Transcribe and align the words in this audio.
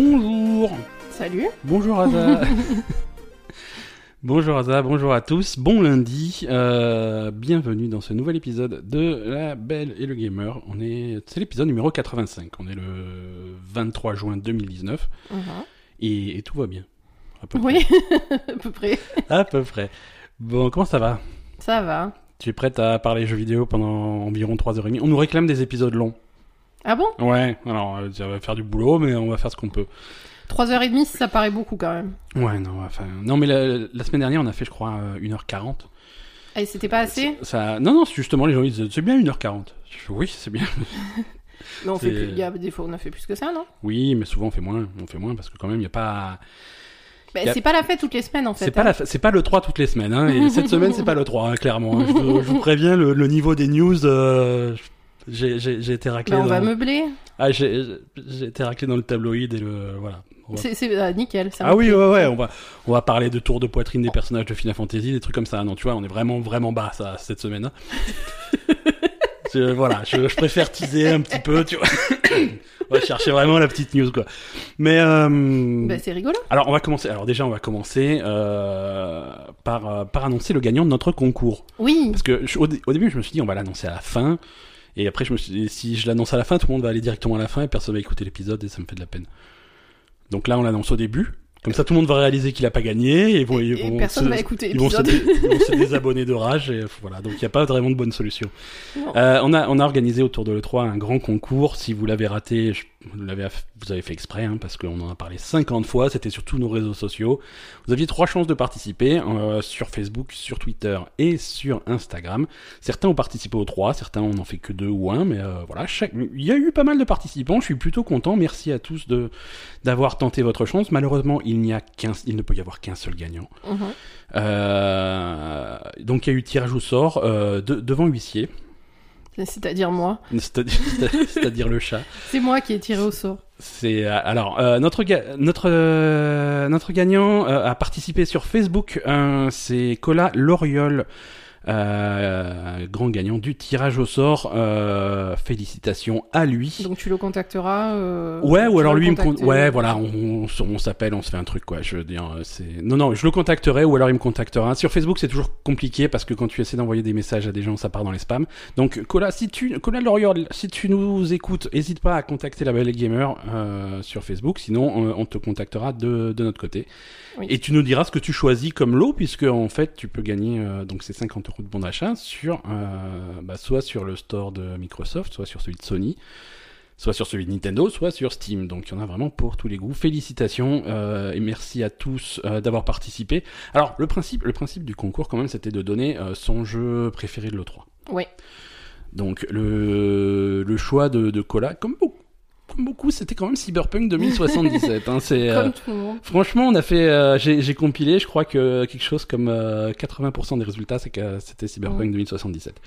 Bonjour 0.00 0.70
Salut. 1.10 1.46
Bonjour 1.64 1.98
Aza 1.98 2.42
Bonjour 4.22 4.58
Aza, 4.58 4.82
bonjour 4.82 5.14
à 5.14 5.22
tous, 5.22 5.58
bon 5.58 5.80
lundi, 5.80 6.46
euh, 6.50 7.30
bienvenue 7.30 7.88
dans 7.88 8.02
ce 8.02 8.12
nouvel 8.12 8.36
épisode 8.36 8.86
de 8.86 9.22
La 9.24 9.54
Belle 9.54 9.94
et 9.98 10.04
le 10.04 10.14
Gamer. 10.14 10.60
On 10.68 10.80
est, 10.80 11.22
c'est 11.26 11.40
l'épisode 11.40 11.66
numéro 11.68 11.90
85, 11.90 12.50
on 12.58 12.66
est 12.68 12.74
le 12.74 12.82
23 13.72 14.14
juin 14.14 14.36
2019 14.36 15.08
Mhm. 15.30 15.38
et, 16.00 16.36
et 16.36 16.42
tout 16.42 16.58
va 16.58 16.66
bien. 16.66 16.84
À 17.42 17.46
peu 17.46 17.58
Oui, 17.58 17.78
à 18.48 18.52
peu 18.60 18.70
près. 18.70 18.98
près. 18.98 19.34
À 19.34 19.44
peu 19.44 19.62
près. 19.62 19.88
Bon, 20.40 20.68
comment 20.68 20.84
ça 20.86 20.98
va? 20.98 21.20
Ça 21.58 21.80
va. 21.80 22.12
Tu 22.38 22.50
es 22.50 22.52
prête 22.52 22.78
à 22.78 22.98
parler 22.98 23.26
jeux 23.26 23.36
vidéo 23.36 23.64
pendant 23.64 23.86
environ 24.26 24.56
3h30 24.56 24.98
On 25.00 25.06
nous 25.08 25.16
réclame 25.16 25.46
des 25.46 25.62
épisodes 25.62 25.94
longs. 25.94 26.12
Ah 26.86 26.94
bon? 26.96 27.06
Ouais, 27.18 27.56
alors 27.66 27.96
euh, 27.98 28.08
ça 28.12 28.26
va 28.28 28.38
faire 28.40 28.54
du 28.54 28.62
boulot, 28.62 28.98
mais 28.98 29.14
on 29.14 29.28
va 29.28 29.36
faire 29.36 29.50
ce 29.50 29.56
qu'on 29.56 29.68
peut. 29.68 29.86
3h30, 30.48 31.04
ça 31.04 31.26
paraît 31.28 31.50
beaucoup 31.50 31.76
quand 31.76 31.92
même. 31.92 32.12
Ouais, 32.36 32.58
non, 32.60 32.80
enfin, 32.86 33.04
non, 33.24 33.36
mais 33.36 33.46
la, 33.46 33.78
la 33.92 34.04
semaine 34.04 34.20
dernière, 34.20 34.40
on 34.40 34.46
a 34.46 34.52
fait, 34.52 34.64
je 34.64 34.70
crois, 34.70 34.92
euh, 34.92 35.18
1h40. 35.18 35.74
Et 36.54 36.64
c'était 36.64 36.88
pas 36.88 37.00
assez? 37.00 37.36
Ça, 37.42 37.80
non, 37.80 37.92
non, 37.92 38.04
c'est 38.04 38.14
justement, 38.14 38.46
les 38.46 38.54
gens 38.54 38.62
ils 38.62 38.72
disent, 38.72 38.88
c'est 38.92 39.02
bien 39.02 39.18
1h40. 39.20 39.64
Je 39.90 39.96
fais, 39.98 40.12
oui, 40.12 40.32
c'est 40.34 40.50
bien. 40.50 40.64
Non, 41.84 41.94
on 41.94 41.98
fait 41.98 42.10
plus. 42.10 42.28
Il 42.28 42.38
y 42.38 42.42
a 42.42 42.50
des 42.50 42.70
fois, 42.70 42.84
on 42.88 42.92
a 42.92 42.98
fait 42.98 43.10
plus 43.10 43.26
que 43.26 43.34
ça, 43.34 43.50
non? 43.52 43.64
Oui, 43.82 44.14
mais 44.14 44.24
souvent 44.24 44.46
on 44.46 44.50
fait 44.50 44.60
moins. 44.60 44.86
On 45.02 45.06
fait 45.06 45.18
moins 45.18 45.34
parce 45.34 45.50
que 45.50 45.56
quand 45.58 45.66
même, 45.66 45.78
il 45.78 45.80
n'y 45.80 45.86
a 45.86 45.90
pas. 45.90 46.38
bah, 47.34 47.40
a- 47.46 47.52
C'est 47.54 47.60
pas 47.60 47.72
la 47.72 47.82
fête 47.82 47.98
toutes 47.98 48.14
les 48.14 48.22
semaines 48.22 48.46
en 48.46 48.54
fait. 48.54 48.66
C'est 48.66 48.70
pas, 48.70 48.82
hein. 48.82 48.92
la... 49.12 49.18
pas 49.18 49.30
le 49.30 49.42
3 49.42 49.60
toutes 49.62 49.78
les 49.78 49.86
semaines. 49.86 50.12
Hein, 50.12 50.28
et 50.28 50.48
cette 50.48 50.68
semaine, 50.68 50.92
c'est 50.92 51.04
pas 51.04 51.14
le 51.14 51.24
3, 51.24 51.50
hein, 51.50 51.54
clairement. 51.56 51.98
Je, 52.06 52.12
vous- 52.12 52.40
je 52.42 52.46
vous 52.46 52.58
préviens, 52.60 52.94
le, 52.96 53.14
le 53.14 53.26
niveau 53.26 53.54
des 53.54 53.66
news, 53.68 54.04
euh, 54.06 54.76
j'ai, 55.28 55.92
été 55.92 56.08
raclé. 56.10 56.32
Bah, 56.36 56.40
on 56.42 56.44
dans... 56.44 56.50
va 56.50 56.60
meubler. 56.60 57.04
ah, 57.38 57.50
j'ai, 57.50 57.82
été 58.42 58.62
raclé 58.64 58.86
dans 58.86 58.96
le 58.96 59.02
tabloïd 59.02 59.54
et 59.54 59.58
le. 59.58 59.96
Voilà. 59.98 60.22
Va- 60.48 60.56
C'est 60.56 60.96
ah, 60.96 61.12
nickel. 61.12 61.52
ça 61.52 61.64
Ah 61.66 61.74
oui, 61.74 61.90
ouais, 61.90 62.08
ouais, 62.10 62.26
on 62.26 62.36
va, 62.36 62.48
on 62.86 62.92
va 62.92 63.02
parler 63.02 63.30
de 63.30 63.38
tour 63.40 63.58
de 63.58 63.66
poitrine 63.66 64.02
des 64.02 64.10
personnages 64.10 64.44
de 64.46 64.54
Final 64.54 64.74
Fantasy, 64.74 65.12
des 65.12 65.18
trucs 65.20 65.34
comme 65.34 65.46
ça. 65.46 65.64
Non, 65.64 65.74
tu 65.74 65.82
vois, 65.84 65.96
on 65.96 66.04
est 66.04 66.08
vraiment, 66.08 66.38
vraiment 66.40 66.72
bas, 66.72 66.90
ça, 66.94 67.16
cette 67.18 67.40
semaine. 67.40 67.64
hein. 67.66 67.72
Je- 69.54 69.72
voilà, 69.72 70.02
je, 70.04 70.26
je 70.28 70.36
préfère 70.36 70.70
teaser 70.70 71.08
un 71.08 71.20
petit 71.20 71.38
peu, 71.38 71.64
tu 71.64 71.76
vois. 71.76 71.86
on 72.90 72.94
va 72.94 73.00
chercher 73.00 73.30
vraiment 73.30 73.58
la 73.60 73.68
petite 73.68 73.94
news, 73.94 74.10
quoi. 74.12 74.24
Mais, 74.78 74.98
euh, 74.98 75.86
Bah, 75.86 75.98
c'est 75.98 76.12
rigolo. 76.12 76.34
alors, 76.50 76.68
on 76.68 76.72
va 76.72 76.80
commencer. 76.80 77.08
Alors, 77.08 77.26
déjà, 77.26 77.46
on 77.46 77.50
va 77.50 77.60
commencer 77.60 78.20
euh, 78.22 79.32
par, 79.64 79.86
euh, 79.88 80.04
par 80.04 80.24
annoncer 80.24 80.52
le 80.52 80.60
gagnant 80.60 80.84
de 80.84 80.90
notre 80.90 81.12
concours. 81.12 81.64
Oui. 81.78 82.08
Parce 82.10 82.22
que 82.24 82.44
je- 82.44 82.58
au, 82.58 82.66
au 82.86 82.92
début, 82.92 83.08
je 83.08 83.16
me 83.16 83.22
suis 83.22 83.32
dit, 83.32 83.40
on 83.40 83.46
va 83.46 83.54
l'annoncer 83.54 83.86
à 83.86 83.92
la 83.92 84.00
fin. 84.00 84.38
Et 84.96 85.06
après, 85.06 85.24
je 85.24 85.32
me 85.32 85.36
suis 85.36 85.52
dit, 85.52 85.68
si 85.68 85.96
je 85.96 86.06
l'annonce 86.06 86.32
à 86.32 86.36
la 86.36 86.44
fin, 86.44 86.58
tout 86.58 86.66
le 86.68 86.72
monde 86.74 86.82
va 86.82 86.88
aller 86.88 87.00
directement 87.00 87.34
à 87.36 87.38
la 87.38 87.48
fin 87.48 87.62
et 87.62 87.68
personne 87.68 87.94
va 87.94 88.00
écouter 88.00 88.24
l'épisode 88.24 88.62
et 88.64 88.68
ça 88.68 88.80
me 88.80 88.86
fait 88.86 88.94
de 88.94 89.00
la 89.00 89.06
peine. 89.06 89.26
Donc 90.30 90.48
là, 90.48 90.58
on 90.58 90.62
l'annonce 90.62 90.90
au 90.90 90.96
début. 90.96 91.32
Comme 91.62 91.72
ça, 91.72 91.82
tout 91.84 91.94
le 91.94 91.98
monde 92.00 92.08
va 92.08 92.16
réaliser 92.16 92.52
qu'il 92.52 92.64
a 92.64 92.70
pas 92.70 92.80
gagné 92.82 93.40
et, 93.40 93.44
vont, 93.44 93.58
Et, 93.58 93.66
et 93.70 93.90
vont 93.90 93.96
personne 93.96 94.24
se- 94.24 94.28
va 94.28 94.38
écouter 94.38 94.70
ils 94.72 94.78
vont, 94.78 94.88
se 94.88 95.02
dé- 95.02 95.18
vont 95.18 95.58
se 95.58 95.74
désabonner 95.74 96.24
de 96.24 96.32
rage 96.32 96.70
et 96.70 96.84
voilà. 97.02 97.20
Donc 97.20 97.32
il 97.34 97.38
n'y 97.40 97.44
a 97.44 97.48
pas 97.48 97.64
vraiment 97.64 97.90
de 97.90 97.96
bonne 97.96 98.12
solution. 98.12 98.48
Euh, 99.16 99.40
on 99.42 99.52
a 99.52 99.68
on 99.68 99.78
a 99.80 99.84
organisé 99.84 100.22
autour 100.22 100.44
de 100.44 100.52
l'E3 100.52 100.88
un 100.88 100.96
grand 100.96 101.18
concours. 101.18 101.74
Si 101.76 101.92
vous 101.92 102.06
l'avez 102.06 102.28
raté, 102.28 102.72
je- 102.72 102.84
vous 103.12 103.22
l'avez 103.24 103.44
aff- 103.44 103.64
vous 103.84 103.92
avez 103.92 104.02
fait 104.02 104.12
exprès 104.12 104.44
hein, 104.44 104.56
parce 104.60 104.76
qu'on 104.76 105.00
en 105.00 105.10
a 105.10 105.14
parlé 105.14 105.38
50 105.38 105.86
fois. 105.86 106.10
C'était 106.10 106.30
sur 106.30 106.42
tous 106.44 106.58
nos 106.58 106.68
réseaux 106.68 106.94
sociaux. 106.94 107.40
Vous 107.86 107.92
aviez 107.92 108.06
trois 108.06 108.26
chances 108.26 108.46
de 108.46 108.54
participer 108.54 109.18
euh, 109.20 109.62
sur 109.62 109.88
Facebook, 109.88 110.32
sur 110.32 110.58
Twitter 110.58 110.98
et 111.18 111.36
sur 111.38 111.82
Instagram. 111.86 112.46
Certains 112.80 113.08
ont 113.08 113.14
participé 113.14 113.56
aux 113.56 113.64
trois, 113.64 113.94
certains 113.94 114.22
on 114.22 114.34
n'en 114.34 114.44
fait 114.44 114.58
que 114.58 114.72
deux 114.72 114.88
ou 114.88 115.10
un, 115.10 115.24
mais 115.24 115.38
euh, 115.38 115.62
voilà, 115.66 115.86
chaque... 115.86 116.12
il 116.14 116.44
y 116.44 116.50
a 116.52 116.56
eu 116.56 116.72
pas 116.72 116.84
mal 116.84 116.98
de 116.98 117.04
participants. 117.04 117.60
Je 117.60 117.64
suis 117.66 117.76
plutôt 117.76 118.02
content. 118.02 118.36
Merci 118.36 118.72
à 118.72 118.78
tous 118.78 119.06
de 119.08 119.30
d'avoir 119.84 120.18
tenté 120.18 120.42
votre 120.42 120.66
chance. 120.66 120.90
Malheureusement, 120.90 121.40
il 121.44 121.60
n'y 121.60 121.72
a 121.72 121.80
qu'un, 121.80 122.12
il 122.26 122.34
ne 122.36 122.42
peut 122.42 122.54
y 122.54 122.60
avoir 122.60 122.80
qu'un 122.80 122.94
seul 122.96 123.14
gagnant. 123.14 123.48
Mhm. 123.68 123.78
Euh, 124.34 125.78
donc 126.00 126.26
il 126.26 126.30
y 126.30 126.32
a 126.34 126.38
eu 126.38 126.42
tirage 126.42 126.72
au 126.72 126.80
sort 126.80 127.22
de- 127.22 127.60
devant 127.80 128.06
huissier, 128.06 128.48
C'est-à-dire 129.44 129.90
moi. 129.90 130.18
c'est-à-dire 130.38 131.68
le 131.68 131.78
chat. 131.78 132.00
C'est 132.30 132.40
moi 132.40 132.60
qui 132.60 132.72
ai 132.72 132.80
tiré 132.80 133.02
au 133.02 133.10
sort. 133.10 133.38
C'est 133.58 134.04
euh, 134.04 134.18
alors 134.24 134.58
euh, 134.60 134.78
notre 134.78 135.02
ga- 135.02 135.36
notre 135.38 135.68
euh, 135.70 136.68
notre 136.68 136.92
gagnant 136.92 137.46
euh, 137.46 137.64
a 137.64 137.74
participé 137.74 138.24
sur 138.24 138.44
Facebook. 138.44 139.00
euh, 139.06 139.48
c'est 139.50 139.98
Cola 140.00 140.30
Loriol, 140.34 141.06
euh, 141.68 142.86
grand 142.90 143.08
gagnant 143.10 143.38
du 143.38 143.54
tirage 143.54 143.98
au 143.98 144.06
sort. 144.06 144.52
Euh, 144.54 145.36
félicitations 145.36 146.24
à 146.32 146.46
lui. 146.46 146.78
Donc 146.82 146.98
tu 146.98 147.08
le 147.08 147.16
contacteras. 147.16 147.94
euh, 147.94 148.40
Ouais, 148.42 148.66
ou 148.66 148.78
alors 148.78 148.94
lui, 148.94 149.10
me 149.10 149.16
con- 149.16 149.34
ouais, 149.44 149.70
voilà, 149.70 149.96
on, 149.96 150.46
on, 150.60 150.78
s'appelle, 150.78 151.14
on 151.14 151.22
se 151.22 151.30
fait 151.30 151.36
un 151.36 151.44
truc, 151.44 151.64
quoi. 151.64 151.82
Je 151.82 151.96
veux 151.96 152.04
dire, 152.04 152.24
euh, 152.36 152.40
c'est. 152.42 152.82
Non, 152.82 152.96
non, 152.96 153.14
je 153.14 153.24
le 153.24 153.30
contacterai, 153.30 153.84
ou 153.84 153.96
alors 153.96 154.10
il 154.10 154.14
me 154.14 154.18
contactera. 154.18 154.74
Sur 154.74 154.90
Facebook, 154.90 155.18
c'est 155.18 155.28
toujours 155.28 155.50
compliqué 155.62 156.08
parce 156.08 156.24
que 156.24 156.34
quand 156.34 156.46
tu 156.48 156.60
essaies 156.60 156.76
d'envoyer 156.76 157.02
des 157.02 157.12
messages 157.12 157.46
à 157.46 157.52
des 157.52 157.62
gens, 157.62 157.76
ça 157.76 157.88
part 157.88 158.04
dans 158.04 158.10
les 158.12 158.18
spams. 158.18 158.46
Donc, 158.76 159.02
Cola, 159.04 159.30
si 159.30 159.48
tu, 159.48 159.78
Cola 159.80 160.00
Loriol, 160.00 160.46
si 160.50 160.68
tu 160.68 160.88
nous 160.88 161.32
écoutes, 161.32 161.68
hésite 161.72 162.00
pas 162.00 162.16
à 162.16 162.22
contacter 162.22 162.64
la 162.64 162.72
Belle 162.72 162.90
Gamer 162.92 163.36
euh, 163.52 164.02
sur 164.02 164.22
Facebook. 164.24 164.58
Sinon, 164.58 165.14
on 165.16 165.24
te 165.26 165.38
contactera 165.38 165.92
de, 165.92 166.32
de 166.32 166.44
notre 166.44 166.60
côté. 166.60 166.86
Oui. 167.38 167.46
Et 167.50 167.58
tu 167.58 167.72
nous 167.72 167.82
diras 167.82 168.04
ce 168.04 168.10
que 168.10 168.18
tu 168.18 168.32
choisis 168.32 168.72
comme 168.72 168.96
lot, 168.96 169.12
puisque 169.12 169.42
en 169.44 169.68
fait, 169.68 169.94
tu 169.96 170.08
peux 170.08 170.22
gagner 170.22 170.60
euh, 170.60 170.84
donc 170.84 171.02
ces 171.02 171.12
50 171.12 171.48
euros 171.48 171.55
de 171.62 171.68
bon 171.68 171.80
d'achat 171.80 172.16
sur, 172.16 172.62
euh, 172.68 173.40
bah, 173.42 173.56
soit 173.56 173.82
sur 173.82 174.04
le 174.04 174.16
store 174.16 174.52
de 174.52 174.76
Microsoft, 174.76 175.32
soit 175.32 175.46
sur 175.46 175.60
celui 175.60 175.76
de 175.76 175.82
Sony 175.82 176.16
soit 176.98 177.12
sur 177.12 177.26
celui 177.26 177.44
de 177.44 177.50
Nintendo, 177.50 177.90
soit 177.90 178.10
sur 178.10 178.32
Steam. 178.32 178.66
Donc 178.66 178.88
il 178.88 178.94
y 178.94 178.96
en 178.96 179.00
a 179.02 179.04
vraiment 179.04 179.28
pour 179.28 179.58
tous 179.58 179.68
les 179.68 179.76
goûts. 179.76 179.92
Félicitations 179.92 180.82
euh, 180.86 181.32
et 181.32 181.40
merci 181.40 181.82
à 181.82 181.90
tous 181.90 182.40
euh, 182.46 182.62
d'avoir 182.62 182.86
participé. 182.86 183.44
Alors 183.74 183.94
le 183.98 184.06
principe, 184.06 184.44
le 184.44 184.54
principe 184.54 184.82
du 184.82 184.96
concours 184.96 185.28
quand 185.28 185.36
même, 185.36 185.48
c'était 185.48 185.70
de 185.70 185.82
donner 185.82 186.18
son 186.32 186.64
jeu 186.64 187.10
préféré 187.10 187.50
de 187.50 187.56
l'E3. 187.58 187.82
Ouais. 188.12 188.28
Donc 189.12 189.46
le, 189.50 190.62
le 190.62 190.76
choix 190.78 191.10
de, 191.10 191.30
de 191.30 191.42
Cola, 191.42 191.74
comme 191.74 191.96
beaucoup, 192.00 192.22
beaucoup, 192.78 193.10
c'était 193.10 193.34
quand 193.34 193.46
même 193.46 193.56
Cyberpunk 193.56 194.08
2077. 194.10 195.08
hein, 195.08 195.18
c'est, 195.20 195.48
euh. 195.50 195.70
Franchement, 196.22 196.68
on 196.68 196.74
a 196.74 196.82
fait, 196.82 197.08
euh, 197.08 197.38
j'ai 197.38 197.74
compilé, 197.74 198.18
je 198.18 198.26
crois 198.26 198.44
que 198.44 198.84
quelque 198.86 199.02
chose 199.02 199.24
comme 199.24 199.48
euh, 199.48 199.92
80% 199.92 200.58
des 200.58 200.64
résultats, 200.64 200.98
c'est 200.98 201.10
que 201.10 201.38
c'était 201.40 201.68
Cyberpunk 201.68 202.06
Mhm. 202.06 202.12
2077. 202.12 202.80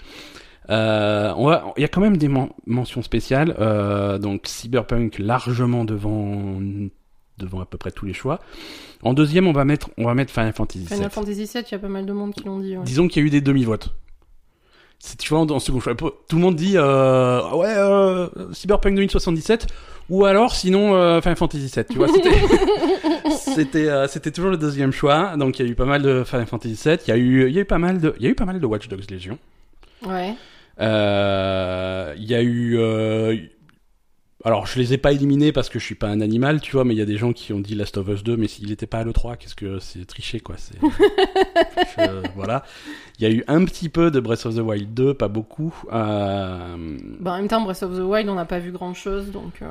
Euh, 0.70 1.34
on 1.38 1.48
va, 1.48 1.74
il 1.78 1.82
y 1.82 1.86
a 1.86 1.88
quand 1.88 2.02
même 2.02 2.18
des 2.18 2.28
men- 2.28 2.50
mentions 2.68 3.02
spéciales. 3.02 3.56
Euh, 3.60 4.20
donc 4.20 4.42
Cyberpunk 4.46 5.18
largement 5.18 5.84
devant, 5.86 6.60
devant 7.40 7.62
à 7.62 7.66
peu 7.66 7.78
près 7.80 7.90
tous 7.92 8.06
les 8.06 8.14
choix. 8.14 8.40
En 9.02 9.14
deuxième, 9.14 9.48
on 9.48 9.52
va 9.54 9.66
mettre, 9.66 9.90
on 9.98 10.06
va 10.06 10.14
mettre 10.14 10.32
Final 10.32 10.54
Fantasy 10.54 10.80
VII. 10.80 10.88
Final 10.88 11.10
Fantasy 11.10 11.46
VII, 11.46 11.64
il 11.68 11.72
y 11.72 11.76
a 11.76 11.80
pas 11.80 11.88
mal 11.88 12.06
de 12.06 12.14
monde 12.14 12.34
qui 12.34 12.44
l'ont 12.44 12.60
dit. 12.60 12.78
ouais. 12.78 12.84
Disons 12.84 13.08
qu'il 13.08 13.22
y 13.22 13.26
a 13.26 13.28
eu 13.28 13.32
des 13.32 13.42
demi-votes. 13.42 13.96
C'est, 15.00 15.18
tu 15.18 15.34
vois, 15.34 15.46
dans 15.46 15.60
ce 15.60 15.68
second 15.68 15.80
choix, 15.80 15.96
tout 15.96 16.12
le 16.36 16.38
monde 16.42 16.56
dit 16.58 16.74
euh, 16.76 17.42
ouais 17.54 17.74
euh, 17.78 18.28
Cyberpunk 18.52 18.96
2077 18.96 19.68
ou 20.10 20.26
alors 20.26 20.54
sinon 20.56 20.94
euh, 20.96 21.22
Final 21.22 21.38
Fantasy 21.38 21.72
VII. 21.74 21.86
Tu 21.90 21.98
vois, 21.98 22.08
c'était 22.10 22.32
c'était 23.38 23.88
euh, 23.90 24.08
c'était 24.08 24.32
toujours 24.32 24.52
le 24.52 24.58
deuxième 24.58 24.92
choix. 24.92 25.38
Donc 25.38 25.58
il 25.60 25.66
y 25.66 25.70
a 25.70 25.72
eu 25.72 25.76
pas 25.76 25.86
mal 25.86 26.02
de 26.02 26.24
Final 26.26 26.48
Fantasy 26.48 26.78
VII. 26.84 26.98
Il 27.08 27.10
y 27.10 27.14
a 27.14 27.18
eu 27.18 27.48
il 27.48 27.54
y 27.56 27.58
a 27.60 27.62
eu 27.62 27.66
pas 27.66 27.78
mal 27.78 28.00
de 28.02 28.14
il 28.20 28.24
y 28.26 28.28
a 28.28 28.30
eu 28.30 28.36
pas 28.36 28.46
mal 28.46 28.60
de 28.60 28.66
Watch 28.66 28.88
Dogs 28.90 29.10
Legion. 29.10 29.38
Ouais. 30.06 30.34
Euh, 30.82 32.14
Il 32.18 32.26
y 32.26 32.36
a 32.36 32.42
eu 32.42 32.78
euh, 32.78 33.36
alors 34.46 34.66
je 34.68 34.80
les 34.80 34.94
ai 34.94 34.98
pas 34.98 35.12
éliminés 35.12 35.52
parce 35.52 35.68
que 35.70 35.80
je 35.80 35.84
suis 35.86 35.96
pas 35.96 36.08
un 36.08 36.22
animal, 36.22 36.62
tu 36.62 36.72
vois, 36.72 36.86
mais 36.86 36.94
il 36.94 36.98
y 36.98 37.02
a 37.02 37.06
des 37.06 37.18
gens 37.18 37.34
qui 37.34 37.52
ont 37.52 37.60
dit 37.60 37.76
Last 37.76 37.98
of 37.98 38.08
Us 38.08 38.24
2, 38.24 38.38
mais 38.38 38.48
s'il 38.48 38.72
était 38.72 38.88
pas 38.88 39.00
à 39.00 39.04
l'E3, 39.04 39.36
qu'est-ce 39.38 39.56
que 39.56 39.80
c'est 39.80 40.06
triché 40.06 40.40
quoi. 40.40 40.56
C'est 40.58 40.80
Je- 41.98 42.30
voilà. 42.36 42.64
Il 43.22 43.28
y 43.28 43.32
a 43.32 43.36
eu 43.36 43.44
un 43.50 43.66
petit 43.66 43.90
peu 43.90 44.12
de 44.12 44.22
Breath 44.22 44.46
of 44.46 44.56
the 44.56 44.60
Wild 44.60 44.94
2, 44.94 45.14
pas 45.14 45.28
beaucoup. 45.28 45.76
Euh, 45.92 46.98
Bah, 47.20 47.34
en 47.34 47.38
même 47.40 47.50
temps, 47.50 47.60
Breath 47.62 47.84
of 47.84 47.98
the 47.98 48.02
Wild, 48.02 48.30
on 48.30 48.36
n'a 48.36 48.46
pas 48.46 48.60
vu 48.60 48.72
grand 48.72 48.94
chose, 48.94 49.30
donc 49.32 49.62
euh, 49.62 49.66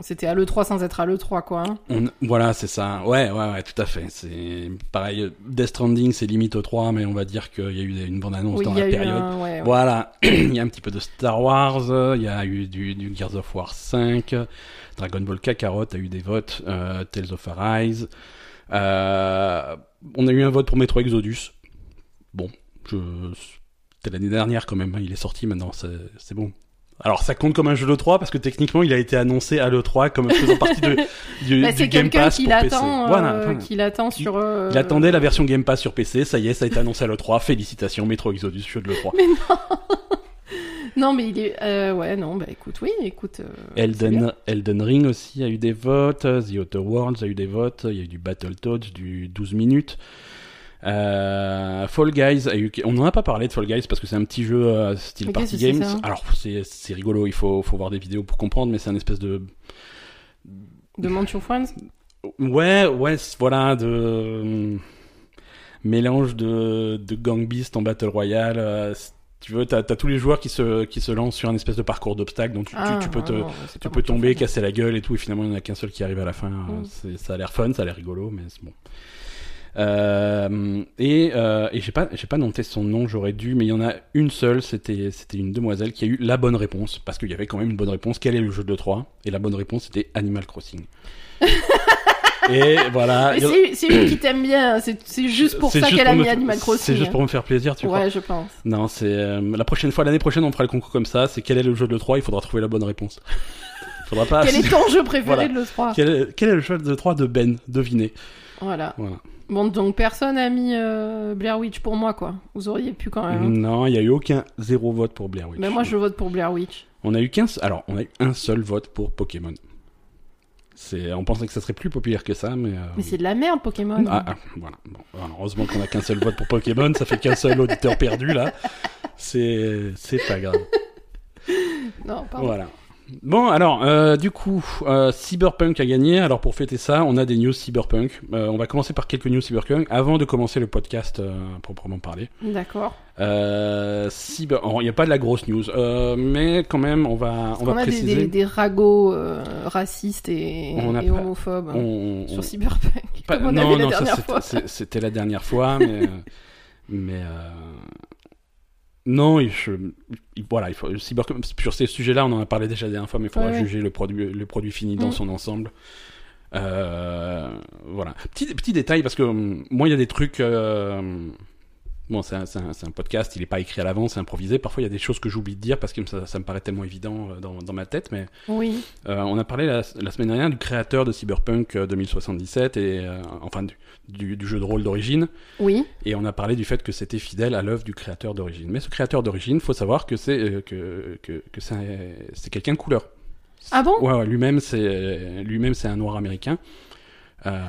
c'était 0.00 0.26
à 0.26 0.34
l'E3 0.34 0.64
sans 0.64 0.82
être 0.82 0.98
à 0.98 1.06
l'E3, 1.06 1.42
quoi. 1.44 1.62
hein. 1.62 1.78
on- 1.90 2.08
voilà, 2.26 2.52
c'est 2.52 2.66
ça. 2.66 3.02
Ouais, 3.06 3.30
ouais, 3.30 3.52
ouais, 3.52 3.62
tout 3.62 3.80
à 3.80 3.86
fait. 3.86 4.06
C'est 4.08 4.68
pareil. 4.90 5.30
Death 5.46 5.68
Stranding, 5.68 6.12
c'est 6.12 6.26
limite 6.26 6.56
au 6.56 6.62
3, 6.62 6.90
mais 6.90 7.04
on 7.06 7.12
va 7.12 7.24
dire 7.24 7.52
qu'il 7.52 7.70
y 7.70 7.80
a 7.80 7.84
eu 7.84 8.04
une 8.06 8.18
bonne 8.18 8.34
annonce 8.34 8.58
Oui, 8.58 8.64
dans 8.64 8.74
la 8.74 8.80
période. 8.86 9.06
un... 9.14 9.36
ouais, 9.36 9.42
ouais. 9.42 9.62
Voilà, 9.62 10.12
il 10.24 10.52
y 10.52 10.58
a 10.58 10.62
un 10.64 10.68
petit 10.68 10.80
peu 10.80 10.90
de 10.90 10.98
Star 10.98 11.40
Wars, 11.40 11.84
il 12.16 12.22
y 12.22 12.26
a 12.28 12.44
eu 12.44 12.66
du, 12.66 12.96
du 12.96 13.14
Gears 13.14 13.36
of 13.36 13.54
War 13.54 13.72
5, 13.72 14.34
Dragon 14.96 15.20
Ball 15.20 15.38
Kakarot 15.38 15.84
a 15.92 15.96
eu 15.98 16.08
des 16.08 16.18
votes, 16.18 16.62
euh, 16.66 17.04
Tales 17.04 17.32
of 17.32 17.46
Arise. 17.46 18.08
On 18.72 18.74
a 20.26 20.32
eu 20.32 20.42
un 20.42 20.50
vote 20.50 20.66
pour 20.66 20.76
Metro 20.76 20.98
Exodus. 20.98 21.52
Bon. 22.34 22.48
C'était 22.90 24.10
l'année 24.16 24.28
dernière 24.30 24.66
quand 24.66 24.76
même, 24.76 24.94
hein, 24.94 25.00
il 25.02 25.12
est 25.12 25.16
sorti 25.16 25.46
maintenant, 25.46 25.70
c'est 26.18 26.34
bon. 26.34 26.52
Alors 27.04 27.22
ça 27.22 27.34
compte 27.34 27.54
comme 27.54 27.66
un 27.66 27.74
jeu 27.74 27.86
de 27.86 27.94
3 27.96 28.18
parce 28.20 28.30
que 28.30 28.38
techniquement 28.38 28.82
il 28.84 28.92
a 28.92 28.96
été 28.98 29.16
annoncé 29.16 29.58
à 29.58 29.68
l'E3 29.70 30.10
comme 30.10 30.30
faisant 30.30 30.56
partie 30.56 30.80
de, 30.82 30.96
du, 31.46 31.62
Bah, 31.62 31.72
du 31.72 31.88
Game 31.88 32.02
quelqu'un 32.10 32.20
Pass 32.26 32.36
qui 32.36 32.44
pour 32.44 32.52
PC. 32.52 32.64
l'attend, 32.70 33.04
euh, 33.04 33.06
Voilà, 33.08 33.54
qui 33.56 33.74
l'attend 33.74 34.10
sur. 34.12 34.36
euh, 34.36 34.68
Il 34.70 34.78
attendait 34.78 35.10
la 35.10 35.18
version 35.18 35.42
Game 35.44 35.64
Pass 35.64 35.80
sur 35.80 35.94
PC, 35.94 36.24
ça 36.24 36.38
y 36.38 36.46
est, 36.48 36.54
ça 36.54 36.64
a 36.64 36.68
été 36.68 36.78
annoncé 36.78 37.02
à 37.02 37.08
l'E3. 37.08 37.40
Félicitations, 37.40 38.06
Metro 38.06 38.30
Exodus, 38.30 38.60
jeu 38.62 38.80
de 38.82 38.90
l'E3. 38.90 39.10
Non, 40.94 41.14
mais 41.14 41.26
il 41.30 41.38
est. 41.38 41.56
euh, 41.62 41.94
ouais, 41.94 42.16
non, 42.16 42.36
bah 42.36 42.44
écoute, 42.48 42.82
oui, 42.82 42.90
écoute. 43.02 43.40
Elden. 43.76 44.30
Elden 44.46 44.82
Ring 44.82 45.06
aussi 45.06 45.42
a 45.42 45.48
eu 45.48 45.56
des 45.56 45.72
votes, 45.72 46.20
The 46.26 46.52
Outer 46.58 46.78
Worlds 46.78 47.22
a 47.24 47.26
eu 47.26 47.34
des 47.34 47.46
votes, 47.46 47.86
il 47.88 47.96
y 47.96 48.00
a 48.00 48.04
eu 48.04 48.08
du 48.08 48.18
Battletoads, 48.18 48.90
du 48.94 49.26
12 49.28 49.54
minutes. 49.54 49.96
Euh, 50.84 51.86
Fall 51.86 52.10
Guys 52.10 52.48
a 52.48 52.56
eu. 52.56 52.72
On 52.84 52.92
n'en 52.92 53.04
a 53.04 53.12
pas 53.12 53.22
parlé 53.22 53.46
de 53.48 53.52
Fall 53.52 53.66
Guys 53.66 53.82
parce 53.88 54.00
que 54.00 54.06
c'est 54.06 54.16
un 54.16 54.24
petit 54.24 54.44
jeu 54.44 54.66
euh, 54.66 54.96
style 54.96 55.28
Mais 55.28 55.32
party 55.32 55.56
games. 55.56 55.82
ça 55.82 56.00
Alors 56.02 56.24
c'est 56.34 56.94
rigolo, 56.94 57.26
il 57.26 57.32
faut, 57.32 57.62
faut 57.62 57.76
voir 57.76 57.90
des 57.90 57.98
vidéos 57.98 58.22
pour 58.24 58.36
comprendre, 58.36 58.72
mais 58.72 58.78
c'est 58.78 58.90
un 58.90 58.96
espèce 58.96 59.18
de. 59.18 59.42
De 60.98 61.08
Mansion 61.08 61.40
Friends 61.40 61.66
Ouais, 62.38 62.86
ouais, 62.86 63.16
voilà, 63.38 63.74
de. 63.76 64.76
mélange 65.84 66.36
de, 66.36 66.96
de 66.96 67.14
Gang 67.16 67.46
Beast 67.46 67.76
en 67.76 67.82
Battle 67.82 68.08
Royale. 68.08 68.56
euh, 68.58 68.94
tu 69.40 69.52
veux, 69.52 69.66
t'as 69.66 69.78
as 69.78 69.96
tous 69.96 70.06
les 70.06 70.18
joueurs 70.18 70.38
qui 70.38 70.48
se, 70.48 70.84
qui 70.84 71.00
se 71.00 71.10
lancent 71.10 71.34
sur 71.34 71.48
un 71.48 71.54
espèce 71.56 71.74
de 71.74 71.82
parcours 71.82 72.14
d'obstacles, 72.14 72.54
donc 72.54 72.66
tu, 72.68 72.76
Ah, 72.78 73.00
tu 73.02 73.08
peux 73.08 73.22
te. 73.22 73.32
non, 73.32 73.48
c'est 73.66 73.80
Tu 73.80 73.88
pas 73.88 73.90
peux 73.90 74.00
Mansion 74.00 74.14
tomber, 74.14 74.34
casser 74.36 74.60
la 74.60 74.70
gueule 74.70 74.94
et 74.96 75.00
tout, 75.00 75.16
et 75.16 75.18
finalement 75.18 75.42
il 75.42 75.48
n'y 75.48 75.54
en 75.54 75.58
a 75.58 75.60
qu'un 75.60 75.74
seul 75.74 75.90
qui 75.90 76.04
arrive 76.04 76.20
à 76.20 76.24
la 76.24 76.32
fin. 76.32 76.48
Mm. 76.50 76.84
Ça 77.16 77.34
a 77.34 77.36
l'air 77.36 77.52
fun, 77.52 77.72
ça 77.72 77.82
a 77.82 77.84
l'air 77.84 77.96
rigolo, 77.96 78.30
mais 78.30 78.42
c'est 78.48 78.62
bon. 78.62 78.72
Euh, 79.76 80.82
et 80.98 81.32
euh, 81.34 81.68
et 81.72 81.80
j'ai 81.80 81.92
pas, 81.92 82.08
j'ai 82.12 82.26
pas 82.26 82.36
noté 82.36 82.62
son 82.62 82.84
nom, 82.84 83.08
j'aurais 83.08 83.32
dû, 83.32 83.54
mais 83.54 83.64
il 83.64 83.68
y 83.68 83.72
en 83.72 83.80
a 83.80 83.94
une 84.14 84.30
seule, 84.30 84.62
c'était 84.62 85.10
c'était 85.10 85.38
une 85.38 85.52
demoiselle 85.52 85.92
qui 85.92 86.04
a 86.04 86.08
eu 86.08 86.18
la 86.20 86.36
bonne 86.36 86.56
réponse, 86.56 86.98
parce 86.98 87.16
qu'il 87.18 87.30
y 87.30 87.34
avait 87.34 87.46
quand 87.46 87.56
même 87.58 87.70
une 87.70 87.76
bonne 87.76 87.88
réponse. 87.88 88.18
Quel 88.18 88.34
est 88.36 88.40
le 88.40 88.50
jeu 88.50 88.64
de 88.64 88.74
3 88.74 89.06
Et 89.24 89.30
la 89.30 89.38
bonne 89.38 89.54
réponse 89.54 89.84
c'était 89.84 90.10
Animal 90.14 90.44
Crossing. 90.46 90.80
et 92.50 92.76
voilà. 92.92 93.34
C'est- 93.74 93.88
lui 93.88 94.06
qui 94.06 94.18
t'aime 94.18 94.42
bien, 94.42 94.78
c'est 94.80 95.28
juste 95.28 95.58
pour 95.58 95.72
ça 95.72 95.88
qu'elle 95.88 96.06
a 96.06 96.14
mis 96.14 96.28
Animal 96.28 96.58
Crossing. 96.58 96.82
C'est 96.84 96.96
juste 96.96 97.10
pour 97.10 97.22
me 97.22 97.26
faire 97.28 97.44
plaisir, 97.44 97.74
tu 97.76 97.86
crois 97.86 98.00
Ouais, 98.00 98.10
je 98.10 98.18
pense. 98.18 98.50
Non, 98.64 98.88
c'est 98.88 99.06
euh, 99.06 99.40
la 99.56 99.64
prochaine 99.64 99.92
fois, 99.92 100.04
l'année 100.04 100.18
prochaine, 100.18 100.44
on 100.44 100.52
fera 100.52 100.64
le 100.64 100.68
concours 100.68 100.90
comme 100.90 101.06
ça. 101.06 101.28
C'est 101.28 101.40
quel 101.42 101.58
est 101.58 101.62
le 101.62 101.74
jeu 101.74 101.86
de 101.88 101.96
3 101.96 102.18
Il 102.18 102.22
faudra 102.22 102.40
trouver 102.40 102.60
la 102.60 102.68
bonne 102.68 102.84
réponse. 102.84 103.20
Faudra 104.08 104.26
pas. 104.26 104.44
Quel 104.44 104.56
est 104.56 104.68
ton 104.68 104.86
jeu 104.92 105.02
préféré 105.04 105.46
Voilà. 105.46 105.48
de 105.48 105.54
l'E3 105.54 105.92
Quel 105.96 106.34
quel 106.36 106.48
est 106.50 106.54
le 106.56 106.60
jeu 106.60 106.76
de 106.76 106.94
3 106.94 107.14
de 107.14 107.24
Ben? 107.24 107.56
Devinez. 107.66 108.12
Voilà. 108.60 108.92
Voilà. 108.98 109.16
Bon, 109.52 109.66
donc 109.66 109.96
personne 109.96 110.38
a 110.38 110.48
mis 110.48 110.72
euh, 110.74 111.34
Blair 111.34 111.58
Witch 111.58 111.80
pour 111.80 111.94
moi, 111.94 112.14
quoi. 112.14 112.34
Vous 112.54 112.68
auriez 112.68 112.92
pu 112.92 113.10
quand 113.10 113.26
même. 113.28 113.52
Non, 113.58 113.86
il 113.86 113.94
y 113.94 113.98
a 113.98 114.00
eu 114.00 114.08
aucun 114.08 114.44
zéro 114.58 114.92
vote 114.92 115.12
pour 115.12 115.28
Blair 115.28 115.48
Witch. 115.50 115.60
Mais 115.60 115.68
moi, 115.68 115.82
je 115.82 115.94
vote 115.96 116.16
pour 116.16 116.30
Blair 116.30 116.50
Witch. 116.52 116.86
On 117.04 117.14
a 117.14 117.20
eu 117.20 117.28
qu'un, 117.28 117.44
alors 117.60 117.82
on 117.88 117.96
a 117.98 118.02
eu 118.02 118.08
un 118.18 118.32
seul 118.32 118.62
vote 118.62 118.88
pour 118.88 119.10
Pokémon. 119.12 119.52
C'est, 120.74 121.12
on 121.12 121.22
pensait 121.24 121.46
que 121.46 121.52
ça 121.52 121.60
serait 121.60 121.74
plus 121.74 121.90
populaire 121.90 122.24
que 122.24 122.32
ça, 122.34 122.56
mais. 122.56 122.70
euh, 122.70 122.86
Mais 122.96 123.02
c'est 123.02 123.18
de 123.18 123.22
la 123.22 123.34
merde, 123.34 123.60
Pokémon. 123.62 124.02
Ah, 124.08 124.24
ah, 124.26 124.34
voilà. 124.56 124.76
Bon, 124.88 125.00
alors, 125.14 125.36
heureusement 125.38 125.66
qu'on 125.66 125.82
a 125.82 125.86
qu'un 125.86 126.00
seul 126.00 126.18
vote 126.18 126.36
pour 126.36 126.48
Pokémon, 126.48 126.90
ça 126.94 127.04
fait 127.04 127.18
qu'un 127.18 127.34
seul 127.36 127.60
auditeur 127.60 127.98
perdu 127.98 128.26
là. 128.28 128.52
C'est, 129.16 129.92
c'est 129.96 130.26
pas 130.26 130.40
grave. 130.40 130.56
Non, 132.04 132.24
pardon. 132.30 132.46
Voilà. 132.46 132.66
Bon, 133.22 133.48
alors, 133.48 133.82
euh, 133.84 134.16
du 134.16 134.30
coup, 134.30 134.64
euh, 134.86 135.12
Cyberpunk 135.12 135.78
a 135.80 135.84
gagné. 135.86 136.18
Alors, 136.20 136.40
pour 136.40 136.54
fêter 136.54 136.76
ça, 136.76 137.04
on 137.04 137.16
a 137.16 137.24
des 137.24 137.36
news 137.36 137.52
Cyberpunk. 137.52 138.20
Euh, 138.32 138.46
on 138.48 138.56
va 138.56 138.66
commencer 138.66 138.92
par 138.92 139.06
quelques 139.06 139.26
news 139.26 139.40
Cyberpunk 139.40 139.86
avant 139.90 140.18
de 140.18 140.24
commencer 140.24 140.60
le 140.60 140.66
podcast 140.66 141.20
proprement 141.62 141.98
parler. 141.98 142.28
D'accord. 142.42 142.94
Cyber... 144.10 144.60
oh, 144.64 144.80
Il 144.80 144.84
n'y 144.84 144.88
a 144.88 144.92
pas 144.92 145.04
de 145.04 145.10
la 145.10 145.18
grosse 145.18 145.46
news, 145.48 145.64
mais 146.16 146.64
quand 146.68 146.78
même, 146.78 147.06
on 147.06 147.14
va, 147.16 147.56
on 147.60 147.62
On, 147.62 147.64
va 147.66 147.72
a 147.72 147.84
des, 147.84 147.90
préciser. 147.90 148.14
des, 148.14 148.26
des 148.28 148.44
ragots 148.44 149.14
racistes 149.66 150.28
et, 150.28 150.74
pas- 150.76 151.02
homophobes 151.12 151.68
hein, 151.70 151.74
on- 151.76 152.26
sur 152.28 152.42
Cyberpunk. 152.44 152.92
pas- 153.26 153.36
Comme 153.38 153.46
on 153.48 153.52
non, 153.52 153.72
avait 153.72 153.82
non, 153.82 153.90
la 153.90 153.96
ça, 153.98 154.04
dernière 154.04 154.16
c'était- 154.16 154.32
fois. 154.32 154.40
c'est- 154.40 154.68
c'était 154.68 155.00
la 155.00 155.10
dernière 155.10 155.44
fois, 155.44 155.78
mais, 155.78 156.08
mais 156.88 157.20
non, 159.06 159.40
il- 159.40 159.50
je- 159.50 159.72
il- 160.36 160.44
voilà, 160.48 160.68
il 160.68 160.74
faut 160.74 160.96
Cyberpunk 160.96 161.44
sur 161.60 161.74
ces 161.74 161.86
sujets-là, 161.86 162.24
on 162.26 162.32
en 162.32 162.40
a 162.40 162.46
parlé 162.46 162.68
déjà 162.68 162.86
la 162.86 162.92
dernière 162.92 163.10
fois, 163.10 163.18
mais 163.20 163.26
il 163.26 163.30
faudra 163.32 163.50
Ouais, 163.50 163.58
juger 163.60 163.80
le 163.80 163.90
produit, 163.90 164.26
le 164.32 164.46
produit 164.46 164.70
fini 164.72 164.96
dans 164.96 165.08
Mm. 165.08 165.12
son 165.12 165.28
ensemble. 165.28 165.70
Euh, 166.54 167.50
voilà. 167.86 168.14
Petit, 168.34 168.54
petit 168.54 168.72
détail, 168.72 169.02
parce 169.02 169.14
que 169.14 169.22
hum, 169.22 169.64
moi, 169.70 169.88
il 169.88 169.90
y 169.90 169.94
a 169.94 169.96
des 169.96 170.06
trucs. 170.06 170.40
euh, 170.40 171.00
Bon, 172.12 172.20
c'est 172.22 172.36
un, 172.36 172.90
podcast, 172.94 173.34
il 173.36 173.40
n'est 173.40 173.46
pas 173.46 173.58
écrit 173.58 173.80
à 173.80 173.84
l'avance, 173.84 174.12
c'est 174.14 174.20
improvisé. 174.20 174.58
Parfois, 174.58 174.82
il 174.82 174.84
y 174.84 174.86
a 174.86 174.90
des 174.90 174.98
choses 174.98 175.18
que 175.18 175.30
j'oublie 175.30 175.56
de 175.56 175.60
dire 175.62 175.78
parce 175.78 175.94
que 175.94 176.06
ça, 176.06 176.26
ça 176.26 176.38
me 176.38 176.44
paraît 176.44 176.60
tellement 176.60 176.84
évident 176.84 177.30
euh, 177.30 177.40
dans, 177.40 177.54
dans 177.62 177.72
ma 177.72 177.86
tête. 177.86 178.10
Mais 178.12 178.26
Oui. 178.48 178.84
euh, 179.08 179.20
on 179.22 179.38
a 179.38 179.44
parlé 179.44 179.64
la, 179.66 179.80
la 179.98 180.10
semaine 180.10 180.28
dernière 180.28 180.50
du 180.50 180.58
créateur 180.58 181.06
de 181.06 181.12
Cyberpunk 181.12 181.74
euh, 181.74 181.86
2077, 181.86 182.76
et, 182.76 182.98
euh, 183.00 183.22
enfin 183.40 183.62
du, 183.62 183.74
du- 184.08 184.36
du 184.36 184.46
jeu 184.46 184.58
de 184.60 184.64
rôle 184.64 184.82
d'origine. 184.82 185.26
Oui. 185.58 185.86
Et 186.04 186.14
on 186.14 186.24
a 186.26 186.32
parlé 186.32 186.54
du 186.54 186.66
fait 186.66 186.82
que 186.82 186.92
c'était 186.92 187.18
fidèle 187.18 187.54
à 187.54 187.62
l'œuvre 187.62 187.82
du 187.82 187.94
créateur 187.94 188.34
d'origine. 188.34 188.68
Mais 188.70 188.80
ce 188.80 188.90
créateur 188.90 189.22
d'origine, 189.22 189.58
faut 189.60 189.72
savoir 189.72 190.04
que 190.04 190.16
c'est 190.16 190.38
euh, 190.38 190.60
que, 190.60 191.18
que, 191.22 191.42
que 191.50 191.60
c'est 191.62 191.74
un- 191.74 191.84
c'est 192.34 192.50
quelqu'un 192.50 192.72
de 192.72 192.78
couleur. 192.78 193.08
Ah 193.70 193.82
bon? 193.82 193.94
Ouais, 194.02 194.12
ouais, 194.12 194.26
lui-même 194.26 194.60
c'est 194.60 195.42
lui-même 195.44 195.72
c'est 195.72 195.88
un 195.88 195.96
noir 195.96 196.16
américain. 196.16 196.58
Euh, 197.46 197.60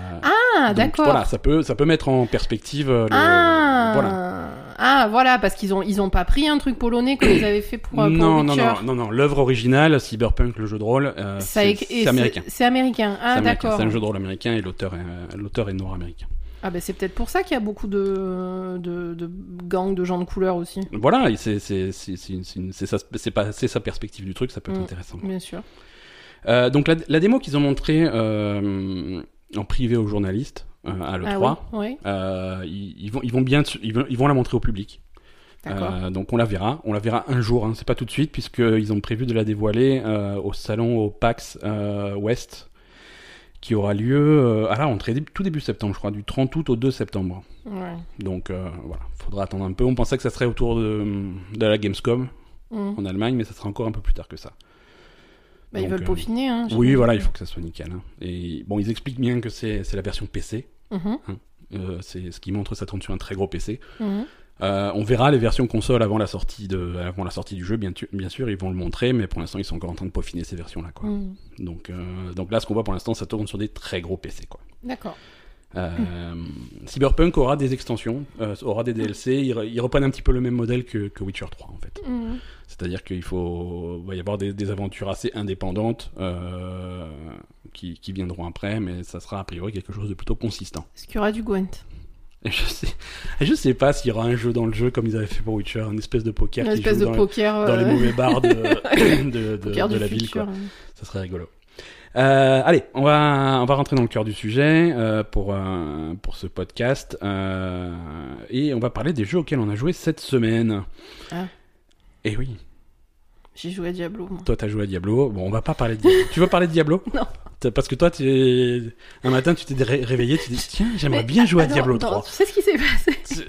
Ah, 0.60 0.74
d'accord. 0.74 1.06
Voilà, 1.06 1.26
ça 1.26 1.38
peut 1.40 1.64
ça 1.64 1.74
peut 1.76 1.86
mettre 1.86 2.10
en 2.10 2.26
perspective 2.28 2.90
euh, 2.92 3.06
le 3.06 3.16
Ah, 3.16 3.92
voilà. 3.96 4.50
ah, 4.78 5.08
voilà, 5.10 5.40
parce 5.40 5.56
qu'ils 5.56 5.74
ont 5.74 5.82
ils 5.82 6.00
ont 6.02 6.10
pas 6.10 6.26
pris 6.26 6.48
un 6.48 6.58
truc 6.60 6.78
polonais 6.78 7.18
comme 7.18 7.30
ils 7.30 7.44
avaient 7.44 7.62
fait 7.62 7.78
pour, 7.80 7.92
pour 7.94 8.04
non, 8.10 8.44
non, 8.44 8.56
non, 8.56 8.82
non, 8.84 8.96
non, 8.96 9.10
l'œuvre 9.12 9.40
originale, 9.40 10.00
Cyberpunk, 10.00 10.58
le 10.58 10.66
jeu 10.68 10.78
de 10.78 10.84
rôle, 10.84 11.14
euh, 11.18 11.40
c'est 11.40 11.62
américain. 12.08 12.42
C'est 12.48 12.64
américain. 12.66 13.18
Ah, 13.20 13.34
C'est 13.34 13.40
américain, 13.40 13.42
d'accord. 13.42 13.74
C'est 13.78 13.84
un 13.84 13.90
jeu 13.90 14.00
de 14.00 14.06
rôle 14.06 14.16
américain 14.18 14.54
et 14.54 14.62
l'auteur 14.62 14.94
est, 14.94 15.36
l'auteur 15.38 15.70
est 15.70 15.74
noir 15.74 15.94
américain. 15.96 16.28
Ah, 16.66 16.70
ben 16.70 16.80
c'est 16.80 16.94
peut-être 16.94 17.16
pour 17.16 17.30
ça 17.30 17.44
qu'il 17.44 17.56
y 17.56 17.58
a 17.58 17.60
beaucoup 17.60 17.88
de, 17.88 18.78
de, 18.78 19.14
de 19.16 19.30
gangs 19.64 19.96
de 19.96 20.06
gens 20.06 20.18
de 20.18 20.24
couleur 20.24 20.56
aussi. 20.56 20.80
Voilà, 20.94 21.30
c'est 21.36 21.60
sa 21.60 22.98
sa 23.68 23.80
perspective 23.80 24.24
du 24.26 24.34
truc, 24.34 24.52
ça 24.52 24.62
peut 24.62 24.72
être 24.72 24.80
Mm. 24.80 24.84
intéressant. 24.84 25.18
Bien 25.22 25.40
sûr. 25.40 25.62
Euh, 26.48 26.70
donc 26.70 26.88
la, 26.88 26.96
la 27.08 27.20
démo 27.20 27.40
qu'ils 27.40 27.56
ont 27.58 27.62
montrée 27.62 28.04
euh, 28.06 29.22
en 29.58 29.66
privé 29.66 29.96
aux 29.98 30.08
journalistes 30.08 30.68
euh, 30.88 30.92
à 31.02 31.18
l'E3, 31.18 31.28
Ah 31.46 31.58
oui, 31.72 31.80
oui. 31.80 31.98
euh, 32.06 32.62
ils, 32.66 32.96
ils 33.06 33.12
vont 33.12 33.22
ils 33.24 33.32
vont 33.32 33.42
bien 33.42 33.64
ils 33.82 33.94
vont, 33.94 34.06
ils 34.10 34.18
vont 34.18 34.28
la 34.28 34.34
montrer 34.34 34.56
au 34.58 34.60
public. 34.60 35.02
Euh, 35.66 36.10
donc 36.10 36.34
on 36.34 36.38
la 36.38 36.44
verra, 36.44 36.82
on 36.84 36.92
la 36.92 37.00
verra 37.00 37.24
un 37.30 37.40
jour, 37.40 37.66
hein, 37.66 37.72
c'est 37.74 37.88
pas 37.88 37.96
tout 37.96 38.04
de 38.04 38.12
suite 38.12 38.32
puisqu'ils 38.34 38.92
ont 38.92 39.00
prévu 39.00 39.26
de 39.26 39.34
la 39.34 39.46
dévoiler 39.46 40.02
euh, 40.06 40.36
au 40.42 40.52
salon 40.52 40.98
au 40.98 41.10
PAX 41.10 41.58
euh, 41.64 42.16
West 42.16 42.70
qui 43.62 43.74
aura 43.76 43.94
lieu 43.94 44.68
à 44.70 44.76
la 44.78 44.84
rentrée 44.86 45.16
tout 45.34 45.42
début 45.42 45.62
septembre 45.62 45.94
je 45.94 46.00
crois, 46.00 46.12
du 46.12 46.26
30 46.26 46.54
août 46.58 46.70
au 46.70 46.76
2 46.76 46.92
septembre. 46.92 47.44
Ouais. 47.66 47.94
Donc 48.20 48.52
voilà, 48.84 49.04
faudra 49.24 49.44
attendre 49.44 49.64
un 49.64 49.72
peu. 49.72 49.86
On 49.86 49.96
pensait 49.96 50.18
que 50.18 50.24
ça 50.24 50.30
serait 50.30 50.46
autour 50.46 50.76
de, 50.76 51.06
de 51.56 51.66
la 51.66 51.78
Gamescom 51.78 52.28
Mm. 52.72 52.94
en 52.98 53.06
Allemagne, 53.06 53.36
mais 53.36 53.44
ça 53.44 53.54
sera 53.54 53.70
encore 53.70 53.86
un 53.86 53.92
peu 53.92 54.02
plus 54.02 54.16
tard 54.16 54.28
que 54.28 54.36
ça. 54.36 54.54
Bah, 55.74 55.82
ils 55.82 55.90
veulent 55.90 56.02
euh, 56.02 56.06
peaufiner. 56.06 56.48
Hein, 56.50 56.68
Oui, 56.72 56.94
voilà, 56.96 57.16
il 57.16 57.22
faut 57.22 57.32
que 57.32 57.40
ça 57.40 57.46
soit 57.46 57.62
nickel. 57.62 57.92
hein. 57.92 58.02
Et 58.22 58.64
bon, 58.68 58.80
ils 58.80 58.90
expliquent 58.90 59.20
bien 59.20 59.42
que 59.42 59.50
c'est 59.50 59.82
la 59.94 60.02
version 60.02 60.26
PC. 60.26 60.68
Mhm, 60.92 61.18
Euh, 61.76 61.98
c'est 62.02 62.30
ce 62.32 62.40
qui 62.40 62.52
montre 62.52 62.76
ça 62.76 62.86
tourne 62.86 63.02
sur 63.02 63.14
un 63.14 63.18
très 63.18 63.34
gros 63.36 63.48
PC. 63.48 63.80
mhm. 64.00 64.26
Euh, 64.62 64.92
on 64.94 65.04
verra 65.04 65.32
les 65.32 65.40
versions 65.40 65.66
console 65.66 66.04
avant 66.04 66.20
la 66.20 66.28
sortie 66.28 66.68
de 66.68 66.98
avant 66.98 67.24
la 67.24 67.32
sortie 67.32 67.56
du 67.56 67.66
jeu, 67.66 67.76
bien, 67.76 67.92
bien 68.14 68.30
sûr, 68.30 68.48
ils 68.52 68.56
vont 68.56 68.70
le 68.70 68.76
montrer, 68.76 69.12
mais 69.12 69.26
pour 69.26 69.42
l'instant 69.42 69.58
ils 69.58 69.66
sont 69.66 69.76
encore 69.76 69.90
en 69.90 69.96
train 69.96 70.06
de 70.06 70.12
peaufiner 70.12 70.44
ces 70.44 70.56
versions-là, 70.56 70.92
quoi. 70.94 71.10
Mm. 71.10 71.36
Donc 71.58 71.90
euh, 71.90 72.34
donc 72.34 72.52
là, 72.52 72.60
ce 72.60 72.68
qu'on 72.68 72.76
voit 72.76 72.84
pour 72.84 72.94
l'instant, 72.94 73.16
ça 73.16 73.26
tourne 73.26 73.48
sur 73.48 73.58
des 73.58 73.68
très 73.68 74.00
gros 74.00 74.16
PC, 74.16 74.46
quoi. 74.46 74.60
D'accord. 74.84 75.18
Euh, 75.76 76.36
Cyberpunk 76.86 77.38
aura 77.38 77.56
des 77.56 77.74
extensions, 77.74 78.26
euh, 78.42 78.56
aura 78.62 78.84
des 78.84 78.94
DLC. 78.94 79.36
Ils, 79.36 79.56
ils 79.72 79.82
reprennent 79.82 80.04
un 80.04 80.10
petit 80.10 80.22
peu 80.22 80.32
le 80.32 80.42
même 80.42 80.54
modèle 80.54 80.86
que, 80.86 81.08
que 81.08 81.24
Witcher 81.24 81.46
3 81.50 81.68
en 81.68 81.78
fait. 81.78 82.02
Mhm. 82.08 82.38
C'est-à-dire 82.68 83.04
qu'il 83.04 83.24
faut 83.24 84.02
va 84.06 84.16
y 84.16 84.20
avoir 84.20 84.38
des, 84.38 84.54
des 84.54 84.72
aventures 84.72 85.10
assez 85.10 85.32
indépendantes 85.34 86.12
euh, 86.20 87.08
qui, 87.74 87.96
qui 88.00 88.12
viendront 88.14 88.46
après, 88.46 88.80
mais 88.80 89.04
ça 89.04 89.20
sera 89.20 89.40
a 89.40 89.44
priori 89.44 89.72
quelque 89.72 89.94
chose 89.94 90.10
de 90.10 90.14
plutôt 90.14 90.36
consistant. 90.36 90.86
Est-ce 90.96 91.06
qu'il 91.06 91.16
y 91.16 91.20
aura 91.20 91.32
du 91.32 91.44
Gwent? 91.44 91.86
Je 92.46 92.52
sais, 92.52 92.88
je 93.40 93.54
sais 93.54 93.74
pas 93.74 93.94
s'il 93.94 94.10
y 94.10 94.12
aura 94.12 94.26
un 94.26 94.36
jeu 94.36 94.52
dans 94.52 94.66
le 94.66 94.74
jeu 94.74 94.92
comme 94.92 95.08
ils 95.08 95.16
avaient 95.16 95.28
fait 95.28 95.42
pour 95.42 95.54
Witcher, 95.54 95.86
une 95.90 96.00
espèce 96.00 96.26
de 96.26 96.32
poker 96.32 96.66
Une 96.66 96.74
qui 96.74 96.80
espèce 96.80 96.96
joue 96.96 97.06
de 97.06 97.06
dans, 97.06 97.16
poker. 97.16 97.66
dans 97.66 97.78
les 97.78 97.86
mauvais 97.86 98.12
bars 98.12 98.42
de, 98.42 98.50
de, 99.32 99.98
la 99.98 100.08
ville. 100.08 100.30
Quoi. 100.30 100.48
Ça 100.94 101.06
serait 101.06 101.22
rigolo. 101.22 101.48
Euh, 102.16 102.62
allez, 102.64 102.84
on 102.94 103.02
va 103.02 103.60
on 103.62 103.66
va 103.66 103.74
rentrer 103.76 103.96
dans 103.96 104.04
le 104.04 104.08
cœur 104.08 104.24
du 104.24 104.34
sujet 104.34 104.94
euh, 104.96 105.24
pour 105.24 105.54
euh, 105.54 106.14
pour 106.22 106.36
ce 106.36 106.46
podcast 106.48 107.18
et 107.22 108.74
on 108.74 108.80
va 108.80 108.90
parler 108.92 109.14
des 109.14 109.26
jeux 109.26 109.40
auxquels 109.40 109.60
on 109.60 109.70
a 109.70 109.76
joué 109.76 109.94
cette 109.94 110.20
semaine. 110.20 110.84
Ah. 111.32 111.46
Et 112.24 112.38
oui, 112.38 112.56
J'ai 113.56 113.72
joué 113.72 113.90
à 113.90 113.92
Diablo. 113.92 114.28
moi. 114.30 114.40
toi 114.46 114.56
t'as 114.56 114.68
joué 114.68 114.84
à 114.84 114.86
Diablo. 114.86 115.30
Bon, 115.30 115.48
on 115.48 115.50
va 115.50 115.62
pas 115.64 115.74
parler 115.74 115.96
de 115.96 116.02
Diablo. 116.02 116.20
tu 116.32 116.40
veux 116.40 116.48
parler 116.48 116.68
de 116.68 116.72
Diablo 116.72 117.04
Non. 117.14 117.26
Parce 117.74 117.88
que 117.88 117.96
toi, 117.96 118.12
un 119.24 119.30
matin, 119.30 119.56
tu 119.56 119.64
t'es 119.66 119.82
ré- 119.84 120.04
réveillé, 120.04 120.38
tu 120.38 120.50
t'es 120.50 120.56
dit 120.56 120.68
tiens, 120.70 120.92
j'aimerais 120.98 121.24
bien 121.24 121.46
jouer 121.46 121.64
à 121.64 121.66
Diablo 121.66 121.94
non, 121.94 122.00
3. 122.00 122.24
Tu 122.24 122.30
sais 122.32 122.46
ce 122.46 122.54
qui 122.54 122.62
s'est 122.62 122.78
passé? 122.78 123.46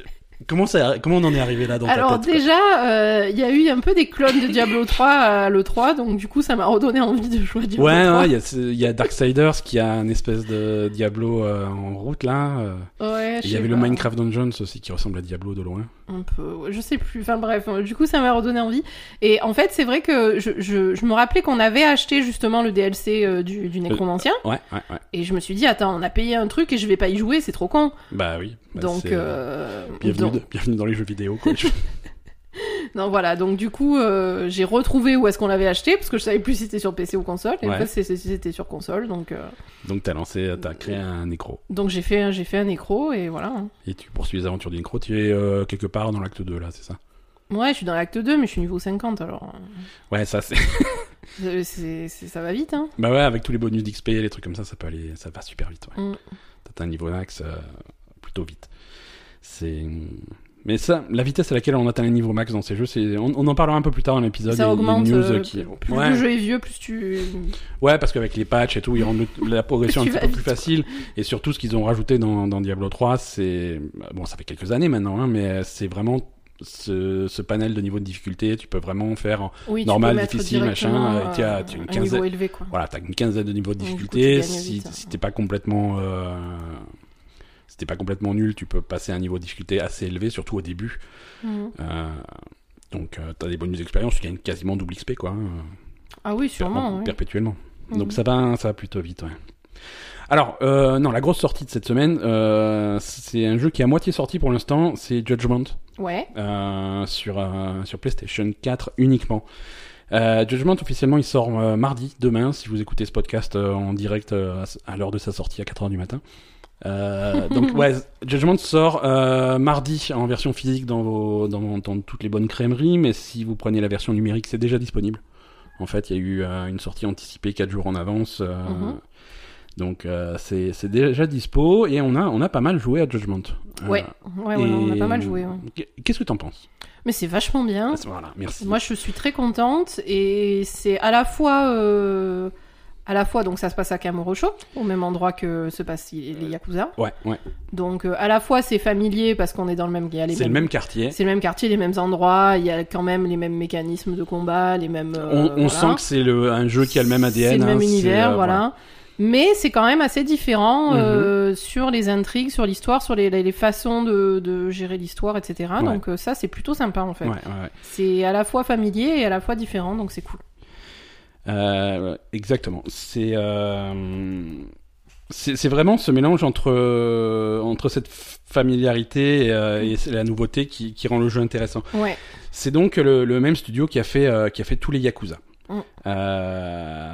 Comment, 0.47 0.67
ça, 0.67 0.97
comment 1.01 1.17
on 1.19 1.25
en 1.25 1.33
est 1.33 1.39
arrivé 1.41 1.67
là 1.67 1.79
dans 1.79 1.87
Alors 1.87 2.11
ta 2.11 2.19
tête 2.19 2.25
quoi 2.27 2.35
déjà, 2.41 2.85
euh, 2.87 3.29
il 3.31 3.39
y 3.39 3.45
a 3.45 3.51
eu 3.51 3.69
un 3.69 3.81
peu 3.81 3.95
des 3.95 4.07
clones 4.09 4.41
de 4.41 4.49
Diablo 4.49 4.85
3 4.85 5.07
à 5.09 5.49
l'E3, 5.51 5.97
donc 5.97 6.17
du 6.17 6.27
coup 6.29 6.43
ça 6.43 6.57
m'a 6.57 6.67
redonné 6.67 7.01
envie 7.01 7.29
de 7.29 7.45
jouer 7.45 7.63
à 7.63 7.67
Diablo 7.67 7.87
Ouais, 7.87 8.05
3. 8.05 8.19
ouais, 8.21 8.27
il 8.29 8.75
y 8.75 8.85
a, 8.87 8.91
y 8.91 8.95
Darksiders 8.95 9.63
qui 9.63 9.79
a 9.79 9.93
un 9.93 10.09
espèce 10.09 10.45
de 10.45 10.91
Diablo 10.93 11.45
euh, 11.45 11.67
en 11.67 11.95
route 11.95 12.25
là. 12.25 12.59
euh. 12.59 12.75
Ouais, 13.01 13.41
Il 13.45 13.51
y 13.51 13.57
avait 13.57 13.69
le. 13.69 13.77
Minecraft 13.77 14.17
Dungeons 14.19 14.51
aussi 14.61 14.81
qui 14.81 14.93
ressemble 14.93 15.19
à 15.19 15.23
Diablo 15.23 15.55
de 15.55 15.63
loin. 15.63 15.87
Un 16.09 16.23
peu, 16.37 16.71
je 16.71 16.81
sais 16.81 16.99
plus. 16.99 17.21
Enfin 17.23 17.39
bref, 17.39 17.69
du 17.83 17.95
coup 17.95 18.05
ça 18.07 18.21
m'a 18.21 18.33
redonné 18.33 18.61
envie. 18.61 18.83
Et 19.23 19.41
en 19.41 19.55
fait 19.55 19.69
c'est 19.71 19.85
vrai 19.85 20.01
que 20.01 20.39
je, 20.41 20.51
je, 20.59 20.95
je 20.95 21.07
me 21.07 21.15
rappelais 21.15 21.43
qu'on 21.43 21.61
avait 21.61 21.85
acheté 21.85 22.23
justement 22.23 22.63
le 22.63 22.73
DLC 22.73 23.25
euh, 23.25 23.43
du, 23.43 23.69
du 23.69 23.81
Ouais, 23.81 23.91
ouais, 24.45 24.59
ouais. 24.73 24.81
et 25.13 25.23
je 25.23 25.33
me 25.33 25.41
suis 25.41 25.55
dit 25.55 25.67
attends 25.67 25.97
on 25.97 26.03
a 26.03 26.11
payé 26.11 26.35
un 26.37 26.47
truc 26.49 26.73
et 26.73 26.79
je 26.79 26.87
vais 26.87 26.97
pas 26.97 27.09
y 27.09 27.17
jouer, 27.17 27.41
c'est 27.41 27.53
trop 27.53 27.69
con. 27.69 27.93
Bah 28.13 28.37
oui. 28.39 28.57
Bah, 28.75 28.81
donc 28.81 29.03
c'est- 29.03 29.09
euh, 29.13 29.87
Bienvenue, 30.01 30.21
donc- 30.23 30.33
de- 30.35 30.43
bienvenue 30.51 30.77
dans 30.77 30.85
les 30.87 30.95
jeux 30.95 31.05
vidéo 31.05 31.39
non 32.95 33.09
voilà 33.09 33.35
donc 33.35 33.57
du 33.57 33.69
coup 33.71 33.99
euh, 33.99 34.49
j'ai 34.49 34.63
retrouvé 34.63 35.17
où 35.17 35.27
est-ce 35.27 35.39
qu'on 35.39 35.49
l'avait 35.49 35.67
acheté 35.67 35.97
parce 35.97 36.09
que 36.09 36.19
je 36.19 36.23
savais 36.23 36.39
plus 36.39 36.55
si 36.55 36.65
c'était 36.65 36.79
sur 36.79 36.95
PC 36.95 37.17
ou 37.17 37.23
console. 37.23 37.57
Et 37.63 37.67
Ouais. 37.69 37.75
en 37.75 37.87
fait 37.87 38.03
c'était 38.05 38.53
sur 38.53 38.69
console 38.69 39.09
donc 39.09 39.33
euh, 39.33 39.49
Donc 39.89 40.05
t'as 40.05 40.15
lancé, 40.15 40.55
t'as 40.61 40.75
créé 40.75 40.95
un 40.97 41.27
nécro. 41.27 41.61
donc 41.71 41.89
j'ai 41.89 42.03
fait 42.03 42.21
un- 42.23 42.31
j'ai 42.31 42.45
fait 42.45 42.59
un 42.59 42.69
écro 42.69 43.13
et 43.13 43.29
voilà. 43.29 43.49
hein. 43.49 43.69
Et 43.89 43.95
tu 43.95 44.11
poursuis 44.13 44.39
les 44.39 44.47
aventures 44.47 44.71
du 44.71 44.77
nécro. 44.77 44.99
Tu 45.01 45.19
es 45.27 45.33
euh, 45.33 45.65
quelque 45.65 45.87
part 45.89 46.13
dans 46.13 46.21
l'acte 46.21 46.43
2 46.43 46.59
là, 46.59 46.69
c'est 46.71 46.85
ça? 46.85 46.99
Ouais 47.51 47.71
je 47.71 47.79
suis 47.79 47.87
dans 47.87 47.95
l'acte 47.95 48.19
2 48.19 48.37
mais 48.39 48.47
je 48.47 48.53
suis 48.53 48.61
niveau 48.61 48.79
50 48.79 49.21
alors 49.21 49.43
euh, 49.55 50.17
Ouais, 50.17 50.25
ça 50.25 50.41
c'est. 50.43 52.09
ça 52.09 52.41
va 52.43 52.53
vite 52.53 52.73
hein. 52.75 52.89
bah 52.99 53.11
ouais, 53.11 53.19
avec 53.21 53.43
tous 53.43 53.51
les 53.53 53.59
bonus 53.59 53.83
d'XP, 53.83 54.09
les 54.09 54.31
trucs 54.31 54.45
comme 54.45 54.55
ça, 54.55 54.65
ça 54.65 54.77
peut 54.77 54.87
aller, 54.87 55.13
ça 55.17 55.31
va 55.31 55.43
super 55.43 55.69
vite. 55.71 55.89
Ouais. 55.97 56.03
Mm. 56.05 56.17
T'as 56.75 56.85
un 56.85 56.87
niveau 56.87 57.09
max 57.11 57.41
euh, 57.45 57.55
plutôt 58.35 58.45
vite. 58.47 58.69
C'est. 59.41 59.85
Mais 60.67 60.79
ça, 60.79 61.05
la 61.11 61.23
vitesse 61.23 61.53
à 61.53 61.55
laquelle 61.55 61.77
on 61.77 61.87
atteint 61.87 62.03
les 62.03 62.11
niveaux 62.11 62.33
max 62.33 62.51
dans 62.53 62.63
ces 62.63 62.75
jeux, 62.75 62.87
c'est. 62.87 63.19
On, 63.19 63.33
on 63.37 63.47
en 63.47 63.55
parlera 63.55 63.77
un 63.77 63.83
peu 63.83 63.91
plus 63.91 64.03
tard 64.03 64.15
dans 64.15 64.23
l'épisode. 64.23 64.55
Ça 64.55 64.71
augmente. 64.73 65.07
news 65.07 65.15
euh, 65.15 65.41
qui. 65.41 65.63
plus 65.63 65.93
Ouais. 65.93 66.11
le 66.11 66.17
jeu 66.17 66.33
est 66.33 66.37
vieux, 66.39 66.59
plus 66.59 66.79
tu. 66.79 67.19
Ouais, 67.83 67.99
parce 67.99 68.13
qu'avec 68.13 68.35
les 68.35 68.47
patchs 68.47 68.79
et 68.79 68.81
tout, 68.81 68.97
ils 68.97 69.05
rendent 69.05 69.27
le- 69.43 69.49
la 69.51 69.63
progression 69.63 70.01
un 70.03 70.07
petit 70.07 70.19
peu 70.19 70.29
plus 70.29 70.43
facile. 70.43 70.85
Et 71.19 71.23
surtout, 71.23 71.53
ce 71.53 71.59
qu'ils 71.59 71.77
ont 71.77 71.85
rajouté 71.85 72.19
dans, 72.19 72.49
dans 72.49 72.61
Diablo 72.63 72.89
3, 72.89 73.19
c'est 73.19 73.81
bon, 74.15 74.25
ça 74.25 74.37
fait 74.39 74.45
quelques 74.45 74.73
années 74.73 74.89
maintenant, 74.89 75.21
hein, 75.21 75.27
mais 75.27 75.63
c'est 75.65 75.87
vraiment 75.87 76.17
ce, 76.63 77.27
ce 77.29 77.43
panel 77.43 77.75
de 77.75 77.81
niveau 77.83 77.99
de 77.99 78.05
difficulté. 78.05 78.57
Tu 78.57 78.67
peux 78.67 78.79
vraiment 78.79 79.15
faire, 79.17 79.51
Oui, 79.69 79.85
Normal, 79.85 80.17
difficile, 80.27 80.65
machin, 80.65 80.95
as- 80.95 81.17
euh, 81.17 81.33
tu 81.35 81.43
as 81.43 81.77
une 81.77 81.83
un 81.83 81.87
quinzaine- 81.87 82.03
niveau 82.05 82.25
élevé, 82.25 82.49
quoi. 82.49 82.67
voilà, 82.71 82.89
t'as 82.89 83.01
une 83.01 83.15
quinzaine 83.15 83.45
de 83.45 83.53
niveaux 83.53 83.75
de 83.75 83.81
coup, 83.81 83.85
difficulté. 83.85 84.41
si 84.41 84.75
vite, 84.75 84.89
si 84.91 85.05
hein. 85.05 85.09
t'es 85.11 85.19
pas 85.19 85.31
complètement 85.31 85.99
euh, 85.99 86.35
si 87.67 87.77
t'es 87.77 87.87
pas 87.87 87.97
complètement 87.97 88.35
nul, 88.35 88.55
tu 88.55 88.67
peux 88.67 88.81
passer 88.83 89.13
à 89.13 89.15
un 89.15 89.19
niveau 89.19 89.39
de 89.39 89.43
difficulté 89.43 89.81
assez 89.81 90.07
élevé, 90.07 90.31
surtout 90.31 90.57
au 90.57 90.63
début. 90.63 90.99
Mhm. 91.43 91.71
Euh, 91.81 92.09
donc, 92.93 93.19
euh, 93.19 93.33
t'as 93.39 93.49
des 93.49 93.57
bonus 93.57 93.79
d'expérience, 93.79 94.15
tu 94.17 94.23
gagnes 94.23 94.37
quasiment 94.39 94.77
double 94.77 94.95
XP, 94.95 95.15
quoi. 95.15 95.31
hein, 95.31 95.65
Ah 96.25 96.35
oui, 96.35 96.49
sûrement. 96.49 97.03
perpétuellement. 97.03 97.57
Mhm. 97.91 97.99
Donc 97.99 98.13
ça 98.13 98.23
va, 98.23 98.57
ça 98.57 98.69
va 98.69 98.75
plutôt 98.75 99.01
vite, 99.01 99.23
ouais. 99.23 99.31
Alors, 100.31 100.57
euh, 100.63 100.99
non, 100.99 101.11
la 101.11 101.21
grosse 101.21 101.39
sortie 101.39 101.65
de 101.65 101.71
cette 101.71 101.85
semaine, 101.87 102.17
c'est 103.01 103.47
un 103.47 103.59
jeu 103.59 103.71
qui 103.71 103.83
est 103.83 103.85
à 103.85 103.89
moitié 103.89 104.13
sorti 104.13 104.39
pour 104.39 104.51
l'instant, 104.53 104.95
c'est 104.97 105.27
Judgment 105.27 105.65
Ouais. 105.99 106.27
sur 107.07 107.47
sur 107.85 107.99
PlayStation 107.99 108.51
4 108.63 108.93
uniquement. 108.97 109.45
Euh, 110.13 110.45
Judgment 110.47 110.77
officiellement 110.81 111.17
il 111.17 111.25
sort 111.25 111.59
euh, 111.59 111.77
mardi 111.77 112.15
demain 112.21 112.53
si 112.53 112.69
vous 112.69 112.81
écoutez 112.81 113.07
ce 113.07 113.11
podcast 113.11 113.57
euh, 113.57 113.73
en 113.73 113.95
direct 113.95 114.35
à 114.87 114.97
l'heure 114.99 115.11
de 115.11 115.17
sa 115.19 115.33
sortie 115.33 115.61
à 115.63 115.65
4h 115.65 115.89
du 115.89 115.97
matin. 115.97 116.21
Euh, 116.87 117.49
donc 117.49 117.75
ouais, 117.77 117.95
Judgment 118.27 118.57
sort 118.59 119.05
euh, 119.05 119.59
mardi 119.59 120.11
en 120.15 120.27
version 120.27 120.53
physique 120.53 120.87
dans, 120.87 121.03
vos, 121.03 121.49
dans, 121.49 121.79
dans 121.79 122.01
toutes 122.01 122.23
les 122.23 122.29
bonnes 122.29 122.49
crèmeries, 122.49 122.99
mais 122.99 123.13
si 123.13 123.45
vous 123.45 123.57
prenez 123.57 123.81
la 123.81 123.89
version 123.89 124.13
numérique, 124.13 124.47
c'est 124.47 124.59
déjà 124.59 124.79
disponible. 124.79 125.21
En 125.81 125.87
fait, 125.87 126.11
il 126.11 126.17
y 126.17 126.19
a 126.19 126.23
eu 126.23 126.43
euh, 126.43 126.67
une 126.67 126.79
sortie 126.79 127.07
anticipée 127.07 127.53
4 127.53 127.71
jours 127.71 127.87
en 127.87 127.95
avance. 127.95 128.41
Mhm. 128.41 128.95
Donc 129.77 130.07
c'est 130.39 130.87
déjà 130.89 131.27
dispo 131.27 131.87
et 131.89 132.01
on 132.01 132.15
a, 132.15 132.27
on 132.29 132.41
a 132.41 132.49
pas 132.49 132.61
mal 132.61 132.79
joué 132.79 133.01
à 133.01 133.09
Judgment. 133.09 133.43
Ouais. 133.89 134.05
Ouais, 134.37 134.55
ouais, 134.55 134.57
on 134.57 134.93
a 134.93 134.97
pas 134.97 135.09
mal 135.09 135.21
joué. 135.21 135.45
ouais. 135.45 135.89
Qu'est-ce 136.05 136.21
que 136.21 136.25
t'en 136.25 136.37
penses? 136.37 136.69
Mais 137.05 137.11
c'est 137.13 137.27
vachement 137.27 137.65
bien. 137.65 137.95
Voilà, 138.07 138.33
merci. 138.37 138.67
Moi, 138.67 138.79
je 138.79 138.95
suis 138.95 139.13
très 139.13 139.33
contente 139.33 140.01
et 140.07 140.63
c'est 140.65 140.99
à 141.01 141.11
la 141.11 141.25
fois. 141.25 141.71
euh, 141.75 142.51
À 143.07 143.13
la 143.13 143.27
fois, 143.27 143.43
donc 143.43 143.59
ça 143.59 143.69
se 143.69 143.75
passe 143.75 143.93
à 143.93 143.99
Kamurocho, 143.99 144.47
au 144.77 144.83
même 144.83 145.03
endroit 145.03 145.33
que 145.33 145.69
se 145.69 145.83
passent 145.83 146.11
les 146.13 146.33
Yakuza. 146.49 146.91
Ouais, 146.97 147.13
ouais. 147.27 147.39
Donc 147.75 148.07
euh, 148.07 148.15
à 148.19 148.29
la 148.29 148.41
fois 148.41 148.63
c'est 148.63 148.79
familier 148.79 149.35
parce 149.35 149.53
qu'on 149.53 149.69
est 149.69 149.77
dans 149.77 149.87
le 149.87 149.93
même, 149.93 150.09
C'est 150.11 150.45
le 150.45 150.49
même 150.51 150.69
quartier. 150.69 151.11
c'est 151.11 151.23
le 151.25 151.29
même 151.29 151.41
quartier, 151.41 151.69
les 151.69 151.77
mêmes 151.77 151.93
endroits, 151.99 152.55
il 152.57 152.65
y 152.65 152.71
a 152.71 152.83
quand 152.85 153.03
même 153.03 153.27
les 153.27 153.37
mêmes 153.37 153.55
mécanismes 153.57 154.15
de 154.17 154.23
combat, 154.25 154.79
les 154.79 154.89
mêmes. 154.89 155.13
euh, 155.19 155.31
on 155.33 155.63
on 155.65 155.67
voilà. 155.67 155.69
sent 155.69 155.95
que 155.97 156.01
c'est 156.01 156.23
le, 156.23 156.51
un 156.51 156.67
jeu 156.67 156.87
qui 156.87 156.99
a 156.99 157.03
le 157.03 157.11
même 157.11 157.25
ADN. 157.25 157.53
C'est 157.53 157.59
le 157.59 157.65
même 157.67 157.77
hein, 157.79 157.83
univers, 157.83 158.31
euh, 158.31 158.35
voilà. 158.37 158.73
Mais 159.19 159.49
c'est 159.55 159.71
quand 159.71 159.85
même 159.87 160.01
assez 160.01 160.25
différent 160.25 160.95
Mhm. 160.95 161.55
sur 161.55 161.91
les 161.91 162.09
intrigues, 162.09 162.51
sur 162.51 162.65
l'histoire, 162.67 163.01
sur 163.03 163.15
les, 163.15 163.29
les, 163.31 163.43
les 163.45 163.53
façons 163.53 164.03
de, 164.03 164.41
de 164.43 164.71
gérer 164.71 164.97
l'histoire, 164.99 165.37
etc. 165.37 165.73
Ouais. 165.77 165.85
Donc 165.85 166.07
ça, 166.17 166.35
c'est 166.35 166.49
plutôt 166.49 166.75
sympa 166.75 167.03
en 167.03 167.15
fait. 167.15 167.27
Ouais, 167.27 167.31
ouais. 167.33 167.71
C'est 167.83 168.25
à 168.25 168.33
la 168.33 168.43
fois 168.45 168.65
familier 168.65 169.13
et 169.19 169.25
à 169.27 169.29
la 169.29 169.41
fois 169.41 169.55
différent, 169.57 169.95
donc 169.95 170.11
c'est 170.11 170.23
cool. 170.23 170.41
Euh, 171.49 172.17
exactement. 172.33 172.83
C'est 172.87 173.33
euh, 173.35 174.45
c'est 175.31 175.69
vraiment 175.69 175.97
ce 175.99 176.11
mélange 176.11 176.45
entre 176.45 176.71
euh, 176.71 177.61
entre 177.63 177.89
cette 177.89 178.09
familiarité 178.09 179.47
et, 179.47 179.53
euh, 179.53 179.83
et 179.83 179.97
la 180.11 180.23
nouveauté 180.23 180.67
qui, 180.67 180.95
qui 180.95 181.09
rend 181.09 181.19
le 181.19 181.29
jeu 181.29 181.41
intéressant. 181.41 181.83
Ouais. 181.95 182.17
C'est 182.51 182.71
donc 182.71 182.97
le, 182.97 183.25
le 183.25 183.41
même 183.41 183.57
studio 183.57 183.87
qui 183.87 183.99
a 183.99 184.05
fait 184.05 184.27
euh, 184.27 184.49
qui 184.49 184.63
a 184.63 184.65
fait 184.65 184.77
tous 184.77 184.91
les 184.91 185.01
Yakuza. 185.01 185.39
Mm. 185.69 185.81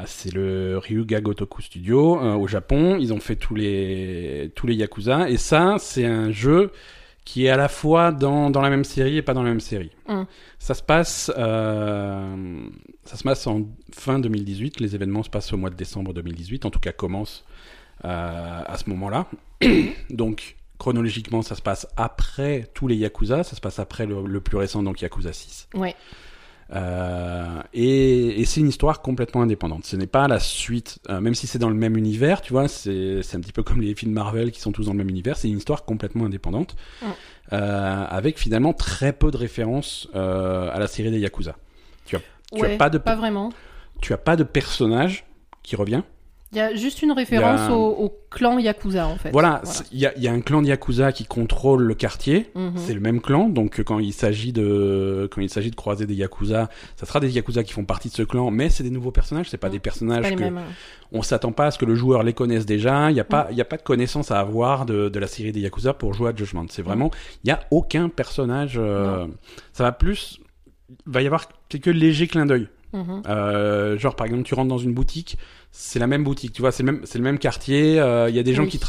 C'est 0.07 0.35
le 0.35 0.79
Ryuga 0.79 1.21
Gotoku 1.21 1.63
Studio 1.63 2.19
au 2.19 2.49
Japon. 2.49 2.99
Ils 3.01 3.13
ont 3.13 3.21
fait 3.21 3.37
tous 3.37 3.55
les 3.55 4.51
tous 4.57 4.67
les 4.67 4.75
Yakuza 4.75 5.31
et 5.31 5.37
ça 5.37 5.77
c'est 5.79 6.05
un 6.05 6.33
jeu 6.33 6.73
qui 7.25 7.47
est 7.47 7.51
à 7.51 7.57
la 7.57 7.69
fois 7.69 8.13
dans, 8.13 8.51
dans 8.51 8.61
la 8.61 8.71
même 8.71 8.85
série 8.85 9.19
et 9.19 9.23
pas 9.23 9.35
dans 9.35 9.43
la 9.43 9.51
même 9.51 9.61
série. 9.61 9.91
Mm. 10.09 10.23
Ça 10.59 10.75
se 10.75 10.83
passe 10.83 11.31
euh, 11.37 12.61
ça 13.05 13.17
se 13.17 13.23
passe 13.23 13.47
en 13.47 13.63
fin 13.93 14.19
2018. 14.19 14.81
Les 14.81 14.95
événements 14.95 15.23
se 15.23 15.31
passent 15.31 15.53
au 15.53 15.57
mois 15.57 15.71
de 15.71 15.77
décembre 15.77 16.13
2018. 16.13 16.65
En 16.65 16.71
tout 16.71 16.81
cas 16.81 16.93
commencent 16.93 17.45
euh, 18.05 18.63
à 18.67 18.77
ce 18.77 18.89
moment-là. 18.91 19.27
donc 20.11 20.57
chronologiquement 20.79 21.43
ça 21.43 21.55
se 21.55 21.63
passe 21.63 21.87
après 21.97 22.69
tous 22.75 22.89
les 22.89 22.97
Yakuza. 22.97 23.45
Ça 23.45 23.55
se 23.55 23.61
passe 23.61 23.79
après 23.79 24.07
le, 24.07 24.27
le 24.27 24.41
plus 24.41 24.57
récent 24.57 24.83
donc 24.83 25.01
Yakuza 25.03 25.33
6. 25.33 25.69
Ouais. 25.75 25.95
Euh, 26.73 27.63
et, 27.75 28.41
et 28.41 28.45
c'est 28.45 28.61
une 28.61 28.69
histoire 28.69 29.03
complètement 29.03 29.43
indépendante. 29.43 29.85
Ce 29.85 29.97
n'est 29.97 30.07
pas 30.07 30.29
la 30.29 30.39
suite, 30.39 31.01
euh, 31.09 31.21
même 31.21 31.35
si 31.35 31.47
c'est 31.47 31.59
dans 31.59 31.69
le 31.69 31.75
même 31.75 31.97
univers, 31.97 32.41
tu 32.43 32.53
vois, 32.53 32.69
c'est 32.69 33.21
un 33.35 33.41
petit 33.41 33.53
peu 33.53 33.63
comme 33.63 33.81
les 33.81 33.95
films 33.95 34.13
Marvel 34.13 34.53
qui 34.53 34.61
sont 34.61 34.73
tous 34.73 34.87
dans 34.87 34.93
le 34.93 34.99
même 34.99 35.09
univers. 35.09 35.37
C'est 35.37 35.49
une 35.49 35.59
histoire 35.59 35.85
complètement 35.85 36.27
indépendante, 36.27 36.77
euh, 37.53 38.05
avec 38.09 38.39
finalement 38.39 38.73
très 38.73 39.13
peu 39.13 39.31
de 39.31 39.37
références 39.37 40.09
à 40.15 40.79
la 40.79 40.87
série 40.87 41.11
des 41.11 41.19
Yakuza. 41.19 41.57
Tu 42.07 42.17
as, 42.17 42.21
tu 42.53 42.61
ouais, 42.63 42.75
as 42.75 42.77
pas 42.77 42.91
de, 42.91 42.99
Pas 42.99 43.17
vraiment. 43.17 43.53
tu 44.01 44.13
as 44.13 44.19
pas 44.19 44.37
de 44.37 44.45
personnage 44.45 45.25
qui 45.63 45.77
revient. 45.77 46.03
Il 46.53 46.59
y 46.59 46.61
a 46.61 46.75
juste 46.75 47.03
une 47.03 47.13
référence 47.13 47.61
Il 47.69 47.73
a- 47.73 47.77
au, 47.77 47.91
au 48.07 48.13
clan 48.29 48.59
Yakuza 48.59 49.07
en 49.07 49.15
fait. 49.15 49.31
Voilà, 49.31 49.63
il 49.93 49.99
y 50.01 50.07
a, 50.07 50.13
il 50.17 50.23
y 50.25 50.27
a 50.27 50.33
un 50.33 50.41
clan 50.41 50.63
de 50.63 50.67
Yakuza 50.67 51.13
qui 51.13 51.25
contrôle 51.25 51.85
le 51.85 51.95
quartier. 51.95 52.51
Mhm. 52.57 52.73
C'est 52.77 52.93
le 52.95 52.99
même 52.99 53.21
clan, 53.21 53.49
donc 53.49 53.79
euh, 53.79 53.85
quand 53.85 54.01
il 54.01 54.13
s'agit 54.13 54.53
de 54.53 55.29
quand 55.33 55.41
il 55.41 55.49
s'agit 55.49 55.71
de 55.71 55.77
croiser 55.77 56.07
des 56.07 56.15
yakuza, 56.15 56.69
ça 56.97 57.07
sera 57.07 57.21
des 57.21 57.31
yakuza 57.31 57.63
qui 57.63 57.73
font 57.73 57.85
partie 57.85 58.09
de 58.09 58.15
ce 58.15 58.23
clan, 58.23 58.51
mais 58.51 58.69
c'est 58.69 58.83
des 58.83 58.91
nouveaux 58.91 59.13
personnages, 59.13 59.49
c'est 59.49 59.59
pas 59.59 59.69
Mm. 59.69 59.73
des 59.73 59.79
personnages 59.79 60.23
pas 60.23 60.31
que 60.33 60.41
mêmes. 60.41 60.61
on 61.13 61.23
s'attend 61.23 61.53
pas 61.53 61.67
à 61.67 61.71
ce 61.71 61.79
que 61.79 61.85
le 61.85 61.95
joueur 61.95 62.25
les 62.25 62.33
connaisse 62.33 62.67
déjà. 62.67 63.11
Il 63.13 63.17
y 63.17 63.21
a 63.21 63.25
pas 63.25 63.47
il 63.53 63.61
a 63.61 63.65
pas 63.65 63.77
de 63.77 63.83
connaissance 63.83 64.33
à 64.33 64.41
avoir 64.41 64.87
de, 64.87 65.09
de 65.09 65.19
la 65.21 65.29
série 65.29 65.53
des 65.53 65.61
yakuza 65.61 65.95
pour 65.95 66.15
jouer 66.15 66.31
à 66.31 66.35
Judgment. 66.37 66.67
C'est 66.69 66.83
vraiment 66.83 67.13
il 67.45 67.49
y 67.49 67.53
a 67.53 67.61
aucun 67.71 68.09
personnage. 68.09 68.75
euh, 68.77 69.27
ça 69.73 69.85
va 69.85 69.93
plus 69.93 70.41
va 71.07 71.23
y 71.23 71.27
avoir 71.27 71.47
quelques 71.69 71.87
légers 71.87 72.27
clins 72.27 72.47
d'œil. 72.47 72.67
Mhm. 72.93 73.23
Euh, 73.29 73.99
genre 73.99 74.17
par 74.17 74.27
exemple 74.27 74.43
tu 74.43 74.55
rentres 74.55 74.69
dans 74.69 74.79
une 74.79 74.93
boutique, 74.95 75.39
c'est 75.71 75.99
la 75.99 76.07
même 76.07 76.25
boutique, 76.25 76.53
tu 76.53 76.61
vois, 76.63 76.73
c'est 76.73 76.83
le 76.83 76.93
même 76.93 77.01
c'est 77.05 77.19
le 77.19 77.25
même 77.25 77.39
quartier. 77.39 78.01
euh, 78.01 78.29
Il 78.29 78.35
y 78.35 78.39
a 78.39 78.43
des 78.43 78.55
gens 78.55 78.65
Oui. 78.65 78.69
qui 78.71 78.81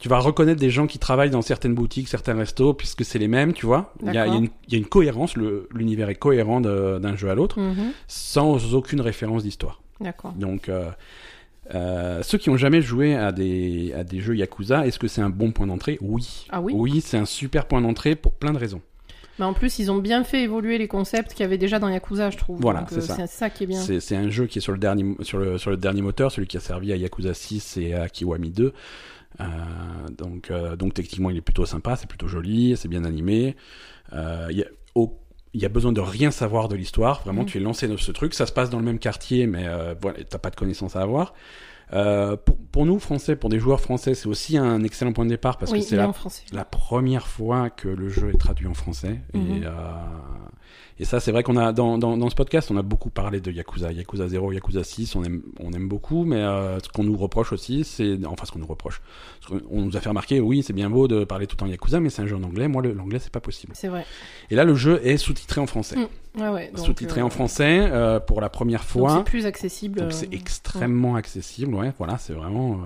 tu 0.00 0.08
vas 0.08 0.18
reconnaître 0.18 0.60
des 0.60 0.70
gens 0.70 0.86
qui 0.86 0.98
travaillent 1.00 1.30
dans 1.30 1.42
certaines 1.42 1.74
boutiques, 1.74 2.06
certains 2.06 2.34
restos, 2.36 2.72
puisque 2.72 3.04
c'est 3.04 3.18
les 3.18 3.26
mêmes, 3.26 3.52
tu 3.52 3.66
vois. 3.66 3.92
Il 4.06 4.12
y 4.12 4.18
a, 4.18 4.28
y 4.28 4.36
une, 4.36 4.48
il 4.68 4.72
y 4.72 4.76
a 4.76 4.78
une 4.78 4.86
cohérence, 4.86 5.34
l'univers 5.74 6.08
est 6.08 6.14
cohérent 6.14 6.60
d'un 6.60 7.16
jeu 7.16 7.30
à 7.30 7.34
l'autre, 7.34 7.58
Mhm. 7.58 7.90
sans 8.06 8.74
aucune 8.74 9.00
référence 9.00 9.42
d'histoire. 9.42 9.82
D'accord. 10.00 10.32
Donc, 10.34 10.68
euh, 11.74 12.22
ceux 12.22 12.38
qui 12.38 12.48
ont 12.50 12.56
jamais 12.56 12.80
joué 12.80 13.14
à 13.16 13.32
des, 13.32 13.92
à 13.92 14.04
des 14.04 14.20
jeux 14.20 14.36
Yakuza, 14.36 14.86
est-ce 14.86 14.98
que 15.00 15.08
c'est 15.08 15.20
un 15.20 15.30
bon 15.30 15.50
point 15.50 15.66
d'entrée? 15.66 15.98
Oui. 16.00 16.46
Ah 16.50 16.60
oui? 16.60 16.72
Oui, 16.76 17.00
c'est 17.00 17.18
un 17.18 17.24
super 17.26 17.66
point 17.66 17.80
d'entrée 17.80 18.14
pour 18.14 18.32
plein 18.32 18.52
de 18.52 18.58
raisons. 18.58 18.80
Mais 19.38 19.44
en 19.44 19.52
plus, 19.54 19.78
ils 19.78 19.90
ont 19.90 19.98
bien 19.98 20.24
fait 20.24 20.42
évoluer 20.42 20.78
les 20.78 20.88
concepts 20.88 21.32
qu'il 21.32 21.40
y 21.40 21.44
avait 21.44 21.58
déjà 21.58 21.78
dans 21.78 21.88
Yakuza, 21.88 22.30
je 22.30 22.36
trouve. 22.36 22.60
Voilà, 22.60 22.86
c'est 22.88 22.96
euh, 22.98 23.00
ça. 23.00 23.26
Ça 23.26 23.50
qui 23.50 23.64
est 23.64 23.66
bien. 23.66 23.80
C'est 23.80 24.16
un 24.16 24.28
jeu 24.30 24.46
qui 24.46 24.58
est 24.58 24.62
sur 24.62 24.72
le, 24.72 24.78
dernier, 24.78 25.14
sur, 25.22 25.38
le, 25.38 25.58
sur 25.58 25.70
le 25.70 25.76
dernier 25.76 26.02
moteur, 26.02 26.32
celui 26.32 26.46
qui 26.48 26.56
a 26.56 26.60
servi 26.60 26.92
à 26.92 26.96
Yakuza 26.96 27.34
6 27.34 27.76
et 27.76 27.94
à 27.94 28.08
Kiwami 28.08 28.50
2. 28.50 28.72
Euh, 29.40 29.44
donc, 30.16 30.50
euh, 30.50 30.76
donc 30.76 30.94
techniquement, 30.94 31.30
il 31.30 31.36
est 31.36 31.40
plutôt 31.42 31.66
sympa, 31.66 31.96
c'est 31.96 32.08
plutôt 32.08 32.28
joli, 32.28 32.76
c'est 32.76 32.88
bien 32.88 33.04
animé. 33.04 33.56
Euh, 34.12 34.48
Il 34.50 34.58
y 34.58 34.62
a 34.62 34.66
au- 34.94 35.18
il 35.54 35.62
y 35.62 35.64
a 35.64 35.68
besoin 35.68 35.92
de 35.92 36.00
rien 36.00 36.30
savoir 36.30 36.68
de 36.68 36.76
l'histoire. 36.76 37.22
Vraiment, 37.24 37.42
Mhm. 37.42 37.48
tu 37.48 37.58
es 37.58 37.60
lancé 37.60 37.88
dans 37.88 37.96
ce 37.96 38.12
truc. 38.12 38.34
Ça 38.34 38.46
se 38.46 38.52
passe 38.52 38.68
dans 38.70 38.78
le 38.78 38.84
même 38.84 38.98
quartier, 38.98 39.46
mais 39.46 39.66
euh, 39.66 39.94
voilà, 40.00 40.18
t'as 40.24 40.38
pas 40.38 40.50
de 40.50 40.56
connaissances 40.56 40.94
à 40.96 41.00
avoir. 41.00 41.32
Euh, 41.92 42.36
pour, 42.36 42.56
pour 42.56 42.86
nous, 42.86 42.98
français, 42.98 43.36
pour 43.36 43.50
des 43.50 43.58
joueurs 43.58 43.80
français, 43.80 44.14
c'est 44.14 44.28
aussi 44.28 44.58
un 44.58 44.82
excellent 44.82 45.12
point 45.12 45.24
de 45.24 45.30
départ 45.30 45.56
parce 45.56 45.72
oui, 45.72 45.80
que 45.80 45.86
c'est 45.86 45.96
la 45.96 46.12
la 46.52 46.64
première 46.64 47.26
fois 47.26 47.70
que 47.70 47.88
le 47.88 48.08
jeu 48.08 48.30
est 48.30 48.38
traduit 48.38 48.66
en 48.66 48.74
français. 48.74 49.20
Mhm. 49.32 49.56
Et, 49.56 49.66
euh, 49.66 49.70
et 51.00 51.04
ça, 51.04 51.20
c'est 51.20 51.30
vrai 51.32 51.42
qu'on 51.42 51.56
a 51.56 51.72
dans, 51.72 51.96
dans, 51.98 52.16
dans 52.16 52.28
ce 52.28 52.34
podcast, 52.34 52.70
on 52.72 52.76
a 52.76 52.82
beaucoup 52.82 53.10
parlé 53.10 53.40
de 53.40 53.50
Yakuza, 53.52 53.92
Yakuza 53.92 54.26
0, 54.28 54.52
Yakuza 54.52 54.82
6, 54.82 55.14
on 55.16 55.22
aime, 55.24 55.42
on 55.60 55.72
aime 55.72 55.88
beaucoup, 55.88 56.24
mais 56.24 56.36
euh, 56.42 56.78
ce 56.80 56.88
qu'on 56.88 57.04
nous 57.04 57.16
reproche 57.16 57.52
aussi, 57.52 57.84
c'est 57.84 58.18
enfin 58.26 58.44
ce 58.46 58.50
qu'on 58.52 58.58
nous 58.58 58.66
reproche, 58.66 59.00
ce 59.40 59.48
qu'on- 59.48 59.60
on 59.70 59.82
nous 59.82 59.96
a 59.96 60.00
fait 60.00 60.08
remarquer, 60.08 60.40
oui, 60.40 60.62
c'est 60.64 60.72
bien 60.72 60.90
beau 60.90 61.06
de 61.06 61.24
parler 61.24 61.46
tout 61.46 61.62
en 61.62 61.66
Yakuza, 61.66 62.00
mais 62.00 62.10
c'est 62.10 62.22
un 62.22 62.26
jeu 62.26 62.36
en 62.36 62.42
anglais. 62.42 62.66
Moi, 62.68 62.82
le- 62.82 62.92
l'anglais, 62.92 63.18
c'est 63.20 63.32
pas 63.32 63.40
possible. 63.40 63.72
C'est 63.76 63.88
vrai. 63.88 64.04
Et 64.50 64.56
là, 64.56 64.64
le 64.64 64.74
jeu 64.74 65.00
est 65.04 65.16
sous-titré 65.18 65.60
en 65.60 65.66
français, 65.66 65.96
Mm. 65.96 66.40
Ouais, 66.40 66.48
ouais. 66.50 66.70
donc, 66.74 66.84
sous-titré 66.84 67.20
euh, 67.20 67.24
en 67.24 67.30
français 67.30 67.78
euh, 67.90 68.20
pour 68.20 68.40
la 68.40 68.48
première 68.48 68.84
fois. 68.84 69.16
c'est 69.18 69.24
plus 69.30 69.46
accessible. 69.46 70.00
Euh, 70.02 70.10
c'est 70.10 70.32
extrêmement 70.34 71.16
accessible, 71.16 71.74
ouais, 71.74 71.92
voilà, 71.98 72.18
c'est 72.18 72.32
vraiment. 72.32 72.80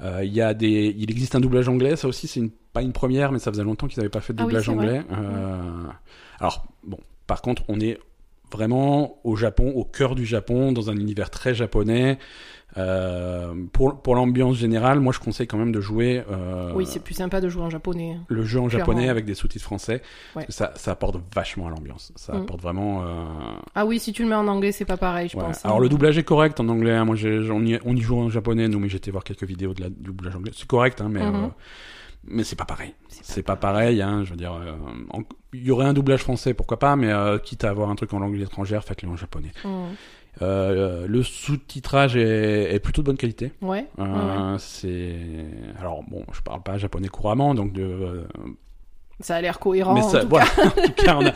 euh, 0.00 0.04
euh, 0.18 0.24
Il 0.24 0.32
y 0.32 0.40
a 0.40 0.54
des, 0.54 0.94
il 0.96 1.10
existe 1.10 1.34
un 1.34 1.40
doublage 1.40 1.68
anglais, 1.68 1.96
ça 1.96 2.06
aussi 2.08 2.26
c'est 2.28 2.40
une, 2.40 2.50
pas 2.72 2.82
une 2.82 2.92
première, 2.92 3.32
mais 3.32 3.38
ça 3.40 3.50
faisait 3.50 3.64
longtemps 3.64 3.86
qu'ils 3.88 3.98
n'avaient 3.98 4.08
pas 4.10 4.20
fait 4.20 4.32
de 4.32 4.40
Ah 4.40 4.44
oui, 4.44 4.50
doublage 4.50 4.68
anglais. 4.68 5.02
Euh, 5.10 5.86
Alors 6.38 6.66
bon, 6.88 6.98
par 7.28 7.42
contre, 7.42 7.62
on 7.68 7.78
est 7.80 7.98
vraiment 8.50 9.18
au 9.24 9.36
Japon, 9.36 9.72
au 9.76 9.84
cœur 9.84 10.14
du 10.14 10.24
Japon, 10.24 10.72
dans 10.72 10.90
un 10.90 10.96
univers 10.96 11.30
très 11.30 11.54
japonais. 11.54 12.18
Euh, 12.76 13.54
pour 13.72 14.02
pour 14.02 14.14
l'ambiance 14.14 14.56
générale, 14.56 15.00
moi 15.00 15.12
je 15.14 15.18
conseille 15.20 15.46
quand 15.46 15.56
même 15.56 15.72
de 15.72 15.80
jouer 15.80 16.22
euh, 16.30 16.72
Oui, 16.74 16.84
c'est 16.86 17.00
plus 17.02 17.14
sympa 17.14 17.40
de 17.40 17.48
jouer 17.48 17.62
en 17.62 17.70
japonais. 17.70 18.18
le 18.28 18.44
jeu 18.44 18.60
en 18.60 18.68
clairement. 18.68 18.92
japonais 18.92 19.08
avec 19.08 19.24
des 19.24 19.34
sous-titres 19.34 19.64
français. 19.64 20.02
Ouais. 20.36 20.44
Ça, 20.50 20.72
ça 20.76 20.90
apporte 20.92 21.16
vachement 21.34 21.66
à 21.66 21.70
l'ambiance. 21.70 22.12
Ça 22.16 22.34
Mm. 22.34 22.42
apporte 22.42 22.60
vraiment. 22.60 23.02
euh, 23.04 23.06
Ah 23.74 23.86
oui, 23.86 23.98
si 23.98 24.12
tu 24.12 24.22
le 24.22 24.28
mets 24.28 24.34
en 24.34 24.46
anglais, 24.48 24.70
c'est 24.72 24.84
pas 24.84 24.98
pareil, 24.98 25.28
je 25.30 25.36
Ouais. 25.38 25.44
pense. 25.44 25.64
Alors 25.64 25.78
hein. 25.78 25.80
le 25.80 25.88
doublage 25.88 26.18
est 26.18 26.24
correct 26.24 26.60
en 26.60 26.68
anglais. 26.68 26.92
hein. 26.92 27.06
Moi, 27.06 27.16
on, 27.24 27.64
y, 27.64 27.80
on 27.84 27.96
y 27.96 28.00
joue 28.00 28.18
en 28.18 28.28
japonais, 28.28 28.68
nous, 28.68 28.78
mais 28.78 28.88
j'étais 28.90 29.10
voir 29.10 29.24
quelques 29.24 29.44
vidéos 29.44 29.72
de 29.72 29.82
la, 29.82 29.88
du 29.88 29.96
doublage 30.02 30.36
anglais. 30.36 30.52
C'est 30.54 30.66
correct, 30.68 31.00
hein, 31.00 31.08
mais 31.10 31.20
Mhm. 31.24 31.34
euh, 31.36 31.48
mais 32.30 32.44
c'est 32.44 32.56
pas 32.56 32.64
pareil. 32.64 32.94
C'est 33.08 33.42
pas 33.42 33.56
pareil. 33.56 34.00
Hein, 34.02 34.22
je 34.24 34.30
veux 34.30 34.36
dire, 34.36 34.52
euh, 34.54 34.72
il 35.52 35.64
y 35.64 35.70
aurait 35.70 35.86
un 35.86 35.92
doublage 35.94 36.20
français, 36.20 36.54
pourquoi 36.54 36.78
pas, 36.78 36.96
mais 36.96 37.10
euh, 37.12 37.38
quitte 37.38 37.64
à 37.64 37.70
avoir 37.70 37.90
un 37.90 37.94
truc 37.94 38.12
en 38.14 38.18
langue 38.18 38.38
étrangère, 38.40 38.84
faites-le 38.84 39.08
en 39.08 39.16
japonais. 39.16 39.52
Mm. 39.64 39.68
Euh, 40.40 41.06
le 41.08 41.22
sous-titrage 41.24 42.16
est, 42.16 42.72
est 42.72 42.78
plutôt 42.78 43.02
de 43.02 43.06
bonne 43.06 43.16
qualité. 43.16 43.52
Ouais. 43.60 43.86
ouais. 43.98 44.04
Euh, 44.06 44.56
C'est 44.58 45.16
alors 45.80 46.04
bon, 46.08 46.24
je 46.32 46.40
parle 46.42 46.62
pas 46.62 46.78
japonais 46.78 47.08
couramment, 47.08 47.54
donc 47.54 47.72
de 47.72 47.82
euh, 47.82 48.24
Ça 49.20 49.34
a 49.36 49.40
l'air 49.40 49.58
cohérent. 49.58 49.94
mais 49.94 50.02
en 50.02 50.10
tout 50.20 50.28
voilà. 50.28 50.46
en 50.64 50.70
tout 50.70 50.92
cas, 50.92 51.16
on 51.16 51.26
a- 51.26 51.32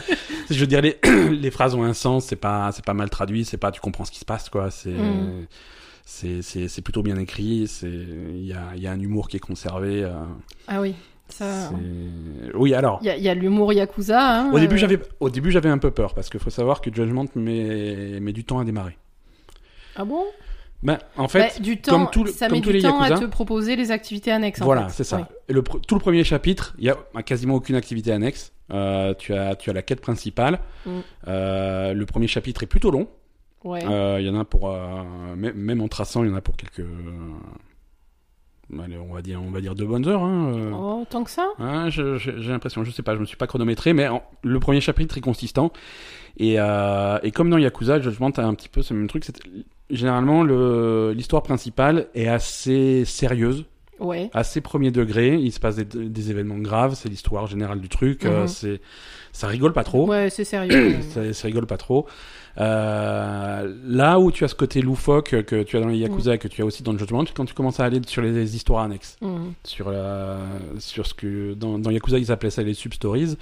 je 0.50 0.60
veux 0.60 0.68
dire, 0.68 0.82
les, 0.82 0.98
les 1.30 1.50
phrases 1.50 1.74
ont 1.74 1.82
un 1.82 1.94
sens, 1.94 2.26
c'est 2.26 2.36
pas, 2.36 2.70
c'est 2.72 2.84
pas 2.84 2.94
mal 2.94 3.10
traduit, 3.10 3.44
c'est 3.44 3.56
pas, 3.56 3.72
tu 3.72 3.80
comprends 3.80 4.04
ce 4.04 4.12
qui 4.12 4.20
se 4.20 4.24
passe, 4.24 4.48
quoi. 4.48 4.70
C'est, 4.70 4.90
Mm. 4.90 5.46
C'est, 6.04 6.42
c'est, 6.42 6.68
c'est 6.68 6.82
plutôt 6.82 7.02
bien 7.02 7.16
écrit. 7.16 7.66
C'est, 7.68 7.86
il 7.88 8.44
y 8.46 8.52
a, 8.52 8.74
y 8.76 8.86
a 8.86 8.92
un 8.92 9.00
humour 9.00 9.28
qui 9.28 9.36
est 9.36 9.40
conservé. 9.40 10.04
euh. 10.04 10.12
Ah 10.68 10.80
oui. 10.80 10.94
Ça. 11.28 11.68
c'est- 11.70 12.54
Oui, 12.54 12.74
alors. 12.74 13.00
Il 13.02 13.08
y 13.22 13.28
a, 13.28 13.34
l'humour 13.34 13.72
Yakuza. 13.72 14.40
Hein, 14.40 14.52
Au 14.52 14.58
début, 14.58 14.74
euh, 14.74 14.78
j'avais, 14.78 14.98
au 15.20 15.30
début, 15.30 15.50
j'avais 15.50 15.70
un 15.70 15.78
peu 15.78 15.90
peur 15.90 16.14
parce 16.14 16.28
qu'il 16.28 16.40
faut 16.40 16.50
savoir 16.50 16.80
que 16.80 16.92
Judgment 16.92 17.26
met, 17.34 18.20
met 18.20 18.32
du 18.32 18.44
temps 18.44 18.58
à 18.58 18.64
démarrer. 18.64 18.98
Ah 19.96 20.04
bon? 20.04 20.24
Ben, 20.82 20.98
en 21.16 21.28
fait, 21.28 21.38
Bah, 21.38 21.60
du 21.62 21.80
temps, 21.80 22.06
comme 22.06 22.10
tout 22.10 22.26
ça 22.26 22.48
comme 22.48 22.58
met 22.58 22.62
tous 22.62 22.70
du 22.70 22.76
les 22.78 22.82
temps 22.82 23.00
à 23.00 23.10
te 23.18 23.24
proposer 23.26 23.76
les 23.76 23.92
activités 23.92 24.32
annexes. 24.32 24.60
Voilà, 24.60 24.88
c'est 24.88 25.04
ça. 25.04 25.28
Et 25.48 25.52
le, 25.52 25.62
tout 25.62 25.94
le 25.94 26.00
premier 26.00 26.24
chapitre, 26.24 26.74
il 26.78 26.84
y 26.84 26.90
a 26.90 26.96
quasiment 27.24 27.54
aucune 27.54 27.76
activité 27.76 28.10
annexe. 28.12 28.52
Euh, 28.72 29.14
tu 29.14 29.32
as, 29.32 29.54
tu 29.54 29.70
as 29.70 29.72
la 29.72 29.82
quête 29.82 30.00
principale. 30.00 30.58
Mm. 30.84 30.90
Euh, 31.28 31.92
le 31.94 32.06
premier 32.06 32.26
chapitre 32.26 32.62
est 32.64 32.66
plutôt 32.66 32.90
long. 32.90 33.06
Ouais. 33.64 33.84
Euh, 33.84 34.18
Il 34.20 34.26
y 34.26 34.30
en 34.30 34.38
a 34.38 34.44
pour, 34.44 34.70
euh, 34.70 35.02
même, 35.36 35.80
en 35.80 35.88
traçant, 35.88 36.24
il 36.24 36.30
y 36.30 36.32
en 36.32 36.36
a 36.36 36.40
pour 36.40 36.56
quelques, 36.56 36.84
allez, 38.82 38.96
on 38.98 39.12
va 39.12 39.22
dire, 39.22 39.40
on 39.42 39.50
va 39.50 39.60
dire 39.60 39.74
deux 39.74 39.84
bonnes 39.84 40.06
heures. 40.08 40.22
Hein, 40.22 40.52
euh. 40.56 40.70
Oh, 40.74 41.04
tant 41.08 41.24
que 41.24 41.30
ça? 41.30 41.46
Hein, 41.58 41.88
j'ai 41.90 42.18
l'impression, 42.48 42.84
je 42.84 42.90
sais 42.90 43.02
pas, 43.02 43.14
je 43.14 43.20
me 43.20 43.24
suis 43.26 43.36
pas 43.36 43.46
chronométré, 43.46 43.92
mais 43.92 44.08
en- 44.08 44.22
le 44.42 44.58
premier 44.60 44.80
chapitre 44.80 45.18
est 45.18 45.20
consistant. 45.20 45.72
Et, 46.38 46.54
euh, 46.58 47.18
et 47.22 47.30
comme 47.30 47.50
dans 47.50 47.58
Yakuza, 47.58 48.00
Judgment 48.00 48.30
a 48.30 48.42
un 48.42 48.54
petit 48.54 48.68
peu 48.70 48.82
ce 48.82 48.94
même 48.94 49.06
truc. 49.08 49.24
c'est- 49.24 49.38
Généralement, 49.90 50.42
le- 50.42 51.12
l'histoire 51.14 51.42
principale 51.42 52.06
est 52.14 52.26
assez 52.28 53.04
sérieuse, 53.04 53.66
Ouais. 54.00 54.30
assez 54.32 54.62
premier 54.62 54.90
degré. 54.90 55.36
Il 55.36 55.52
se 55.52 55.60
passe 55.60 55.76
des, 55.76 55.84
des 55.84 56.30
événements 56.30 56.56
graves, 56.56 56.94
c'est 56.94 57.10
l'histoire 57.10 57.46
générale 57.46 57.78
du 57.80 57.90
truc. 57.90 58.24
euh, 58.24 58.42
Mhm. 58.42 58.48
c'est, 58.48 58.80
ça 59.32 59.48
rigole 59.48 59.74
pas 59.74 59.84
trop. 59.84 60.08
Ouais, 60.08 60.30
c'est 60.30 60.44
sérieux. 60.44 60.96
Ça, 61.10 61.30
ça 61.34 61.46
rigole 61.46 61.66
pas 61.66 61.76
trop. 61.76 62.06
Euh, 62.58 63.74
là 63.86 64.18
où 64.18 64.30
tu 64.30 64.44
as 64.44 64.48
ce 64.48 64.54
côté 64.54 64.82
loufoque 64.82 65.42
que 65.44 65.62
tu 65.62 65.76
as 65.76 65.80
dans 65.80 65.88
les 65.88 65.98
Yakuza 65.98 66.34
et 66.34 66.38
que 66.38 66.48
tu 66.48 66.62
as 66.62 66.64
aussi 66.66 66.82
dans 66.82 66.92
le 66.92 66.98
Judgment, 66.98 67.24
quand 67.34 67.44
tu 67.44 67.54
commences 67.54 67.80
à 67.80 67.84
aller 67.84 68.00
sur 68.06 68.22
les 68.22 68.56
histoires 68.56 68.82
annexes, 68.84 69.16
Mm. 69.20 69.52
sur, 69.64 69.90
la, 69.90 70.38
sur 70.78 71.06
ce 71.06 71.14
que 71.14 71.54
dans, 71.54 71.78
dans 71.78 71.90
Yakuza 71.90 72.18
ils 72.18 72.30
appelaient 72.32 72.50
ça 72.50 72.62
les 72.62 72.74
sub-stories. 72.74 73.36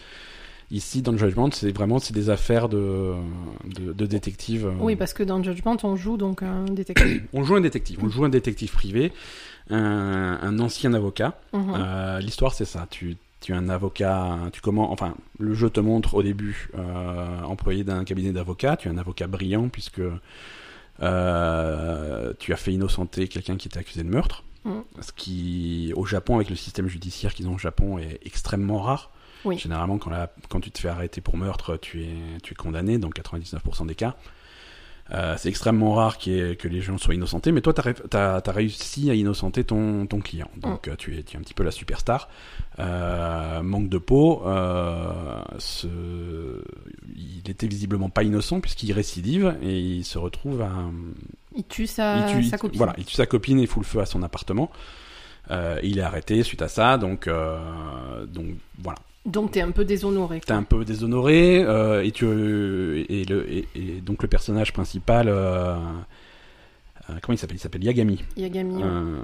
Ici, 0.72 1.02
dans 1.02 1.10
le 1.10 1.18
Judgment, 1.18 1.50
c'est 1.50 1.72
vraiment 1.76 1.98
c'est 1.98 2.14
des 2.14 2.30
affaires 2.30 2.68
de, 2.68 3.14
de, 3.64 3.92
de 3.92 4.06
détectives. 4.06 4.70
Oui, 4.78 4.94
parce 4.94 5.12
que 5.12 5.24
dans 5.24 5.42
Judgment, 5.42 5.76
on 5.82 5.96
joue 5.96 6.16
donc 6.16 6.44
un 6.44 6.64
détective. 6.66 7.24
On 7.32 7.42
joue 7.42 7.56
un 7.56 7.60
détective, 7.60 7.98
on 8.04 8.08
joue 8.08 8.24
un 8.24 8.28
détective 8.28 8.70
privé, 8.70 9.10
un, 9.68 10.38
un 10.40 10.58
ancien 10.60 10.94
avocat. 10.94 11.40
Mhm. 11.52 11.74
Euh, 11.76 12.20
L'histoire, 12.20 12.54
c'est 12.54 12.64
ça. 12.66 12.86
Tu, 12.88 13.16
tu 13.40 13.52
es 13.52 13.54
un 13.54 13.68
avocat. 13.68 14.38
Tu 14.52 14.60
comment 14.60 14.92
Enfin, 14.92 15.14
le 15.38 15.54
jeu 15.54 15.70
te 15.70 15.80
montre 15.80 16.14
au 16.14 16.22
début 16.22 16.68
euh, 16.78 17.40
employé 17.42 17.84
d'un 17.84 18.04
cabinet 18.04 18.32
d'avocats. 18.32 18.76
Tu 18.76 18.88
es 18.88 18.90
un 18.90 18.98
avocat 18.98 19.26
brillant 19.26 19.68
puisque 19.68 20.02
euh, 21.02 22.32
tu 22.38 22.52
as 22.52 22.56
fait 22.56 22.72
innocenter 22.72 23.28
quelqu'un 23.28 23.56
qui 23.56 23.68
était 23.68 23.78
accusé 23.78 24.02
de 24.02 24.08
meurtre. 24.08 24.44
Mhm. 24.64 24.82
Ce 25.00 25.12
qui, 25.12 25.92
au 25.96 26.04
Japon, 26.04 26.36
avec 26.36 26.50
le 26.50 26.56
système 26.56 26.88
judiciaire 26.88 27.34
qu'ils 27.34 27.48
ont 27.48 27.54
au 27.54 27.58
Japon, 27.58 27.98
est 27.98 28.20
extrêmement 28.24 28.80
rare. 28.80 29.10
Oui. 29.44 29.56
Généralement, 29.58 29.96
quand, 29.96 30.10
la- 30.10 30.30
quand 30.50 30.60
tu 30.60 30.70
te 30.70 30.78
fais 30.78 30.88
arrêter 30.88 31.22
pour 31.22 31.38
meurtre, 31.38 31.78
tu 31.78 32.02
es, 32.02 32.14
tu 32.42 32.52
es 32.52 32.54
condamné 32.56 32.98
dans 32.98 33.08
99% 33.08 33.86
des 33.86 33.94
cas. 33.94 34.16
Euh, 35.12 35.34
c'est 35.36 35.48
extrêmement 35.48 35.94
rare 35.94 36.18
ait- 36.26 36.54
que 36.56 36.68
les 36.68 36.80
gens 36.80 36.96
soient 36.96 37.14
innocentés, 37.14 37.50
mais 37.50 37.60
toi, 37.60 37.74
tu 37.74 38.16
as, 38.16 38.42
réussi 38.46 39.10
à 39.10 39.14
innocenter 39.14 39.64
ton, 39.64 40.06
ton 40.06 40.20
client. 40.20 40.48
Donc, 40.56 40.86
euh, 40.86 40.94
tu, 40.96 41.16
es, 41.18 41.22
tu 41.22 41.36
es 41.36 41.40
un 41.40 41.42
petit 41.42 41.54
peu 41.54 41.64
la 41.64 41.72
superstar. 41.72 42.28
Euh, 42.78 43.60
manque 43.62 43.88
de 43.88 43.98
peau, 43.98 44.42
euh, 44.46 45.42
ce... 45.58 46.62
il 47.16 47.50
était 47.50 47.66
visiblement 47.66 48.08
pas 48.08 48.22
innocent 48.22 48.60
puisqu'il 48.60 48.92
récidive 48.92 49.56
et 49.62 49.78
il 49.80 50.04
se 50.04 50.18
retrouve 50.18 50.62
à. 50.62 50.70
Il 51.56 51.64
tue 51.64 51.88
sa, 51.88 52.28
il 52.28 52.32
tue, 52.36 52.44
sa 52.44 52.58
copine. 52.58 52.78
Voilà, 52.78 52.94
il 52.96 53.04
tue 53.04 53.16
sa 53.16 53.26
copine 53.26 53.58
et 53.58 53.66
fout 53.66 53.82
le 53.82 53.88
feu 53.88 54.00
à 54.00 54.06
son 54.06 54.22
appartement. 54.22 54.70
Il 55.82 55.98
est 55.98 56.02
arrêté 56.02 56.44
suite 56.44 56.62
à 56.62 56.68
ça, 56.68 56.96
donc, 56.96 57.28
donc 57.28 58.46
voilà. 58.78 58.98
Donc 59.26 59.52
t'es 59.52 59.60
un 59.60 59.70
peu 59.70 59.84
déshonoré. 59.84 60.40
T'es 60.40 60.52
un 60.52 60.62
peu 60.62 60.84
déshonoré 60.84 61.62
euh, 61.62 62.02
et 62.04 62.10
tu 62.10 62.24
et 62.26 63.24
le 63.24 63.52
et, 63.52 63.68
et 63.74 64.00
donc 64.00 64.22
le 64.22 64.28
personnage 64.28 64.72
principal 64.72 65.28
euh, 65.28 65.74
euh, 67.08 67.14
comment 67.22 67.34
il 67.34 67.38
s'appelle? 67.38 67.56
Il 67.56 67.60
s'appelle 67.60 67.84
Yagami 67.84 68.24
Yagami. 68.36 68.76
ouais. 68.76 68.82
Euh, 68.84 69.20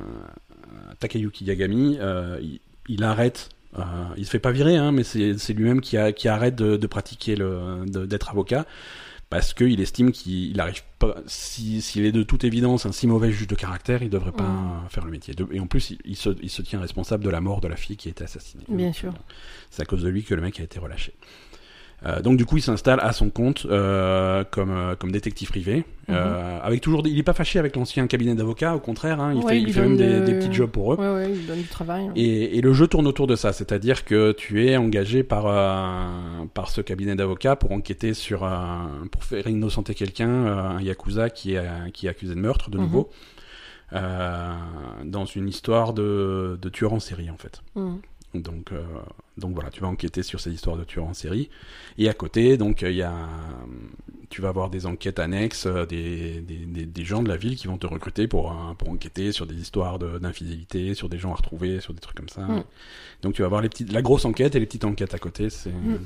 Takayuki 0.99 1.45
Yagami 1.45 1.97
euh, 2.01 2.39
il, 2.43 2.61
il 2.89 3.03
arrête 3.05 3.49
euh, 3.79 3.83
il 4.17 4.25
se 4.27 4.31
fait 4.31 4.39
pas 4.39 4.53
virer 4.53 4.77
hein, 4.77 4.93
mais 4.93 5.03
c'est 5.03 5.53
lui-même 5.53 5.81
qui 5.81 5.97
a, 5.97 6.13
qui 6.13 6.29
arrête 6.29 6.55
de, 6.57 6.77
de 6.77 6.87
pratiquer 6.87 7.37
le 7.37 7.85
d'être 7.87 8.31
avocat 8.31 8.65
parce 9.29 9.55
qu'il 9.55 9.81
estime 9.81 10.13
qu'il 10.13 10.51
il 10.53 10.61
arrive 10.61 10.83
pas 10.99 11.17
si 11.27 11.83
s'il 11.83 12.05
est 12.07 12.13
de 12.13 12.23
toute 12.23 12.45
évidence 12.45 12.87
un 12.87 12.93
si 12.93 13.07
mauvais 13.07 13.33
juge 13.33 13.49
de 13.49 13.55
caractère 13.57 14.03
il 14.03 14.11
devrait 14.11 14.33
pas 14.33 14.45
Mm. 14.45 14.89
faire 14.89 15.05
le 15.05 15.11
métier 15.11 15.35
et 15.53 15.61
en 15.61 15.67
plus 15.67 15.91
il, 15.91 15.99
il 16.05 16.17
se, 16.17 16.31
il 16.43 16.49
se 16.51 16.63
tient 16.63 16.81
responsable 16.81 17.25
de 17.25 17.31
la 17.31 17.41
mort 17.41 17.61
de 17.61 17.69
la 17.69 17.77
fille 17.77 17.97
qui 17.97 18.09
a 18.09 18.11
été 18.13 18.25
assassinée 18.25 18.65
Bien 18.69 18.87
Donc, 18.87 18.95
sûr. 18.95 19.09
euh, 19.11 19.17
c'est 19.71 19.83
à 19.83 19.85
cause 19.87 20.03
de 20.03 20.09
lui 20.09 20.23
que 20.25 20.35
le 20.35 20.43
mec 20.43 20.59
a 20.61 20.63
été 20.63 20.79
relâché. 20.79 21.13
Euh, 22.05 22.21
donc 22.21 22.37
du 22.37 22.45
coup, 22.45 22.59
il 22.59 22.63
s'installe 22.63 23.01
à 23.01 23.13
son 23.13 23.31
compte 23.31 23.65
euh, 23.71 24.45
comme 24.51 24.71
euh, 24.71 24.97
comme 24.97 25.11
détective 25.11 25.49
privé, 25.49 25.85
euh, 26.11 26.59
avec 26.63 26.83
toujours. 26.83 27.03
des- 27.03 27.09
Il 27.09 27.19
est 27.19 27.23
pas 27.23 27.33
fâché 27.33 27.59
avec 27.59 27.75
l'ancien 27.75 28.07
cabinet 28.07 28.35
d'avocats, 28.35 28.75
au 28.77 28.81
contraire, 28.81 29.19
hein, 29.19 29.33
il 29.35 29.39
Ouais, 29.43 29.53
fait, 29.53 29.57
il 29.57 29.61
il 29.63 29.65
lui 29.69 29.73
fait 29.73 29.81
même 29.81 29.97
des, 29.97 30.35
petits 30.35 30.53
jobs 30.53 30.71
pour 30.71 30.93
eux. 30.93 30.97
Ouais, 30.99 31.09
ouais, 31.15 31.33
il 31.33 31.47
donne 31.47 31.57
du 31.63 31.67
travail. 31.67 32.11
Et, 32.15 32.59
et 32.59 32.61
le 32.61 32.75
jeu 32.75 32.87
tourne 32.87 33.07
autour 33.07 33.27
de 33.27 33.35
ça, 33.35 33.55
c'est-à-dire 33.55 34.05
que 34.05 34.33
tu 34.33 34.67
es 34.67 34.77
engagé 34.77 35.23
par 35.23 35.45
par 36.53 36.69
ce 36.69 36.83
cabinet 36.83 37.15
d'avocats 37.17 37.57
pour 37.57 37.73
enquêter 37.73 38.13
sur 38.13 38.41
pour 39.11 39.25
faire 39.25 39.47
innocenter 39.47 39.95
quelqu'un, 39.95 40.29
un 40.29 40.83
yakuza 40.83 41.31
qui 41.31 41.55
est 41.55 41.67
qui 41.95 42.07
est 42.07 42.11
accusé 42.11 42.35
de 42.35 42.41
meurtre 42.41 42.69
de 42.69 42.77
Mhm. 42.77 42.85
nouveau, 42.85 43.09
dans 43.93 45.25
une 45.25 45.49
histoire 45.49 45.93
de 45.95 46.59
de 46.61 46.69
tueur 46.69 46.93
en 46.93 47.01
série 47.01 47.31
en 47.31 47.37
fait. 47.39 47.63
Mm. 47.75 47.97
Donc, 48.35 48.73
euh, 48.73 48.85
donc 49.39 49.55
voilà, 49.55 49.71
tu 49.71 49.81
vas 49.81 49.87
enquêter 49.89 50.23
sur 50.23 50.41
ces 50.41 50.53
histoires 50.53 50.77
de 50.77 50.85
tueurs 50.85 51.07
en 51.07 51.15
série. 51.15 51.49
Et 51.97 52.09
à 52.09 52.13
côté, 52.15 52.59
donc 52.59 52.83
il 52.83 52.93
y 52.93 53.03
a, 53.03 53.15
tu 54.29 54.43
vas 54.43 54.49
avoir 54.49 54.69
des 54.69 54.85
enquêtes 54.85 55.19
annexes, 55.19 55.65
euh, 55.67 55.87
des, 55.87 56.43
des, 56.43 56.67
des, 56.67 56.85
des 56.87 57.05
gens 57.05 57.23
de 57.23 57.29
la 57.29 57.37
ville 57.39 57.57
qui 57.57 57.67
vont 57.67 57.79
te 57.79 57.87
recruter 57.87 58.29
pour, 58.29 58.51
euh, 58.53 58.75
pour 58.77 58.91
enquêter 58.91 59.33
sur 59.33 59.47
des 59.47 59.55
histoires 59.55 59.99
de- 59.99 60.19
d'infidélité, 60.19 60.93
sur 60.95 61.09
des 61.09 61.19
gens 61.19 61.33
à 61.33 61.37
retrouver, 61.37 61.81
sur 61.81 61.95
des 61.95 62.01
trucs 62.01 62.17
comme 62.17 62.29
ça. 62.29 62.43
Mm. 62.43 62.65
Donc 63.23 63.35
tu 63.35 63.43
vas 63.43 63.47
avoir 63.47 63.63
les 63.63 63.69
petites, 63.71 63.91
la 63.93 64.03
grosse 64.03 64.25
enquête 64.27 64.55
et 64.55 64.61
les 64.61 64.67
petites 64.67 64.85
enquêtes 64.85 65.15
à 65.15 65.19
côté. 65.19 65.49
C'est 65.49 65.71
Mm. 65.71 66.01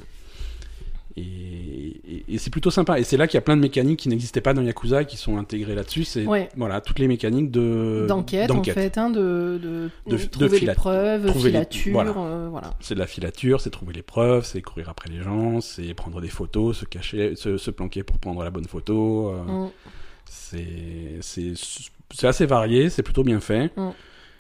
Et, 1.21 2.01
et, 2.17 2.25
et 2.35 2.39
c'est 2.39 2.51
plutôt 2.51 2.71
sympa. 2.71 2.99
Et 2.99 3.05
c'est 3.05 3.17
là 3.17 3.27
qu'il 3.27 3.37
y 3.37 3.39
a 3.39 3.43
plein 3.43 3.57
de 3.57 3.61
mécaniques 3.63 4.01
qui 4.01 4.09
n'existaient 4.09 4.41
pas 4.41 4.55
dans 4.55 4.63
Yakuza 4.63 5.05
qui 5.05 5.17
sont 5.17 5.37
intégrées 5.39 5.75
là-dessus. 5.75 6.05
C'est 6.05 6.27
Ouais. 6.27 6.49
voilà 6.57 6.81
toutes 6.81 6.99
les 6.99 7.09
mécaniques 7.09 7.51
de 7.51 8.07
D'enquête, 8.09 8.51
en 8.51 8.63
fait, 8.65 8.99
hein, 8.99 9.11
de, 9.11 9.61
de, 9.63 9.91
De- 10.07 10.17
de 10.17 10.25
trouver 10.27 10.59
filat- 10.59 10.73
les 10.73 10.77
preuves, 10.77 11.27
trouver 11.27 11.45
les- 11.51 11.59
filature, 11.59 11.93
voilà. 11.93 12.11
euh, 12.17 12.49
voilà. 12.51 12.75
C'est 12.81 12.95
de 12.95 13.01
la 13.01 13.07
filature, 13.07 13.61
c'est 13.61 13.71
trouver 13.71 13.93
les 13.93 14.03
preuves, 14.03 14.45
c'est 14.45 14.63
courir 14.63 14.89
après 14.89 15.09
les 15.11 15.23
gens, 15.23 15.61
c'est 15.61 15.93
prendre 15.95 16.21
des 16.21 16.29
photos, 16.29 16.79
se 16.79 16.85
cacher, 16.85 17.35
se, 17.37 17.57
se 17.57 17.71
planquer 17.71 18.03
pour 18.03 18.19
prendre 18.19 18.43
la 18.45 18.51
bonne 18.51 18.67
photo. 18.67 19.31
euh, 19.31 19.43
Mm. 19.67 19.71
C'est 20.33 21.19
c'est 21.21 21.53
c'est 22.13 22.27
assez 22.27 22.47
varié, 22.47 22.91
c'est 22.91 23.03
plutôt 23.03 23.25
bien 23.25 23.41
fait. 23.41 23.71
Mm. 23.77 23.91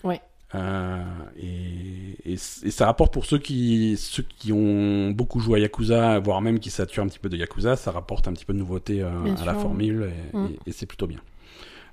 Ouais. 0.04 0.20
Euh, 0.54 1.02
et, 1.40 2.32
et, 2.32 2.36
ça 2.36 2.86
rapporte 2.86 3.12
pour 3.12 3.24
ceux 3.24 3.38
qui 3.38 3.96
ceux 3.96 4.24
qui 4.38 4.52
ont 4.52 5.10
beaucoup 5.10 5.38
joué 5.38 5.60
à 5.60 5.62
Yakuza, 5.62 6.18
voire 6.18 6.40
même 6.40 6.58
qui 6.58 6.70
saturent 6.70 7.04
un 7.04 7.06
petit 7.06 7.20
peu 7.20 7.28
de 7.28 7.36
Yakuza, 7.36 7.76
ça 7.76 7.92
rapporte 7.92 8.26
un 8.26 8.32
petit 8.32 8.44
peu 8.44 8.52
de 8.52 8.58
nouveauté 8.58 9.00
euh, 9.00 9.10
à 9.40 9.44
la 9.44 9.54
formule 9.54 10.10
et, 10.34 10.36
Mm. 10.36 10.48
et 10.66 10.72
c'est 10.72 10.86
plutôt 10.86 11.06
bien. 11.06 11.20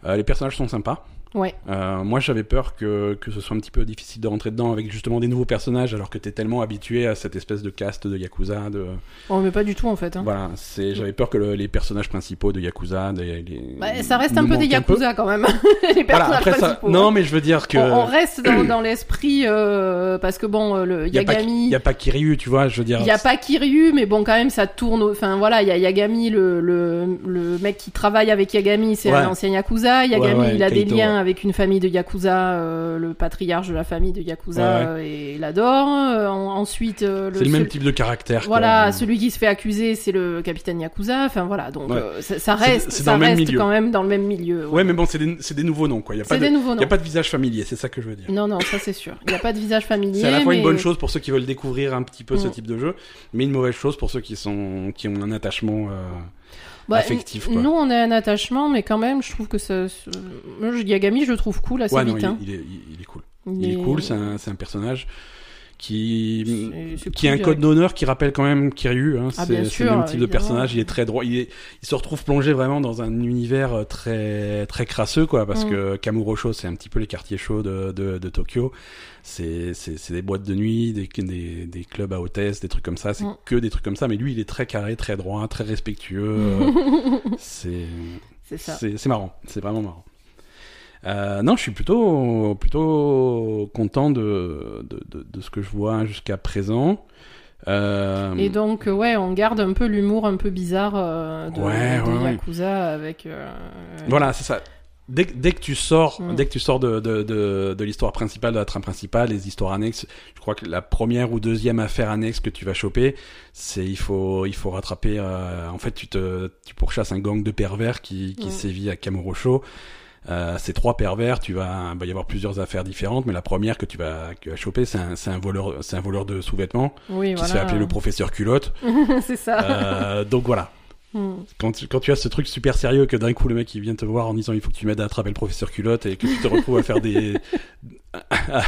Euh, 0.06 0.16
les 0.16 0.24
personnages 0.24 0.58
sont 0.58 0.68
sympas. 0.68 1.06
Ouais. 1.36 1.54
Euh, 1.70 2.04
moi, 2.04 2.20
j'avais 2.20 2.44
peur 2.44 2.76
que, 2.76 3.16
que 3.20 3.32
ce 3.32 3.42
soit 3.42 3.56
un 3.56 3.60
petit 3.60 3.72
peu 3.72 3.84
difficile 3.86 4.22
de 4.22 4.28
rentrer 4.28 4.50
dedans 4.52 4.72
avec 4.72 4.92
justement 4.92 5.20
des 5.20 5.28
nouveaux 5.28 5.46
personnages, 5.46 5.94
alors 5.94 6.10
que 6.10 6.18
t'es 6.18 6.32
tellement 6.32 6.62
habitué 6.62 7.06
à 7.08 7.16
cette 7.16 7.36
espèce 7.36 7.62
de 7.62 7.70
caste 7.70 8.08
de 8.08 8.18
Yakuza. 8.18 8.70
De... 8.70 8.86
On 9.30 9.40
mais 9.42 9.52
pas 9.52 9.64
du 9.64 9.76
tout, 9.76 9.88
en 9.88 9.96
fait. 9.96 10.16
hein. 10.16 10.22
Voilà, 10.24 10.50
c'est, 10.56 10.96
j'avais 10.96 11.12
peur 11.14 11.30
que 11.30 11.38
le- 11.38 11.54
les 11.56 11.68
personnages 11.68 12.10
principaux 12.10 12.52
de 12.54 12.60
Yakuza, 12.62 13.12
des- 13.14 13.44
les- 13.44 13.76
Bah, 13.80 13.88
ça 14.04 14.18
reste 14.18 14.38
un 14.38 14.46
peu 14.46 14.58
des 14.58 14.66
peu. 14.68 14.72
Yakuza, 14.74 15.14
quand 15.14 15.26
même. 15.28 15.46
les 15.96 16.04
Voilà, 16.04 16.26
personnages 16.26 16.44
ça, 16.44 16.52
principaux. 16.68 16.90
non, 16.90 17.12
mais 17.12 17.24
je 17.24 17.32
veux 17.32 17.42
dire 17.42 17.68
que. 17.68 17.78
on, 17.78 18.04
on 18.04 18.06
reste 18.06 18.44
dans, 18.44 18.64
dans 18.64 18.82
l'esprit, 18.82 19.44
euh, 19.46 20.18
parce 20.18 20.38
que 20.38 20.46
bon, 20.46 20.84
le 20.84 21.08
Yagami... 21.08 21.70
y 21.70 21.76
a 21.76 21.80
pas 21.80 21.94
Kiryu, 21.94 22.38
tu 22.38 22.50
vois, 22.50 22.68
je 22.68 22.78
veux 22.80 22.86
dire. 22.86 23.00
Il 23.02 23.04
n'y 23.06 23.12
a 23.12 23.18
pas 23.18 23.36
Kiryu, 23.38 23.92
mais 23.94 24.06
bon, 24.06 24.24
quand 24.24 24.36
même, 24.36 24.50
ça 24.50 24.66
tourne. 24.68 25.04
Enfin, 25.04 25.36
voilà, 25.38 25.62
il 25.62 25.68
y 25.68 25.72
a 25.72 25.78
Yagami, 25.78 26.30
le, 26.30 26.62
le, 26.62 27.06
le 27.26 27.58
mec 27.60 27.78
qui 27.78 27.92
travaille 27.92 28.32
avec 28.32 28.54
Yagami, 28.54 28.96
c'est 28.96 29.12
Ouais. 29.12 29.18
un 29.18 29.28
ancien 29.30 29.50
Yakuza. 29.50 30.06
Yagami, 30.06 30.34
Ouais, 30.34 30.40
ouais, 30.48 30.56
il 30.56 30.64
a 30.64 30.70
des 30.70 30.86
liens 30.86 31.17
avec 31.18 31.44
une 31.44 31.54
famille 31.54 31.80
de 31.80 31.88
Yakuza, 31.88 32.54
euh, 32.54 32.98
le 32.98 33.14
patriarche 33.14 33.68
de 33.68 33.74
la 33.74 33.84
famille 33.84 34.14
de 34.14 34.22
Yakuza, 34.22 34.62
Ouais, 34.62 34.86
ouais. 34.86 34.88
euh, 34.92 35.04
et 35.04 35.36
il 35.36 35.44
adore. 35.44 35.88
Euh, 35.88 36.28
en- 36.28 36.56
ensuite, 36.58 37.04
euh, 37.04 37.32
C'est 37.34 37.44
le 37.44 37.50
même 37.52 37.68
type 37.68 37.84
de 37.84 37.92
caractère. 37.92 38.42
quoi. 38.42 38.48
Voilà, 38.48 38.92
celui 38.92 39.18
qui 39.18 39.32
se 39.32 39.38
fait 39.38 39.48
accuser, 39.48 39.96
c'est 39.96 40.12
le 40.12 40.42
capitaine 40.42 40.80
Yakuza. 40.80 41.26
Enfin, 41.26 41.46
voilà, 41.46 41.72
donc 41.72 41.90
Ouais. 41.92 42.02
ça, 42.22 42.56
reste, 42.56 42.92
c'est 42.92 43.04
ça 43.04 43.18
le 43.18 43.24
reste 43.26 43.38
milieu. 43.40 43.58
quand 43.58 43.70
même 43.70 43.92
dans 43.92 44.04
le 44.04 44.10
même 44.10 44.24
milieu. 44.24 44.68
Ouais, 44.68 44.84
mais 44.84 44.94
bon, 44.94 45.06
c'est 45.06 45.18
des, 45.18 45.38
c'est 45.40 45.56
des 45.56 45.64
nouveaux 45.64 45.88
noms, 45.88 46.02
quoi. 46.02 46.16
Y 46.16 46.22
a 46.22 46.24
pas 46.24 46.36
c'est 46.36 46.40
de, 46.40 46.46
des 46.46 46.52
nouveaux 46.52 46.76
y 46.78 46.84
a 46.84 46.88
pas 46.88 46.98
de 46.98 47.04
visage 47.04 47.30
familier, 47.30 47.64
c'est 47.66 47.76
ça 47.76 47.90
que 47.90 48.02
je 48.02 48.10
veux 48.10 48.16
dire. 48.16 48.26
Non, 48.30 48.48
non, 48.48 48.60
ça 48.62 48.80
c'est 48.80 48.94
sûr. 48.94 49.14
Il 49.26 49.30
n'y 49.32 49.36
a 49.36 49.40
pas 49.40 49.54
de 49.54 49.60
visage 49.60 49.86
familier. 49.86 50.22
C'est 50.22 50.28
à 50.28 50.32
la 50.32 50.42
fois 50.42 50.52
mais... 50.54 50.58
une 50.60 50.64
bonne 50.64 50.78
chose 50.78 50.98
pour 50.98 51.10
ceux 51.10 51.20
qui 51.20 51.32
veulent 51.32 51.46
découvrir 51.46 51.94
un 51.94 52.04
petit 52.04 52.24
peu 52.24 52.38
ce 52.38 52.48
Mm. 52.48 52.52
type 52.52 52.68
de 52.68 52.78
jeu, 52.78 52.96
mais 53.34 53.44
une 53.44 53.52
mauvaise 53.52 53.74
chose 53.76 53.98
pour 53.98 54.10
ceux 54.12 54.22
qui 54.22 54.36
sont 54.36 54.92
qui 54.96 55.08
ont 55.08 55.22
un 55.22 55.32
attachement. 55.32 55.88
euh, 55.92 55.94
Bah, 56.90 56.98
affectif, 56.98 57.48
n- 57.48 57.54
quoi. 57.54 57.62
Nous, 57.64 57.70
on 57.70 57.90
a 57.90 57.96
un 57.98 58.12
attachement, 58.12 58.70
mais 58.70 58.82
quand 58.84 58.98
même, 58.98 59.22
je 59.22 59.32
trouve 59.32 59.48
que 59.48 59.58
ça. 59.58 59.88
Yagami, 60.86 61.26
je 61.26 61.32
le 61.32 61.38
trouve 61.38 61.62
cool 61.62 61.82
assez 61.82 61.94
Ouais, 61.96 62.06
non, 62.06 62.14
vite. 62.14 62.24
il, 62.24 62.26
hein. 62.26 62.38
il 62.42 62.50
est, 62.52 62.54
il- 62.58 62.94
il 62.96 63.02
est 63.02 63.06
cool. 63.06 63.22
Il 63.50 63.72
est 63.72 63.84
cool, 63.84 64.02
c'est 64.04 64.14
un, 64.14 64.38
c'est 64.38 64.52
un 64.52 64.56
personnage 64.56 65.08
qui 65.78 66.72
c'est 66.98 67.12
qui 67.12 67.28
a 67.28 67.32
un 67.34 67.38
code 67.38 67.60
d'honneur 67.60 67.94
qui 67.94 68.06
rappelle 68.06 68.32
quand 68.32 68.44
même 68.44 68.74
Kiryu. 68.74 69.20
Hein. 69.20 69.30
Ah, 69.38 69.46
c'est 69.46 69.84
le 69.84 69.90
même 69.92 70.06
type 70.06 70.20
de 70.20 70.26
personnage. 70.26 70.74
Il 70.74 70.80
est 70.80 70.86
très 70.86 71.06
droit. 71.06 71.24
Il, 71.24 71.38
est, 71.38 71.50
il 71.84 71.88
se 71.88 71.94
retrouve 71.96 72.24
plongé 72.24 72.52
vraiment 72.54 72.82
dans 72.82 73.02
un 73.02 73.12
univers 73.22 73.74
euh, 73.74 73.84
très 73.84 74.66
très 74.66 74.86
crasseux, 74.86 75.26
quoi. 75.26 75.46
Parce 75.46 75.66
Mm. 75.66 75.70
que 75.70 75.96
Kamurocho, 75.98 76.54
c'est 76.54 76.68
un 76.68 76.76
petit 76.76 76.90
peu 76.90 77.00
les 77.00 77.08
quartiers 77.08 77.38
chauds 77.38 77.62
de, 77.64 77.92
de, 77.92 78.18
de 78.18 78.30
Tokyo. 78.30 78.72
C'est 79.24 79.74
des 80.10 80.22
boîtes 80.22 80.44
de 80.44 80.56
nuit, 80.56 80.94
des, 80.94 81.08
des, 81.22 81.66
des 81.66 81.84
clubs 81.84 82.14
à 82.14 82.22
hôtesse, 82.22 82.60
des 82.60 82.70
trucs 82.70 82.84
comme 82.84 82.98
ça. 82.98 83.14
C'est 83.14 83.26
Mm. 83.26 83.36
que 83.46 83.56
des 83.56 83.70
trucs 83.70 83.84
comme 83.84 83.96
ça. 83.98 84.08
Mais 84.08 84.16
lui, 84.16 84.32
il 84.34 84.40
est 84.40 84.48
très 84.50 84.66
carré, 84.66 84.96
très 84.96 85.18
droit, 85.18 85.48
très 85.48 85.64
respectueux. 85.64 86.38
euh, 86.38 87.20
c'est 87.38 87.86
c'est 88.50 89.06
marrant, 89.08 89.36
c'est 89.46 89.60
vraiment 89.62 89.82
marrant. 89.82 90.06
Euh, 91.08 91.42
non, 91.42 91.56
je 91.56 91.62
suis 91.62 91.72
plutôt 91.72 92.56
plutôt 92.56 93.72
content 93.74 94.10
de, 94.12 94.86
de, 94.90 95.00
de, 95.10 95.26
de 95.32 95.42
ce 95.42 95.50
que 95.50 95.62
je 95.62 95.70
vois 95.70 96.06
jusqu'à 96.06 96.38
présent. 96.38 97.06
Euh, 97.68 98.36
Et 98.38 98.50
donc, 98.50 98.88
euh, 98.88 98.92
ouais, 98.92 99.16
on 99.16 99.34
garde 99.34 99.60
un 99.60 99.74
peu 99.74 99.86
l'humour 99.86 100.26
un 100.28 100.38
peu 100.38 100.50
bizarre 100.50 100.94
euh, 100.96 101.50
de, 101.50 101.60
Ouais, 101.60 101.98
de 102.00 102.04
ouais, 102.12 102.24
ouais. 102.24 102.32
Yakuza 102.34 102.94
avec. 102.94 103.28
voilà, 104.08 104.34
c'est 104.34 104.44
ça. 104.44 104.62
Dès, 105.10 105.24
que- 105.24 105.34
dès 105.36 105.54
que 105.54 105.62
tu 105.62 105.74
sors, 105.74 106.22
Mm. 106.22 106.36
dès 106.36 106.46
que 106.46 106.52
tu 106.52 106.60
sors 106.60 106.82
de, 106.82 107.00
de, 107.00 107.24
de, 107.24 107.74
de 107.78 107.84
l'histoire 107.86 108.12
principale, 108.12 108.54
de 108.54 108.60
la 108.60 108.66
trame 108.66 108.82
principale, 108.84 109.30
les 109.30 109.48
histoires 109.48 109.72
annexes, 109.72 110.06
je 110.36 110.42
crois 110.42 110.54
que 110.54 110.66
la 110.66 110.82
première 110.82 111.32
ou 111.32 111.40
deuxième 111.40 111.80
affaire 111.80 112.10
annexe 112.10 112.42
que 112.42 112.50
tu 112.50 112.66
vas 112.66 112.74
choper, 112.74 113.16
c'est 113.54 113.86
il 113.86 113.96
faut 113.98 114.46
il 114.46 114.54
faut 114.54 114.70
rattraper. 114.70 115.16
euh, 115.18 115.70
en 115.70 115.78
fait, 115.78 115.92
tu 115.94 116.08
te 116.10 116.52
tu 116.66 116.76
pourchasses 116.76 117.14
un 117.14 117.20
gang 117.20 117.42
de 117.42 117.52
pervers 117.52 118.02
qui 118.02 118.36
qui 118.36 118.48
Mm. 118.48 118.52
sévit 118.52 118.90
à 118.90 118.98
Kamurocho. 118.98 119.64
Euh, 120.30 120.58
ces 120.58 120.74
trois 120.74 120.98
pervers, 120.98 121.40
tu 121.40 121.54
vas, 121.54 121.92
il 121.94 122.00
va 122.00 122.06
y 122.06 122.10
avoir 122.10 122.26
plusieurs 122.26 122.60
affaires 122.60 122.84
différentes, 122.84 123.26
mais 123.26 123.34
la 123.34 123.42
première 123.42 123.78
que 123.78 123.86
tu 123.86 123.98
vas, 123.98 124.34
que 124.36 124.40
tu 124.42 124.50
vas 124.50 124.56
choper, 124.58 124.84
c'est 124.86 124.98
un, 124.98 125.16
c'est 125.16 125.30
un 125.30 125.40
voleur, 125.40 125.76
c'est 125.82 125.96
un 125.96 126.02
voleur 126.02 126.26
de 126.26 126.42
sous-vêtements 126.42 126.94
Oui, 127.10 127.30
qui 127.30 127.34
voilà. 127.36 127.48
se 127.48 127.54
fait 127.54 127.60
appeler 127.60 127.80
le 127.80 127.88
professeur 127.88 128.32
culotte. 128.32 128.74
c'est 129.22 129.38
ça. 129.38 129.62
Euh, 129.64 130.24
donc 130.26 130.44
voilà. 130.46 130.72
Mm. 131.14 131.36
Quand 131.58 131.72
tu, 131.72 131.88
quand 131.88 132.02
tu 132.02 132.12
as 132.12 132.18
ce 132.18 132.28
truc 132.28 132.46
super 132.48 132.76
sérieux 132.76 133.06
que 133.06 133.16
d'un 133.16 133.32
coup 133.32 133.48
le 133.48 133.56
mec 133.56 133.74
il 133.74 133.80
vient 133.80 133.96
te 133.96 134.04
voir 134.04 134.28
en 134.28 134.34
disant 134.34 134.52
il 134.52 134.60
faut 134.60 134.70
que 134.70 134.76
tu 134.76 134.86
m'aides 134.86 135.00
à 135.00 135.06
attraper 135.06 135.30
le 135.30 135.34
professeur 135.36 135.72
culotte 135.72 136.06
et 136.06 136.18
que 136.18 136.28
tu 136.28 136.38
te 136.42 136.48
retrouves 136.48 136.78
à 136.78 136.84
faire 136.84 137.00
des 137.00 137.38
à, 138.30 138.62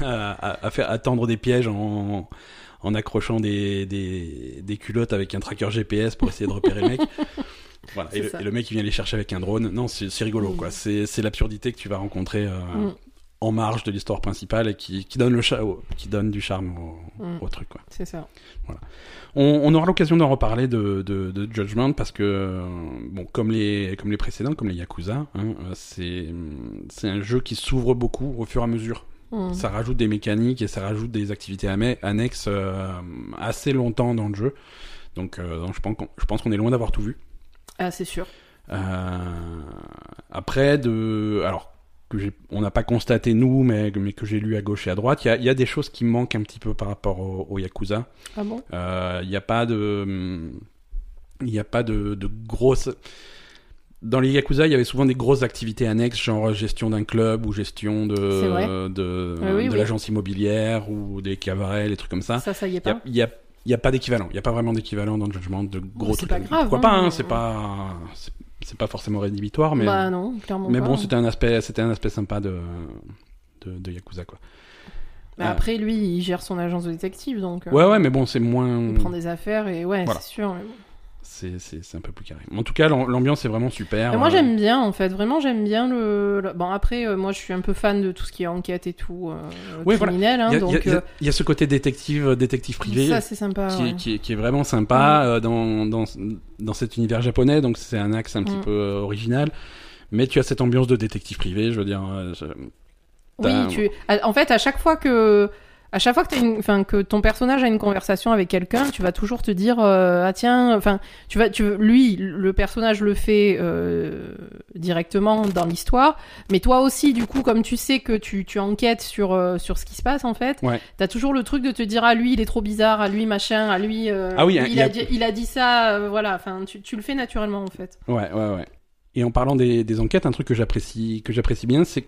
à- 0.00 0.66
à 0.66 0.70
faire 0.70 0.90
à 0.90 0.98
tendre 0.98 1.26
des 1.26 1.36
pièges 1.36 1.68
en 1.68 2.28
en 2.82 2.94
accrochant 2.94 3.40
des, 3.40 3.86
des, 3.86 4.60
des 4.62 4.76
culottes 4.76 5.12
avec 5.12 5.34
un 5.34 5.40
tracker 5.40 5.70
GPS 5.70 6.14
pour 6.14 6.28
essayer 6.28 6.46
de 6.46 6.52
repérer 6.52 6.82
le 6.82 6.88
mec. 6.90 7.00
Voilà. 7.96 8.10
Et 8.14 8.20
le, 8.22 8.28
ça. 8.28 8.40
et 8.40 8.44
le 8.44 8.52
mec 8.52 8.70
il 8.70 8.74
vient 8.74 8.84
les 8.84 8.92
chercher 8.92 9.16
avec 9.16 9.32
un 9.32 9.40
drone. 9.40 9.68
Non, 9.70 9.88
c'est 9.88 10.06
rigolo 10.24 10.50
Mm. 10.52 10.56
quoi. 10.56 10.70
C'est 10.70 11.06
c'est 11.06 11.22
l'absurdité 11.22 11.72
que 11.72 11.78
tu 11.78 11.88
vas 11.88 11.96
rencontrer 11.96 12.46
euh, 12.46 12.50
Mm. 12.76 12.94
en 13.40 13.52
marge 13.52 13.82
de 13.84 13.90
l'histoire 13.90 14.20
principale 14.20 14.68
et 14.68 14.74
qui, 14.74 15.04
qui 15.04 15.18
donne 15.18 15.34
le 15.34 15.40
qui 15.96 16.08
donne 16.08 16.30
du 16.30 16.40
charme 16.40 16.76
au, 16.78 17.24
Mm. 17.24 17.38
au 17.40 17.48
truc 17.48 17.68
quoi. 17.68 17.80
C'est 17.90 18.04
ça. 18.06 18.28
On, 19.34 19.60
on 19.64 19.74
aura 19.74 19.86
l'occasion 19.86 20.16
d'en 20.16 20.28
reparler 20.28 20.66
de, 20.68 21.02
de, 21.02 21.30
de 21.30 21.48
Judgment 21.52 21.92
parce 21.92 22.10
que 22.12 22.22
euh, 22.22 22.66
bon 23.10 23.24
comme 23.32 23.50
les 23.50 23.96
comme 23.98 24.10
les 24.10 24.16
précédents 24.16 24.54
comme 24.54 24.68
les 24.68 24.74
Yakuza 24.76 25.26
hein, 25.34 25.54
euh, 25.60 25.72
c'est 25.74 26.26
c'est 26.88 27.08
un 27.08 27.20
jeu 27.20 27.40
qui 27.40 27.54
s'ouvre 27.54 27.94
beaucoup 27.94 28.34
au 28.38 28.44
fur 28.44 28.60
et 28.62 28.64
à 28.64 28.68
mesure 28.68 29.04
Mm. 29.32 29.54
ça 29.54 29.70
rajoute 29.70 29.96
des 29.96 30.06
mécaniques 30.06 30.62
et 30.62 30.68
ça 30.68 30.82
rajoute 30.82 31.10
des 31.10 31.32
activités 31.32 31.66
annexes 32.02 32.44
euh, 32.46 32.92
assez 33.36 33.72
longtemps 33.72 34.14
dans 34.14 34.28
le 34.28 34.36
jeu 34.36 34.54
donc, 35.16 35.40
euh, 35.40 35.58
donc 35.58 35.74
je 35.74 35.80
pense 35.80 35.96
qu'on 35.96 36.08
je 36.16 36.24
pense 36.26 36.42
qu'on 36.42 36.52
est 36.52 36.56
loin 36.56 36.70
d'avoir 36.70 36.92
tout 36.92 37.02
vu 37.02 37.16
Ah, 37.78 37.90
c'est 37.90 38.04
sûr. 38.04 38.26
Euh, 38.72 39.60
après 40.30 40.76
de 40.78 41.42
alors 41.46 41.72
que 42.08 42.16
on 42.50 42.60
n'a 42.60 42.70
pas 42.72 42.82
constaté 42.82 43.32
nous 43.32 43.62
mais 43.62 43.92
mais 43.94 44.12
que 44.12 44.26
j'ai 44.26 44.40
lu 44.40 44.56
à 44.56 44.62
gauche 44.62 44.86
et 44.88 44.90
à 44.90 44.96
droite 44.96 45.24
il 45.24 45.28
y 45.28 45.30
a, 45.30 45.36
y 45.36 45.48
a 45.48 45.54
des 45.54 45.66
choses 45.66 45.88
qui 45.88 46.04
manquent 46.04 46.34
un 46.34 46.42
petit 46.42 46.58
peu 46.58 46.74
par 46.74 46.88
rapport 46.88 47.20
au, 47.20 47.46
au 47.48 47.58
Yakuza 47.58 48.06
Ah 48.36 48.42
bon? 48.42 48.62
Il 48.72 49.28
n'y 49.28 49.36
a 49.36 49.40
pas 49.40 49.66
de 49.66 50.50
il 51.42 51.46
n'y 51.46 51.58
a 51.60 51.64
pas 51.64 51.82
de, 51.84 52.14
de 52.14 52.28
grosses 52.48 52.88
dans 54.02 54.20
les 54.20 54.30
Yakuza, 54.30 54.66
il 54.66 54.70
y 54.70 54.74
avait 54.74 54.84
souvent 54.84 55.06
des 55.06 55.14
grosses 55.14 55.42
activités 55.42 55.86
annexes, 55.86 56.20
genre 56.22 56.52
gestion 56.52 56.90
d'un 56.90 57.02
club 57.02 57.46
ou 57.46 57.52
gestion 57.52 58.06
de, 58.06 58.14
de, 58.88 59.36
Oui, 59.40 59.64
de 59.66 59.70
oui. 59.70 59.76
l'agence 59.76 60.06
immobilière 60.08 60.90
ou 60.90 61.20
des 61.22 61.36
cabarets, 61.36 61.88
des 61.88 61.96
trucs 61.96 62.10
comme 62.10 62.22
ça. 62.22 62.38
Ça, 62.38 62.52
ça 62.54 62.68
y 62.68 62.76
est 62.76 62.82
Il 62.84 62.86
y 62.86 62.90
a, 62.90 62.94
pas. 62.94 63.00
il 63.06 63.22
a, 63.22 63.28
il 63.66 63.70
y 63.70 63.74
a 63.74 63.78
pas 63.78 63.90
d'équivalent. 63.90 64.28
Il 64.30 64.34
n'y 64.34 64.38
a 64.38 64.42
pas 64.42 64.52
vraiment 64.52 64.72
d'équivalent 64.72 65.18
dans 65.18 65.26
le 65.26 65.32
jugement 65.32 65.62
de 65.64 65.80
gros 65.80 66.12
c'est 66.12 66.18
trucs. 66.26 66.30
pas 66.30 66.38
grave, 66.40 66.60
Pourquoi 66.68 66.78
hein. 66.78 66.82
pas, 66.82 66.92
hein, 66.94 67.10
c'est 67.10 67.24
pas, 67.24 67.94
c'est- 68.14 68.32
c'est 68.64 68.78
pas 68.78 68.86
forcément 68.86 69.18
rédhibitoire, 69.18 69.74
mais, 69.76 69.84
Bah 69.84 70.08
non, 70.08 70.38
clairement 70.38 70.70
mais 70.70 70.80
bon, 70.80 70.96
c'était 70.96 71.16
un 71.16 71.24
aspect, 71.24 71.60
c'était 71.60 71.82
un 71.82 71.90
aspect 71.90 72.08
sympa 72.08 72.40
de, 72.40 72.58
de, 73.66 73.78
de 73.78 73.90
Yakuza, 73.92 74.24
quoi. 74.24 74.38
Mais 75.38 75.44
Ah. 75.46 75.50
après, 75.50 75.76
lui, 75.76 75.94
il 75.96 76.22
gère 76.22 76.40
son 76.42 76.58
agence 76.58 76.84
de 76.84 76.92
détective, 76.92 77.40
donc. 77.40 77.66
euh, 77.66 77.70
Ouais, 77.70 77.84
ouais, 77.84 77.98
mais 77.98 78.08
bon, 78.08 78.24
c'est 78.24 78.40
moins, 78.40 78.80
Il 78.88 78.94
prend 78.94 79.10
des 79.10 79.26
affaires 79.26 79.68
et 79.68 79.84
ouais, 79.84 80.04
Voilà. 80.04 80.20
c'est 80.20 80.28
sûr. 80.28 80.54
mais 80.54 80.62
bon. 80.62 80.70
C'est, 81.28 81.94
un 81.96 82.00
peu 82.00 82.12
plus 82.12 82.24
carré. 82.24 82.40
En 82.56 82.62
tout 82.62 82.72
cas, 82.72 82.88
l'am- 82.88 83.08
l'ambiance 83.10 83.44
est 83.44 83.48
vraiment 83.48 83.68
super. 83.70 84.16
Moi 84.18 84.28
Euh, 84.28 84.30
j'aime 84.30 84.56
bien 84.56 84.80
en 84.80 84.92
fait, 84.92 85.08
vraiment 85.08 85.40
j'aime 85.40 85.64
bien 85.64 85.88
le. 85.88 86.40
le- 86.40 86.52
Bon 86.52 86.70
après, 86.70 87.06
euh, 87.06 87.16
moi 87.16 87.32
je 87.32 87.38
suis 87.38 87.52
un 87.52 87.60
peu 87.60 87.72
fan 87.74 88.00
de 88.02 88.12
tout 88.12 88.24
ce 88.24 88.32
qui 88.32 88.44
est 88.44 88.46
enquête 88.46 88.86
et 88.86 88.92
tout, 88.92 89.30
euh, 89.30 89.36
Ouais, 89.84 89.96
voilà. 89.96 90.12
criminel, 90.12 90.40
hein, 90.40 90.48
Il 90.50 90.54
y, 90.54 90.56
a- 90.56 90.60
donc 90.60 90.70
il 90.70 90.74
y 90.74 90.78
a- 90.78 90.80
il 90.84 90.88
y 90.88 90.94
a- 90.94 90.98
euh, 90.98 91.00
y 91.20 91.28
a 91.28 91.32
ce 91.32 91.42
côté 91.42 91.66
détective, 91.66 92.36
détective 92.36 92.78
privé 92.78 93.08
ça 93.08 93.20
c'est 93.20 93.34
sympa. 93.34 93.68
qui, 93.68 93.82
ouais. 93.82 93.90
est, 93.90 93.94
qui, 93.96 94.14
est, 94.14 94.18
qui 94.18 94.32
est 94.32 94.36
vraiment 94.36 94.64
sympa 94.64 95.40
dans, 95.42 95.84
dans, 95.86 96.04
dans 96.58 96.72
cet 96.74 96.96
univers 96.96 97.20
japonais, 97.22 97.60
donc 97.60 97.76
c'est 97.76 97.98
un 97.98 98.12
axe 98.12 98.36
un 98.36 98.42
petit 98.44 98.56
Mm. 98.56 98.60
peu 98.64 98.90
original. 99.02 99.50
Mais 100.12 100.26
tu 100.28 100.38
as 100.38 100.42
cette 100.44 100.60
ambiance 100.60 100.86
de 100.86 100.96
détective 100.96 101.36
privé, 101.36 101.72
je 101.72 101.78
veux 101.78 101.84
dire. 101.84 102.00
je- 102.34 102.46
Oui, 103.38 103.52
tu. 103.68 103.90
En 104.22 104.32
fait, 104.32 104.50
à 104.50 104.58
chaque 104.58 104.78
fois 104.78 104.96
que 104.96 105.50
à 105.92 105.98
chaque 105.98 106.14
fois 106.14 106.24
que, 106.24 106.34
une, 106.36 107.04
ton 107.04 107.20
personnage 107.20 107.62
a 107.62 107.68
une 107.68 107.78
conversation 107.78 108.32
avec 108.32 108.48
quelqu'un, 108.48 108.90
tu 108.90 109.02
vas 109.02 109.12
toujours 109.12 109.42
te 109.42 109.50
dire 109.50 109.78
euh, 109.80 110.24
ah 110.26 110.32
tiens, 110.32 110.76
enfin 110.76 111.00
tu 111.28 111.38
vas, 111.38 111.48
tu 111.48 111.76
lui 111.76 112.16
le 112.16 112.52
personnage 112.52 113.00
le 113.00 113.14
fait 113.14 113.56
euh, 113.60 114.34
directement 114.74 115.42
dans 115.46 115.64
l'histoire, 115.64 116.18
mais 116.50 116.60
toi 116.60 116.80
aussi 116.80 117.12
du 117.12 117.26
coup 117.26 117.42
comme 117.42 117.62
tu 117.62 117.76
sais 117.76 118.00
que 118.00 118.12
tu, 118.16 118.44
tu 118.44 118.58
enquêtes 118.58 119.02
sur 119.02 119.32
euh, 119.32 119.58
sur 119.58 119.78
ce 119.78 119.84
qui 119.84 119.94
se 119.94 120.02
passe 120.02 120.24
en 120.24 120.34
fait, 120.34 120.58
Ouais. 120.62 120.80
t'as 120.96 121.08
toujours 121.08 121.32
le 121.32 121.42
truc 121.42 121.62
de 121.62 121.70
te 121.70 121.82
dire 121.82 122.04
ah 122.04 122.14
lui 122.14 122.32
il 122.34 122.40
est 122.40 122.46
trop 122.46 122.62
bizarre, 122.62 123.00
à 123.00 123.08
lui 123.08 123.26
machin, 123.26 123.68
à 123.68 123.78
lui 123.78 124.10
euh, 124.10 124.30
Ah 124.36 124.46
oui, 124.46 124.58
il, 124.66 124.72
il 124.72 124.82
a... 124.82 124.88
dit, 124.88 125.06
il 125.10 125.22
a 125.22 125.32
dit 125.32 125.46
ça, 125.46 125.98
voilà, 126.08 126.34
enfin 126.34 126.60
tu, 126.66 126.80
tu 126.82 126.96
le 126.96 127.02
fais 127.02 127.14
naturellement 127.14 127.62
en 127.62 127.68
fait. 127.70 127.98
Ouais, 128.08 128.30
ouais, 128.32 128.54
ouais. 128.56 128.66
Et 129.14 129.24
en 129.24 129.30
parlant 129.30 129.56
des, 129.56 129.82
des 129.82 130.00
enquêtes, 130.00 130.26
un 130.26 130.30
truc 130.30 130.46
que 130.46 130.54
j'apprécie, 130.54 131.22
que 131.24 131.32
j'apprécie 131.32 131.66
bien, 131.66 131.84
c'est 131.84 132.04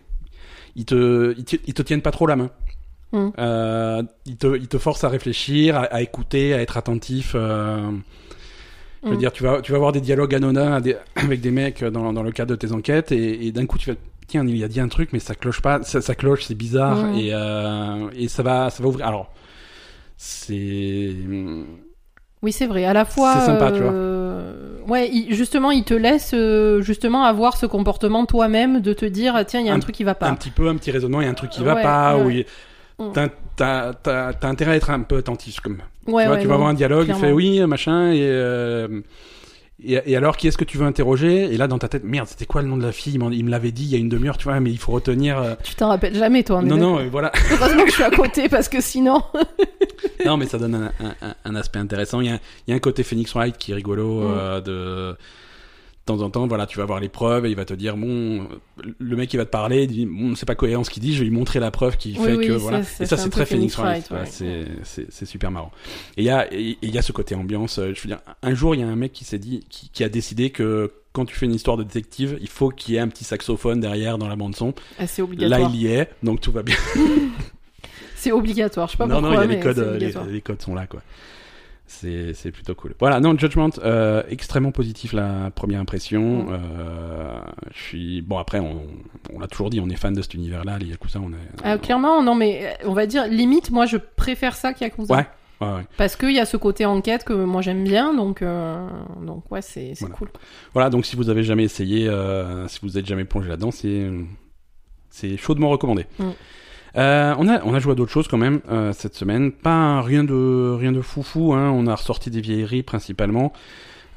qu'ils 0.74 0.84
te, 0.84 1.34
ils 1.38 1.44
te, 1.44 1.56
ils 1.66 1.74
te 1.74 1.82
tiennent 1.82 2.02
pas 2.02 2.10
trop 2.10 2.26
la 2.26 2.36
main. 2.36 2.50
Mm. 3.12 3.28
Euh, 3.38 4.02
ils 4.26 4.36
te, 4.36 4.78
forcent 4.78 5.04
à 5.04 5.08
réfléchir, 5.08 5.76
à, 5.76 5.82
à 5.84 6.00
écouter, 6.02 6.52
à 6.54 6.60
être 6.60 6.76
attentif. 6.76 7.32
euh, 7.34 7.90
Je 9.04 9.08
veux 9.10 9.14
Mm. 9.14 9.18
dire, 9.18 9.32
tu 9.32 9.42
vas, 9.44 9.60
tu 9.62 9.72
vas 9.72 9.76
avoir 9.76 9.92
des 9.92 10.00
dialogues 10.00 10.34
anodins 10.34 10.80
des- 10.80 10.96
avec 11.16 11.40
des 11.40 11.50
mecs 11.52 11.84
dans, 11.84 12.12
dans 12.12 12.22
le 12.22 12.32
cadre 12.32 12.50
de 12.50 12.56
tes 12.56 12.72
enquêtes, 12.72 13.12
et, 13.12 13.46
et 13.46 13.52
d'un 13.52 13.64
coup 13.66 13.78
tu 13.78 13.90
vas, 13.90 13.96
tiens, 14.26 14.44
il 14.46 14.62
a 14.64 14.68
dit 14.68 14.80
un 14.80 14.88
truc, 14.88 15.10
mais 15.12 15.20
ça 15.20 15.34
cloche 15.34 15.62
pas, 15.62 15.82
ça, 15.84 16.00
ça 16.02 16.14
cloche, 16.14 16.44
c'est 16.44 16.54
bizarre, 16.56 16.96
Mm. 16.98 17.14
et, 17.18 17.30
euh, 17.32 18.08
et 18.16 18.28
ça 18.28 18.42
va, 18.42 18.70
ça 18.70 18.82
va 18.82 18.88
ouvrir. 18.88 19.06
Alors, 19.06 19.32
c'est, 20.16 21.14
Oui, 22.42 22.52
c'est 22.52 22.66
vrai. 22.66 22.84
À 22.84 22.92
la 22.92 23.04
fois, 23.04 23.34
C'est 23.34 23.46
sympa, 23.46 23.72
tu 23.72 23.80
vois. 23.80 23.92
Ouais, 24.86 25.08
il- 25.12 25.34
justement, 25.34 25.70
il 25.70 25.84
te 25.84 25.92
laisse 25.94 26.30
euh, 26.34 26.80
justement 26.80 27.24
avoir 27.24 27.56
ce 27.56 27.66
comportement 27.66 28.24
toi-même 28.26 28.80
de 28.80 28.92
te 28.94 29.04
dire 29.04 29.44
tiens, 29.46 29.60
il 29.60 29.66
y 29.66 29.68
a 29.68 29.72
un, 29.72 29.76
Un- 29.76 29.80
truc 29.80 29.94
qui 29.94 30.04
va 30.04 30.14
pas. 30.14 30.28
un 30.28 30.34
petit 30.34 30.50
peu 30.50 30.68
un 30.68 30.76
petit 30.76 30.90
raisonnement, 30.90 31.20
il 31.20 31.24
y 31.24 31.26
a 31.26 31.30
un 31.30 31.34
truc 31.34 31.50
qui 31.50 31.62
va 31.62 31.74
Ouais, 31.74 31.82
pas, 31.82 32.16
ouais. 32.16 32.24
ou 32.24 32.30
il- 32.30 32.46
Mm. 32.98 33.12
t'as, 33.14 33.28
t'as, 33.56 33.92
t'as, 33.94 34.32
t'as 34.32 34.48
intérêt 34.48 34.72
à 34.72 34.76
être 34.76 34.90
un 34.90 35.00
peu 35.00 35.16
attentif, 35.18 35.60
comme. 35.60 35.78
Ouais, 36.06 36.24
tu 36.24 36.28
vois, 36.28 36.36
ouais, 36.36 36.40
tu 36.40 36.46
vas 36.46 36.48
non, 36.48 36.54
avoir 36.54 36.68
un 36.70 36.74
dialogue, 36.74 37.06
il 37.08 37.14
fait 37.14 37.32
oui, 37.32 37.60
machin, 37.66 38.12
et, 38.12 38.18
euh, 38.22 39.00
et, 39.84 40.00
et 40.06 40.16
alors 40.16 40.36
qui 40.36 40.48
est-ce 40.48 40.56
que 40.58 40.64
tu 40.64 40.78
veux 40.78 40.86
interroger? 40.86 41.44
Et 41.52 41.56
là, 41.56 41.68
dans 41.68 41.78
ta 41.78 41.88
tête, 41.88 42.02
merde, 42.02 42.26
c'était 42.26 42.46
quoi 42.46 42.62
le 42.62 42.68
nom 42.68 42.76
de 42.76 42.82
la 42.84 42.90
fille? 42.92 43.14
Il, 43.14 43.44
me 43.44 43.50
l'avait 43.50 43.70
dit 43.70 43.84
il 43.84 43.90
y 43.90 43.94
a 43.94 43.98
une 43.98 44.08
demi-heure, 44.08 44.36
tu 44.36 44.44
vois, 44.44 44.58
mais 44.58 44.70
il 44.70 44.78
faut 44.78 44.90
retenir. 44.92 45.38
euh, 45.38 45.54
Tu 45.62 45.74
t'en 45.76 45.88
rappelles 45.88 46.16
jamais, 46.16 46.42
toi. 46.42 46.60
est 46.60 46.64
Non, 46.64 46.76
non, 46.76 46.98
euh, 46.98 47.08
voilà. 47.10 47.30
Heureusement 47.52 47.84
que 47.84 47.90
je 47.90 47.94
suis 47.94 48.02
à 48.02 48.10
côté 48.10 48.48
parce 48.48 48.68
que 48.68 48.80
sinon. 48.80 49.22
non, 50.26 50.36
mais 50.36 50.46
ça 50.46 50.58
donne 50.58 50.74
un, 50.74 50.92
un- 51.06 51.14
un- 51.28 51.34
un 51.44 51.54
aspect 51.54 51.78
intéressant. 51.78 52.20
Il 52.20 52.26
y, 52.26 52.30
a, 52.30 52.38
il 52.66 52.70
y 52.70 52.72
a 52.72 52.76
un 52.76 52.80
côté 52.80 53.04
Phoenix 53.04 53.32
Wright 53.34 53.56
qui 53.56 53.70
est 53.70 53.74
rigolo. 53.74 54.22
Mm. 54.22 54.34
euh, 54.36 54.60
de... 55.12 55.16
de 56.14 56.18
temps 56.18 56.24
en 56.24 56.30
temps, 56.30 56.46
voilà, 56.46 56.66
tu 56.66 56.78
vas 56.78 56.84
voir 56.84 57.00
les 57.00 57.08
preuves 57.08 57.46
et 57.46 57.50
il 57.50 57.56
va 57.56 57.64
te 57.64 57.74
dire, 57.74 57.96
bon, 57.96 58.48
le 58.98 59.16
mec 59.16 59.32
il 59.34 59.36
va 59.36 59.44
te 59.44 59.50
parler, 59.50 59.82
il 59.84 59.88
dit, 59.88 60.06
bon, 60.06 60.34
c'est 60.34 60.46
pas 60.46 60.54
cohérent 60.54 60.84
ce 60.84 60.90
qu'il 60.90 61.02
dit, 61.02 61.12
je 61.14 61.18
vais 61.20 61.24
lui 61.26 61.34
montrer 61.34 61.60
la 61.60 61.70
preuve 61.70 61.96
qui 61.96 62.14
fait 62.14 62.36
oui, 62.36 62.46
que, 62.46 62.52
voilà. 62.52 62.82
ça 62.82 63.04
et 63.04 63.06
ça, 63.06 63.16
c'est 63.16 63.30
très 63.30 63.44
Phoenix 63.46 63.74
Phoenix 63.74 64.08
Wright. 64.10 64.10
Wright, 64.10 64.40
ouais, 64.40 64.46
ouais. 64.46 65.06
c'est, 65.10 65.26
super 65.26 65.50
marrant. 65.50 65.70
Et 66.16 66.22
il 66.22 66.24
y 66.24 66.30
a, 66.30 66.52
il 66.52 66.76
y 66.82 66.98
a 66.98 67.02
ce 67.02 67.12
côté 67.12 67.34
ambiance. 67.34 67.78
euh, 67.78 67.92
Je 67.94 68.00
veux 68.02 68.08
dire, 68.08 68.20
un 68.42 68.54
jour, 68.54 68.74
il 68.74 68.80
y 68.80 68.84
a 68.84 68.88
un 68.88 68.96
mec 68.96 69.12
qui 69.12 69.24
s'est 69.24 69.38
dit, 69.38 69.64
qui, 69.68 69.90
qui 69.90 70.04
a 70.04 70.08
décidé 70.08 70.50
que 70.50 70.92
quand 71.12 71.24
tu 71.24 71.34
fais 71.34 71.46
une 71.46 71.54
histoire 71.54 71.76
de 71.76 71.82
détective, 71.82 72.38
il 72.40 72.48
faut 72.48 72.70
qu'il 72.70 72.94
y 72.94 72.96
ait 72.96 73.00
un 73.00 73.08
petit 73.08 73.24
saxophone 73.24 73.80
derrière 73.80 74.18
dans 74.18 74.28
la 74.28 74.36
bande 74.36 74.54
son. 74.54 74.74
Ah, 74.98 75.06
c'est 75.06 75.20
Là, 75.22 75.24
obligatoire. 75.24 75.70
il 75.74 75.80
y 75.82 75.86
est, 75.88 76.10
donc 76.22 76.40
tout 76.40 76.52
va 76.52 76.62
bien. 76.62 76.76
C'est 78.16 78.32
obligatoire. 78.32 78.88
Je 78.88 78.92
sais 78.92 78.98
pas 78.98 79.06
non, 79.06 79.20
pourquoi, 79.20 79.30
non, 79.30 79.36
il 79.36 79.40
y 79.42 79.44
a 79.44 79.46
mais 79.48 79.56
les 79.56 79.62
codes, 79.62 79.78
euh, 79.78 79.96
les, 79.98 80.32
les 80.32 80.40
codes 80.40 80.60
sont 80.60 80.74
là, 80.74 80.86
quoi. 80.88 81.02
C'est, 81.90 82.52
plutôt 82.52 82.74
cool. 82.74 82.94
Voilà, 83.00 83.18
non, 83.18 83.36
Judgment, 83.36 83.70
euh, 83.82 84.22
extrêmement 84.28 84.72
positif 84.72 85.14
la 85.14 85.50
première 85.50 85.80
impression. 85.80 86.44
Mm. 86.44 86.48
Euh, 86.50 87.40
je 87.74 87.82
suis 87.82 88.22
bon 88.22 88.36
après, 88.36 88.60
on, 88.60 88.82
on 89.32 89.40
l'a 89.40 89.46
toujours 89.48 89.70
dit, 89.70 89.80
on 89.80 89.88
est 89.88 89.96
fan 89.96 90.12
de 90.12 90.20
cet 90.20 90.34
univers-là, 90.34 90.78
les 90.78 90.86
Yakuza, 90.86 91.18
on 91.18 91.30
est. 91.30 91.64
Ah, 91.64 91.78
clairement, 91.78 92.22
non, 92.22 92.34
mais 92.34 92.60
euh, 92.82 92.88
on 92.88 92.92
va 92.92 93.06
dire 93.06 93.26
limite, 93.26 93.70
moi, 93.70 93.86
je 93.86 93.96
préfère 93.96 94.54
ça 94.54 94.74
qu'Yakuza. 94.74 95.14
Ouais. 95.14 95.26
Ouais, 95.60 95.66
ouais. 95.72 95.86
Parce 95.96 96.14
qu'il 96.14 96.30
y 96.30 96.38
a 96.38 96.46
ce 96.46 96.56
côté 96.56 96.86
enquête 96.86 97.24
que 97.24 97.32
moi 97.32 97.62
j'aime 97.62 97.82
bien, 97.82 98.14
donc 98.14 98.42
euh, 98.42 98.86
donc 99.26 99.50
ouais, 99.50 99.60
c'est 99.62 99.94
Voilà. 99.98 100.14
cool. 100.14 100.28
Voilà, 100.72 100.88
donc 100.88 101.04
si 101.04 101.16
vous 101.16 101.30
avez 101.30 101.42
jamais 101.42 101.64
essayé, 101.64 102.06
euh, 102.08 102.68
si 102.68 102.78
vous 102.82 102.96
êtes 102.96 103.06
jamais 103.06 103.24
plongé 103.24 103.48
là-dedans, 103.48 103.72
c'est 103.72 104.08
c'est 105.10 105.36
chaudement 105.36 105.70
recommandé. 105.70 106.06
Mm. 106.20 106.30
Euh, 106.98 107.34
on 107.38 107.48
a 107.48 107.62
on 107.64 107.74
a 107.74 107.78
joué 107.78 107.92
à 107.92 107.94
d'autres 107.94 108.10
choses 108.10 108.28
quand 108.28 108.38
même 108.38 108.60
euh, 108.70 108.92
cette 108.92 109.14
semaine, 109.14 109.52
pas 109.52 110.02
rien 110.02 110.24
de 110.24 110.76
rien 110.78 110.92
de 110.92 111.00
foufou. 111.00 111.54
Hein. 111.54 111.70
On 111.70 111.86
a 111.86 111.94
ressorti 111.94 112.30
des 112.30 112.40
vieilleries 112.40 112.82
principalement. 112.82 113.52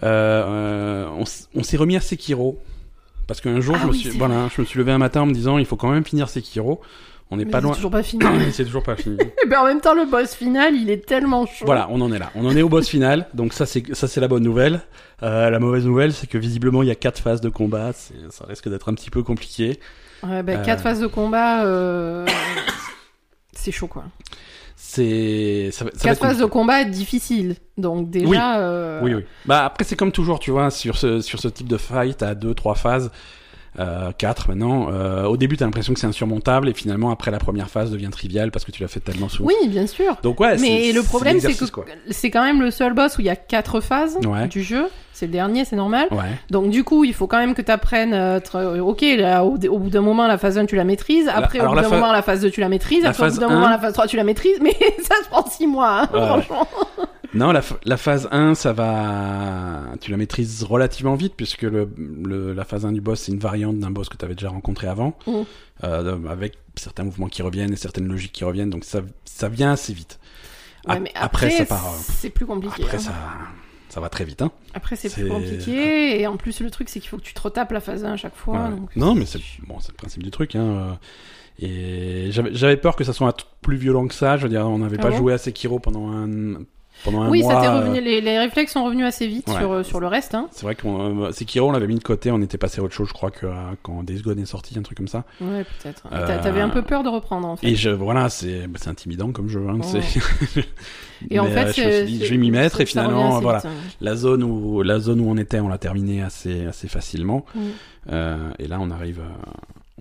Euh, 0.03 1.05
euh, 1.07 1.23
on, 1.53 1.63
s'est 1.63 1.77
remis 1.77 1.95
à 1.95 1.99
Sekiro 1.99 2.59
parce 3.27 3.39
qu'un 3.39 3.61
jour 3.61 3.75
Ah 3.77 3.81
je 3.83 3.87
me 3.87 3.93
suis 3.93 4.09
c'est 4.09 4.17
voilà, 4.17 4.49
je 4.55 4.61
me 4.61 4.65
suis 4.65 4.79
levé 4.79 4.91
un 4.91 4.97
matin 4.97 5.21
en 5.21 5.25
me 5.27 5.33
disant 5.33 5.59
il 5.59 5.65
faut 5.65 5.75
quand 5.75 5.91
même 5.91 6.03
finir 6.03 6.27
Sekiro. 6.27 6.81
On 7.33 7.37
n'est 7.37 7.45
pas 7.45 7.59
c'est 7.59 7.63
loin. 7.63 7.73
toujours 7.73 7.91
pas 7.91 8.03
fini. 8.03 8.25
c'est 8.51 8.65
toujours 8.65 8.83
pas 8.83 8.97
fini. 8.97 9.17
Et 9.45 9.47
ben 9.47 9.61
en 9.61 9.65
même 9.65 9.79
temps, 9.79 9.93
le 9.93 10.05
boss 10.05 10.35
final, 10.35 10.75
il 10.75 10.89
est 10.89 11.05
tellement 11.05 11.45
chaud. 11.45 11.65
Voilà, 11.65 11.87
on 11.89 12.01
en 12.01 12.11
est 12.11 12.19
là. 12.19 12.29
On 12.35 12.45
en 12.45 12.55
est 12.55 12.61
au 12.61 12.67
boss 12.67 12.89
final. 12.89 13.27
Donc 13.33 13.53
ça, 13.53 13.65
c'est 13.65 13.95
ça, 13.95 14.09
c'est 14.09 14.19
la 14.19 14.27
bonne 14.27 14.43
nouvelle. 14.43 14.81
Euh, 15.23 15.49
la 15.49 15.59
mauvaise 15.59 15.85
nouvelle, 15.85 16.11
c'est 16.11 16.27
que 16.27 16.37
visiblement, 16.37 16.83
il 16.83 16.89
y 16.89 16.91
a 16.91 16.95
quatre 16.95 17.19
phases 17.19 17.39
de 17.39 17.47
combat. 17.47 17.93
C'est- 17.93 18.15
Ça 18.31 18.45
risque 18.45 18.67
d'être 18.67 18.89
un 18.89 18.93
petit 18.95 19.09
peu 19.09 19.23
compliqué. 19.23 19.79
Ouais, 20.23 20.43
ben, 20.43 20.59
Euh. 20.59 20.63
quatre 20.65 20.81
phases 20.83 20.99
de 20.99 21.07
combat, 21.07 21.63
euh, 21.65 22.25
c'est 23.53 23.71
chaud 23.71 23.87
quoi. 23.87 24.03
C'est 24.75 25.69
ça, 25.71 25.85
ça 25.93 26.09
Quatre 26.09 26.19
phases 26.19 26.39
de 26.39 26.45
combat 26.45 26.83
difficiles, 26.83 27.55
donc 27.77 28.09
déjà. 28.09 28.27
Oui. 28.27 28.37
euh, 28.39 28.99
Oui, 29.03 29.13
oui. 29.13 29.25
Bah 29.45 29.63
après, 29.65 29.83
c'est 29.83 29.95
comme 29.95 30.11
toujours, 30.11 30.39
tu 30.39 30.51
vois, 30.51 30.69
sur 30.71 30.97
ce 30.97 31.21
sur 31.21 31.39
ce 31.39 31.47
type 31.47 31.67
de 31.69 31.77
fight, 31.77 32.21
à 32.23 32.35
deux, 32.35 32.53
trois 32.53 32.75
phases. 32.75 33.11
Euh, 33.79 34.11
4 34.17 34.49
maintenant. 34.49 34.89
Euh, 34.91 35.23
au 35.25 35.37
début, 35.37 35.55
t'as 35.55 35.63
l'impression 35.63 35.93
que 35.93 35.99
c'est 35.99 36.07
insurmontable 36.07 36.67
et 36.67 36.73
finalement, 36.73 37.09
après 37.09 37.31
la 37.31 37.39
première 37.39 37.69
phase, 37.69 37.89
devient 37.89 38.09
trivial 38.11 38.51
parce 38.51 38.65
que 38.65 38.71
tu 38.71 38.81
l'as 38.81 38.89
fait 38.89 38.99
tellement 38.99 39.29
souvent. 39.29 39.47
Oui, 39.47 39.67
bien 39.69 39.87
sûr. 39.87 40.17
Donc 40.23 40.41
ouais, 40.41 40.57
Mais 40.57 40.91
le 40.91 41.01
problème, 41.03 41.39
c'est 41.39 41.53
que 41.53 41.65
c'est 42.09 42.29
quand 42.31 42.43
même 42.43 42.61
le 42.61 42.69
seul 42.69 42.93
boss 42.93 43.17
où 43.17 43.21
il 43.21 43.27
y 43.27 43.29
a 43.29 43.35
quatre 43.37 43.79
phases 43.79 44.17
Ouais. 44.25 44.47
du 44.49 44.61
jeu. 44.61 44.87
C'est 45.13 45.25
le 45.27 45.31
dernier, 45.31 45.63
c'est 45.65 45.75
normal. 45.77 46.07
Ouais. 46.11 46.19
Donc 46.49 46.69
du 46.69 46.83
coup, 46.83 47.05
il 47.05 47.13
faut 47.13 47.27
quand 47.27 47.37
même 47.37 47.53
que 47.53 47.61
tu 47.61 47.71
apprennes. 47.71 48.13
ok, 48.81 49.01
là, 49.17 49.45
au, 49.45 49.55
au 49.55 49.79
bout 49.79 49.89
d'un 49.89 50.01
moment, 50.01 50.27
la 50.27 50.37
phase 50.37 50.57
1, 50.57 50.65
tu 50.65 50.75
la 50.75 50.83
maîtrises. 50.83 51.29
Après, 51.33 51.59
au 51.61 51.69
bout 51.69 51.75
d'un 51.75 51.83
fa- 51.83 51.95
moment, 51.95 52.11
la 52.11 52.21
phase 52.23 52.41
2, 52.41 52.49
tu 52.49 52.59
la 52.59 52.67
maîtrises. 52.69 53.03
la 53.03 53.09
Après, 53.11 53.29
au 53.29 53.31
bout 53.33 53.39
d'un 53.39 53.47
1, 53.49 53.53
moment, 53.53 53.69
la 53.69 53.79
phase 53.79 53.93
3, 53.93 54.07
tu 54.07 54.17
la 54.17 54.23
maîtrises. 54.25 54.59
Mais 54.61 54.75
ça 55.01 55.15
se 55.23 55.29
prend 55.29 55.45
6 55.49 55.67
mois, 55.67 56.01
hein, 56.01 56.09
Ouais. 56.13 56.19
franchement. 56.25 56.67
Non, 57.33 57.51
la, 57.51 57.61
phase 57.97 58.27
1, 58.31 58.55
ça 58.55 58.73
va. 58.73 59.83
Tu 60.01 60.11
la 60.11 60.17
maîtrises 60.17 60.63
relativement 60.63 61.15
vite, 61.15 61.33
puisque 61.37 61.61
le, 61.61 61.89
le- 61.97 62.53
la 62.53 62.65
phase 62.65 62.85
1 62.85 62.91
du 62.91 62.99
boss, 63.01 63.21
c'est 63.21 63.31
une 63.31 63.39
variante 63.39 63.79
d'un 63.79 63.89
boss 63.91 64.09
que 64.09 64.17
tu 64.17 64.25
avais 64.25 64.35
déjà 64.35 64.49
rencontré 64.49 64.87
avant, 64.87 65.17
Mhm. 65.27 65.45
euh, 65.85 66.17
avec 66.29 66.57
certains 66.75 67.03
mouvements 67.05 67.27
qui 67.27 67.41
reviennent 67.41 67.71
et 67.71 67.77
certaines 67.77 68.07
logiques 68.07 68.33
qui 68.33 68.43
reviennent, 68.43 68.69
donc 68.69 68.83
ça, 68.83 68.99
ça 69.25 69.47
vient 69.47 69.71
assez 69.71 69.93
vite. 69.93 70.19
Ouais, 70.87 70.95
Ap- 70.95 71.01
mais 71.03 71.11
après, 71.15 71.45
après, 71.47 71.57
ça 71.57 71.65
part. 71.65 71.85
euh, 71.87 71.97
c'est 72.01 72.31
plus 72.31 72.45
compliqué. 72.45 72.83
Après, 72.83 72.97
hein. 72.97 72.99
ça, 72.99 73.13
ça 73.89 74.01
va 74.01 74.09
très 74.09 74.25
vite. 74.25 74.41
Hein. 74.41 74.51
Après, 74.73 74.95
c'est 74.97 75.09
plus 75.13 75.29
compliqué. 75.29 76.19
Et 76.19 76.27
en 76.27 76.35
plus, 76.37 76.59
le 76.59 76.69
truc, 76.69 76.89
c'est 76.89 76.99
qu'il 76.99 77.09
faut 77.09 77.17
que 77.17 77.23
tu 77.23 77.33
te 77.33 77.41
retapes 77.41 77.71
la 77.71 77.79
phase 77.81 78.03
1 78.03 78.13
à 78.13 78.17
chaque 78.17 78.35
fois. 78.35 78.59
Ouais. 78.65 78.69
donc- 78.71 78.95
Non, 78.97 79.15
mais 79.15 79.25
c'est 79.25 79.39
bon, 79.67 79.77
le 79.87 79.93
principe 79.93 80.23
du 80.23 80.31
truc. 80.31 80.55
Hein. 80.55 80.63
euh, 80.63 80.93
Et 81.63 82.31
j'avais 82.31 82.77
peur 82.77 82.95
que 82.95 83.03
ça 83.03 83.13
soit 83.13 83.35
plus 83.61 83.77
violent 83.77 84.07
que 84.07 84.15
ça. 84.15 84.35
Je 84.37 84.43
veux 84.43 84.49
dire, 84.49 84.65
on 84.67 84.79
n'avait 84.79 84.97
Ah 84.99 85.03
pas 85.03 85.09
bon? 85.11 85.17
joué 85.17 85.33
à 85.33 85.37
Sekiro 85.37 85.77
pendant 85.79 86.09
un 86.11 86.61
pendant 87.03 87.21
un 87.23 87.29
Oui, 87.29 87.41
mois. 87.41 87.63
euh, 87.65 87.79
revenu. 87.79 88.01
Les, 88.01 88.21
les 88.21 88.37
réflexes 88.39 88.73
sont 88.73 88.83
revenus 88.83 89.05
assez 89.05 89.27
vite 89.27 89.47
Ouais. 89.47 89.57
sur, 89.59 89.71
euh, 89.71 89.83
sur 89.83 89.99
le 89.99 90.07
reste. 90.07 90.35
Hein. 90.35 90.47
C'est 90.51 90.63
vrai 90.63 90.75
que 90.75 90.87
euh, 90.87 91.31
Sekiro, 91.31 91.69
on 91.69 91.71
l'avait 91.71 91.87
mis 91.87 91.95
de 91.95 92.03
côté, 92.03 92.31
on 92.31 92.41
était 92.41 92.57
passé 92.57 92.79
à 92.81 92.83
autre 92.83 92.93
chose, 92.93 93.07
je 93.07 93.13
crois, 93.13 93.31
que 93.31 93.47
quand 93.83 94.03
Days 94.03 94.21
Gone 94.21 94.39
est 94.39 94.45
sorti, 94.45 94.77
un 94.77 94.81
truc 94.81 94.97
comme 94.97 95.07
ça. 95.07 95.23
Ouais, 95.41 95.63
peut-être. 95.63 96.07
T'a- 96.09 96.37
T'avais 96.39 96.61
un 96.61 96.69
peu 96.69 96.81
peur 96.81 97.03
de 97.03 97.09
reprendre, 97.09 97.47
en 97.47 97.55
fait. 97.55 97.67
Et 97.67 97.75
je, 97.75 97.89
voilà, 97.89 98.29
c'est 98.29 98.67
bah, 98.67 98.79
intimidant 98.87 99.31
comme 99.31 99.47
jeu. 99.49 99.65
Hein, 99.69 99.79
c'est- 99.83 100.19
Et 101.29 101.39
en 101.39 101.45
fait, 101.45 101.73
je 101.75 101.81
me 101.83 101.91
suis 101.91 102.05
dit, 102.05 102.25
je 102.25 102.31
vais 102.31 102.37
m'y 102.37 102.51
mettre 102.51 102.81
et 102.81 102.85
finalement, 102.85 103.39
voilà, 103.39 103.59
vite, 103.59 103.67
hein. 103.67 103.89
la 104.01 104.15
zone 104.15 104.43
où 104.43 104.81
la 104.81 104.99
zone 104.99 105.19
où 105.21 105.29
on 105.29 105.37
était, 105.37 105.59
on 105.59 105.67
l'a 105.67 105.77
terminé 105.77 106.21
assez 106.23 106.65
assez 106.65 106.87
facilement. 106.87 107.45
Mm. 107.53 107.59
Euh, 108.11 108.49
et 108.57 108.67
là, 108.67 108.77
on 108.81 108.89
arrive, 108.89 109.19
euh, 109.19 109.51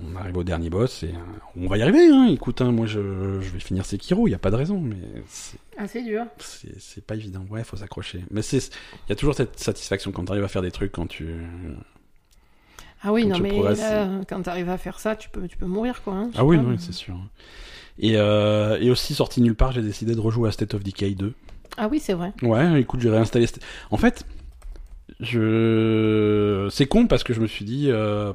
on 0.02 0.16
arrive 0.16 0.36
au 0.36 0.44
dernier 0.44 0.70
boss 0.70 1.02
et 1.02 1.08
euh, 1.08 1.18
on 1.56 1.66
va 1.68 1.78
y 1.78 1.82
arriver. 1.82 2.06
Hein. 2.10 2.28
Écoute, 2.30 2.60
hein, 2.60 2.72
moi, 2.72 2.86
je, 2.86 3.40
je 3.40 3.50
vais 3.50 3.60
finir 3.60 3.84
Sekiro, 3.84 4.28
il 4.28 4.30
y 4.30 4.34
a 4.34 4.38
pas 4.38 4.50
de 4.50 4.56
raison, 4.56 4.80
mais 4.80 4.96
c'est- 5.28 5.58
Ah, 5.78 5.86
c'est 5.86 6.02
dur. 6.02 6.24
c'est 6.38 7.04
pas 7.04 7.14
évident. 7.16 7.44
Ouais, 7.50 7.64
faut 7.64 7.76
s'accrocher. 7.76 8.24
Mais 8.30 8.42
c'est, 8.42 8.58
il 8.58 9.10
y 9.10 9.12
a 9.12 9.16
toujours 9.16 9.34
cette 9.34 9.58
satisfaction 9.58 10.12
quand 10.12 10.24
tu 10.24 10.32
arrives 10.32 10.44
à 10.44 10.48
faire 10.48 10.62
des 10.62 10.70
trucs 10.70 10.92
quand 10.92 11.06
tu. 11.06 11.26
Ah 13.02 13.12
oui, 13.12 13.22
Quand 13.22 13.28
non, 13.30 13.34
tu 13.36 13.42
mais 13.42 13.62
là, 13.62 14.20
quand 14.28 14.42
t'arrives 14.42 14.68
à 14.68 14.76
faire 14.76 15.00
ça, 15.00 15.16
tu 15.16 15.30
peux, 15.30 15.48
tu 15.48 15.56
peux 15.56 15.66
mourir, 15.66 16.02
quoi. 16.02 16.14
hein, 16.14 16.30
Ah 16.36 16.44
oui, 16.44 16.58
mais- 16.58 16.76
c'est 16.78 16.92
sûr. 16.92 17.16
Et, 17.98 18.16
euh, 18.16 18.78
et 18.80 18.90
aussi 18.90 19.14
sorti 19.14 19.40
nulle 19.40 19.54
part, 19.54 19.72
j'ai 19.72 19.82
décidé 19.82 20.14
de 20.14 20.20
rejouer 20.20 20.48
à 20.48 20.52
State 20.52 20.74
of 20.74 20.82
Decay 20.82 21.10
2. 21.14 21.32
Ah 21.76 21.88
oui, 21.88 21.98
c'est 22.00 22.12
vrai. 22.14 22.32
Ouais, 22.42 22.80
écoute, 22.80 23.00
j'ai 23.00 23.10
réinstallé. 23.10 23.46
St- 23.46 23.60
En 23.90 23.96
fait, 23.96 24.24
je 25.20 26.68
c'est 26.70 26.86
con 26.86 27.06
parce 27.06 27.22
que 27.24 27.32
je 27.32 27.40
me 27.40 27.46
suis 27.46 27.64
dit, 27.64 27.86
euh, 27.90 28.32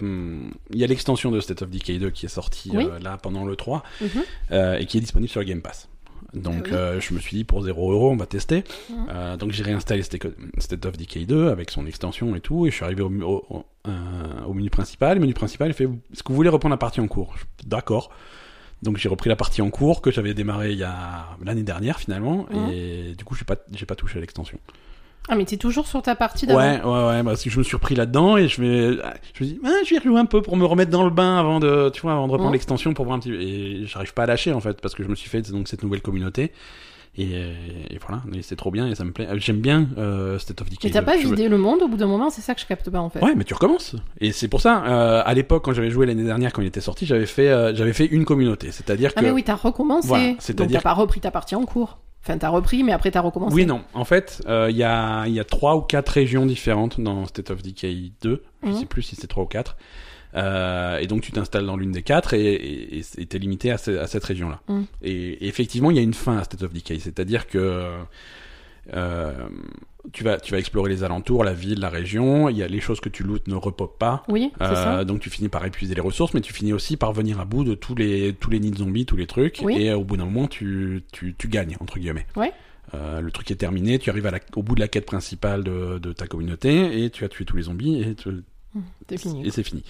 il 0.71 0.77
y 0.79 0.83
a 0.83 0.87
l'extension 0.87 1.31
de 1.31 1.39
State 1.39 1.61
of 1.61 1.69
Decay 1.69 1.97
2 1.99 2.09
qui 2.09 2.25
est 2.25 2.29
sortie 2.29 2.71
Oui. 2.73 2.85
euh, 2.89 2.99
là 2.99 3.17
pendant 3.17 3.45
le 3.45 3.55
3 3.55 3.83
Mhm. 4.01 4.07
euh, 4.51 4.77
et 4.77 4.85
qui 4.85 4.97
est 4.97 5.01
disponible 5.01 5.29
sur 5.29 5.39
le 5.41 5.45
Game 5.45 5.61
Pass. 5.61 5.89
Donc 6.33 6.67
Ah 6.71 6.91
oui. 6.95 7.01
je 7.01 7.13
me 7.13 7.19
suis 7.19 7.37
dit 7.37 7.43
pour 7.45 7.61
0 7.61 7.91
euros 7.93 8.11
on 8.11 8.17
va 8.17 8.25
tester. 8.25 8.63
Mhm. 8.89 9.37
Donc 9.37 9.51
j'ai 9.51 9.63
réinstallé 9.63 10.01
State 10.03 10.85
of 10.85 10.97
Decay 10.97 11.25
2 11.25 11.47
avec 11.49 11.71
son 11.71 11.85
extension 11.85 12.35
et 12.35 12.41
tout 12.41 12.67
et 12.67 12.71
je 12.71 12.75
suis 12.75 12.83
arrivé 12.83 13.01
au, 13.01 13.63
menu 14.53 14.69
principal. 14.69 15.15
Le 15.15 15.21
menu 15.21 15.33
principal 15.33 15.69
il 15.69 15.73
fait 15.73 15.85
est-ce 15.85 16.23
que 16.23 16.29
vous 16.29 16.35
voulez 16.35 16.49
reprendre 16.49 16.73
la 16.73 16.77
partie 16.77 16.99
en 16.99 17.07
cours 17.07 17.35
D'accord. 17.65 18.09
Donc 18.83 18.97
j'ai 18.97 19.07
repris 19.07 19.29
la 19.29 19.37
partie 19.37 19.61
en 19.61 19.69
cours 19.69 20.01
que 20.01 20.11
j'avais 20.11 20.33
démarré 20.33 20.73
il 20.73 20.77
y 20.77 20.83
a 20.83 21.27
l'année 21.43 21.63
dernière 21.63 21.99
finalement, 21.99 22.45
Mhm. 22.51 22.69
et 22.73 23.15
du 23.17 23.23
coup 23.23 23.33
j'ai 23.35 23.45
pas 23.45 23.55
j'ai 23.73 23.85
pas 23.85 23.95
touché 23.95 24.17
à 24.17 24.21
l'extension. 24.21 24.59
Ah, 25.27 25.35
mais 25.35 25.45
t'es 25.45 25.57
toujours 25.57 25.87
sur 25.87 26.01
ta 26.01 26.15
partie 26.15 26.45
d'avant. 26.45 26.59
Ouais, 26.59 26.81
ouais, 26.83 27.07
ouais, 27.17 27.23
parce 27.23 27.43
que 27.43 27.49
je 27.49 27.57
me 27.57 27.63
suis 27.63 27.75
repris 27.75 27.95
là-dedans 27.95 28.37
et 28.37 28.47
je 28.47 28.61
vais, 28.61 28.97
je 29.33 29.43
me 29.43 29.49
dis, 29.49 29.59
ah, 29.65 29.69
je 29.85 29.89
vais 29.95 29.99
rejouer 29.99 30.19
un 30.19 30.25
peu 30.25 30.41
pour 30.41 30.55
me 30.55 30.65
remettre 30.65 30.91
dans 30.91 31.03
le 31.03 31.09
bain 31.09 31.37
avant 31.39 31.59
de, 31.59 31.89
tu 31.93 32.01
vois, 32.01 32.13
avant 32.13 32.27
de 32.27 32.31
reprendre 32.33 32.51
l'extension 32.53 32.93
pour 32.93 33.05
voir 33.05 33.17
un 33.17 33.19
petit. 33.19 33.31
Et 33.33 33.85
j'arrive 33.87 34.13
pas 34.13 34.23
à 34.23 34.25
lâcher 34.27 34.53
en 34.53 34.59
fait 34.59 34.79
parce 34.81 34.93
que 34.93 35.03
je 35.03 35.09
me 35.09 35.15
suis 35.15 35.29
fait 35.29 35.41
donc 35.51 35.67
cette 35.67 35.81
nouvelle 35.83 36.01
communauté. 36.01 36.51
Et, 37.17 37.29
euh, 37.35 37.53
et 37.89 37.97
voilà, 38.05 38.21
et 38.33 38.41
c'est 38.41 38.57
trop 38.57 38.71
bien 38.71 38.87
et 38.89 38.93
ça 38.95 39.05
me 39.05 39.13
plaît. 39.13 39.25
Euh, 39.29 39.37
J'aime 39.39 39.61
bien 39.61 39.87
euh, 39.97 40.37
State 40.37 40.59
of 40.59 40.69
Decay. 40.69 40.79
Mais 40.83 40.89
t'as 40.91 41.01
pas 41.01 41.17
Je 41.17 41.23
veux- 41.25 41.29
vidé 41.35 41.47
le 41.47 41.57
monde 41.57 41.81
au 41.81 41.87
bout 41.87 41.95
d'un 41.95 42.07
moment, 42.07 42.29
c'est 42.29 42.41
ça 42.41 42.53
que 42.53 42.59
je 42.59 42.65
capte 42.65 42.89
pas 42.89 42.99
en 42.99 43.09
fait. 43.09 43.21
Ouais, 43.23 43.33
mais 43.35 43.45
tu 43.45 43.53
recommences. 43.53 43.95
Et 44.19 44.33
c'est 44.33 44.49
pour 44.49 44.59
ça, 44.59 44.83
euh, 44.85 45.21
à 45.25 45.33
l'époque, 45.33 45.63
quand 45.63 45.71
j'avais 45.71 45.91
joué 45.91 46.05
l'année 46.05 46.25
dernière, 46.25 46.51
quand 46.51 46.61
il 46.61 46.67
était 46.67 46.81
sorti, 46.81 47.05
j'avais 47.05 47.25
fait, 47.25 47.47
euh, 47.47 47.73
j'avais 47.73 47.93
fait 47.93 48.05
une 48.05 48.25
communauté. 48.25 48.69
C'est-à-dire 48.71 49.11
Ah 49.15 49.21
que. 49.21 49.25
mais 49.25 49.31
oui, 49.31 49.43
t'as 49.43 49.55
recommencé. 49.55 50.07
Voilà, 50.09 50.33
c'est-à-dire 50.39 50.79
t'as 50.81 50.83
pas 50.83 50.93
repris 50.93 51.21
ta 51.21 51.31
partie 51.31 51.55
en 51.55 51.63
cours. 51.65 51.99
Enfin, 52.27 52.39
t'as 52.39 52.49
repris, 52.49 52.83
mais 52.83 52.91
après 52.91 53.11
t'as 53.11 53.21
recommencé. 53.21 53.53
Oui, 53.53 53.65
non. 53.67 53.83
En 53.93 54.03
fait, 54.03 54.41
euh, 54.47 54.67
il 54.71 54.75
y, 54.77 54.83
a, 54.83 55.27
y 55.27 55.39
a 55.39 55.43
trois 55.43 55.75
ou 55.75 55.81
quatre 55.81 56.09
régions 56.09 56.45
différentes 56.47 56.99
dans 56.99 57.25
State 57.25 57.51
of 57.51 57.61
Decay 57.61 58.11
2. 58.21 58.43
Je 58.63 58.69
Mhm. 58.69 58.75
sais 58.79 58.85
plus 58.87 59.03
si 59.03 59.15
c'est 59.15 59.27
trois 59.27 59.43
ou 59.43 59.47
quatre. 59.47 59.77
Euh, 60.33 60.97
et 60.97 61.07
donc 61.07 61.21
tu 61.21 61.31
t'installes 61.31 61.65
dans 61.65 61.77
l'une 61.77 61.91
des 61.93 62.01
quatre 62.01 62.33
et 62.33 62.55
et- 62.55 62.97
et- 62.97 63.03
et 63.19 63.25
t'es 63.25 63.37
limité 63.37 63.71
à, 63.71 63.77
ce- 63.77 63.91
à 63.99 64.07
cette 64.07 64.23
région-là. 64.25 64.59
Mhm. 64.67 64.85
Et, 65.03 65.11
et 65.13 65.47
effectivement, 65.47 65.91
il 65.91 65.97
y 65.97 65.99
a 65.99 66.03
une 66.03 66.13
fin 66.15 66.37
à 66.37 66.43
State 66.43 66.63
of 66.63 66.73
Decay, 66.73 66.99
c'est-à-dire 66.99 67.47
que 67.47 67.89
euh, 68.93 69.33
tu 70.13 70.23
vas 70.23 70.39
tu 70.39 70.51
vas 70.51 70.59
explorer 70.59 70.89
les 70.89 71.03
alentours, 71.03 71.43
la 71.43 71.53
ville, 71.53 71.79
la 71.79 71.89
région. 71.89 72.47
Il 72.49 72.57
y 72.57 72.63
a 72.63 72.67
les 72.67 72.79
choses 72.79 72.99
que 72.99 73.09
tu 73.09 73.23
lootes 73.23 73.47
ne 73.47 73.55
repopent 73.55 73.97
pas. 73.97 74.23
Oui, 74.29 74.51
c'est 74.57 74.63
Euh, 74.63 74.75
ça. 74.75 75.03
donc 75.05 75.19
tu 75.19 75.29
finis 75.29 75.49
par 75.49 75.65
épuiser 75.65 75.95
les 75.95 76.01
ressources, 76.01 76.33
mais 76.33 76.41
tu 76.41 76.53
finis 76.53 76.73
aussi 76.73 76.95
par 76.97 77.11
venir 77.13 77.39
à 77.39 77.45
bout 77.45 77.63
de 77.63 77.73
tous 77.73 77.95
les 77.95 78.33
tous 78.39 78.49
les 78.51 78.59
nids 78.59 78.71
de 78.71 78.77
zombies, 78.77 79.05
tous 79.05 79.17
les 79.17 79.25
trucs, 79.27 79.59
Oui. 79.63 79.81
et 79.81 79.93
au 79.93 80.03
bout 80.03 80.17
d'un 80.17 80.25
moment 80.25 80.47
tu, 80.47 81.03
tu 81.11 81.33
tu 81.37 81.47
gagnes 81.47 81.75
entre 81.79 81.97
guillemets. 81.99 82.27
Ouais. 82.35 82.51
Euh, 82.93 83.19
le 83.19 83.31
truc 83.31 83.49
est 83.49 83.55
terminé, 83.55 83.97
tu 83.97 84.11
arrives 84.11 84.27
à 84.27 84.31
la- 84.31 84.39
au 84.55 84.61
bout 84.61 84.75
de 84.75 84.79
la 84.79 84.87
quête 84.87 85.07
principale 85.07 85.63
de, 85.63 85.97
de 85.97 86.13
ta 86.13 86.27
communauté 86.27 87.03
et 87.03 87.09
tu 87.09 87.25
as 87.25 87.29
tué 87.29 87.43
tous 87.43 87.57
les 87.57 87.63
zombies 87.63 87.99
et, 88.03 88.13
tu- 88.13 88.43
fini. 89.17 89.45
et 89.47 89.51
c'est 89.51 89.63
fini. 89.63 89.83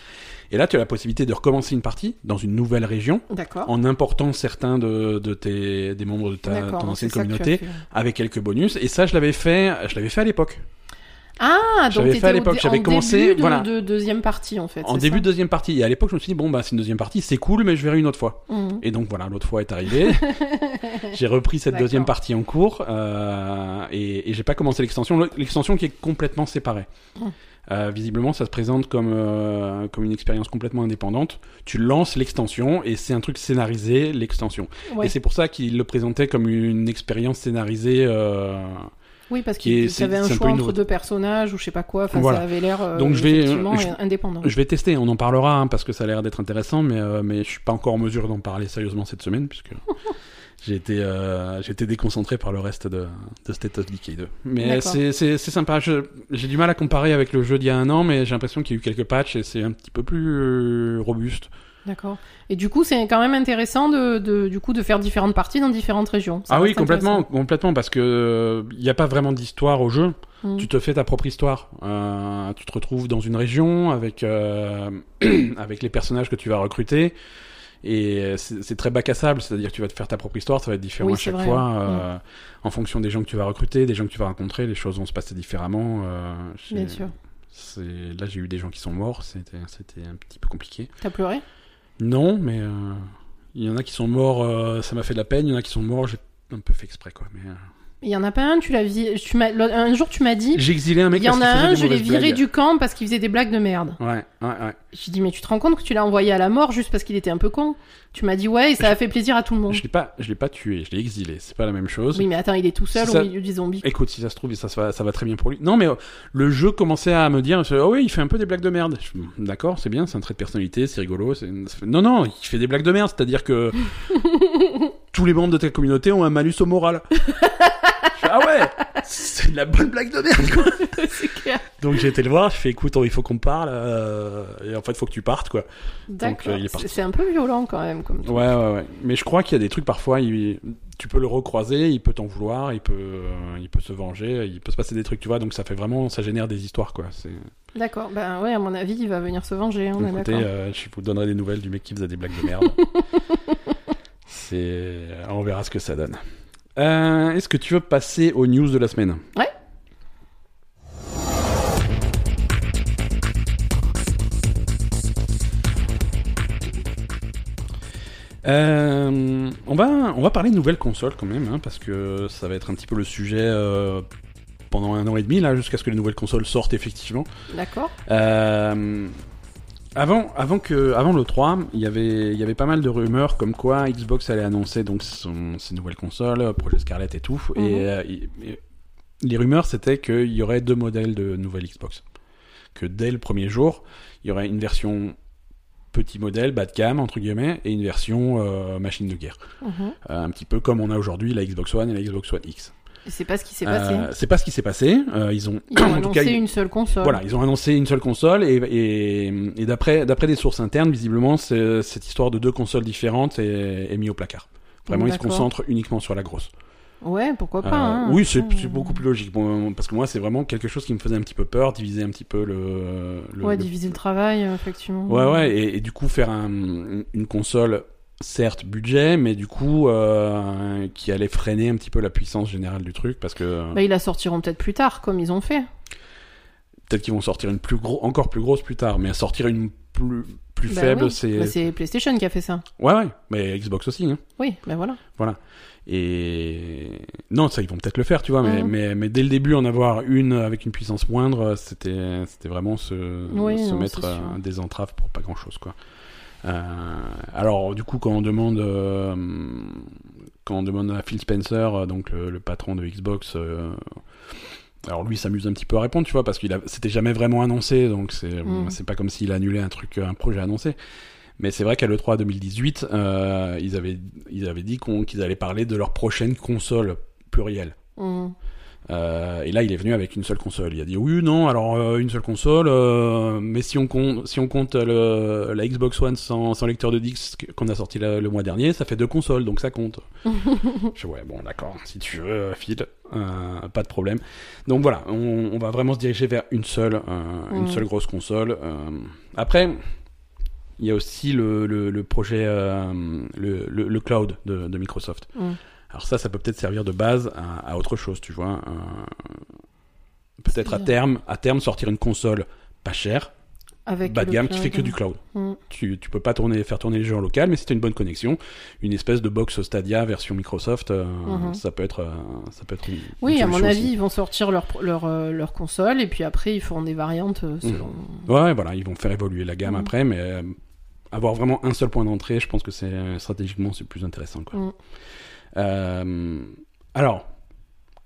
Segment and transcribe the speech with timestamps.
[0.51, 3.21] Et là tu as la possibilité de recommencer une partie dans une nouvelle région
[3.67, 7.59] en important certains de, de tes des membres de ta ton ancienne que communauté
[7.91, 10.59] avec quelques bonus et ça je l'avais fait je l'avais fait à l'époque.
[11.37, 13.59] Ah, donc J'avais fait à l'époque, j'avais en commencé, début de, voilà.
[13.59, 14.83] de deuxième partie en fait.
[14.85, 16.71] En début de deuxième partie et à l'époque je me suis dit bon bah c'est
[16.71, 18.45] une deuxième partie, c'est cool mais je verrai une autre fois.
[18.47, 18.79] Mhm.
[18.83, 20.11] Et donc voilà, l'autre fois est arrivé.
[21.13, 25.17] j'ai repris cette deuxième partie en cours euh, et, et j'ai pas commencé l'extension.
[25.17, 26.85] Le- L'extension qui est complètement séparée.
[27.19, 27.25] Mm.
[27.71, 31.39] Euh, visiblement, ça se présente comme euh, comme une expérience complètement indépendante.
[31.65, 34.67] Tu lances l'extension et c'est un truc scénarisé l'extension.
[34.95, 35.07] Ouais.
[35.07, 38.05] Et c'est pour ça qu'il le présentait comme une expérience scénarisée.
[38.07, 38.61] euh,
[39.31, 42.05] Oui, parce qu'il avait un choix une entre deux personnages ou je sais pas quoi.
[42.05, 42.37] Enfin, Voilà.
[42.39, 44.41] ça avait l'air Donc je vais- je- indépendant.
[44.45, 47.01] Je vais tester, on en parlera hein, parce que ça a l'air d'être intéressant, mais
[47.23, 49.71] mais je suis pas encore en mesure d'en parler sérieusement cette semaine puisque
[50.63, 53.07] j'ai été euh, j'ai été déconcentré par le reste de,
[53.45, 54.27] de State of Decay 2.
[54.45, 55.79] Mais c'est c'est c'est sympa.
[55.79, 58.31] J'ai du mal à comparer avec le jeu d'il y a un an, mais j'ai
[58.31, 61.49] l'impression qu'il y a eu quelques patchs et c'est un petit peu plus euh, robuste.
[61.85, 62.17] D'accord.
[62.49, 65.59] Et du coup, c'est quand même intéressant de, de du coup de faire différentes parties
[65.59, 66.41] dans différentes régions.
[66.45, 70.13] Ça ah oui, complètement, complètement, parce que il n'y a pas vraiment d'histoire au jeu.
[70.43, 70.57] Mhm.
[70.57, 71.69] Tu te fais ta propre histoire.
[71.83, 74.89] Euh, tu te retrouves dans une région avec euh,
[75.57, 77.13] avec les personnages que tu vas recruter.
[77.83, 80.37] Et c'est c'est très bac à sable, c'est-à-dire que tu vas te faire ta propre
[80.37, 82.17] histoire, ça va être différent Oui, à chaque vrai, fois, euh,
[82.63, 84.75] en fonction des gens que tu vas recruter, des gens que tu vas rencontrer, les
[84.75, 86.01] choses vont se passer différemment.
[86.05, 86.33] euh,
[86.71, 87.09] Bien sûr.
[87.77, 90.89] Là, j'ai eu des gens qui sont morts, c'était un petit peu compliqué.
[91.01, 91.41] T'as pleuré?
[91.99, 92.93] Non, mais euh,
[93.53, 95.47] il y en a qui sont morts, euh, ça m'a fait de la peine.
[95.47, 96.17] Il y en a qui sont morts, j'ai
[96.51, 97.27] un peu fait exprès, quoi.
[97.33, 97.53] Mais euh,
[98.05, 100.35] Il y en a pas un, tu l'as vi- tu m'as un jour tu m'as
[100.35, 101.23] dit exilé un mec.
[101.23, 102.35] il y en a un, je l'ai viré blagues.
[102.35, 103.95] du camp parce qu'il faisait des blagues de merde.
[103.99, 104.73] Ouais, ouais, ouais.
[104.93, 106.91] J'ai dit mais tu te rends compte que tu l'as envoyé à la mort juste
[106.91, 107.75] parce qu'il était un peu con?
[108.13, 109.73] Tu m'as dit ouais et ça a fait plaisir à tout le monde.
[109.73, 111.37] Je l'ai pas, je l'ai pas tué, je l'ai exilé.
[111.39, 112.17] C'est pas la même chose.
[112.19, 113.21] Oui mais attends, il est tout seul ça.
[113.21, 113.81] au milieu des zombies.
[113.83, 115.57] Écoute, si ça se trouve, ça, va, ça va très bien pour lui.
[115.59, 115.95] Non, mais euh,
[116.31, 118.69] le jeu commençait à me dire, oh oui, il fait un peu des blagues de
[118.69, 118.97] merde.
[119.01, 121.33] Je fais, D'accord, c'est bien, c'est un trait de personnalité, c'est rigolo.
[121.85, 123.71] Non, non, il fait des blagues de merde, c'est-à-dire que
[125.11, 127.01] tous les membres de ta communauté ont un malus au moral.
[128.17, 128.59] Fais, ah ouais,
[129.03, 130.49] c'est de la bonne blague de merde.
[130.51, 130.63] Quoi.
[131.09, 131.59] c'est clair.
[131.81, 134.81] Donc j'ai été le voir, je fais, écoute, il faut qu'on parle, euh, et en
[134.81, 135.63] fait, il faut que tu partes, quoi.
[136.09, 136.53] D'accord.
[136.53, 136.67] euh.
[136.87, 138.35] C'est un peu violent quand même comme truc.
[138.35, 138.85] Ouais, ouais, ouais.
[139.03, 140.59] Mais je crois qu'il y a des trucs parfois, il-
[140.97, 144.45] tu peux le recroiser, il peut t'en vouloir, il peut, euh, il peut se venger,
[144.45, 145.39] il peut se passer des trucs, tu vois.
[145.39, 147.05] Donc ça fait vraiment, ça génère des histoires, quoi.
[147.11, 147.29] C'est.
[147.75, 148.09] D'accord.
[148.13, 150.47] Ben ouais, à mon avis, il va venir se venger, on est Écoutez, d'accord.
[150.47, 152.63] euh, je vous donnerai des nouvelles du mec qui faisait des blagues de merde.
[154.27, 156.15] C'est, on verra ce que ça donne.
[156.77, 159.49] Euh, Est-ce que tu veux passer aux news de la semaine Ouais.
[168.47, 172.47] Euh, on va on va parler de nouvelles consoles quand même hein, parce que ça
[172.47, 174.01] va être un petit peu le sujet euh,
[174.69, 177.23] pendant un an et demi là jusqu'à ce que les nouvelles consoles sortent effectivement.
[177.55, 177.89] D'accord.
[178.11, 179.07] Euh,
[179.95, 182.89] avant, avant que, avant le 3, il y avait, il y avait pas mal de
[182.89, 187.41] rumeurs comme quoi Xbox allait annoncer donc son, ses nouvelles consoles, Projet Scarlett et tout.
[187.55, 187.63] Mhm.
[187.65, 188.59] Et, euh, et- et
[189.21, 192.03] les rumeurs c'était qu'il y aurait deux modèles de nouvelle Xbox.
[192.73, 193.83] Que dès le premier jour,
[194.23, 195.15] il y aurait une version
[195.93, 199.37] petit modèle, bas de gamme entre guillemets, et une version euh, machine de guerre.
[199.61, 199.71] Mhm.
[200.09, 202.41] Euh, un petit peu comme on a aujourd'hui la Xbox One et la Xbox One
[202.45, 202.73] X.
[203.07, 203.93] C'est pas ce qui s'est passé.
[203.93, 204.97] Euh, c'est pas ce qui s'est passé.
[205.13, 207.03] Euh, ils ont, Ils ont en tout annoncé cas, une seule console.
[207.03, 210.91] voilà, ils ont annoncé une seule console et, et, et d'après d'après des sources internes,
[210.91, 214.47] visiblement, cette histoire de deux consoles différentes est, est mise au placard.
[214.87, 216.51] Vraiment, ils se concentrent uniquement sur la grosse.
[217.01, 217.69] Ouais, pourquoi pas.
[217.69, 218.09] Euh, hein.
[218.11, 219.31] oui, c'est beaucoup plus logique.
[219.31, 221.73] Bon, parce que moi, c'est vraiment quelque chose qui me faisait un petit peu peur,
[221.73, 223.21] diviser un petit peu le.
[223.35, 225.05] le- Ouais, le- diviser le travail, effectivement.
[225.07, 227.83] Ouais, ouais, et, et du coup, faire un- une console
[228.21, 232.83] certes budget, mais du coup euh, qui allait freiner un petit peu la puissance générale
[232.83, 235.63] du truc parce que Bah, ils la sortiront peut-être plus tard, comme ils ont fait.
[236.89, 239.69] peut-être qu'ils vont sortir une plus gros, encore plus grosse plus tard, mais sortir une
[239.93, 240.23] plus
[240.55, 241.11] plus Bah faible, oui.
[241.11, 242.61] c'est Bah, c'est PlayStation qui a fait ça.
[242.79, 244.05] ouais ouais, mais Xbox aussi.
[244.05, 244.17] Hein.
[244.39, 244.95] Oui, ben voilà.
[245.87, 246.89] Et
[247.29, 248.69] non, ça ils vont peut-être le faire, tu vois, mais, Mhm.
[248.69, 252.77] mais mais dès le début en avoir une avec une puissance moindre, c'était c'était vraiment
[252.77, 255.75] se Oui, se non, mettre euh, des entraves pour pas grand chose quoi.
[256.45, 256.61] Euh,
[257.33, 259.15] alors du coup quand on demande euh,
[260.43, 263.71] quand on demande à Phil Spencer, euh, donc le, le patron de Xbox, euh,
[264.87, 267.41] alors lui s'amuse un petit peu à répondre, tu vois, parce qu'il c'était jamais vraiment
[267.41, 268.69] annoncé, donc c'est Mhm.
[268.69, 270.75] c'est pas comme s'il annulait un truc, un projet annoncé.
[271.39, 273.99] Mais c'est vrai qu'à l'E3 2018, euh, ils, avaient,
[274.31, 276.95] ils avaient dit qu'ils allaient parler de leur prochaine console
[277.29, 277.75] plurielle.
[277.97, 278.27] Mm.
[278.91, 280.73] Euh, et là, il est venu avec une seule console.
[280.75, 284.27] Il a dit oui, non, alors euh, une seule console, euh, mais si on compte,
[284.27, 287.97] si on compte le, la Xbox One sans, sans lecteur de disque qu'on a sorti
[287.97, 289.99] la- le mois dernier, ça fait deux consoles, donc ça compte.
[290.95, 292.75] Je ouais, bon, d'accord, si tu veux, Phil,
[293.13, 294.19] euh, pas de problème.
[294.67, 297.01] Donc voilà, on, on va vraiment se diriger vers une seule,
[297.51, 297.67] une Mhm.
[297.67, 298.57] seule grosse console.
[299.35, 299.67] Après,
[300.79, 305.27] il y a aussi le, le, le projet, le, cloud de, de Microsoft.
[305.35, 305.51] Mm.
[305.95, 308.59] Alors ça, ça peut peut-être servir de base à, à autre chose, tu vois.
[310.43, 312.45] peut-être à terme, à terme sortir une console
[312.83, 313.31] pas chère,
[313.85, 315.15] Avec bas de gamme, qui fait que du cloud.
[315.35, 315.53] Mm.
[315.69, 317.79] Tu, tu peux pas tourner, faire tourner les jeux en local, mais si t'as une
[317.79, 318.37] bonne connexion,
[318.81, 321.53] une espèce de box Stadia version Microsoft, euh, Mhm.
[321.53, 322.09] ça peut être, euh,
[322.51, 323.93] ça peut être une, Oui, une à mon avis, aussi.
[323.93, 327.43] ils vont sortir leur, leur, euh, leur console et puis après, ils feront des variantes
[327.45, 327.89] euh, selon.
[328.27, 329.79] Ouais, voilà, ils vont faire évoluer la gamme Mhm.
[329.79, 330.41] après, mais euh,
[331.11, 334.43] avoir vraiment un seul point d'entrée, je pense que c'est stratégiquement c'est plus intéressant.
[334.43, 334.73] Quoi.
[335.57, 336.39] Euh,
[336.93, 337.27] alors,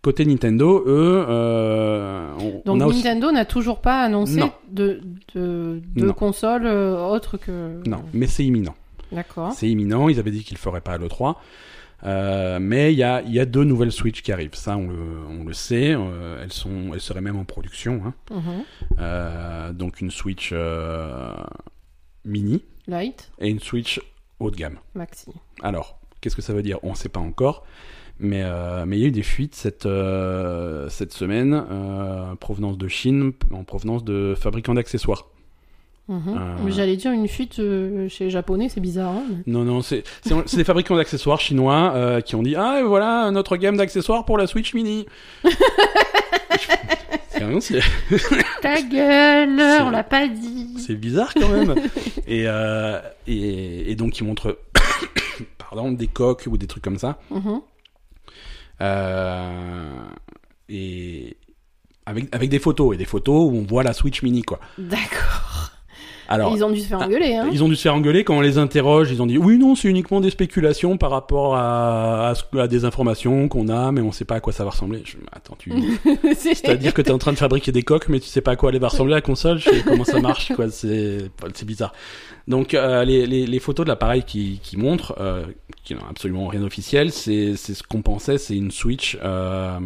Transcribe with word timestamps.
côté 0.01 0.25
Nintendo, 0.25 0.83
eux, 0.85 1.25
euh, 1.27 2.31
on, 2.39 2.61
Donc 2.65 2.77
on 2.77 2.79
a 2.81 2.85
aussi... 2.85 2.97
Nintendo 2.99 3.31
n'a 3.31 3.45
toujours 3.45 3.81
pas 3.81 4.01
annoncé 4.03 4.35
Non. 4.39 4.51
de, 4.71 5.01
de, 5.35 5.81
de 5.95 6.11
console 6.11 6.65
euh, 6.65 6.97
autre 7.07 7.37
que. 7.37 7.81
Non, 7.87 8.03
mais 8.13 8.27
c'est 8.27 8.45
imminent. 8.45 8.75
D'accord. 9.11 9.51
C'est 9.53 9.67
imminent. 9.69 10.07
Ils 10.09 10.19
avaient 10.19 10.31
dit 10.31 10.43
qu'ils 10.43 10.55
le 10.57 10.61
feraient 10.61 10.81
pas 10.81 10.97
l'E3. 10.97 11.35
Euh, 12.05 12.59
mais 12.61 12.93
il 12.93 12.97
y 12.97 13.03
a, 13.03 13.21
il 13.23 13.33
y 13.33 13.39
a 13.41 13.45
deux 13.45 13.65
nouvelles 13.65 13.91
Switch 13.91 14.21
qui 14.21 14.31
arrivent. 14.31 14.53
Ça, 14.55 14.77
on 14.77 14.87
le, 14.87 14.95
on 15.41 15.43
le 15.43 15.51
sait. 15.53 15.93
Euh, 15.93 16.41
elles, 16.41 16.53
sont, 16.53 16.91
elles 16.93 17.01
seraient 17.01 17.19
même 17.19 17.35
en 17.37 17.43
production. 17.43 18.01
hein. 18.05 18.13
Mhm. 18.97 19.73
Donc 19.75 19.99
une 19.99 20.11
Switch 20.11 20.53
mini 22.25 22.63
Light, 22.87 23.31
et 23.39 23.49
une 23.49 23.59
Switch 23.59 24.01
haut 24.39 24.49
de 24.51 24.55
gamme. 24.55 24.77
Maxi. 24.95 25.31
Alors, 25.61 25.98
qu'est-ce 26.21 26.35
que 26.35 26.41
ça 26.41 26.53
veut 26.53 26.61
dire? 26.63 26.79
On 26.83 26.91
ne 26.91 26.95
sait 26.95 27.09
pas 27.09 27.19
encore. 27.19 27.65
Mais 28.21 28.41
euh, 28.43 28.83
mais 28.85 28.97
il 28.97 29.01
y 29.01 29.05
a 29.05 29.07
eu 29.07 29.11
des 29.11 29.23
fuites 29.23 29.55
cette, 29.55 29.85
euh, 29.85 30.89
cette 30.89 31.13
semaine, 31.13 31.63
euh, 31.71 32.35
provenance 32.35 32.77
de 32.77 32.87
Chine, 32.89 33.31
en 33.51 33.63
provenance 33.63 34.03
de 34.03 34.35
fabricants 34.37 34.73
d'accessoires. 34.73 35.27
Mhm. 36.09 36.21
Euh. 36.27 36.69
J'allais 36.71 36.97
dire 36.97 37.11
une 37.13 37.27
fuite 37.29 37.59
euh, 37.59 38.09
chez 38.09 38.25
les 38.25 38.29
Japonais, 38.29 38.67
c'est 38.67 38.81
bizarre. 38.81 39.11
hein, 39.11 39.23
mais- 39.29 39.53
Non, 39.53 39.63
non, 39.63 39.81
c'est 39.81 40.03
des 40.53 40.63
fabricants 40.65 40.97
d'accessoires 40.97 41.39
chinois 41.39 41.93
euh, 41.95 42.19
qui 42.19 42.35
ont 42.35 42.43
dit 42.43 42.55
Ah, 42.57 42.81
voilà 42.85 43.31
notre 43.31 43.55
gamme 43.55 43.77
d'accessoires 43.77 44.25
pour 44.25 44.37
la 44.37 44.47
Switch 44.47 44.73
Mini. 44.73 45.05
vraiment- 47.39 47.59
Ta 48.61 48.81
gueule, 48.81 49.61
on 49.85 49.89
l'a 49.91 50.03
pas 50.03 50.27
dit. 50.27 50.75
c'est 50.85 50.95
bizarre 50.95 51.33
quand 51.33 51.47
même. 51.49 51.75
et, 52.27 52.45
et, 53.27 53.91
et 53.91 53.95
donc 53.95 54.19
ils 54.19 54.23
montrent 54.25 54.57
pardon, 55.69 55.91
des 55.91 56.07
coques 56.07 56.45
ou 56.47 56.57
des 56.57 56.67
trucs 56.67 56.83
comme 56.83 56.97
ça. 56.97 57.19
Mhm. 57.31 57.61
Euh, 58.81 60.03
et 60.69 61.37
avec, 62.05 62.33
avec 62.33 62.49
des 62.49 62.59
photos 62.59 62.95
et 62.95 62.97
des 62.97 63.05
photos 63.05 63.51
où 63.51 63.55
on 63.57 63.63
voit 63.63 63.83
la 63.83 63.93
Switch 63.93 64.23
Mini 64.23 64.41
quoi. 64.41 64.59
D'accord. 64.77 65.71
Alors 66.31 66.55
Ils 66.55 66.63
ont 66.63 66.69
dû 66.69 66.79
se 66.79 66.87
faire 66.87 66.99
engueuler, 67.01 67.35
hein. 67.35 67.49
Ils 67.51 67.63
ont 67.63 67.67
dû 67.67 67.75
se 67.75 67.81
faire 67.81 67.95
engueuler 67.95 68.23
quand 68.23 68.37
on 68.37 68.41
les 68.41 68.59
interroge. 68.59 69.09
Ils 69.11 69.19
ont 69.19 69.25
dit 69.25 69.39
oui, 69.39 69.57
non, 69.57 69.73
c'est 69.73 69.87
uniquement 69.87 70.21
des 70.21 70.29
spéculations 70.29 70.95
par 70.95 71.09
rapport 71.09 71.55
à, 71.55 72.33
à, 72.55 72.67
des 72.67 72.85
informations 72.85 73.47
qu'on 73.47 73.67
a, 73.67 73.91
mais 73.91 74.01
on 74.01 74.11
sait 74.11 74.25
pas 74.25 74.35
à 74.35 74.39
quoi 74.39 74.53
ça 74.53 74.63
va 74.63 74.69
ressembler. 74.69 75.01
Je, 75.05 75.17
attends, 75.31 75.55
tu, 75.57 75.71
C'est- 76.37 76.53
c'est-à-dire 76.53 76.93
que 76.93 77.01
tu 77.01 77.09
es 77.09 77.13
en 77.13 77.17
train 77.17 77.33
de 77.33 77.37
fabriquer 77.39 77.71
des 77.71 77.81
coques, 77.81 78.09
mais 78.09 78.19
tu 78.19 78.27
sais 78.27 78.41
pas 78.41 78.51
à 78.51 78.55
quoi 78.55 78.69
elle 78.71 78.79
va 78.79 78.87
ressembler 78.89 79.15
la 79.15 79.21
console? 79.21 79.57
Je 79.57 79.71
sais 79.71 79.81
comment 79.83 80.03
ça 80.03 80.19
marche, 80.21 80.53
quoi? 80.55 80.69
C'est, 80.69 81.31
c'est 81.55 81.65
bizarre. 81.65 81.93
Donc 82.49 82.73
euh, 82.73 83.05
les, 83.05 83.59
photos 83.59 83.85
de 83.85 83.89
l'appareil 83.89 84.23
qui, 84.23 84.59
montrent, 84.75 85.15
euh, 85.19 85.45
qui 85.83 85.93
n'ont 85.93 86.05
absolument 86.09 86.47
rien 86.47 86.61
d'officiel, 86.61 87.11
c'est, 87.11 87.55
ce 87.55 87.83
qu'on 87.83 88.01
pensait, 88.01 88.39
c'est 88.39 88.57
une 88.57 88.71
Switch, 88.71 89.17
euh, 89.23 89.79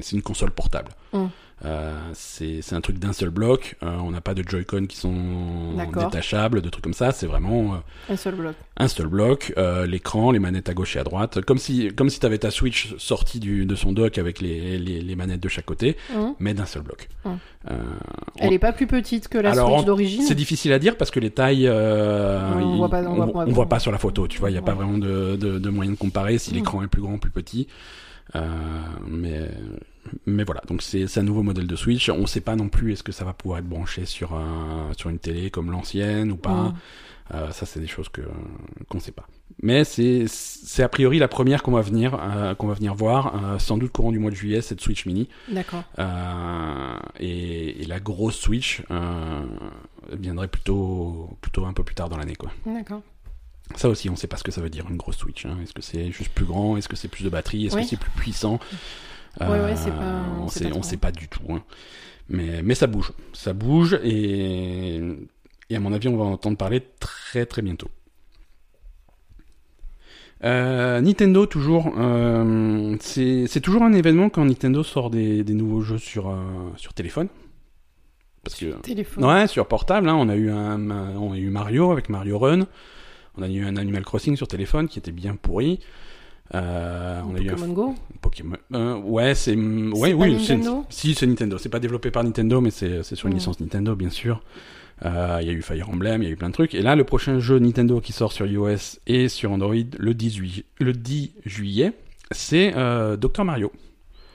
c'est 0.00 0.16
une 0.16 0.22
console 0.22 0.50
portable. 0.50 0.90
Mm. 1.12 1.26
Euh, 1.64 1.92
c'est, 2.12 2.60
un 2.72 2.80
truc 2.80 2.98
d'un 2.98 3.12
seul 3.12 3.30
bloc. 3.30 3.76
Euh, 3.82 3.96
on 4.02 4.10
n'a 4.10 4.20
pas 4.20 4.34
de 4.34 4.42
Joy-Con 4.46 4.86
qui 4.86 4.96
sont 4.96 5.74
détachables, 5.96 6.60
de 6.60 6.68
trucs 6.68 6.82
comme 6.82 6.92
ça. 6.92 7.12
C'est 7.12 7.26
vraiment 7.26 7.74
euh, 7.74 8.12
Un 8.12 8.16
seul 8.16 8.34
bloc. 8.34 8.54
un 8.76 8.88
seul 8.88 9.06
bloc, 9.06 9.54
l'écran, 9.86 10.32
les 10.32 10.38
manettes 10.40 10.68
à 10.68 10.74
gauche 10.74 10.96
et 10.96 10.98
à 10.98 11.04
droite, 11.04 11.40
comme 11.42 11.58
si 11.58 11.88
comme 11.94 12.10
si 12.10 12.18
t'avais 12.18 12.38
ta 12.38 12.50
Switch 12.50 12.94
sortie 12.98 13.38
du, 13.38 13.64
de 13.64 13.74
son 13.76 13.92
dock 13.92 14.18
avec 14.18 14.40
les, 14.40 14.76
les, 14.78 15.00
les 15.02 15.16
manettes 15.16 15.40
de 15.40 15.48
chaque 15.48 15.66
côté, 15.66 15.96
Mhm. 16.14 16.34
mais 16.40 16.52
d'un 16.54 16.66
seul 16.66 16.82
bloc. 16.82 17.08
Hum. 17.24 17.38
Elle 18.38 18.48
on- 18.48 18.52
est 18.52 18.58
pas 18.58 18.72
plus 18.72 18.88
petite 18.88 19.28
que 19.28 19.38
la 19.38 19.52
Alors, 19.52 19.74
Switch 19.76 19.86
d'origine. 19.86 20.22
c'est 20.22 20.34
difficile 20.34 20.72
à 20.72 20.80
dire 20.80 20.96
parce 20.96 21.12
que 21.12 21.20
les 21.20 21.30
tailles, 21.30 21.68
On 21.70 22.58
il- 22.72 22.76
voit 22.78 22.88
pas- 22.88 23.02
on 23.02 23.14
voit- 23.14 23.30
on 23.34 23.48
on 23.48 23.52
voit 23.52 23.68
pas 23.68 23.78
sur 23.78 23.92
la 23.92 23.98
photo, 23.98 24.26
tu 24.26 24.40
vois, 24.40 24.50
il 24.50 24.54
y 24.54 24.58
a 24.58 24.62
pas 24.62 24.74
vraiment 24.74 24.98
de, 24.98 25.36
de, 25.36 25.58
de 25.60 25.70
moyen 25.70 25.92
de 25.92 25.96
comparer 25.96 26.38
si 26.38 26.50
Mm. 26.50 26.54
l'écran 26.54 26.82
est 26.82 26.88
plus 26.88 27.02
grand, 27.02 27.18
plus 27.18 27.30
petit. 27.30 27.68
Euh, 28.34 28.48
mais 29.06 29.50
mais 30.26 30.44
voilà, 30.44 30.62
donc 30.66 30.82
c'est 30.82 31.18
un 31.18 31.22
nouveau 31.22 31.42
modèle 31.42 31.66
de 31.66 31.76
Switch. 31.76 32.08
On 32.08 32.26
sait 32.26 32.40
pas 32.40 32.56
non 32.56 32.68
plus 32.68 32.92
est-ce 32.92 33.02
que 33.02 33.12
ça 33.12 33.24
va 33.24 33.32
pouvoir 33.32 33.60
être 33.60 33.68
branché 33.68 34.04
sur 34.04 34.34
un 34.34 34.90
sur 34.96 35.10
une 35.10 35.18
télé 35.18 35.50
comme 35.50 35.70
l'ancienne 35.70 36.32
ou 36.32 36.36
pas. 36.36 36.64
Mhm. 36.64 36.74
Euh, 37.34 37.50
ça, 37.50 37.66
c'est 37.66 37.80
des 37.80 37.86
choses 37.86 38.08
qu'on 38.88 39.00
sait 39.00 39.12
pas. 39.12 39.26
Mais 39.62 39.84
c'est 39.84 40.82
a 40.82 40.88
priori 40.88 41.18
la 41.18 41.28
première 41.28 41.62
qu'on 41.62 41.72
va 41.72 41.80
venir 41.80 42.18
euh, 42.20 42.54
qu'on 42.54 42.66
va 42.66 42.74
venir 42.74 42.94
voir, 42.94 43.34
euh, 43.34 43.58
sans 43.58 43.78
doute 43.78 43.92
courant 43.92 44.12
du 44.12 44.18
mois 44.18 44.30
de 44.30 44.36
juillet, 44.36 44.60
cette 44.60 44.80
Switch 44.80 45.06
Mini. 45.06 45.28
D'accord. 45.48 45.84
Et, 47.20 47.82
et 47.82 47.86
la 47.86 48.00
grosse 48.00 48.36
Switch 48.36 48.82
viendrait 50.12 50.48
plutôt 50.48 51.36
plutôt 51.40 51.64
un 51.64 51.72
peu 51.72 51.84
plus 51.84 51.94
tard 51.94 52.08
dans 52.08 52.16
l'année. 52.16 52.36
D'accord. 52.66 53.02
Ça 53.76 53.88
aussi, 53.88 54.08
on 54.10 54.16
sait 54.16 54.26
pas 54.26 54.36
ce 54.36 54.44
que 54.44 54.50
ça 54.52 54.60
veut 54.60 54.70
dire 54.70 54.86
une 54.90 54.96
grosse 54.96 55.16
Switch. 55.16 55.46
hein. 55.46 55.58
Est-ce 55.62 55.72
que 55.72 55.82
c'est 55.82 56.10
juste 56.12 56.32
plus 56.32 56.44
grand? 56.44 56.76
Est-ce 56.76 56.88
que 56.88 56.96
c'est 56.96 57.08
plus 57.08 57.24
de 57.24 57.28
batterie? 57.30 57.66
Est-ce 57.66 57.76
Oui. 57.76 57.82
que 57.82 57.88
c'est 57.88 57.98
plus 57.98 58.10
puissant? 58.10 58.58
Ouais, 59.40 59.46
ouais, 59.48 59.76
c'est 59.76 59.90
pas- 59.90 60.22
on 60.40 60.48
c'est 60.48 60.64
sait, 60.64 60.96
pas 60.98 61.08
sait 61.12 61.20
du 61.20 61.28
tout. 61.28 61.42
hein. 61.50 61.62
Mais 62.28 62.62
mais 62.62 62.74
ça 62.74 62.86
bouge, 62.86 63.12
ça 63.32 63.52
bouge 63.52 63.98
et 64.04 65.00
et 65.70 65.76
à 65.76 65.80
mon 65.80 65.92
avis, 65.92 66.08
on 66.08 66.16
va 66.16 66.24
en 66.24 66.32
entendre 66.32 66.56
parler 66.56 66.82
très 67.00 67.46
très 67.46 67.62
bientôt. 67.62 67.88
Euh, 70.44 71.00
Nintendo 71.00 71.46
toujours, 71.46 71.92
euh, 71.98 72.96
c'est 73.00 73.46
c'est 73.46 73.60
toujours 73.60 73.82
un 73.82 73.92
événement 73.92 74.28
quand 74.28 74.44
Nintendo 74.44 74.82
sort 74.82 75.08
des, 75.10 75.44
des 75.44 75.54
nouveaux 75.54 75.82
jeux 75.82 75.98
sur 75.98 76.30
euh, 76.30 76.34
sur 76.76 76.94
téléphone. 76.94 77.28
Parce 78.42 78.56
que 78.58 78.72
Téléphone. 78.80 79.24
ouais, 79.24 79.46
sur 79.46 79.68
portable, 79.68 80.08
hein, 80.08 80.16
on 80.16 80.28
a 80.28 80.34
eu 80.34 80.50
un, 80.50 80.90
on 81.16 81.32
a 81.32 81.36
eu 81.38 81.48
Mario 81.48 81.92
avec 81.92 82.08
Mario 82.08 82.40
Run, 82.40 82.66
on 83.36 83.42
a 83.42 83.48
eu 83.48 83.64
un 83.64 83.76
Animal 83.76 84.04
Crossing 84.04 84.36
sur 84.36 84.48
téléphone 84.48 84.88
qui 84.88 84.98
était 84.98 85.12
bien 85.12 85.36
pourri. 85.36 85.80
Euh, 86.54 87.20
on 87.26 87.34
a 87.34 87.38
eu 87.40 87.48
un 87.48 87.52
Pokémon 87.54 87.72
Go. 87.72 87.94
Pokémon. 88.20 88.56
euh, 88.74 88.96
ouais, 88.98 89.34
c'est 89.34 89.54
ouais, 89.56 90.12
oui, 90.12 90.36
c'est 90.44 90.56
Nintendo 90.56 90.84
si 90.90 91.14
c'est 91.14 91.26
Nintendo. 91.26 91.56
C'est 91.58 91.68
pas 91.70 91.80
développé 91.80 92.10
par 92.10 92.24
Nintendo, 92.24 92.60
mais 92.60 92.70
c'est 92.70 93.02
sur 93.02 93.26
une 93.28 93.34
Mm. 93.34 93.36
licence 93.38 93.60
Nintendo, 93.60 93.94
bien 93.94 94.10
sûr. 94.10 94.42
Euh, 95.04 95.38
Il 95.40 95.46
y 95.46 95.50
a 95.50 95.52
eu 95.52 95.62
Fire 95.62 95.88
Emblem, 95.88 96.22
il 96.22 96.26
y 96.26 96.28
a 96.28 96.32
eu 96.32 96.36
plein 96.36 96.48
de 96.50 96.54
trucs. 96.54 96.74
Et 96.74 96.82
là, 96.82 96.94
le 96.94 97.04
prochain 97.04 97.38
jeu 97.40 97.58
Nintendo 97.58 98.00
qui 98.00 98.12
sort 98.12 98.32
sur 98.32 98.46
iOS 98.46 98.98
et 99.06 99.28
sur 99.28 99.50
Android 99.50 99.74
le 99.98 100.14
18 100.14 100.64
le 100.78 100.92
10 100.92 101.32
juillet, 101.46 101.92
c'est 102.30 102.72
euh, 102.76 103.16
Dr 103.16 103.44
Mario. 103.44 103.72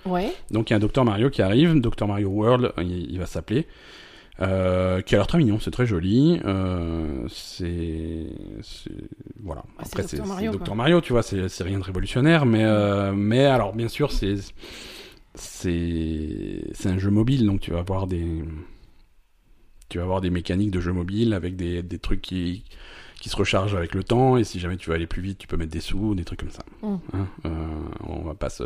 Ouais. 0.05 0.31
Donc 0.51 0.69
il 0.69 0.73
y 0.73 0.73
a 0.73 0.77
un 0.77 0.79
Dr 0.79 1.03
Mario 1.05 1.29
qui 1.29 1.41
arrive, 1.41 1.79
Dr 1.79 2.07
Mario 2.07 2.29
World, 2.29 2.71
il, 2.79 3.11
il 3.11 3.19
va 3.19 3.25
s'appeler. 3.27 3.67
Euh, 4.39 5.01
qui 5.01 5.15
a 5.15 5.17
l'air 5.17 5.27
très 5.27 5.39
mignon, 5.39 5.59
c'est 5.59 5.71
très 5.71 5.87
joli. 5.87 6.39
Euh, 6.45 7.27
c'est, 7.27 8.27
voilà. 9.41 9.63
Ah, 9.77 9.83
Après 9.85 10.03
c'est 10.03 10.17
c'est 10.17 10.25
Mario. 10.25 10.53
Mario, 10.75 11.01
tu 11.01 11.13
vois, 11.13 11.23
c'est 11.23 11.63
rien 11.63 11.79
de 11.79 11.83
révolutionnaire, 11.83 12.45
mais 12.45 12.63
euh, 12.63 13.13
mais 13.13 13.45
alors 13.45 13.73
bien 13.73 13.87
sûr 13.87 14.11
c'est 14.11 14.35
c'est 15.33 16.61
c'est 16.73 16.89
un 16.89 16.99
jeu 16.99 17.09
mobile, 17.09 17.45
donc 17.45 17.61
tu 17.61 17.71
vas 17.71 17.79
avoir 17.79 18.05
des 18.05 18.43
tu 19.89 19.97
vas 19.97 20.03
avoir 20.03 20.21
des 20.21 20.29
mécaniques 20.29 20.71
de 20.71 20.81
jeu 20.81 20.91
mobile 20.93 21.33
avec 21.33 21.55
des 21.55 21.81
des 21.81 21.97
trucs 21.97 22.21
qui 22.21 22.63
qui 23.19 23.29
se 23.29 23.35
rechargent 23.35 23.75
avec 23.75 23.95
le 23.95 24.03
temps 24.03 24.37
et 24.37 24.43
si 24.43 24.59
jamais 24.59 24.77
tu 24.77 24.89
veux 24.89 24.95
aller 24.95 25.07
plus 25.07 25.21
vite, 25.21 25.39
tu 25.39 25.47
peux 25.47 25.57
mettre 25.57 25.71
des 25.71 25.79
sous, 25.79 26.13
des 26.13 26.23
trucs 26.23 26.39
comme 26.39 26.51
ça. 26.51 26.63
Mm. 26.83 26.95
Hein, 27.13 27.27
euh, 27.45 27.49
on 28.05 28.21
va 28.21 28.35
pas 28.35 28.49
se 28.49 28.65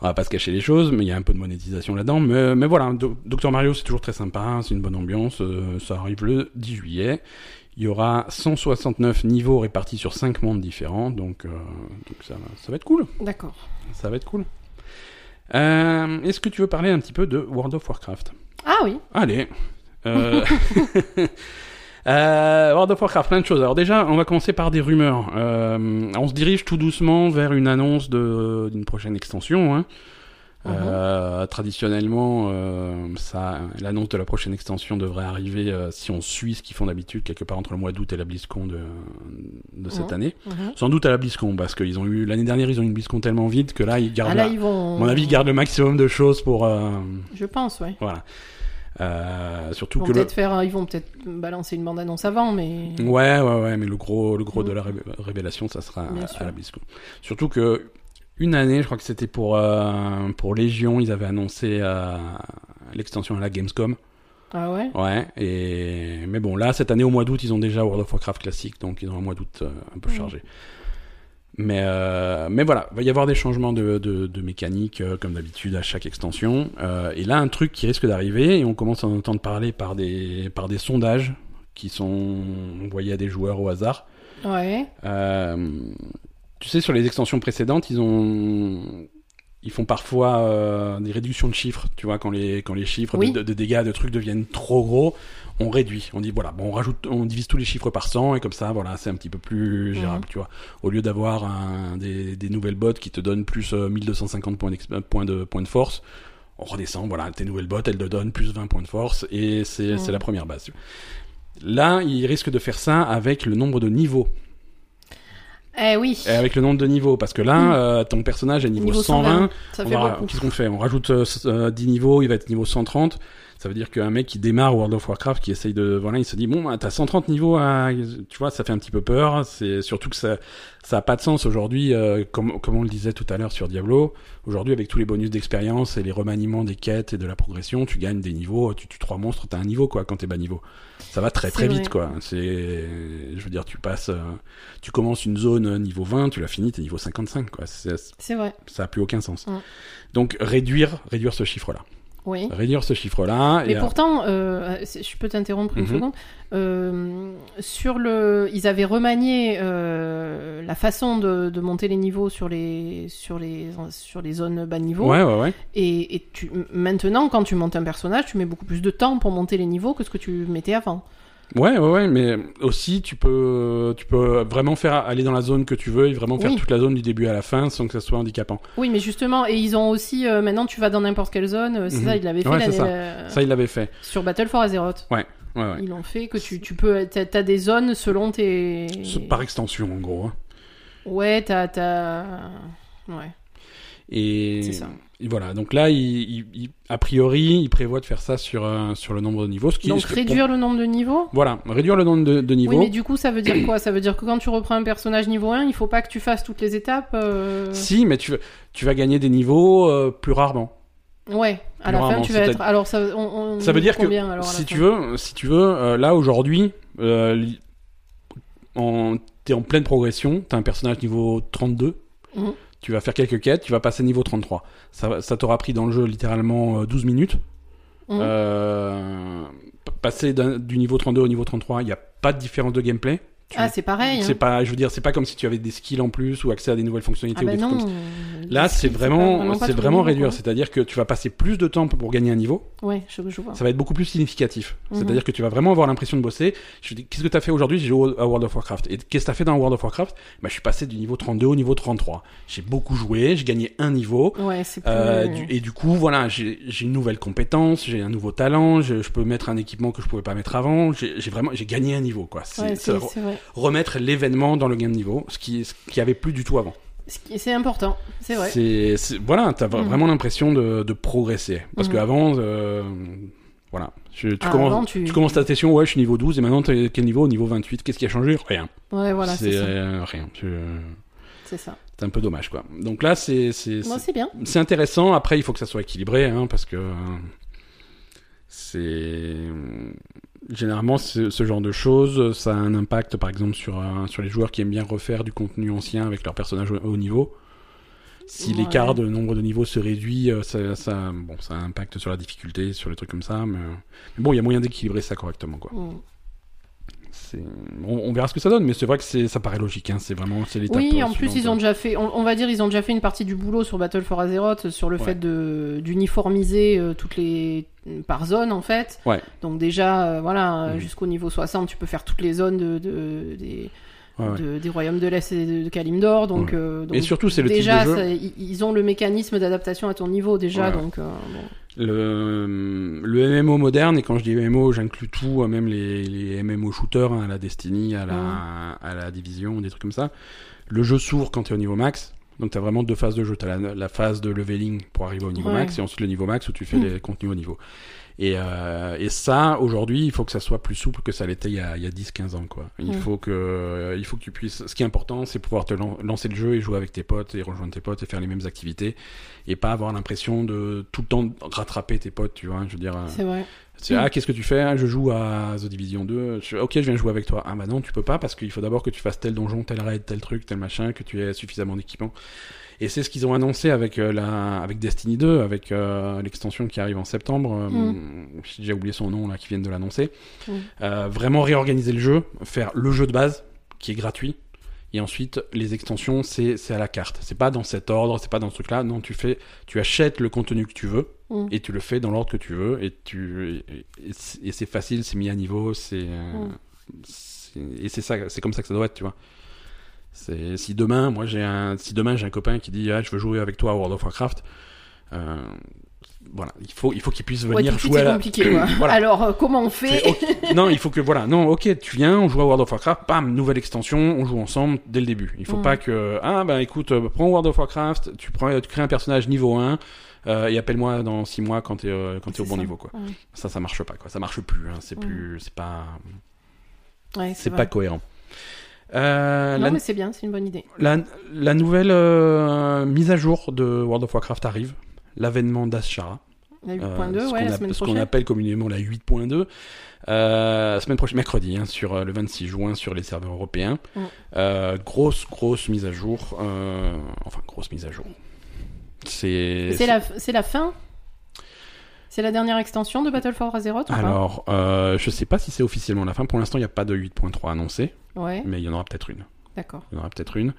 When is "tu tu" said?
186.38-186.74, 274.86-275.12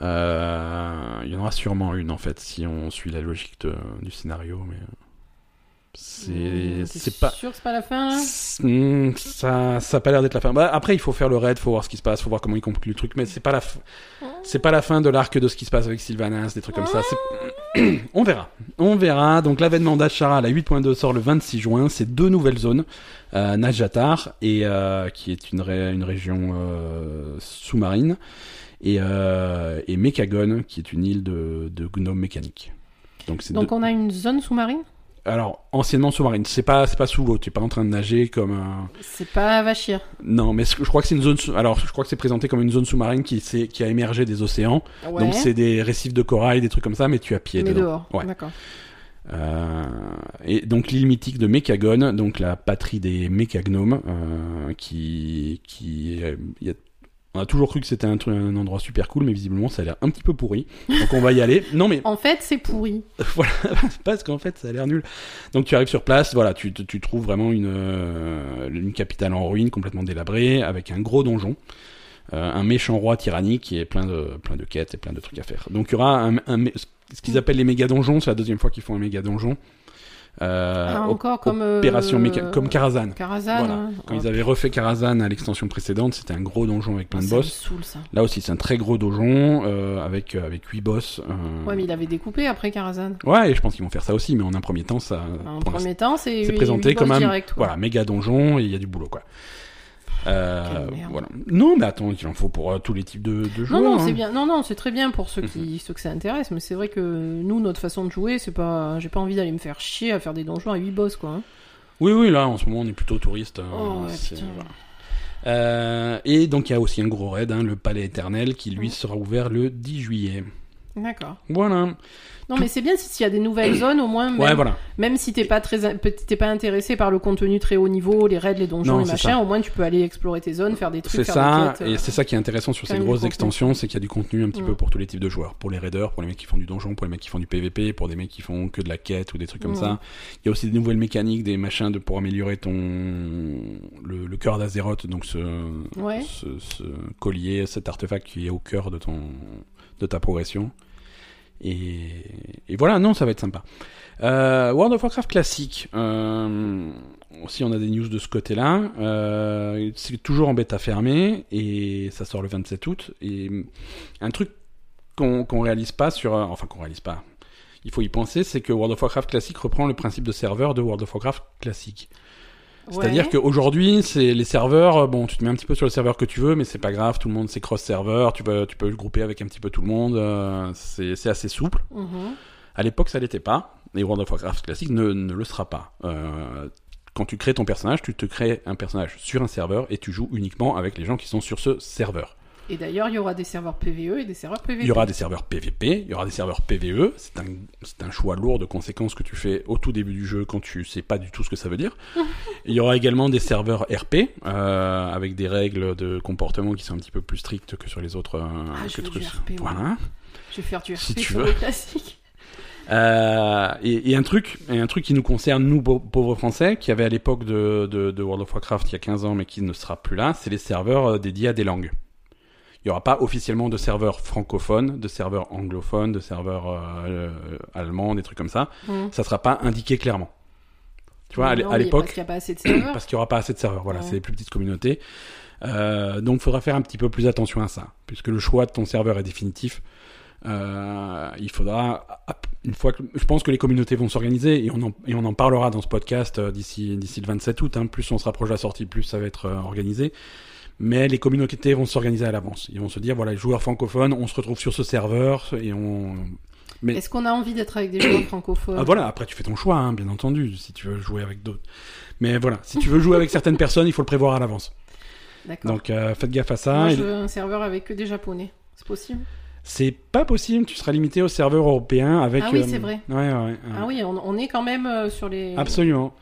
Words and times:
Euh, 0.00 1.20
il 1.24 1.32
y 1.32 1.36
en 1.36 1.40
aura 1.40 1.50
sûrement 1.50 1.96
une, 1.96 2.12
en 2.12 2.18
fait, 2.18 2.38
si 2.38 2.68
on 2.68 2.88
suit 2.92 3.10
la 3.10 3.20
logique 3.20 3.60
de- 3.62 3.74
du 4.00 4.12
scénario. 4.12 4.60
Mais 4.68 4.76
euh, 4.76 6.84
c'est 6.86 7.18
pas. 7.18 7.30
sûr 7.30 7.50
que 7.50 7.56
c'est 7.56 7.64
pas 7.64 7.72
la 7.72 7.82
fin 7.82 8.16
hmm, 8.60 9.12
ça, 9.16 9.80
ça 9.80 9.96
a 9.96 10.00
pas 10.00 10.12
l'air 10.12 10.22
d'être 10.22 10.34
la 10.34 10.40
fin. 10.40 10.52
Bah, 10.52 10.70
après, 10.72 10.94
il 10.94 11.00
faut 11.00 11.10
faire 11.10 11.28
le 11.28 11.36
raid, 11.36 11.58
faut 11.58 11.72
voir 11.72 11.82
ce 11.82 11.88
qui 11.88 11.96
se 11.96 12.02
passe, 12.02 12.22
faut 12.22 12.30
voir 12.30 12.40
comment 12.40 12.54
ils 12.54 12.60
concluent 12.62 12.92
le 12.92 12.96
truc, 12.96 13.14
mais 13.16 13.26
c'est 13.26 13.40
pas 13.40 13.50
la, 13.50 13.58
f- 13.58 13.78
c'est 14.44 14.60
pas 14.60 14.70
la 14.70 14.82
fin 14.82 15.00
de 15.00 15.08
l'arc 15.08 15.36
de 15.36 15.48
ce 15.48 15.56
qui 15.56 15.64
se 15.64 15.70
passe 15.72 15.86
avec 15.86 15.98
Sylvanas, 16.00 16.52
des 16.54 16.62
trucs 16.62 16.76
comme 16.76 16.86
ça. 16.86 17.00
On 18.14 18.22
verra, 18.22 18.50
on 18.78 18.96
verra. 18.96 19.40
Donc 19.40 19.58
l'avènement 19.60 19.96
d'Ashara, 19.96 20.40
la 20.42 20.50
8.2 20.50 20.94
sort 20.94 21.12
le 21.14 21.20
26 21.20 21.58
juin. 21.58 21.88
C'est 21.88 22.14
deux 22.14 22.28
nouvelles 22.28 22.58
zones, 22.58 22.84
euh, 23.34 23.56
Najatar 23.56 24.34
et 24.42 24.66
euh, 24.66 25.08
qui 25.08 25.32
est 25.32 25.52
une, 25.52 25.60
ré- 25.62 25.92
une 25.92 26.04
région 26.04 26.50
euh, 26.54 27.36
sous-marine, 27.38 28.16
et, 28.82 28.96
et 28.96 29.96
Mekagon, 29.96 30.64
qui 30.66 30.80
est 30.80 30.92
une 30.92 31.04
île 31.04 31.22
de, 31.22 31.70
de 31.74 31.86
gnomes 31.86 32.18
mécaniques. 32.18 32.72
Donc 33.28 33.42
c'est 33.42 33.54
Donc 33.54 33.68
deux- 33.70 33.74
on 33.76 33.82
a 33.82 33.90
une 33.90 34.10
zone 34.10 34.40
sous-marine? 34.40 34.82
Alors 35.24 35.64
anciennement 35.72 36.10
sous-marine. 36.10 36.44
C'est 36.44 36.62
pas, 36.62 36.86
c'est 36.86 36.96
pas 36.98 37.06
sous 37.06 37.24
l'eau. 37.24 37.38
Tu 37.38 37.48
es 37.48 37.52
pas 37.52 37.60
en 37.60 37.68
train 37.68 37.84
de 37.84 37.90
nager 37.90 38.28
comme 38.28 38.52
un 38.52 38.88
C'est 39.00 39.28
pas 39.28 39.62
Vachir. 39.62 40.00
Non, 40.22 40.52
mais 40.52 40.64
je 40.64 40.82
crois 40.84 41.00
que 41.02 41.08
c'est 41.08 41.14
une 41.14 41.22
zone. 41.22 41.36
sous- 41.36 41.54
Alors, 41.54 41.78
je 41.78 41.90
crois 41.92 42.02
que 42.04 42.10
c'est 42.10 42.16
présenté 42.16 42.48
comme 42.48 42.60
une 42.62 42.70
zone 42.70 42.84
sous-marine 42.84 43.22
qui, 43.22 43.40
qui 43.40 43.84
a 43.84 43.86
émergé 43.88 44.24
des 44.24 44.42
océans. 44.42 44.82
Ouais. 45.08 45.22
Donc, 45.22 45.34
c'est 45.34 45.54
des 45.54 45.82
récifs 45.82 46.12
de 46.14 46.22
corail, 46.22 46.60
des 46.60 46.68
trucs 46.68 46.82
comme 46.84 46.94
ça, 46.96 47.08
mais 47.08 47.18
tu 47.18 47.34
as 47.34 47.40
pied 47.40 47.62
mais 47.62 47.70
dedans. 47.70 47.80
dehors. 47.82 48.08
Ouais. 48.12 48.26
D'accord. 48.26 48.50
Euh, 49.32 49.84
et 50.44 50.66
donc, 50.66 50.90
l'île 50.90 51.06
mythique 51.06 51.38
de 51.38 51.46
Mekagon, 51.46 52.12
donc 52.12 52.38
la 52.40 52.56
patrie 52.56 52.98
des 52.98 53.28
mécagnomes, 53.28 54.00
euh, 54.06 54.72
qui, 54.74 55.60
qui, 55.66 56.18
euh, 56.22 56.36
il 56.60 56.66
y 56.66 56.70
a- 56.70 56.74
on 57.34 57.40
a 57.40 57.46
toujours 57.46 57.68
cru 57.70 57.80
que 57.80 57.86
c'était 57.86 58.06
un, 58.06 58.16
endroit 58.56 58.78
super 58.78 59.08
cool, 59.08 59.24
mais 59.24 59.32
visiblement, 59.32 59.68
ça 59.68 59.82
a 59.82 59.84
l'air 59.86 59.96
un 60.02 60.10
petit 60.10 60.22
peu 60.22 60.34
pourri. 60.34 60.66
Donc, 60.88 61.12
on 61.12 61.20
va 61.20 61.32
y 61.32 61.40
aller. 61.40 61.64
Non, 61.72 61.88
mais 61.88 62.00
En 62.04 62.16
fait, 62.16 62.38
c'est 62.40 62.58
pourri. 62.58 63.02
voilà, 63.34 63.52
parce 64.04 64.22
qu'en 64.22 64.38
fait, 64.38 64.58
ça 64.58 64.68
a 64.68 64.72
l'air 64.72 64.86
nul. 64.86 65.02
Donc 65.52 65.64
tu 65.64 65.74
arrives 65.74 65.88
sur 65.88 66.02
place, 66.02 66.34
voilà, 66.34 66.52
tu, 66.54 66.72
tu 66.72 67.00
trouves 67.00 67.24
vraiment 67.24 67.50
une, 67.52 67.66
euh, 67.66 68.68
une 68.70 68.92
capitale 68.92 69.32
en 69.34 69.48
ruine, 69.48 69.70
complètement 69.70 70.02
délabrée, 70.02 70.62
avec 70.62 70.90
un 70.90 71.00
gros 71.00 71.22
donjon. 71.22 71.56
euh, 72.32 72.52
un 72.52 72.62
méchant 72.62 72.96
roi 72.98 73.16
tyrannique 73.16 73.62
qui 73.62 73.78
est 73.78 73.84
plein 73.84 74.06
de 74.06 74.38
plein 74.42 74.56
de 74.56 74.64
quêtes 74.64 74.94
et 74.94 74.96
plein 74.96 75.12
de 75.12 75.20
trucs 75.20 75.38
à 75.38 75.42
faire. 75.42 75.66
Donc 75.70 75.88
il 75.88 75.92
y 75.92 75.94
aura 75.96 76.20
un, 76.22 76.36
un 76.46 76.64
ce 77.12 77.20
qu'ils 77.20 77.36
appellent 77.36 77.56
les 77.56 77.64
méga 77.64 77.86
donjons, 77.86 78.20
c'est 78.20 78.30
la 78.30 78.34
deuxième 78.34 78.58
fois 78.58 78.70
qu'ils 78.70 78.82
font 78.82 78.94
un 78.94 78.98
méga 78.98 79.20
donjon. 79.22 79.56
Euh, 80.40 80.94
Ah, 80.96 81.04
op- 81.04 81.10
encore 81.16 81.40
comme, 81.40 81.60
euh, 81.60 81.78
opération 81.78 82.18
méca- 82.18 82.50
comme 82.50 82.68
Karazhan. 82.70 83.10
Karazhan. 83.10 83.58
Voilà. 83.58 83.74
hein. 83.74 83.90
Quand 84.06 84.14
ils 84.14 84.26
avaient 84.26 84.40
refait 84.42 84.70
Karazhan 84.70 85.20
à 85.20 85.28
l'extension 85.28 85.68
précédente, 85.68 86.14
c'était 86.14 86.32
un 86.32 86.40
gros 86.40 86.66
donjon 86.66 86.94
avec 86.94 87.10
plein 87.10 87.20
de 87.20 87.26
me 87.26 87.30
boss. 87.30 87.52
saoule, 87.52 87.84
ça. 87.84 87.98
Là 88.14 88.22
aussi, 88.22 88.40
c'est 88.40 88.50
un 88.50 88.56
très 88.56 88.78
gros 88.78 88.96
donjon 88.96 89.62
euh, 89.66 90.02
avec 90.04 90.34
avec 90.34 90.64
huit 90.68 90.80
boss. 90.80 91.20
Ouais, 91.66 91.76
mais 91.76 91.84
il 91.84 91.92
avait 91.92 92.06
découpé 92.06 92.46
après 92.46 92.70
Karazhan. 92.70 93.12
Ouais, 93.24 93.50
et 93.50 93.54
je 93.54 93.60
pense 93.60 93.74
qu'ils 93.74 93.84
vont 93.84 93.90
faire 93.90 94.02
ça 94.02 94.14
aussi, 94.14 94.34
mais 94.34 94.42
en 94.42 94.54
un 94.54 94.60
premier 94.62 94.84
temps, 94.84 95.00
ça. 95.00 95.20
En 95.46 95.58
premier 95.60 95.94
temps, 95.94 96.16
c'est 96.16 96.50
présenté 96.54 96.94
comme 96.94 97.12
un 97.12 97.40
voilà 97.56 97.76
méga 97.76 98.04
donjon 98.04 98.58
et 98.58 98.62
il 98.62 98.70
y 98.70 98.74
a 98.74 98.78
du 98.78 98.86
boulot 98.86 99.08
quoi. 99.08 99.22
Euh, 100.26 100.86
voilà. 101.10 101.26
Non, 101.46 101.76
mais 101.76 101.86
attends, 101.86 102.12
il 102.12 102.26
en 102.26 102.32
faut 102.34 102.48
pour 102.48 102.72
euh, 102.72 102.78
tous 102.78 102.92
les 102.94 103.02
types 103.02 103.22
de, 103.22 103.44
joueurs. 103.64 103.80
non, 103.80 103.96
hein. 103.96 103.98
c'est 104.06 104.12
bien. 104.12 104.30
Non, 104.32 104.46
non, 104.46 104.62
c'est 104.62 104.74
très 104.76 104.90
bien 104.92 105.10
pour 105.10 105.28
ceux 105.28 105.42
Mhm. 105.42 105.48
qui, 105.48 105.78
ceux 105.78 105.94
que 105.94 106.00
ça 106.00 106.10
intéresse. 106.10 106.50
Mais 106.50 106.60
c'est 106.60 106.74
vrai 106.74 106.88
que 106.88 107.00
nous, 107.00 107.60
notre 107.60 107.80
façon 107.80 108.04
de 108.04 108.10
jouer, 108.12 108.38
c'est 108.38 108.52
pas. 108.52 108.98
J'ai 109.00 109.08
pas 109.08 109.20
envie 109.20 109.34
d'aller 109.36 109.52
me 109.52 109.58
faire 109.58 109.80
chier 109.80 110.12
à 110.12 110.20
faire 110.20 110.34
des 110.34 110.44
donjons 110.44 110.70
à 110.70 110.76
8 110.76 110.90
boss, 110.90 111.16
quoi. 111.16 111.30
hein. 111.30 111.42
Oui, 112.00 112.12
oui, 112.12 112.30
là, 112.30 112.48
en 112.48 112.56
ce 112.56 112.66
moment, 112.66 112.80
on 112.80 112.86
est 112.86 112.92
plutôt 112.92 113.18
touriste. 113.18 113.58
euh, 113.60 113.62
Oh, 113.72 114.04
ouais, 114.04 114.10
c'est- 114.10 114.34
putain. 114.36 114.46
voilà. 114.54 114.70
Euh, 115.46 116.18
et 116.24 116.46
donc, 116.46 116.70
il 116.70 116.72
y 116.72 116.76
a 116.76 116.80
aussi 116.80 117.02
un 117.02 117.08
gros 117.08 117.30
raid, 117.30 117.50
hein, 117.50 117.62
le 117.62 117.76
Palais 117.76 118.04
Éternel, 118.04 118.54
qui 118.54 118.70
lui 118.70 118.90
sera 118.90 119.16
ouvert 119.16 119.48
le 119.50 119.70
10 119.70 120.00
juillet. 120.00 120.44
D'accord. 120.94 121.36
Voilà. 121.48 121.94
Non, 122.52 122.58
mais 122.60 122.68
c'est 122.68 122.82
bien 122.82 122.96
si- 122.96 123.08
s'il 123.08 123.24
y 123.24 123.26
a 123.26 123.30
des 123.30 123.38
nouvelles 123.38 123.74
zones, 123.76 123.98
au 124.00 124.06
moins, 124.06 124.30
même, 124.30 124.38
Ouais, 124.40 124.54
voilà. 124.54 124.76
même 124.98 125.16
si 125.16 125.32
t'es 125.32 125.44
pas 125.46 125.60
très, 125.60 125.84
in- 125.86 125.96
t'es 125.96 126.36
pas 126.36 126.48
intéressé 126.48 126.96
par 126.96 127.10
le 127.10 127.18
contenu 127.18 127.58
très 127.58 127.76
haut 127.76 127.88
niveau, 127.88 128.26
les 128.26 128.36
raids, 128.38 128.54
les 128.54 128.66
donjons, 128.66 128.92
Non, 128.92 128.98
les 128.98 129.06
machins, 129.06 129.30
ça. 129.30 129.38
au 129.38 129.44
moins 129.46 129.60
tu 129.60 129.70
peux 129.70 129.82
aller 129.82 130.02
explorer 130.02 130.40
tes 130.42 130.52
zones, 130.52 130.76
faire 130.76 130.90
des 130.90 131.00
trucs, 131.00 131.24
C'est 131.24 131.32
ça, 131.32 131.74
et 131.80 131.84
euh, 131.94 131.96
c'est 131.96 132.10
ça 132.10 132.24
qui 132.24 132.34
est 132.34 132.38
intéressant 132.38 132.72
sur 132.72 132.86
ces 132.86 132.98
grosses 132.98 133.24
extensions, 133.24 133.72
c'est 133.74 133.86
qu'il 133.88 133.94
y 133.94 133.96
a 133.96 134.00
du 134.00 134.08
contenu 134.08 134.44
un 134.44 134.50
petit 134.50 134.62
Mm. 134.62 134.66
peu 134.66 134.74
pour 134.74 134.90
tous 134.90 134.98
les 134.98 135.06
types 135.06 135.20
de 135.20 135.28
joueurs. 135.28 135.54
Pour 135.54 135.70
les 135.70 135.78
raiders, 135.78 136.10
pour 136.12 136.22
les 136.22 136.28
mecs 136.28 136.36
qui 136.36 136.46
font 136.46 136.58
du 136.58 136.66
donjon, 136.66 136.94
pour 136.94 137.06
les 137.06 137.10
mecs 137.10 137.20
qui 137.20 137.28
font 137.30 137.38
du 137.38 137.46
PVP, 137.46 137.92
pour 137.94 138.08
des 138.08 138.16
mecs 138.16 138.28
qui 138.30 138.42
font 138.42 138.68
que 138.68 138.82
de 138.82 138.88
la 138.88 138.98
quête 138.98 139.32
ou 139.32 139.38
des 139.38 139.46
trucs 139.46 139.62
comme 139.62 139.72
Mm. 139.72 139.76
ça. 139.76 140.00
Il 140.44 140.46
y 140.46 140.48
a 140.48 140.52
aussi 140.52 140.66
des 140.68 140.78
nouvelles 140.78 140.98
mécaniques, 140.98 141.42
des 141.44 141.56
machins 141.56 141.90
de, 141.90 141.98
pour 141.98 142.18
améliorer 142.18 142.56
ton 142.58 142.72
le, 144.04 144.26
le 144.26 144.36
cœur 144.36 144.58
d'Azeroth, 144.58 145.06
donc 145.06 145.24
ce, 145.24 145.38
ce, 146.26 146.46
ce 146.58 146.82
collier, 147.20 147.66
cet 147.66 147.88
artefact 147.88 148.26
qui 148.26 148.46
est 148.46 148.50
au 148.50 148.58
cœur 148.58 148.90
de 148.90 148.98
ton 148.98 149.18
de 150.00 150.06
ta 150.06 150.18
progression. 150.20 150.70
Et, 151.62 152.76
voilà, 152.76 152.98
non, 152.98 153.14
ça 153.14 153.24
va 153.24 153.30
être 153.30 153.40
sympa. 153.40 153.62
Euh, 154.22 154.72
World 154.72 154.94
of 154.94 155.02
Warcraft 155.02 155.30
classique. 155.30 155.88
Euh, 155.94 156.90
aussi, 157.42 157.64
on 157.64 157.72
a 157.72 157.78
des 157.78 157.88
news 157.88 158.08
de 158.08 158.18
ce 158.18 158.28
côté-là. 158.28 158.92
Euh, 158.98 159.90
c'est 159.96 160.22
toujours 160.22 160.48
en 160.48 160.54
bêta 160.54 160.78
fermée 160.78 161.46
et 161.50 162.10
ça 162.10 162.24
sort 162.24 162.42
le 162.42 162.48
27 162.48 162.86
août. 162.86 163.10
Et 163.20 163.50
un 164.20 164.30
truc 164.30 164.50
qu'on 165.16 165.44
qu'on 165.44 165.60
réalise 165.60 165.92
pas 165.92 166.08
euh, 166.24 166.28
enfin 166.28 166.66
qu'on 166.66 166.80
réalise 166.80 167.00
pas. 167.00 167.22
Il 167.84 167.90
faut 167.90 168.02
y 168.02 168.08
penser, 168.08 168.44
c'est 168.44 168.60
que 168.60 168.72
World 168.72 168.92
of 168.92 169.02
Warcraft 169.02 169.30
classique 169.30 169.58
reprend 169.58 169.86
le 169.86 169.94
principe 169.94 170.24
de 170.24 170.32
serveur 170.32 170.74
de 170.74 170.82
World 170.82 171.02
of 171.02 171.12
Warcraft 171.14 171.42
classique. 171.60 172.08
C'est-à-dire 172.90 173.24
Ouais. 173.24 173.30
qu'aujourd'hui, 173.40 174.02
c'est 174.02 174.34
les 174.34 174.44
serveurs, 174.44 174.96
euh, 174.96 175.06
bon, 175.06 175.26
tu 175.26 175.36
te 175.36 175.44
mets 175.44 175.50
un 175.50 175.54
petit 175.54 175.66
peu 175.66 175.74
sur 175.74 175.86
le 175.86 175.90
serveur 175.90 176.16
que 176.16 176.24
tu 176.24 176.40
veux, 176.40 176.54
mais 176.56 176.64
c'est 176.64 176.78
pas 176.78 176.92
grave, 176.92 177.18
tout 177.18 177.28
le 177.28 177.34
monde 177.34 177.48
c'est 177.48 177.60
cross-serveur, 177.60 178.32
tu 178.32 178.42
peux, 178.42 178.66
tu 178.66 178.76
peux 178.76 178.88
le 178.90 178.96
grouper 178.96 179.22
avec 179.22 179.40
un 179.40 179.46
petit 179.46 179.60
peu 179.60 179.70
tout 179.70 179.80
le 179.82 179.86
monde, 179.86 180.16
euh, 180.16 180.70
c'est 180.74 181.28
assez 181.28 181.48
souple. 181.48 181.82
Mhm. 181.94 182.34
À 182.74 182.82
l'époque, 182.82 183.08
ça 183.08 183.18
l'était 183.18 183.38
pas, 183.40 183.76
et 183.94 184.02
World 184.02 184.22
of 184.22 184.30
Warcraft 184.30 184.64
classique 184.64 184.90
ne, 184.90 185.12
ne 185.12 185.32
le 185.32 185.44
sera 185.44 185.68
pas. 185.70 185.92
Euh, 186.04 186.68
quand 187.14 187.24
tu 187.26 187.36
crées 187.36 187.54
ton 187.54 187.64
personnage, 187.64 188.02
tu 188.02 188.14
te 188.14 188.24
crées 188.26 188.62
un 188.66 188.74
personnage 188.74 189.16
sur 189.18 189.42
un 189.42 189.46
serveur 189.46 189.86
et 189.90 189.98
tu 189.98 190.10
joues 190.12 190.28
uniquement 190.32 190.76
avec 190.76 190.96
les 190.98 191.04
gens 191.04 191.16
qui 191.18 191.28
sont 191.28 191.40
sur 191.42 191.58
ce 191.60 191.78
serveur. 191.78 192.36
Et 192.70 192.76
d'ailleurs, 192.76 193.08
il 193.08 193.14
y 193.14 193.18
aura 193.18 193.34
des 193.34 193.44
serveurs 193.44 193.74
PVE 193.74 194.18
et 194.20 194.24
des 194.24 194.34
serveurs 194.34 194.62
PVP. 194.62 194.84
Il 194.84 194.88
y 194.88 194.90
aura 194.92 195.04
des 195.04 195.12
serveurs 195.12 195.42
PVP, 195.42 196.02
il 196.06 196.08
y 196.10 196.14
aura 196.14 196.24
des 196.24 196.30
serveurs 196.30 196.62
PVE. 196.62 197.12
C'est 197.16 197.38
un, 197.38 197.44
c'est 197.82 198.02
un 198.02 198.10
choix 198.10 198.36
lourd 198.36 198.58
de 198.58 198.64
conséquences 198.64 199.14
que 199.14 199.22
tu 199.22 199.36
fais 199.36 199.62
au 199.66 199.78
tout 199.78 199.92
début 199.92 200.12
du 200.14 200.24
jeu 200.26 200.44
quand 200.44 200.60
tu 200.60 200.84
sais 200.84 201.02
pas 201.02 201.18
du 201.18 201.30
tout 201.30 201.42
ce 201.44 201.50
que 201.50 201.56
ça 201.56 201.68
veut 201.68 201.76
dire. 201.76 201.96
il 202.64 202.72
y 202.74 202.80
aura 202.80 202.96
également 202.96 203.28
des 203.28 203.40
serveurs 203.40 203.82
RP 203.92 204.16
euh, 204.46 205.12
avec 205.12 205.34
des 205.34 205.48
règles 205.48 205.94
de 205.96 206.18
comportement 206.20 206.72
qui 206.74 206.84
sont 206.84 206.94
un 206.94 206.98
petit 206.98 207.10
peu 207.10 207.20
plus 207.20 207.38
strictes 207.38 207.76
que 207.76 207.90
sur 207.90 208.00
les 208.00 208.16
autres. 208.16 208.36
euh, 208.36 208.44
Ah, 208.74 208.86
je 208.88 209.00
trucs. 209.02 209.24
RP. 209.24 209.52
Voilà. 209.58 209.96
Je 210.52 210.56
vais 210.56 210.62
faire 210.62 210.82
du 210.82 210.94
RP 210.94 211.00
Si 211.00 211.14
tu 211.16 211.32
sur 211.32 211.40
veux. 211.40 211.52
classique. 211.52 212.18
Euh, 212.90 213.68
et, 213.82 214.10
et 214.10 214.16
un 214.16 214.24
truc, 214.24 214.58
et 214.68 214.78
un 214.80 214.88
truc 214.88 215.04
qui 215.04 215.14
nous 215.14 215.22
concerne 215.22 215.62
nous 215.64 215.80
pau- 215.80 216.00
pauvres 216.00 216.34
Français, 216.34 216.76
qui 216.76 216.90
avait 216.90 217.04
à 217.04 217.08
l'époque 217.08 217.44
de, 217.44 217.86
de, 217.88 218.10
de 218.10 218.22
World 218.24 218.42
of 218.42 218.52
Warcraft 218.52 218.88
il 218.88 218.92
y 218.92 218.96
a 218.96 218.98
15 218.98 219.24
ans, 219.24 219.34
mais 219.36 219.44
qui 219.44 219.62
ne 219.62 219.72
sera 219.72 220.02
plus 220.02 220.16
là, 220.16 220.34
c'est 220.34 220.50
les 220.50 220.58
serveurs 220.58 221.06
euh, 221.06 221.18
dédiés 221.18 221.46
à 221.48 221.52
des 221.52 221.62
langues. 221.62 221.92
Il 222.84 222.88
n'y 222.88 222.90
aura 222.90 223.04
pas 223.04 223.18
officiellement 223.20 223.68
de 223.68 223.76
serveurs 223.76 224.20
francophones, 224.20 224.98
de 224.98 225.06
serveurs 225.08 225.52
anglophones, 225.52 226.10
de 226.12 226.18
serveurs 226.20 226.64
euh, 227.06 227.30
allemands, 227.74 228.14
des 228.16 228.22
trucs 228.22 228.36
comme 228.38 228.48
ça. 228.48 228.68
Mhm. 228.88 229.12
Ça 229.12 229.22
sera 229.22 229.40
pas 229.40 229.58
indiqué 229.62 229.98
clairement. 229.98 230.30
Tu 231.28 231.36
vois, 231.36 231.48
à 231.50 231.56
Non, 231.56 231.72
l'époque, 231.76 232.02
Parce 232.06 232.12
qu'il 232.14 232.20
n'y 232.22 232.24
a 232.24 232.26
pas 232.26 232.34
assez 232.34 232.54
de 232.54 232.58
serveurs. 232.58 232.92
parce 232.92 233.06
qu'il 233.06 233.14
n'y 233.16 233.18
aura 233.18 233.28
pas 233.28 233.36
assez 233.38 233.52
de 233.52 233.58
serveurs. 233.58 233.82
Voilà, 233.84 234.00
Ouais. 234.00 234.06
c'est 234.06 234.14
les 234.14 234.20
plus 234.20 234.32
petites 234.32 234.50
communautés. 234.50 234.98
Euh, 235.64 236.20
donc, 236.20 236.40
il 236.40 236.42
faudra 236.42 236.60
faire 236.60 236.74
un 236.74 236.82
petit 236.82 236.98
peu 236.98 237.08
plus 237.08 237.28
attention 237.28 237.62
à 237.62 237.68
ça, 237.68 237.88
puisque 238.06 238.28
le 238.28 238.38
choix 238.40 238.66
de 238.66 238.72
ton 238.72 238.84
serveur 238.84 239.16
est 239.18 239.22
définitif. 239.22 239.80
Euh, 240.44 241.30
il 241.38 241.50
faudra, 241.52 242.04
une 242.64 242.74
fois 242.74 242.92
que, 242.92 243.02
je 243.14 243.24
pense 243.24 243.44
que 243.44 243.52
les 243.52 243.58
communautés 243.58 243.94
vont 243.94 244.08
s'organiser 244.08 244.64
et 244.64 244.70
on 244.72 244.82
en, 244.82 244.92
et 245.06 245.14
on 245.14 245.24
en 245.24 245.34
parlera 245.34 245.70
dans 245.70 245.80
ce 245.80 245.86
podcast 245.86 246.40
euh, 246.40 246.50
d'ici 246.50 246.96
d'ici 246.96 247.20
le 247.20 247.28
27 247.28 247.62
août. 247.62 247.76
Hein, 247.76 247.86
plus 247.86 248.10
on 248.10 248.18
se 248.18 248.24
rapproche 248.24 248.48
de 248.48 248.54
la 248.54 248.58
sortie, 248.58 248.86
plus 248.86 249.04
ça 249.04 249.18
va 249.20 249.26
être 249.26 249.48
organisé. 249.48 250.12
Mais 250.78 251.06
les 251.08 251.18
communautés 251.18 251.74
vont 251.74 251.86
s'organiser 251.86 252.24
à 252.24 252.32
l'avance. 252.32 252.68
Ils 252.72 252.80
vont 252.80 252.88
se 252.88 252.98
dire 252.98 253.14
voilà, 253.14 253.32
les 253.32 253.38
joueurs 253.38 253.62
francophones, 253.62 254.12
on 254.12 254.26
se 254.26 254.34
retrouve 254.34 254.58
sur 254.58 254.72
ce 254.72 254.82
serveur 254.82 255.54
et 255.60 255.72
on. 255.72 256.14
Mais 256.82 256.94
Est-ce 256.96 257.08
qu'on 257.08 257.26
a 257.26 257.32
envie 257.32 257.54
d'être 257.54 257.76
avec 257.76 257.92
des 257.92 258.00
joueurs 258.00 258.22
francophones 258.24 258.76
ah, 258.78 258.82
voilà, 258.82 259.06
après 259.06 259.24
tu 259.26 259.36
fais 259.36 259.44
ton 259.44 259.54
choix, 259.54 259.76
hein, 259.76 259.92
bien 259.92 260.08
entendu, 260.08 260.56
si 260.56 260.72
tu 260.72 260.88
veux 260.88 261.00
jouer 261.00 261.22
avec 261.22 261.42
d'autres. 261.42 261.62
Mais 262.20 262.38
voilà, 262.38 262.58
si 262.62 262.78
tu 262.78 262.88
veux 262.88 262.98
jouer 262.98 263.16
avec 263.16 263.30
certaines 263.30 263.56
personnes, 263.56 263.86
il 263.86 263.92
faut 263.92 264.02
le 264.02 264.06
prévoir 264.06 264.34
à 264.34 264.40
l'avance. 264.40 264.72
D'accord. 265.46 265.72
Donc 265.72 265.90
euh, 265.90 266.14
faites 266.14 266.30
gaffe 266.30 266.50
à 266.50 266.56
ça. 266.56 266.74
Moi, 266.74 266.88
je 266.90 267.02
veux 267.02 267.14
un 267.14 267.28
serveur 267.28 267.62
avec 267.62 267.84
que 267.84 267.92
des 267.92 268.06
japonais. 268.06 268.52
C'est 268.74 268.86
possible? 268.86 269.20
C'est 269.64 269.92
pas 269.92 270.24
possible, 270.24 270.66
tu 270.66 270.74
seras 270.74 270.90
limité 270.90 271.22
au 271.22 271.28
serveur 271.28 271.68
européen 271.68 272.20
avec. 272.20 272.42
Ah 272.44 272.50
oui, 272.52 272.62
euh, 272.62 272.66
c'est 272.66 272.78
vrai. 272.78 273.00
Ouais, 273.08 273.14
ouais, 273.14 273.32
ouais. 273.32 273.56
Ah 273.78 273.84
oui, 273.86 274.02
on, 274.02 274.20
on 274.24 274.36
est 274.36 274.48
quand 274.48 274.62
même 274.62 274.86
euh, 274.86 275.08
sur 275.08 275.28
les. 275.28 275.54
Absolument. 275.56 276.12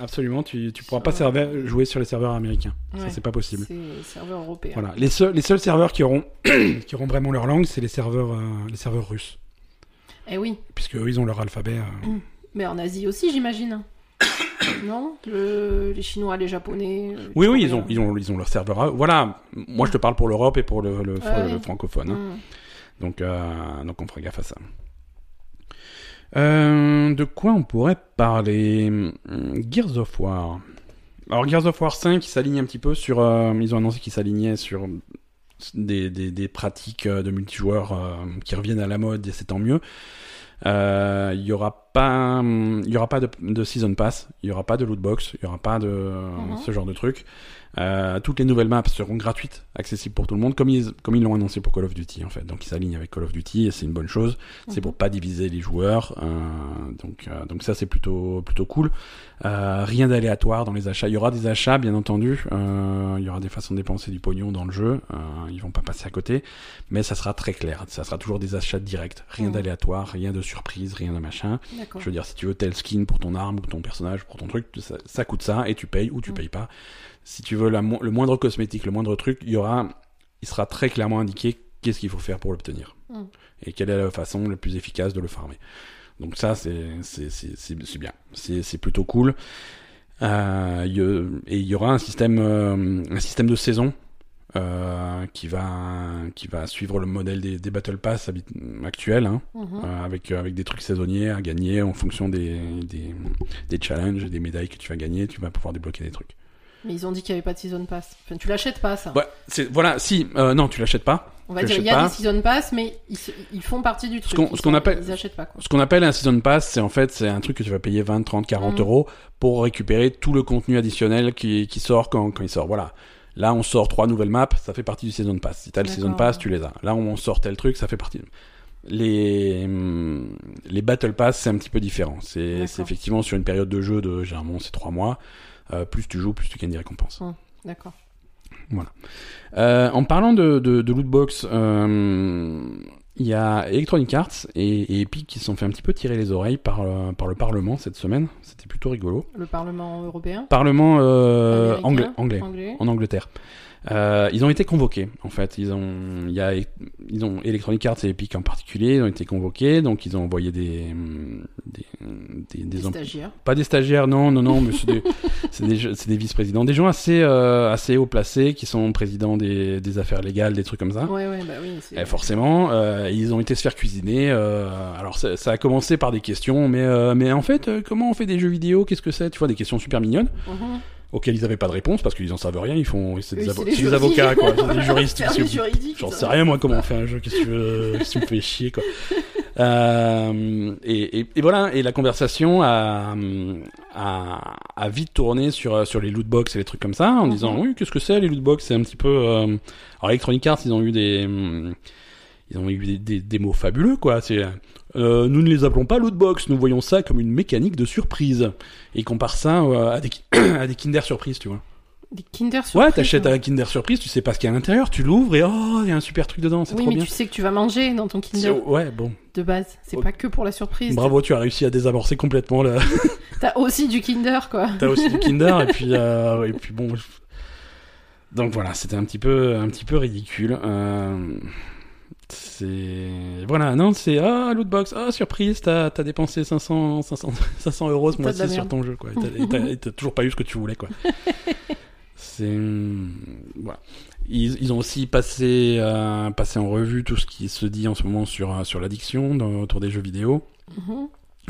Absolument, 0.00 0.42
tu, 0.42 0.72
tu 0.72 0.84
pourras 0.84 1.00
pas 1.00 1.12
serveur- 1.12 1.50
jouer 1.66 1.84
sur 1.84 2.00
les 2.00 2.06
serveurs 2.06 2.32
américains. 2.32 2.74
Ça, 2.96 3.04
Ouais. 3.04 3.10
c'est 3.10 3.20
pas 3.20 3.30
possible. 3.32 3.66
C'est 3.68 4.02
serveurs 4.04 4.40
européens. 4.40 4.72
Voilà. 4.74 4.94
Les 4.96 5.08
seuls, 5.08 5.34
les 5.34 5.42
seuls 5.42 5.58
serveurs 5.60 5.92
qui 5.92 6.02
auront, 6.02 6.24
qui 6.86 6.94
auront 6.94 7.06
vraiment 7.06 7.30
leur 7.30 7.46
langue, 7.46 7.66
c'est 7.66 7.80
les 7.80 7.88
serveurs, 7.88 8.32
euh, 8.32 8.40
les 8.70 8.76
serveurs 8.76 9.08
russes. 9.08 9.38
Eh 10.28 10.38
oui, 10.38 10.56
Puisque 10.74 10.96
eux, 10.96 11.08
ils 11.08 11.20
ont 11.20 11.24
leur 11.24 11.40
alphabet. 11.40 11.78
euh. 11.78 12.08
mais 12.54 12.66
en 12.66 12.78
Asie 12.78 13.06
aussi, 13.06 13.30
j'imagine. 13.32 13.82
non? 14.84 15.16
Le- 15.26 15.92
Les 15.94 16.02
Chinois, 16.02 16.36
les 16.36 16.48
Japonais. 16.48 17.14
les 17.16 17.28
Oui, 17.34 17.46
oui, 17.48 17.62
ils 17.62 17.74
ont, 17.74 17.84
ils 17.88 17.98
ont, 18.00 18.16
ils 18.16 18.32
ont 18.32 18.36
leur 18.38 18.48
serveur. 18.48 18.80
à. 18.80 18.90
Voilà. 18.90 19.40
Moi, 19.54 19.86
je 19.86 19.92
te 19.92 19.98
parle 19.98 20.14
pour 20.16 20.28
l'Europe 20.28 20.56
et 20.56 20.62
pour 20.62 20.80
le, 20.82 21.02
le- 21.02 21.14
Ouais, 21.18 21.48
le 21.48 21.54
ouais. 21.54 21.60
francophone. 21.60 22.10
hein. 22.10 22.14
Mm. 22.36 22.38
Donc, 23.04 23.20
euh, 23.20 23.84
donc 23.84 24.00
on 24.00 24.06
fera 24.06 24.20
gaffe 24.20 24.38
à 24.38 24.42
ça. 24.42 24.54
Euh, 26.36 27.14
de 27.14 27.24
quoi 27.24 27.52
on 27.52 27.62
pourrait 27.62 27.98
parler 28.16 28.88
Hum, 29.28 29.62
Gears 29.70 29.96
of 29.98 30.18
War? 30.18 30.60
Alors 31.30 31.46
Gears 31.48 31.66
of 31.66 31.80
War 31.80 31.94
5, 31.94 32.24
ils 32.24 32.28
s'alignent 32.28 32.60
un 32.60 32.64
petit 32.64 32.78
peu 32.78 32.94
sur... 32.94 33.20
euh, 33.20 33.52
ils 33.60 33.74
ont 33.74 33.78
annoncé 33.78 34.00
qu'ils 34.00 34.12
s'alignaient 34.12 34.56
sur 34.56 34.86
des, 35.74 36.10
des, 36.10 36.30
des 36.30 36.48
pratiques 36.48 37.06
euh, 37.06 37.22
de 37.22 37.30
multijoueurs 37.30 37.92
euh, 37.92 38.16
qui 38.44 38.54
reviennent 38.54 38.80
à 38.80 38.86
la 38.86 38.98
mode 38.98 39.26
et 39.26 39.32
c'est 39.32 39.46
tant 39.46 39.58
mieux. 39.58 39.80
Il 40.64 41.40
y 41.42 41.52
aura 41.52 41.90
pas, 41.92 42.38
hum, 42.38 42.82
il 42.86 42.92
y 42.92 42.96
aura 42.96 43.08
pas 43.08 43.20
de, 43.20 43.28
de 43.40 43.64
season 43.64 43.94
pass, 43.94 44.28
il 44.42 44.48
y 44.48 44.52
aura 44.52 44.64
pas 44.64 44.76
de 44.76 44.84
loot 44.84 44.98
box, 45.00 45.32
il 45.34 45.44
y 45.44 45.46
aura 45.46 45.58
pas 45.58 45.78
de 45.78 45.88
Mhm. 45.88 46.56
ce 46.64 46.70
genre 46.72 46.86
de 46.86 46.92
truc. 46.92 47.24
Euh, 47.78 48.20
toutes 48.20 48.38
les 48.38 48.44
nouvelles 48.44 48.68
maps 48.68 48.82
seront 48.86 49.16
gratuites, 49.16 49.64
accessibles 49.74 50.14
pour 50.14 50.26
tout 50.26 50.34
le 50.34 50.40
monde, 50.40 50.54
comme 50.54 50.68
ils 50.68 50.92
comme 51.02 51.16
ils 51.16 51.22
l'ont 51.22 51.34
annoncé 51.34 51.60
pour 51.62 51.72
Call 51.72 51.84
of 51.84 51.94
Duty 51.94 52.22
en 52.24 52.28
fait. 52.28 52.44
Donc 52.44 52.64
ils 52.66 52.68
s'alignent 52.68 52.96
avec 52.96 53.10
Call 53.10 53.24
of 53.24 53.32
Duty 53.32 53.66
et 53.66 53.70
c'est 53.70 53.86
une 53.86 53.92
bonne 53.92 54.08
chose. 54.08 54.36
C'est 54.68 54.76
Mhm. 54.76 54.82
pour 54.82 54.94
pas 54.94 55.08
diviser 55.08 55.48
les 55.48 55.60
joueurs. 55.60 56.14
euh, 56.22 56.92
donc 57.02 57.28
euh, 57.28 57.46
donc 57.46 57.62
ça 57.62 57.74
c'est 57.74 57.86
plutôt 57.86 58.42
plutôt 58.42 58.66
cool. 58.66 58.90
Euh, 59.46 59.84
rien 59.86 60.06
d'aléatoire 60.08 60.64
dans 60.66 60.72
les 60.74 60.86
achats. 60.88 61.08
Il 61.08 61.14
y 61.14 61.16
aura 61.16 61.30
des 61.30 61.46
achats 61.46 61.78
bien 61.78 61.94
entendu. 61.94 62.44
Euh, 62.52 63.16
il 63.18 63.24
y 63.24 63.28
aura 63.30 63.40
des 63.40 63.48
façons 63.48 63.72
de 63.74 63.78
dépenser 63.78 64.10
du 64.10 64.20
pognon 64.20 64.52
dans 64.52 64.64
le 64.66 64.70
jeu. 64.72 65.00
Euh, 65.12 65.16
ils 65.50 65.60
vont 65.60 65.70
pas 65.70 65.80
passer 65.80 66.06
à 66.06 66.10
côté, 66.10 66.44
mais 66.90 67.02
ça 67.02 67.14
sera 67.14 67.32
très 67.34 67.54
clair. 67.54 67.84
Ça 67.88 68.04
sera 68.04 68.18
toujours 68.18 68.38
des 68.38 68.54
achats 68.54 68.78
directs. 68.78 69.24
Rien 69.30 69.46
Mhm. 69.48 69.54
d'aléatoire, 69.54 70.08
rien 70.08 70.32
de 70.32 70.42
surprise, 70.42 70.92
rien 70.94 71.12
de 71.14 71.18
machin. 71.18 71.58
Je 71.98 72.04
veux 72.04 72.12
dire, 72.12 72.24
si 72.26 72.34
tu 72.34 72.46
veux 72.46 72.54
tel 72.54 72.74
skin 72.74 73.04
pour 73.04 73.18
ton 73.18 73.34
arme 73.34 73.56
ou 73.56 73.60
ton 73.66 73.80
personnage, 73.80 74.24
pour 74.24 74.36
ton 74.36 74.46
truc, 74.46 74.66
ça, 74.78 74.96
ça 75.06 75.24
coûte 75.24 75.42
ça 75.42 75.64
et 75.68 75.74
tu 75.74 75.86
payes 75.86 76.10
ou 76.10 76.20
tu 76.20 76.30
Mm. 76.30 76.34
payes 76.34 76.48
pas. 76.48 76.68
Si 77.24 77.42
tu 77.42 77.54
veux 77.56 77.68
la 77.70 77.82
mo- 77.82 77.98
le 78.02 78.10
moindre 78.10 78.36
cosmétique, 78.36 78.84
le 78.84 78.90
moindre 78.92 79.14
truc, 79.16 79.38
il 79.42 79.50
y 79.50 79.56
aura, 79.56 79.88
il 80.42 80.48
sera 80.48 80.66
très 80.66 80.88
clairement 80.90 81.20
indiqué 81.20 81.56
qu'est-ce 81.80 82.00
qu'il 82.00 82.10
faut 82.10 82.18
faire 82.18 82.38
pour 82.38 82.50
l'obtenir 82.52 82.96
Mm. 83.10 83.24
et 83.66 83.72
quelle 83.72 83.90
est 83.90 83.98
la 83.98 84.10
façon 84.10 84.48
la 84.48 84.56
plus 84.56 84.76
efficace 84.76 85.12
de 85.12 85.20
le 85.20 85.28
farmer. 85.28 85.58
Donc 86.20 86.36
ça, 86.36 86.54
c'est 86.54 86.86
c'est 87.02 87.30
c'est 87.30 87.56
c'est 87.56 87.76
c'est 87.84 87.98
bien, 87.98 88.12
c'est 88.32 88.62
c'est 88.62 88.78
plutôt 88.78 89.04
cool. 89.04 89.34
Euh, 90.22 90.84
y 90.86 91.00
et 91.52 91.58
il 91.58 91.66
y 91.66 91.74
aura 91.74 91.90
un 91.92 91.98
système 91.98 92.38
euh, 92.38 93.02
un 93.10 93.20
système 93.20 93.48
de 93.48 93.56
saison 93.56 93.92
euh, 94.54 95.26
qui 95.32 95.48
va 95.48 96.10
qui 96.34 96.46
va 96.46 96.66
suivre 96.66 97.00
le 97.00 97.06
modèle 97.06 97.40
des, 97.40 97.58
des 97.58 97.70
Battle 97.70 97.96
Pass 97.98 98.30
actuels, 98.84 99.26
hein, 99.26 99.40
Mhm. 99.54 99.80
euh, 99.84 100.04
avec 100.04 100.30
avec 100.30 100.54
des 100.54 100.64
trucs 100.64 100.82
saisonniers 100.82 101.30
à 101.30 101.40
gagner 101.42 101.82
en 101.82 101.92
fonction 101.94 102.28
des, 102.28 102.60
des 102.82 103.14
des 103.68 103.78
challenges 103.80 104.24
et 104.24 104.28
des 104.30 104.40
médailles 104.40 104.68
que 104.68 104.76
tu 104.76 104.88
vas 104.90 104.96
gagner. 104.96 105.26
Tu 105.26 105.40
vas 105.40 105.50
pouvoir 105.50 105.72
débloquer 105.72 106.04
des 106.04 106.10
trucs. 106.10 106.36
Mais 106.84 106.92
ils 106.94 107.06
ont 107.06 107.12
dit 107.12 107.22
qu'il 107.22 107.34
n'y 107.34 107.38
avait 107.38 107.44
pas 107.44 107.54
de 107.54 107.58
season 107.58 107.84
pass. 107.86 108.16
Enfin, 108.26 108.36
tu 108.36 108.48
l'achètes 108.48 108.80
pas, 108.80 108.96
ça. 108.96 109.12
Ouais, 109.14 109.26
c'est 109.48 109.70
voilà. 109.72 109.98
Si 109.98 110.26
euh, 110.36 110.54
non, 110.54 110.68
tu 110.68 110.80
l'achètes 110.80 111.04
pas. 111.04 111.28
On 111.48 111.54
va 111.54 111.64
dire, 111.64 111.76
il 111.78 111.84
y 111.84 111.90
a 111.90 111.94
pas. 111.96 112.02
des 112.04 112.08
season 112.14 112.40
pass, 112.40 112.72
mais 112.72 112.96
ils, 113.52 113.62
font 113.62 113.82
partie 113.82 114.08
du 114.08 114.20
truc. 114.20 114.34
qu'on- 114.34 114.56
ce 114.56 114.62
qu'on 114.62 114.74
appelle- 114.74 115.02
Ils 115.06 115.30
pas, 115.30 115.44
quoi. 115.46 115.60
Ce 115.60 115.68
qu'on 115.68 115.80
appelle 115.80 116.02
un 116.04 116.12
season 116.12 116.40
pass, 116.40 116.68
c'est 116.68 116.80
en 116.80 116.88
fait 116.88 117.10
c'est 117.12 117.28
un 117.28 117.40
truc 117.40 117.56
que 117.58 117.62
tu 117.62 117.70
vas 117.70 117.78
payer 117.78 118.02
20, 118.02 118.22
30, 118.22 118.46
40 118.46 118.74
Mhm. 118.74 118.80
euros 118.80 119.08
pour 119.38 119.62
récupérer 119.64 120.10
tout 120.10 120.32
le 120.32 120.42
contenu 120.42 120.78
additionnel 120.78 121.34
qui, 121.34 121.66
qui 121.66 121.78
sort 121.80 122.08
quand, 122.10 122.30
quand 122.30 122.42
il 122.42 122.48
sort. 122.48 122.66
Voilà. 122.66 122.92
Là, 123.36 123.52
on 123.54 123.62
sort 123.62 123.88
trois 123.88 124.06
nouvelles 124.06 124.30
maps, 124.30 124.48
ça 124.60 124.72
fait 124.72 124.82
partie 124.82 125.06
du 125.06 125.12
season 125.12 125.38
pass. 125.38 125.62
Si 125.62 125.72
t'as 125.72 125.82
le 125.82 125.88
season 125.88 126.12
pass, 126.14 126.38
tu 126.38 126.48
les 126.48 126.62
as. 126.62 126.72
Là, 126.82 126.94
on 126.94 127.16
sort 127.16 127.40
tel 127.40 127.56
truc, 127.56 127.76
ça 127.76 127.86
fait 127.88 127.96
partie. 127.96 128.20
Les 128.84 129.66
les 130.64 130.82
battle 130.82 131.12
pass, 131.12 131.38
c'est 131.38 131.50
un 131.50 131.56
petit 131.56 131.70
peu 131.70 131.80
différent. 131.80 132.18
C'est 132.20 132.66
c'est 132.66 132.82
effectivement 132.82 133.22
sur 133.22 133.36
une 133.36 133.44
période 133.44 133.68
de 133.68 133.80
jeu 133.80 134.00
de 134.00 134.24
généralement 134.24 134.58
c'est 134.58 134.72
trois 134.72 134.90
mois. 134.90 135.18
Euh, 135.72 135.84
plus 135.84 136.06
tu 136.08 136.18
joues, 136.18 136.32
plus 136.32 136.48
tu 136.48 136.58
gagnes 136.58 136.70
des 136.70 136.78
récompenses. 136.78 137.22
D'accord. 137.64 137.92
Euh, 139.56 139.90
en 139.90 140.04
parlant 140.04 140.32
de, 140.32 140.58
de, 140.58 140.82
de 140.82 140.92
lootbox, 140.92 141.46
euh, 141.50 142.60
il 143.16 143.26
y 143.26 143.34
a 143.34 143.68
Electronic 143.68 144.12
Arts 144.14 144.46
et, 144.54 144.82
et 144.82 145.00
Epic 145.02 145.26
qui 145.26 145.38
se 145.38 145.44
sont 145.46 145.56
fait 145.56 145.66
un 145.66 145.70
petit 145.70 145.82
peu 145.82 145.92
tirer 145.92 146.16
les 146.16 146.32
oreilles 146.32 146.56
par, 146.56 146.82
par 147.14 147.28
le 147.28 147.34
Parlement 147.34 147.76
cette 147.76 147.96
semaine. 147.96 148.28
C'était 148.42 148.66
plutôt 148.66 148.90
rigolo. 148.90 149.26
Le 149.36 149.46
Parlement 149.46 150.02
européen 150.04 150.46
Parlement 150.48 150.96
anglais, 151.82 152.08
Anglais. 152.16 152.76
en 152.78 152.88
Angleterre. 152.88 153.28
Euh, 153.90 154.28
ils 154.32 154.44
ont 154.44 154.50
été 154.50 154.64
convoqués, 154.64 155.08
en 155.24 155.28
fait. 155.28 155.58
Ils 155.58 155.72
ont, 155.72 155.82
il 156.28 156.32
y 156.34 156.40
a, 156.40 156.52
ils 156.54 157.24
ont 157.24 157.40
Electronic 157.42 157.84
Arts 157.86 158.04
et 158.04 158.10
Epic 158.10 158.36
en 158.36 158.42
particulier, 158.42 158.96
ils 158.96 159.02
ont 159.02 159.06
été 159.06 159.24
convoqués, 159.24 159.82
donc 159.82 160.06
ils 160.06 160.16
ont 160.16 160.22
envoyé 160.24 160.52
des, 160.52 160.86
des, 161.66 161.84
des, 162.00 162.58
des 162.58 162.64
Des 162.64 162.82
stagiaires. 162.82 163.30
pas 163.44 163.54
des 163.56 163.64
stagiaires, 163.64 164.06
non, 164.06 164.30
non, 164.30 164.42
non, 164.42 164.60
mais 164.60 164.70
c'est 164.72 164.86
des, 164.86 165.02
des, 166.06 166.16
vice-présidents, 166.16 166.64
des 166.64 166.74
gens 166.74 166.86
assez, 166.86 167.20
euh, 167.22 167.72
assez 167.72 167.96
haut 167.96 168.06
placés 168.06 168.54
qui 168.54 168.66
sont 168.66 168.92
présidents 168.92 169.36
des, 169.36 169.80
des 169.80 169.98
affaires 169.98 170.22
légales, 170.22 170.52
des 170.52 170.62
trucs 170.64 170.78
comme 170.78 170.92
ça. 170.92 171.06
Ouais, 171.06 171.26
ouais, 171.26 171.40
bah 171.46 171.54
oui. 171.60 171.70
Et 171.96 172.04
forcément, 172.04 172.70
euh, 172.70 173.10
ils 173.10 173.34
ont 173.34 173.40
été 173.40 173.54
se 173.56 173.62
faire 173.62 173.74
cuisiner. 173.74 174.30
euh, 174.30 174.68
alors 174.96 175.18
ça, 175.18 175.36
ça 175.36 175.50
a 175.52 175.56
commencé 175.58 175.96
par 175.96 176.12
des 176.12 176.20
questions, 176.20 176.68
mais 176.68 176.82
euh, 176.82 177.14
mais 177.16 177.32
en 177.32 177.42
fait, 177.42 177.66
euh, 177.68 177.82
comment 177.84 178.10
on 178.10 178.14
fait 178.14 178.26
des 178.26 178.38
jeux 178.38 178.48
vidéo? 178.48 178.84
Qu'est-ce 178.84 179.02
que 179.02 179.10
c'est? 179.10 179.30
Tu 179.30 179.38
vois, 179.40 179.48
des 179.48 179.54
questions 179.56 179.78
super 179.78 180.00
mignonnes 180.00 180.28
Mhm. 180.46 180.80
Auxquelles 181.12 181.36
ils 181.36 181.42
n'avaient 181.42 181.56
pas 181.56 181.68
de 181.68 181.72
réponse 181.72 182.02
parce 182.02 182.14
qu'ils 182.14 182.32
en 182.32 182.36
savent 182.36 182.58
rien. 182.58 182.74
Ils 182.74 182.84
font, 182.86 183.20
c'est 183.20 183.36
des, 183.36 183.42
Oui, 183.42 183.48
avo- 183.48 183.74
c'est 183.74 183.82
des 183.82 183.94
avocats, 183.94 184.34
quoi, 184.34 184.52
c'est 184.56 184.74
des 184.74 184.82
juristes. 184.82 185.22
J'en 185.98 186.10
sais 186.10 186.26
rien 186.26 186.44
moi 186.44 186.58
comment 186.58 186.76
on 186.78 186.82
fait 186.82 186.94
un 186.94 187.06
jeu. 187.06 187.20
Qu'est-ce 187.20 187.36
que 187.36 187.42
tu 187.42 187.48
veux 187.48 187.92
Qu'est-ce 187.98 188.14
que 188.14 188.18
tu 188.18 188.24
me 188.24 188.26
fais 188.26 188.40
chier 188.40 188.70
quoi 188.70 188.82
Euh, 189.60 190.74
et, 190.82 191.20
et, 191.20 191.26
et 191.36 191.40
voilà. 191.42 191.72
Et 191.74 191.82
la 191.82 191.92
conversation 191.92 192.62
a, 192.62 193.14
a, 193.94 194.54
a 194.76 194.88
vite 194.88 195.12
tourné 195.14 195.50
sur 195.50 195.86
sur 195.86 196.00
les 196.00 196.10
loot 196.10 196.26
box 196.26 196.56
et 196.56 196.58
les 196.58 196.64
trucs 196.64 196.80
comme 196.80 196.94
ça 196.94 197.10
en 197.10 197.26
Mhm. 197.26 197.32
disant 197.32 197.56
oui 197.58 197.74
qu'est-ce 197.76 197.90
que 197.90 197.98
c'est 197.98 198.18
les 198.20 198.28
loot 198.28 198.40
box? 198.40 198.64
C'est 198.64 198.74
un 198.74 198.82
petit 198.82 198.96
peu. 198.96 199.08
euh, 199.08 199.46
Alors 200.00 200.10
Electronic 200.10 200.46
Arts 200.46 200.60
ils 200.64 200.72
ont 200.72 200.82
eu 200.82 200.92
des 200.92 201.26
ils 202.52 202.58
ont 202.58 202.68
eu 202.70 202.78
des, 202.78 202.98
des, 202.98 203.20
des 203.20 203.38
mots 203.38 203.52
fabuleux 203.52 203.96
quoi. 203.96 204.20
C'est 204.20 204.42
euh, 204.94 205.26
nous 205.28 205.42
ne 205.42 205.48
les 205.48 205.64
appelons 205.64 205.86
pas 205.86 205.98
loot 205.98 206.14
box. 206.14 206.48
Nous 206.48 206.58
voyons 206.58 206.80
ça 206.80 207.02
comme 207.02 207.18
une 207.18 207.30
mécanique 207.30 207.76
de 207.76 207.84
surprise. 207.84 208.52
Et 208.94 209.00
ils 209.00 209.04
comparent 209.04 209.36
ça 209.36 209.62
euh, 209.62 209.90
à 209.90 210.00
des 210.00 210.10
à 210.38 210.66
des 210.66 210.74
Kinder 210.74 211.02
surprise 211.02 211.38
tu 211.38 211.48
vois. 211.48 211.60
Des 212.12 212.22
Kinder 212.30 212.58
Ouais, 212.58 212.62
Surprise. 212.66 212.94
t'achètes 212.94 213.26
un 213.26 213.38
Kinder 213.38 213.66
Surprise, 213.66 213.98
tu 213.98 214.10
sais 214.10 214.20
pas 214.20 214.34
ce 214.34 214.38
qu'il 214.38 214.46
y 214.46 214.50
a 214.50 214.52
à 214.52 214.54
l'intérieur, 214.54 214.90
tu 214.90 215.02
l'ouvres 215.02 215.34
et 215.34 215.42
oh, 215.42 215.80
il 215.82 215.88
y 215.88 215.92
a 215.92 215.96
un 215.96 216.00
super 216.00 216.26
truc 216.26 216.42
dedans, 216.44 216.66
c'est 216.66 216.74
Oui, 216.74 216.82
trop 216.82 216.90
mais 216.90 216.96
bien. 216.96 217.04
tu 217.06 217.10
sais 217.10 217.24
que 217.24 217.30
tu 217.32 217.40
vas 217.40 217.50
manger 217.50 217.94
dans 217.94 218.06
ton 218.06 218.20
Kinder 218.20 218.50
Ouais, 218.68 218.90
bon. 218.90 219.12
de 219.32 219.42
base. 219.42 219.78
C'est 219.82 219.96
Oh. 219.96 220.02
pas 220.02 220.12
que 220.12 220.26
pour 220.26 220.44
la 220.44 220.52
surprise. 220.52 220.94
Bravo, 220.94 221.22
tu 221.22 221.32
as 221.32 221.38
réussi 221.38 221.64
à 221.64 221.70
désamorcer 221.70 222.16
complètement 222.16 222.62
le. 222.62 222.76
T'as 223.40 223.54
aussi 223.56 223.88
du 223.88 224.02
Kinder, 224.02 224.50
quoi. 224.50 224.68
T'as 224.78 224.88
aussi 224.88 225.08
du 225.08 225.18
Kinder 225.20 225.62
et 225.62 225.66
puis 225.72 225.86
euh, 225.92 226.44
et 226.46 226.52
puis 226.52 226.74
bon. 226.74 226.88
Donc 228.32 228.52
voilà, 228.52 228.74
c'était 228.74 228.96
un 228.96 229.04
petit 229.04 229.18
peu 229.18 229.56
un 229.56 229.68
petit 229.68 229.86
peu 229.86 229.96
ridicule. 229.96 230.58
Euh, 230.62 231.16
C'est 232.34 233.08
voilà, 233.46 233.74
non, 233.76 233.92
c'est 233.92 234.18
ah 234.18 234.52
lootbox, 234.54 234.94
ah 234.96 235.12
surprise, 235.12 235.60
t'as 235.60 235.86
as 235.86 236.02
dépensé 236.02 236.44
500 236.44 237.02
500 237.02 237.30
500 237.58 237.88
euros 237.90 238.12
ce 238.12 238.16
mois-ci 238.22 238.38
sur 238.54 238.68
ton 238.68 238.82
jeu 238.82 238.96
quoi. 238.96 239.10
Et 239.36 239.76
t'as- 239.76 239.90
toujours 239.92 240.14
pas 240.14 240.24
eu 240.24 240.30
ce 240.30 240.36
que 240.36 240.42
tu 240.42 240.58
voulais 240.58 240.76
quoi. 240.76 240.88
C'est 242.16 242.56
voilà. 243.56 243.80
Ils, 244.28 244.56
ils 244.62 244.72
ont 244.72 244.78
aussi 244.78 245.06
passé 245.06 245.76
euh, 245.80 246.30
passé 246.30 246.58
en 246.58 246.70
revue 246.70 247.04
tout 247.04 247.16
ce 247.16 247.26
qui 247.26 247.48
se 247.48 247.66
dit 247.66 247.88
en 247.88 247.94
ce 247.94 248.04
moment 248.04 248.24
sur 248.26 248.56
euh, 248.56 248.64
sur 248.64 248.80
l'addiction 248.80 249.32
autour 249.60 249.80
des 249.80 249.90
jeux 249.90 250.00
vidéo. 250.02 250.42
Mhm. 250.76 250.94
Ouais, 250.94 251.06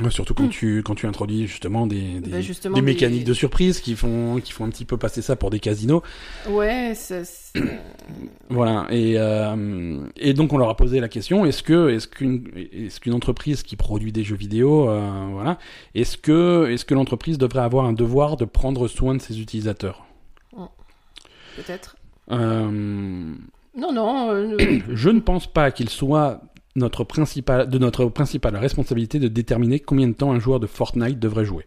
Surtout 0.08 0.32
quand 0.34 0.48
tu 0.48 0.82
quand 0.82 0.94
tu 0.94 1.06
introduis 1.06 1.46
justement 1.46 1.86
des 1.86 2.18
des, 2.20 2.30
Bah, 2.30 2.40
justement, 2.40 2.74
des 2.76 2.80
des- 2.80 2.84
mécaniques 2.86 3.24
de 3.24 3.34
surprise 3.34 3.78
qui 3.80 3.94
font 3.94 4.40
qui 4.42 4.50
font 4.52 4.64
un 4.64 4.70
petit 4.70 4.86
peu 4.86 4.96
passer 4.96 5.20
ça 5.20 5.36
pour 5.36 5.50
des 5.50 5.60
casinos. 5.60 6.02
Ouais, 6.48 6.92
c'est- 6.96 7.52
Voilà. 8.48 8.86
Et 8.90 9.14
euh, 9.18 9.98
et 10.16 10.32
donc 10.32 10.52
on 10.54 10.56
leur 10.58 10.70
a 10.70 10.76
posé 10.76 10.98
la 10.98 11.08
question 11.08 11.44
est-ce 11.44 11.62
que 11.62 11.90
est-ce 11.90 12.08
qu'une 12.08 12.48
est-ce 12.72 13.00
qu'une 13.00 13.12
entreprise 13.12 13.62
qui 13.62 13.76
produit 13.76 14.12
des 14.12 14.24
jeux 14.24 14.34
vidéo 14.36 14.88
euh, 14.88 15.26
voilà 15.30 15.58
est-ce 15.94 16.16
que 16.16 16.68
est-ce 16.70 16.86
que 16.86 16.94
l'entreprise 16.94 17.36
devrait 17.36 17.60
avoir 17.62 17.84
un 17.84 17.92
devoir 17.92 18.36
de 18.38 18.46
prendre 18.46 18.88
soin 18.88 19.14
de 19.14 19.20
ses 19.20 19.40
utilisateurs? 19.40 20.06
Peut-être. 21.56 21.96
Euh, 22.30 23.34
Non, 23.76 23.92
non. 23.92 24.46
je 24.94 25.10
ne 25.10 25.20
pense 25.20 25.46
pas 25.46 25.70
qu'il 25.70 25.90
soit 25.90 26.40
notre 26.74 27.04
de 27.04 27.78
notre 27.78 28.06
principale 28.06 28.56
responsabilité 28.56 29.18
de 29.18 29.28
déterminer 29.28 29.80
combien 29.80 30.08
de 30.08 30.14
temps 30.14 30.32
un 30.32 30.40
joueur 30.40 30.60
de 30.60 30.66
Fortnite 30.66 31.18
devrait 31.18 31.44
jouer. 31.44 31.66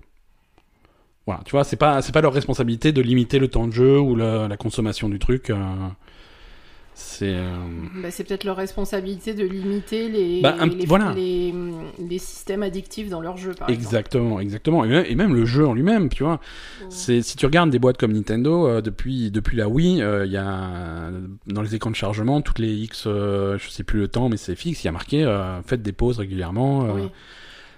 Voilà, 1.25 1.41
tu 1.43 1.51
vois, 1.51 1.63
c'est 1.63 1.75
pas, 1.75 2.01
pas 2.01 2.21
leur 2.21 2.33
responsabilité 2.33 2.91
de 2.91 3.01
limiter 3.01 3.39
le 3.39 3.47
temps 3.47 3.67
de 3.67 3.73
jeu 3.73 3.99
ou 3.99 4.15
la, 4.15 4.47
la 4.47 4.57
consommation 4.57 5.09
du 5.09 5.19
truc. 5.19 5.49
euh, 5.49 5.55
c'est. 6.97 7.33
euh, 7.35 7.53
bah, 8.01 8.09
c'est 8.09 8.23
peut-être 8.23 8.45
leur 8.45 8.55
responsabilité 8.55 9.33
de 9.33 9.43
limiter 9.43 10.07
les, 10.09 10.41
Bah, 10.41 10.55
un- 10.59 10.67
les, 10.67 10.85
voilà. 10.85 11.13
les, 11.13 11.53
les 11.99 12.17
systèmes 12.19 12.63
addictifs 12.63 13.09
dans 13.09 13.19
leur 13.21 13.35
jeu, 13.37 13.51
par 13.53 13.69
exemple. 13.69 13.85
exactement, 13.85 14.39
exactement. 14.39 14.85
Et 14.85 14.87
même, 14.87 15.05
et 15.07 15.15
même 15.15 15.33
le 15.35 15.45
jeu 15.45 15.67
en 15.67 15.73
lui-même, 15.73 16.09
tu 16.09 16.23
vois. 16.23 16.39
C'est 16.89 17.21
si 17.21 17.35
tu 17.35 17.45
regardes 17.45 17.69
des 17.69 17.79
boîtes 17.79 17.97
comme 17.97 18.13
Nintendo 18.13 18.67
euh, 18.67 18.81
depuis 18.81 19.29
depuis 19.29 19.57
la 19.57 19.67
Wii, 19.67 20.01
euh, 20.01 20.25
il 20.25 20.31
y 20.31 20.37
a 20.37 21.11
dans 21.47 21.61
les 21.61 21.75
écrans 21.75 21.91
de 21.91 21.95
chargement 21.95 22.41
toutes 22.41 22.59
les 22.59 22.73
X, 22.73 23.03
euh, 23.07 23.57
je 23.57 23.69
sais 23.69 23.83
plus 23.83 23.99
le 23.99 24.07
temps, 24.07 24.29
mais 24.29 24.37
c'est 24.37 24.55
fixe. 24.55 24.83
Il 24.83 24.87
y 24.87 24.89
a 24.89 24.93
marqué 24.93 25.23
euh, 25.23 25.61
faites 25.63 25.81
des 25.81 25.91
pauses 25.91 26.17
régulièrement. 26.19 26.85
Oui, 26.93 27.09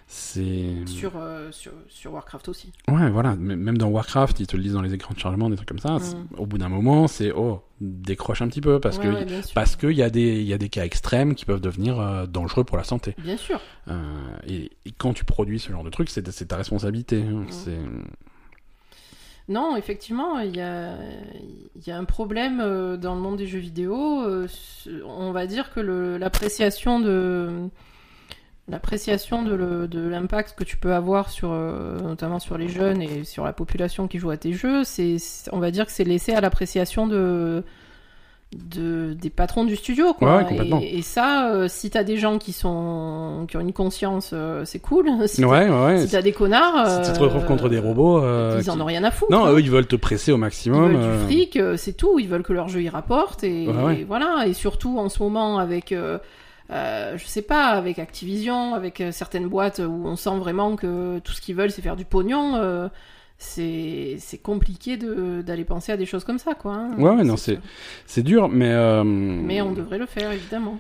C'est 0.10 0.86
sur, 0.86 1.18
euh, 1.18 1.51
sur, 1.51 1.74
sur 1.89 2.14
Warcraft 2.14 2.47
aussi. 2.47 2.72
ouais, 2.89 3.10
voilà. 3.10 3.36
Même 3.36 3.78
dans 3.78 3.89
Warcraft, 3.89 4.39
ils 4.39 4.47
te 4.47 4.55
le 4.55 4.64
disent 4.64 4.72
dans 4.74 4.82
les 4.82 4.93
écrans 4.93 5.14
de 5.14 5.20
chargement, 5.20 5.49
des 5.49 5.58
trucs 5.58 5.68
comme 5.68 5.80
ça. 5.80 5.97
Mm. 5.97 6.28
Au 6.38 6.45
bout 6.45 6.58
d'un 6.58 6.70
moment, 6.70 7.08
c'est 7.08 7.32
oh 7.34 7.62
décroche 7.82 8.41
un 8.41 8.47
petit 8.47 8.62
peu 8.62 8.80
parce 8.80 8.97
Ouais, 8.99 9.03
que 9.03 9.10
ouais, 9.10 9.41
parce 9.53 9.76
qu'il 9.76 9.91
y 9.91 10.01
a 10.01 10.10
des 10.10 10.39
il 10.39 10.47
y 10.47 10.53
a 10.53 10.58
des 10.58 10.70
cas 10.70 10.86
extrêmes 10.86 11.36
qui 11.36 11.43
peuvent 11.43 11.60
devenir 11.60 11.99
euh, 11.99 12.26
dangereux 12.26 12.64
pour 12.64 12.78
la 12.78 12.86
santé. 12.86 13.16
Bien 13.18 13.36
sûr. 13.36 13.60
Euh, 13.89 14.01
et, 14.47 14.72
et 14.86 14.91
quand 14.97 15.12
tu 15.14 15.26
produis 15.26 15.60
ce 15.60 15.72
genre 15.74 15.84
de 15.84 15.89
truc, 15.89 16.10
c'est 16.10 16.26
c'est 16.32 16.45
ta 16.45 16.55
responsabilité. 16.55 17.22
hein. 17.24 17.41
Mm. 17.41 17.45
C'est 17.49 17.78
Non, 19.49 19.76
effectivement, 19.78 20.39
il 20.39 20.55
y 20.55 20.62
a, 20.62 20.95
y 21.86 21.91
a 21.91 21.97
un 21.97 22.03
problème 22.05 22.58
dans 22.97 23.14
le 23.16 23.22
monde 23.22 23.38
des 23.38 23.47
jeux 23.47 23.60
vidéo. 23.60 24.26
on 25.05 25.32
va 25.32 25.47
dire 25.47 25.74
que 25.74 25.80
le- 25.80 26.18
l'appréciation 26.18 26.99
de 26.99 27.70
l'appréciation 28.70 29.43
de 29.43 29.53
le- 29.53 29.88
de 29.88 30.07
l'impact 30.07 30.55
que 30.57 30.63
tu 30.63 30.76
peux 30.78 30.93
avoir 30.93 31.30
sur 31.30 31.49
euh, 31.51 31.97
notamment 32.01 32.39
sur 32.39 32.57
les 32.57 32.68
jeunes 32.68 33.01
et 33.01 33.24
sur 33.24 33.43
la 33.45 33.53
population 33.53 34.07
qui 34.07 34.18
joue 34.20 34.30
à 34.30 34.38
tes 34.38 34.51
jeux, 34.53 34.84
c'est 34.84 35.18
on 35.53 35.59
va 35.59 35.72
dire 35.72 35.86
que 35.86 35.91
c'est 35.91 36.03
laissé 36.03 36.34
à 36.34 36.41
l'appréciation 36.41 37.07
de 37.07 37.63
de, 38.53 39.13
des 39.13 39.30
patrons 39.30 39.65
du 39.65 39.76
studio 39.76 40.13
quoi. 40.13 40.38
Ouais, 40.38 40.80
et, 40.82 40.99
et 40.99 41.01
ça 41.01 41.49
euh, 41.51 41.68
si 41.68 41.89
t'as 41.89 42.05
des 42.05 42.15
gens 42.15 42.38
qui 42.38 42.53
sont 42.53 43.45
qui 43.49 43.57
ont 43.57 43.59
une 43.59 43.74
conscience 43.74 44.30
euh, 44.34 44.63
c'est 44.63 44.80
cool 44.80 45.09
si 45.28 45.41
t'as- 45.41 45.47
ouais, 45.47 46.05
si 46.05 46.11
t'as 46.13 46.22
des 46.22 46.32
connards 46.32 47.03
si 47.03 47.11
tu 47.11 47.18
te 47.18 47.22
retrouves 47.24 47.43
contre 47.43 47.68
des 47.68 47.78
robots, 47.80 48.22
ils 48.57 48.72
en 48.72 48.80
ont 48.80 48.86
rien 48.86 49.03
à 49.03 49.11
foutre 49.11 49.32
non, 49.34 49.45
hein. 49.47 49.51
eux 49.51 49.59
ils 49.59 49.70
veulent 49.70 49.86
te 49.88 49.97
presser 49.97 50.32
au 50.32 50.38
Ils 50.38 50.39
maximum. 50.39 50.93
veulent 50.93 50.95
euh, 50.95 51.18
du 51.20 51.26
fric, 51.26 51.59
c'est 51.76 51.91
tout. 51.97 52.20
Ils 52.20 52.28
veulent 52.30 52.43
que 52.43 52.53
leur 52.53 52.70
jeu 52.70 52.82
y 52.82 52.88
rapporte 52.89 53.43
et, 53.43 53.68
Ouais, 53.68 53.84
ouais. 53.84 53.99
et 53.99 54.03
voilà. 54.05 54.45
Et 54.47 54.53
surtout 54.53 54.97
en 54.97 55.09
ce 55.09 55.22
moment 55.22 55.57
avec, 55.57 55.91
euh, 56.72 57.18
je 57.18 57.26
sais 57.26 57.41
pas, 57.41 57.68
avec 57.68 57.99
Activision, 57.99 58.74
avec 58.76 59.01
euh, 59.01 59.11
certaines 59.11 59.47
boîtes 59.47 59.80
où 59.80 60.03
on 60.05 60.15
sent 60.15 60.38
vraiment 60.38 60.76
que 60.76 61.20
tout 61.20 61.32
ce 61.34 61.41
qu'ils 61.41 61.55
veulent 61.55 61.72
c'est 61.72 61.82
faire 61.82 61.95
du 61.95 62.05
pognon. 62.05 62.55
euh, 62.55 62.89
c'est 63.39 64.15
c'est 64.20 64.39
compliqué 64.39 64.97
de 64.97 65.43
d'aller 65.43 65.63
penser 65.63 65.91
à 65.91 65.97
des 65.97 66.05
choses 66.07 66.24
comme 66.24 66.39
ça 66.39 66.55
quoi. 66.55 66.74
hein. 66.74 66.95
Ouais, 66.97 67.11
ouais, 67.11 67.24
non, 67.24 67.36
c'est 67.38 68.24
dur, 68.24 68.49
mais 68.49 68.74
Mais 69.03 69.61
on 69.61 69.72
devrait 69.74 69.99
le 69.99 70.07
faire 70.07 70.32
évidemment. 70.32 70.80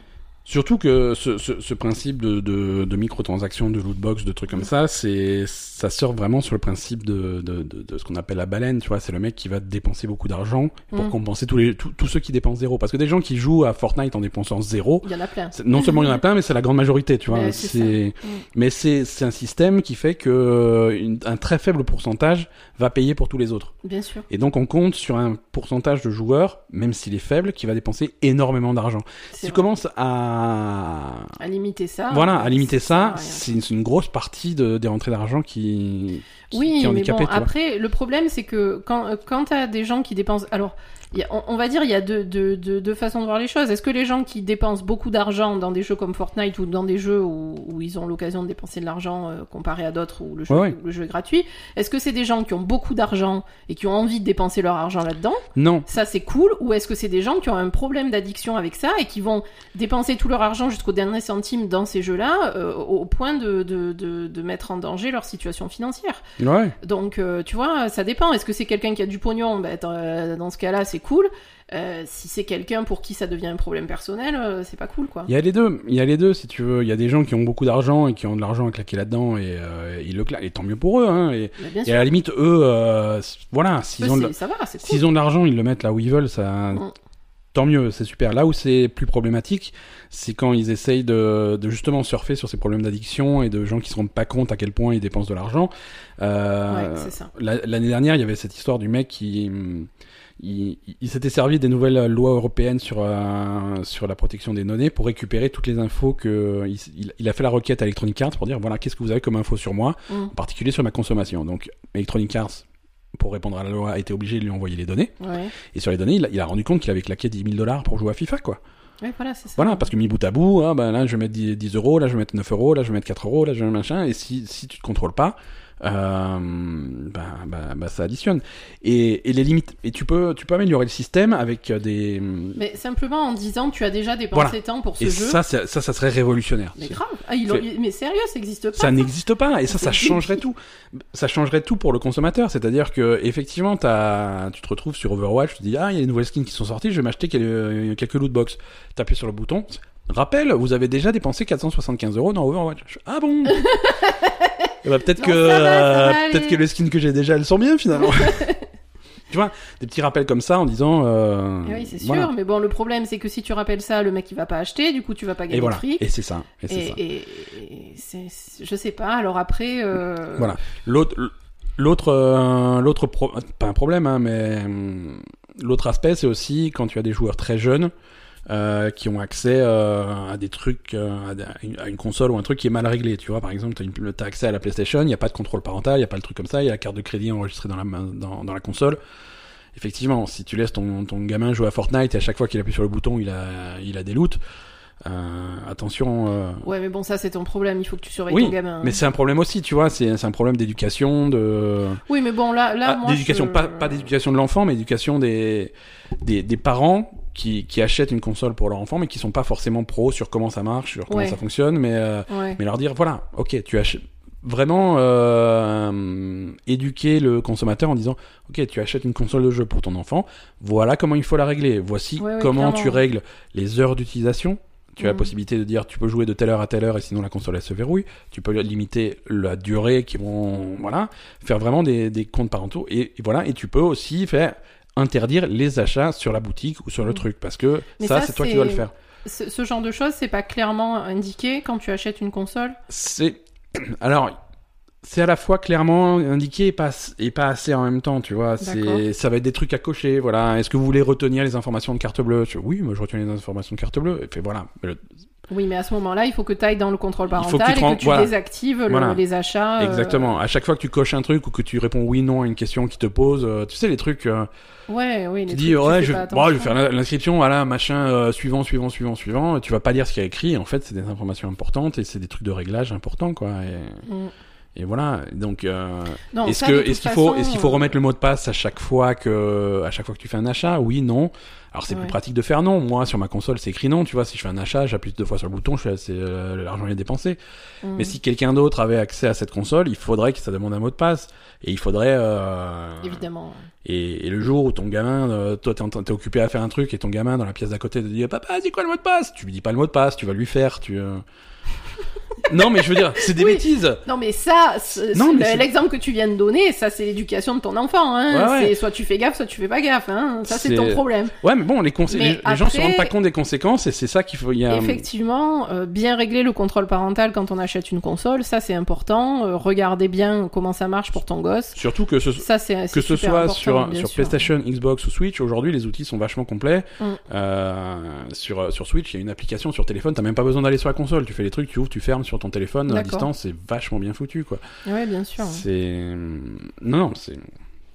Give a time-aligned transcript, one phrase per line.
[0.49, 4.63] Surtout que ce, ce, ce principe de, de, de microtransactions, de lootbox, de trucs comme
[4.63, 8.37] ça, c'est ça sort vraiment sur le principe de, de, de, de ce qu'on appelle
[8.37, 9.01] la baleine, tu vois.
[9.01, 11.09] C'est le mec qui va dépenser beaucoup d'argent pour Mm.
[11.09, 12.77] compenser tous les tous tous ceux qui dépensent zéro.
[12.77, 15.27] Parce que des gens qui jouent à Fortnite en dépensant zéro, Il y en a
[15.27, 15.49] plein.
[15.65, 17.39] non seulement il y en a plein, mais c'est la grande majorité, tu vois.
[17.39, 18.13] Ouais, c'est.
[18.23, 18.27] Mm.
[18.55, 23.15] mais c'est un système qui fait que euh, une- un très faible pourcentage va payer
[23.15, 23.73] pour tous les autres.
[23.83, 24.21] Bien sûr.
[24.31, 27.73] Et donc on compte sur un pourcentage de joueurs, même s'il est faible, qui va
[27.73, 29.01] dépenser énormément d'argent.
[29.33, 32.11] Si tu commences à À limiter ça.
[32.13, 36.67] voilà, à limiter ça, c'est une, grosse partie de, des rentrées d'argent qui, qui, Oui,
[36.67, 39.83] qui est mais handicapée, bon, tu après, le problème, c'est que quand, quand t'as des
[39.83, 40.47] gens qui dépensent...
[40.51, 40.75] Alors,
[41.47, 43.71] on, va dire, il y a deux, deux, deux, deux façons de voir les choses.
[43.71, 46.83] Est-ce que les gens qui dépensent beaucoup d'argent dans des jeux comme Fortnite ou dans
[46.83, 50.21] des jeux où, où ils ont l'occasion de dépenser de l'argent euh, comparé à d'autres
[50.23, 50.75] où le jeu, Ouais, ouais.
[50.81, 51.45] où le jeu est gratuit,
[51.75, 54.61] est-ce que c'est des gens qui ont beaucoup d'argent et qui ont envie de dépenser
[54.61, 55.33] leur argent là-dedans?
[55.55, 56.51] Non, Ça, c'est cool.
[56.59, 59.21] Ou est-ce que c'est des gens qui ont un problème d'addiction avec ça et qui
[59.21, 59.43] vont
[59.75, 63.93] dépenser tout leur argent jusqu'au dernier centime dans ces jeux-là euh, au point de, de,
[63.93, 66.21] de, de mettre en danger leur situation financière?
[66.41, 66.69] Ouais.
[66.85, 68.33] donc, euh, tu vois, ça dépend.
[68.33, 69.59] Est-ce que c'est quelqu'un qui a du pognon?
[69.59, 69.77] Ben,
[70.37, 71.27] dans ce cas-là, c'est cool.
[71.73, 75.07] Euh, si c'est quelqu'un pour qui ça devient un problème personnel, euh, c'est pas cool,
[75.07, 75.25] quoi.
[75.27, 76.81] Il y a les deux, il y a les deux si tu veux.
[76.81, 78.71] Il y a des gens qui ont beaucoup d'argent et qui ont de l'argent à
[78.71, 80.43] claquer là-dedans et euh, ils le claquent.
[80.43, 81.07] Et tant mieux pour eux.
[81.07, 81.31] Hein.
[81.33, 81.51] Et,
[81.91, 83.19] à la limite, eux,
[83.51, 85.05] voilà, s'ils eux, ont, de- cool.
[85.05, 86.29] ont de l'argent, ils le mettent là où ils veulent.
[86.29, 86.91] Ça, Mm.
[87.53, 88.31] tant mieux, c'est super.
[88.31, 89.73] Là où c'est plus problématique,
[90.09, 93.79] c'est quand ils essayent de, de justement surfer sur ces problèmes d'addiction et de gens
[93.81, 95.69] qui se rendent pas compte à quel point ils dépensent de l'argent.
[96.21, 96.89] Ouais,
[97.65, 99.51] L'année dernière, il y avait cette histoire du mec qui
[100.41, 104.89] il, il s'était servi des nouvelles lois européennes sur euh, sur la protection des données
[104.89, 108.31] pour récupérer toutes les infos que il, il- a fait la requête à Electronic Arts
[108.37, 110.13] pour dire voilà qu'est-ce que vous avez comme info sur moi, Mm.
[110.23, 111.43] en particulier sur ma consommation.
[111.45, 112.51] Donc Electronic Arts
[113.19, 115.47] pour répondre à la loi a été obligé de lui envoyer les données Ouais.
[115.73, 117.55] et sur les données il a, il a rendu compte qu'il avait claqué 10 000
[117.55, 118.59] dollars pour jouer à FIFA quoi.
[119.17, 119.53] Voilà, c'est ça.
[119.57, 121.75] Voilà, parce que mis bout à bout, ah, ben là je vais mettre 10, 10
[121.75, 123.59] euros, là je vais mettre 9 euros, là je vais mettre 4 euros, là je
[123.59, 125.35] vais mettre machin, et si, si tu te contrôles pas,
[125.81, 126.39] bah,
[127.45, 128.41] bah, bah, ça additionne.
[128.83, 132.19] Et, et les limites, et tu peux, tu peux améliorer le système avec des.
[132.21, 134.61] Mais simplement en disant, tu as déjà dépensé Voilà.
[134.63, 135.25] tant pour ce Et jeu.
[135.25, 136.73] ça, ça, ça, serait révolutionnaire.
[136.79, 137.07] Mais grave.
[137.27, 138.77] Ah, ils Mais sérieux, ça existe pas.
[138.77, 140.55] Ça n'existe pas, et ça, ça changerait tout.
[141.13, 145.51] Ça changerait tout pour le consommateur, c'est-à-dire que effectivement, t'as, tu te retrouves sur Overwatch,
[145.51, 147.01] tu te dis ah, il y a des nouvelles skins qui sont sorties, je vais
[147.03, 148.57] m'acheter quelques, quelques lootbox.
[148.95, 149.65] T'appuies sur le bouton.
[150.09, 152.99] Rappel, vous avez déjà dépensé 475 euros dans Overwatch.
[153.05, 153.43] Ah bon?
[154.87, 157.77] Eh ben, peut-être que euh, peut-être que les skins que j'ai déjà, elles sont bien
[157.77, 158.09] finalement.
[159.29, 161.03] tu vois, des petits rappels comme ça en disant.
[161.05, 162.07] euh, Eh Oui, c'est sûr.
[162.07, 162.29] voilà.
[162.35, 164.57] Mais bon, le problème, c'est que si tu rappelles ça, le mec, il va pas
[164.57, 164.93] acheter.
[164.93, 165.75] Du coup, tu vas pas gagner Et voilà.
[165.75, 166.01] de fric.
[166.01, 166.43] Et c'est ça.
[166.63, 166.93] Et c'est Et, ça.
[166.97, 167.15] et-
[168.23, 169.13] et je sais pas.
[169.15, 170.55] Alors après, euh, Voilà.
[170.85, 171.15] L'autre,
[171.77, 175.21] l'autre, euh, l'autre pro- pas un problème, hein, mais hum,
[175.61, 177.89] l'autre aspect, c'est aussi quand tu as des joueurs très jeunes
[178.49, 181.33] euh, qui ont accès euh, à des trucs, euh,
[181.79, 183.17] à, une, console ou un truc qui est mal réglé.
[183.17, 183.83] Tu vois, par exemple, tu
[184.19, 186.07] as accès à la PlayStation, il n'y a pas de contrôle parental, il n'y a
[186.07, 187.83] pas le truc comme ça, il y a la carte de crédit enregistrée dans la,
[187.83, 188.97] dans, dans la console.
[189.75, 192.59] Effectivement, si tu laisses ton, ton gamin jouer à Fortnite et à chaque fois qu'il
[192.59, 194.39] appuie sur le bouton, il a, il a des loots.
[195.05, 196.25] Euh, attention.
[196.27, 197.79] euh, Ouais, mais bon, ça, c'est ton problème.
[197.79, 198.77] Il faut que tu surveilles Oui, ton gamin.
[198.77, 198.81] hein.
[198.83, 199.91] mais c'est un problème aussi, tu vois.
[199.91, 201.85] C'est c'est un problème d'éducation, de.
[202.09, 204.73] Oui, mais bon, là, là, Ah, moi, d'éducation, je- pas, pas d'éducation de l'enfant, mais
[204.73, 205.71] d'éducation des,
[206.23, 209.43] des, des parents qui, qui achètent une console pour leur enfant, mais qui sont pas
[209.45, 211.27] forcément pros sur comment ça marche, sur comment Ouais.
[211.27, 212.55] ça fonctionne, mais, euh, Ouais.
[212.59, 214.01] mais leur dire, voilà, ok, tu achètes
[214.43, 214.95] vraiment
[215.51, 218.15] euh, éduquer le consommateur en disant,
[218.49, 220.25] ok, tu achètes une console de jeu pour ton enfant,
[220.61, 223.21] voilà comment il faut la régler, voici Ouais, comment tu règles
[223.53, 224.57] les heures d'utilisation.
[224.95, 225.17] Tu as la Mhm.
[225.19, 227.29] possibilité de dire tu peux jouer de telle heure à telle heure et sinon la
[227.29, 228.03] console elle se verrouille.
[228.31, 231.09] Tu peux limiter la durée qui vont voilà
[231.45, 234.55] faire vraiment des, des comptes parentaux et, et voilà et tu peux aussi faire
[234.97, 237.15] interdire les achats sur la boutique ou sur le Mhm.
[237.15, 238.91] truc parce que Mais ça, ça, c'est toi qui dois le faire.
[239.25, 242.71] Ce, ce genre de choses, c'est pas clairement indiqué quand tu achètes une console?
[242.89, 243.41] C'est
[244.01, 244.43] alors
[245.03, 246.89] c'est à la fois clairement indiqué et pas,
[247.19, 248.57] et pas assez en même temps, tu vois.
[248.57, 250.59] C'est, ça va être des trucs à cocher, voilà.
[250.59, 252.43] Est-ce que vous voulez retenir les informations de carte bleue?
[252.45, 254.19] Je- Oui, moi je retiens les informations de carte bleue.
[254.23, 254.65] Et puis voilà.
[254.81, 254.97] Le-
[255.49, 257.77] Oui, mais à ce moment-là, il faut que tu ailles dans le contrôle que parental
[257.77, 258.21] et rends- que tu voilà.
[258.21, 259.13] désactives le- Voilà.
[259.13, 259.79] les achats.
[259.81, 260.37] euh, Exactement.
[260.39, 262.47] À chaque fois que tu coches un truc ou que tu réponds oui, non à
[262.47, 264.45] une question qui te pose, euh, tu sais, les trucs, euh,
[264.89, 265.45] Ouais, oui.
[265.45, 268.89] tu dis, ouais, je, pas bon, je vais faire l'inscription, voilà, machin, euh, suivant, suivant,
[268.89, 269.59] suivant, suivant.
[269.61, 270.57] Tu vas pas lire ce qu'il y a écrit.
[270.57, 273.49] En fait, c'est des informations importantes et c'est des trucs de réglage importants, quoi.
[273.63, 274.27] Et, Mm.
[274.79, 275.21] Et voilà.
[275.31, 276.03] Donc, euh,
[276.47, 278.79] est-ce que est-ce qu'il faut est-ce qu'il faut remettre le mot de passe à chaque
[278.79, 280.79] fois que à chaque fois que tu fais un achat?
[280.79, 281.31] Oui, non.
[281.77, 282.01] Alors c'est Ouais.
[282.01, 282.79] plus pratique de faire non.
[282.79, 284.03] Moi sur ma console c'est écrit non.
[284.03, 285.95] Tu vois, si je fais un achat, j'appuie deux fois sur le bouton, je fais
[285.95, 287.37] c'est euh, l'argent est dépensé.
[287.83, 287.95] mm.
[287.97, 290.79] Mais si quelqu'un d'autre avait accès à cette console, il faudrait que ça demande un
[290.79, 291.27] mot de passe
[291.63, 293.53] et il faudrait euh, Évidemment.
[293.85, 296.95] Et, et le jour où ton gamin, euh, toi t'es, occupé à faire un truc
[296.95, 298.95] et ton gamin dans la pièce d'à côté te dit papa c'est quoi le mot
[298.95, 299.31] de passe?
[299.35, 300.79] Tu lui dis pas le mot de passe, tu vas lui faire.
[300.79, 301.17] Tu euh.
[302.53, 303.53] Non mais je veux dire c'est des Oui.
[303.53, 303.97] bêtises.
[304.07, 304.75] Non, mais ça,
[305.57, 308.15] l'exemple que tu viens de donner, ça, c'est l'éducation de ton enfant.
[308.15, 308.59] Hein.
[308.59, 308.75] Ouais, ouais.
[308.75, 310.09] Soit tu fais gaffe, soit tu fais pas gaffe.
[310.09, 310.41] Hein.
[310.43, 311.27] Ça, c'est ton problème.
[311.43, 313.91] Ouais mais bon les, Mais les, les gens se rendent pas compte des conséquences et
[313.91, 314.51] c'est ça qu'il faut.
[314.51, 318.59] Y a, Effectivement, euh, bien régler le contrôle parental quand on achète une console, ça
[318.59, 319.45] c'est important.
[319.45, 321.71] Euh, regardez bien comment ça marche pour ton gosse.
[321.75, 323.89] Surtout que ce, Ça que ce soit sur.
[324.15, 326.83] PlayStation, Xbox ou Switch, aujourd'hui les outils sont vachement complets.
[326.99, 327.05] Mm.
[327.33, 327.95] Euh,
[328.33, 330.77] sur, sur Switch, il y a une application sur téléphone, t'as même pas besoin d'aller
[330.77, 333.01] sur la console, tu fais les trucs, tu ouvres, tu fermes sur ton téléphone à
[333.03, 334.59] distance, c'est vachement bien foutu quoi.
[334.85, 335.45] Ouais, bien sûr.
[335.45, 336.03] C'est
[336.81, 337.37] non non c'est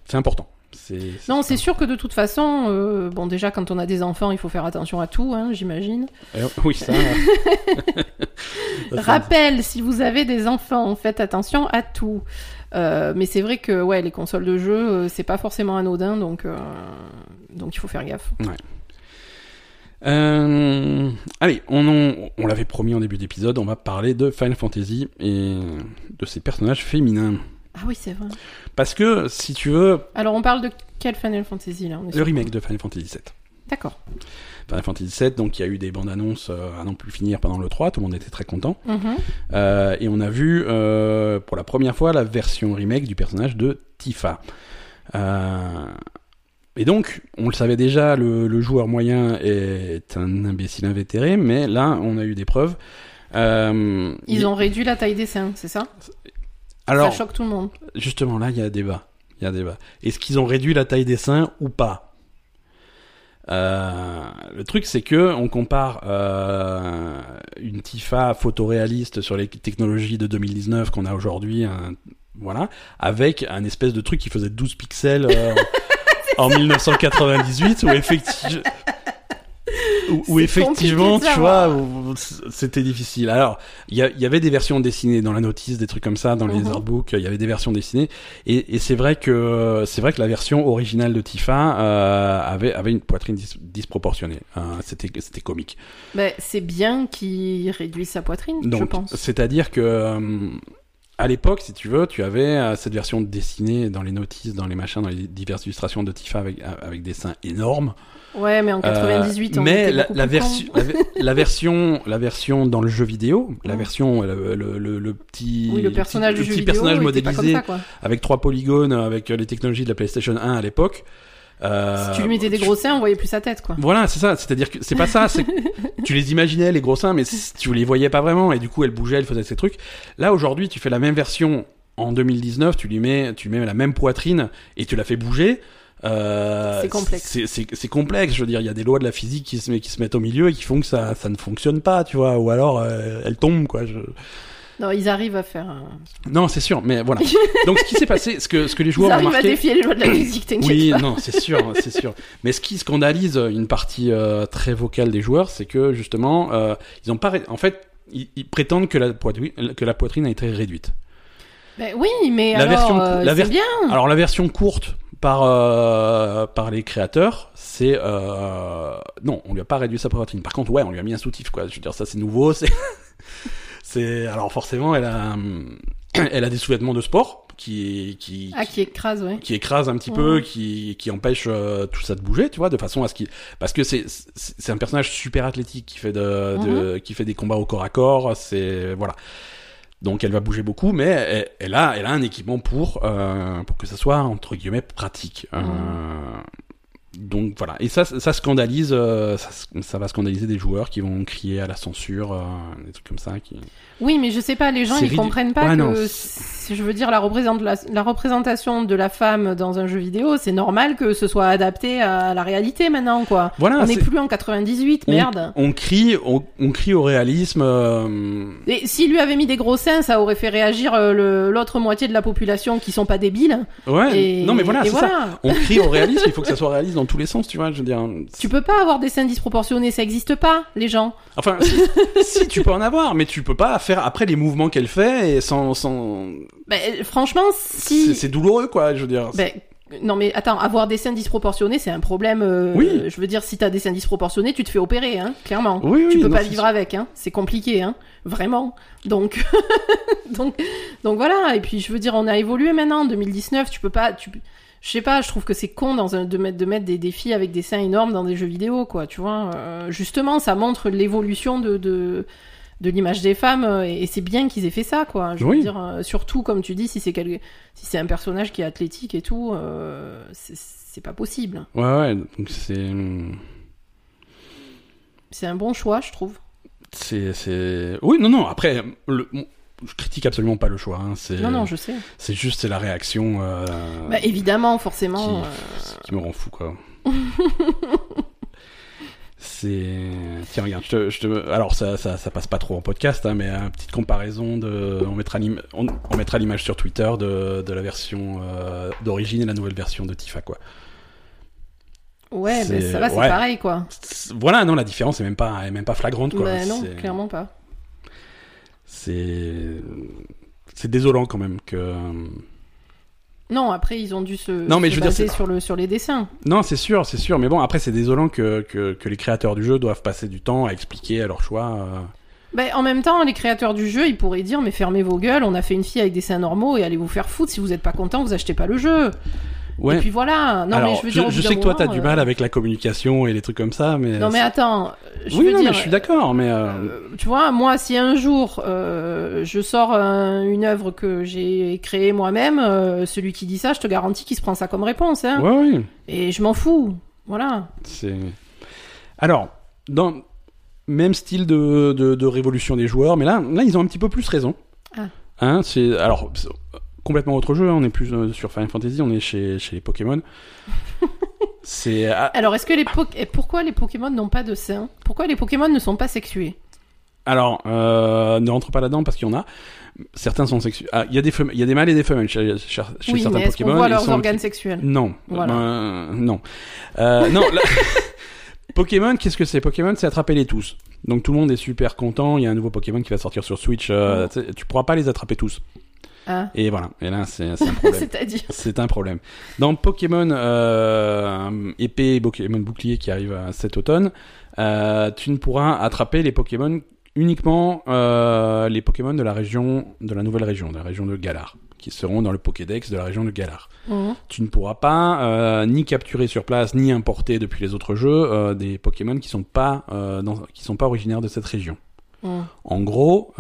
[0.07, 0.49] c'est important.
[0.75, 4.03] C'est Non, c'est sûr que de toute façon, euh, bon déjà quand on a des
[4.03, 6.07] enfants, il faut faire attention à tout, hein, j'imagine.
[6.35, 6.95] Eh, Oui ça.
[8.91, 12.23] C'est- Rappel, si vous avez des enfants, faites attention à tout.
[12.75, 16.17] Euh, mais c'est vrai que ouais, les consoles de jeux, euh, c'est pas forcément anodin,
[16.17, 16.57] donc euh,
[17.55, 18.31] donc il faut faire gaffe.
[20.05, 25.59] Euh, allez, on, l'avait promis en début d'épisode, on va parler de Final Fantasy et
[26.19, 27.35] de ses personnages féminins.
[27.75, 28.29] Ah oui, c'est vrai.
[28.77, 32.17] Parce que si tu veux, Alors on parle de quel Final Fantasy là on est
[32.17, 33.23] le remake de Final Fantasy VII.
[33.69, 33.99] D'accord.
[34.69, 37.11] Final Fantasy VII, donc il y a eu des bandes annonces euh, à n'en plus
[37.11, 38.77] finir pendant le 3, tout le monde était très content.
[38.87, 39.17] Mhm.
[39.53, 40.63] Euh, et on a vu
[41.47, 44.41] pour la première fois la version remake du personnage de Tifa.
[45.15, 45.87] Euh,
[46.77, 51.67] et donc, on le savait déjà, le, le joueur moyen est un imbécile invétéré, mais
[51.67, 52.77] là, on a eu des preuves.
[53.35, 55.87] Euh, Ils y- ont réduit la taille des seins, c'est ça?
[56.87, 57.71] Alors, Ça choque tout le monde.
[57.95, 59.07] justement, là, il y a débat.
[59.41, 59.77] Il y a débat.
[60.03, 62.15] Est-ce qu'ils ont réduit la taille des seins ou pas?
[63.51, 64.23] Euh,
[64.55, 67.19] le truc, c'est que on compare euh,
[67.61, 71.95] une Tifa photoréaliste sur les technologies de 2019 qu'on a aujourd'hui, un-
[72.41, 72.71] voilà,
[73.01, 75.55] avec un espèce de truc qui faisait 12 pixels euh,
[76.39, 78.63] en 1998, où effectivement,
[80.11, 81.75] où, où effectivement, tu vois,
[82.51, 83.31] c'était difficile.
[83.31, 83.59] Alors,
[83.89, 86.59] il y, avait des versions dessinées dans la notice, des trucs comme ça, dans les
[86.59, 86.67] Mhm.
[86.73, 88.09] artbooks, il y avait des versions dessinées,
[88.47, 92.73] et, et c'est vrai que c'est vrai que la version originale de Tifa euh, avait
[92.75, 94.41] avait une poitrine dis- disproportionnée.
[94.57, 95.79] Euh, c'était c'était comique.
[96.15, 99.15] Ben, c'est bien qu'ils réduisent sa poitrine, je pense.
[99.17, 100.51] c'est-à-dire que euh,
[101.23, 104.67] à l'époque, si tu veux, tu avais euh, cette version dessinée dans les notices, dans
[104.67, 107.95] les machins, dans les diverses illustrations de Tifa avec avec des seins énormes.
[108.35, 112.65] Ouais, mais en 98, Euh, on mais la, version, la, ve- la version, la version
[112.67, 116.43] dans le jeu vidéo, la version, le, le, le- le petit, Oui, le personnage petit,
[116.43, 117.63] du le jeu petit vidéo personnage modélisé ça,
[118.01, 121.05] avec trois polygones, avec les technologies de la PlayStation 1 à l'époque.
[121.63, 123.77] Euh, Si tu lui mettais des gros seins, on voyait plus sa tête, quoi.
[123.79, 124.37] Voilà, c'est ça.
[124.37, 125.29] C'est-à-dire que c'est pas ça.
[125.29, 125.45] C'est
[126.05, 127.23] tu les imaginais les gros seins, mais
[127.59, 128.53] tu les voyais pas vraiment.
[128.53, 129.75] Et du coup, elle bougeait, elle faisait ses trucs.
[130.19, 131.65] Là, aujourd'hui, tu fais la même version
[131.97, 132.77] en 2019.
[132.77, 135.61] Tu lui mets, tu lui mets la même poitrine et tu la fais bouger.
[136.05, 137.39] Euh, C'est complexe.
[137.47, 138.35] C'est, complexe.
[138.35, 139.91] Je veux dire, il y a des lois de la physique qui se, met- qui
[139.91, 142.39] se mettent au milieu et qui font que ça, ça ne fonctionne pas, tu vois.
[142.39, 143.87] Ou alors, euh, elle tombe, quoi.
[143.87, 143.99] Je...
[144.81, 145.69] Non, ils arrivent à faire.
[145.69, 145.89] un-
[146.31, 146.81] Non, c'est sûr.
[146.83, 147.21] Mais voilà.
[147.67, 149.31] Donc, ce qui s'est passé, ce que, ce que les Ils joueurs ont arrivent à
[149.31, 149.49] remarqué.
[149.51, 150.99] défier les lois de la physique, t'inquiète Oui, pas.
[150.99, 152.15] non, c'est sûr, c'est sûr.
[152.43, 156.75] Mais ce qui scandalise une partie euh, très vocale des joueurs, c'est que justement, euh,
[157.05, 160.31] ils ont pas, en fait, ils, ils prétendent que la poitrine, que la poitrine a
[160.31, 160.91] été réduite.
[161.79, 163.63] Ben oui, mais La alors, version- euh, la ver- bien.
[163.91, 168.93] Alors la version courte par euh, par les créateurs, c'est euh,
[169.23, 170.43] non, on lui a pas réduit sa poitrine.
[170.43, 171.67] Par contre, ouais, on lui a mis un soutif, quoi.
[171.69, 172.69] Je veux dire, ça c'est nouveau, c'est
[173.93, 175.37] c'est alors forcément, elle a
[176.15, 179.39] elle a des sous-vêtements de sport qui qui Ah, qui écrase, ouais.
[179.39, 180.17] qui écrase un petit Ouais.
[180.17, 183.15] peu, qui, qui empêche euh, tout ça de bouger, tu vois, de façon à ce
[183.15, 183.29] qu'il,
[183.59, 187.35] parce que c'est c'est un personnage super athlétique qui fait de, de- qui fait des
[187.35, 189.15] combats au corps à corps, c'est voilà.
[190.01, 193.63] Donc elle va bouger beaucoup, mais elle, elle a elle a un équipement pour euh,
[193.63, 195.47] pour que ça soit entre guillemets pratique.
[195.55, 195.61] Euh,
[197.19, 199.51] donc voilà, et ça ça scandalise, euh, ça,
[199.83, 202.39] ça va scandaliser des joueurs qui vont crier à la censure, euh,
[202.87, 203.33] des trucs comme ça.
[203.43, 203.57] Qui...
[204.01, 206.95] Oui, mais je sais pas, les gens ils comprennent pas Ouais, que, si je veux
[206.95, 211.49] dire, la, représentation de la femme dans un jeu vidéo, c'est normal que ce soit
[211.49, 213.53] adapté à la réalité maintenant, quoi.
[213.59, 215.53] Voilà, on n'est plus en 98, merde.
[215.55, 217.61] on crie, on, on crie au réalisme.
[217.63, 221.79] euh, Et s'il lui avait mis des gros seins, ça aurait fait réagir euh, l'autre
[221.79, 223.67] moitié de la population qui sont pas débiles.
[223.87, 225.39] Ouais, Et, non mais voilà, c'est ça.
[225.43, 227.57] On crie au réalisme, il faut que ça soit réaliste dans tous les sens, tu
[227.57, 227.71] vois.
[227.73, 228.01] Je veux dire.
[228.39, 231.15] Tu peux pas avoir des scènes disproportionnées, ça existe pas, les gens.
[231.37, 231.81] Enfin, si,
[232.23, 235.37] si, tu peux en avoir, mais tu peux pas faire après les mouvements qu'elle fait
[235.37, 236.29] et sans, sans.
[236.69, 238.15] Ben, franchement, si.
[238.15, 238.95] C'est- douloureux, quoi.
[238.95, 239.31] Je veux dire.
[239.35, 239.51] Ben,
[240.01, 242.41] non mais attends, avoir des scènes disproportionnées, c'est un problème.
[242.41, 243.03] euh, Oui.
[243.09, 245.81] Je veux dire, si t'as des scènes disproportionnées, tu te fais opérer, hein, clairement.
[245.83, 247.07] Oui, oui, tu peux non, pas vivre avec, hein.
[247.15, 247.95] C'est compliqué, hein.
[248.25, 248.75] Vraiment.
[249.05, 249.45] Donc,
[250.31, 250.55] donc,
[251.05, 251.55] donc voilà.
[251.57, 253.01] Et puis, je veux dire, on a évolué maintenant.
[253.03, 254.31] En 2019, tu peux pas, tu,
[254.83, 255.23] je sais pas.
[255.23, 257.63] Je trouve que c'est con dans un, de mettre, de mettre des défis avec des
[257.63, 259.07] seins énormes dans des jeux vidéo, quoi.
[259.07, 259.51] Tu vois.
[259.55, 262.27] Euh, justement, ça montre l'évolution de, de
[262.81, 265.45] de l'image des femmes euh, et, et c'est bien qu'ils aient fait ça quoi je
[265.45, 267.39] veux dire euh, surtout comme tu dis si c'est quel...
[267.75, 272.15] si c'est un personnage qui est athlétique et tout euh, c'est- pas possible Ouais, ouais.
[272.17, 272.91] Donc c'est.
[275.31, 276.39] c'est un bon choix je trouve
[276.93, 277.99] C'est, c'est.
[278.03, 278.47] Oui, non, non.
[278.47, 279.29] Après, le...
[279.87, 280.99] je critique absolument pas le choix.
[280.99, 281.15] Hein.
[281.17, 281.41] C'est.
[281.41, 283.67] non non je sais C'est juste c'est la réaction euh,
[284.11, 286.75] bah évidemment forcément Qui- euh, qui me rend fou, quoi.
[289.39, 289.97] c'est.
[290.53, 293.27] Tiens, regarde, je te, je te- Alors, ça, ça, ça passe pas trop en podcast,
[293.27, 295.05] hein, mais une petite comparaison de.
[295.09, 299.43] On mettra l'im- on, on mettra l'image sur Twitter de, de la version euh, d'origine
[299.43, 300.59] et la nouvelle version de Tifa, quoi.
[302.31, 303.29] ouais c'est- mais ça va c'est ouais.
[303.29, 306.45] pareil quoi C'est- Voilà, non, la différence est même pas, est même pas flagrante, quoi.
[306.45, 307.49] bah non clairement pas
[309.05, 309.53] C'est.
[310.75, 311.93] C'est désolant quand même que.
[313.51, 315.61] non après ils ont dû se, Non, mais se je veux dire, baser sur le
[315.61, 317.39] sur les dessins Non, c'est sûr, c'est sûr.
[317.39, 320.41] Mais bon, après, c'est désolant que, que, que les créateurs du jeu doivent passer du
[320.41, 321.77] temps à expliquer à leur choix.
[321.79, 322.01] euh.
[322.55, 325.43] bah, en même temps, les créateurs du jeu, ils pourraient dire mais fermez vos gueules,
[325.45, 327.53] on a fait une fille avec des seins normaux et allez vous faire foutre.
[327.53, 329.11] Si vous êtes pas content, vous achetez pas le jeu.
[329.79, 329.97] Ouais.
[329.97, 330.67] Et puis voilà.
[330.67, 332.49] Non Alors, mais je veux dire, sais que toi, t'as du euh, mal avec la
[332.49, 334.19] communication et les trucs comme ça, mais.
[334.19, 334.93] Non mais attends,
[335.27, 335.71] je oui, veux non, dire.
[335.71, 336.51] mais je suis d'accord, mais.
[336.51, 341.25] euh, euh, tu vois, moi, si un jour euh, je sors un- une œuvre que
[341.25, 344.69] j'ai créée moi-même, euh, celui qui dit ça, je te garantis qu'il se prend ça
[344.69, 345.25] comme réponse.
[345.25, 345.41] Hein.
[345.41, 345.85] Ouais, oui.
[346.09, 346.95] Et je m'en fous.
[347.27, 347.69] Voilà.
[347.85, 348.15] C'est.
[349.19, 349.49] Alors,
[349.89, 350.15] dans
[350.89, 353.99] même style de, de, de révolution des joueurs, mais là, là, ils ont un petit
[353.99, 354.55] peu plus raison.
[354.97, 355.03] Ah.
[355.41, 356.31] Hein, c'est alors
[357.05, 357.69] complètement autre jeu.
[357.69, 360.21] hein, on est plus euh, sur Final Fantasy, on est chez chez les Pokémon.
[361.63, 364.89] c'est ah, Alors, est-ce que les po- et pourquoi les Pokémon n'ont pas de seins
[365.05, 366.57] Pourquoi les Pokémon ne sont pas sexués?
[367.25, 369.47] Alors euh, ne rentre pas là-dedans parce qu'il y en a.
[370.15, 370.89] Certains sont sexuels.
[370.93, 372.57] Ah, il y a des femelles, il y a des mâles et des femelles chez,
[372.59, 373.75] chez, chez Oui, certains mais Pokémon.
[373.75, 374.81] voit ils leurs sont- organes sexuels?
[374.83, 375.15] Non.
[375.29, 375.53] Voilà.
[375.53, 376.41] Ben, non.
[376.99, 377.43] Euh, non.
[378.75, 379.61] Pokémon, qu'est-ce que c'est?
[379.61, 380.77] Pokémon, c'est attraper-les tous.
[381.05, 382.39] Donc tout le monde est super content.
[382.39, 383.89] Il y a un nouveau Pokémon qui va sortir sur Switch.
[383.91, 385.61] euh, tu sais, tu pourras pas les attraper tous.
[386.27, 386.51] Ah.
[386.55, 386.91] Et voilà.
[387.01, 387.95] Et là, c'est un problème.
[387.99, 389.19] C'est-à-dire c'est un problème.
[389.59, 394.11] Dans Pokémon euh, épée et Pokémon bouclier qui arrive cet automne,
[394.59, 396.81] euh, tu ne pourras attraper les Pokémon
[397.15, 401.17] uniquement euh, les Pokémon de la région, de la nouvelle région, de la région de
[401.17, 404.15] Galar, qui seront dans le Pokédex de la région de Galar Mhm.
[404.29, 408.09] tu ne pourras pas euh, ni capturer sur place ni importer depuis les autres jeux
[408.33, 409.85] euh, des Pokémon qui sont pas
[410.23, 411.77] dans- qui sont pas originaires de cette région.
[412.23, 412.45] Mhm.
[412.65, 413.35] En gros,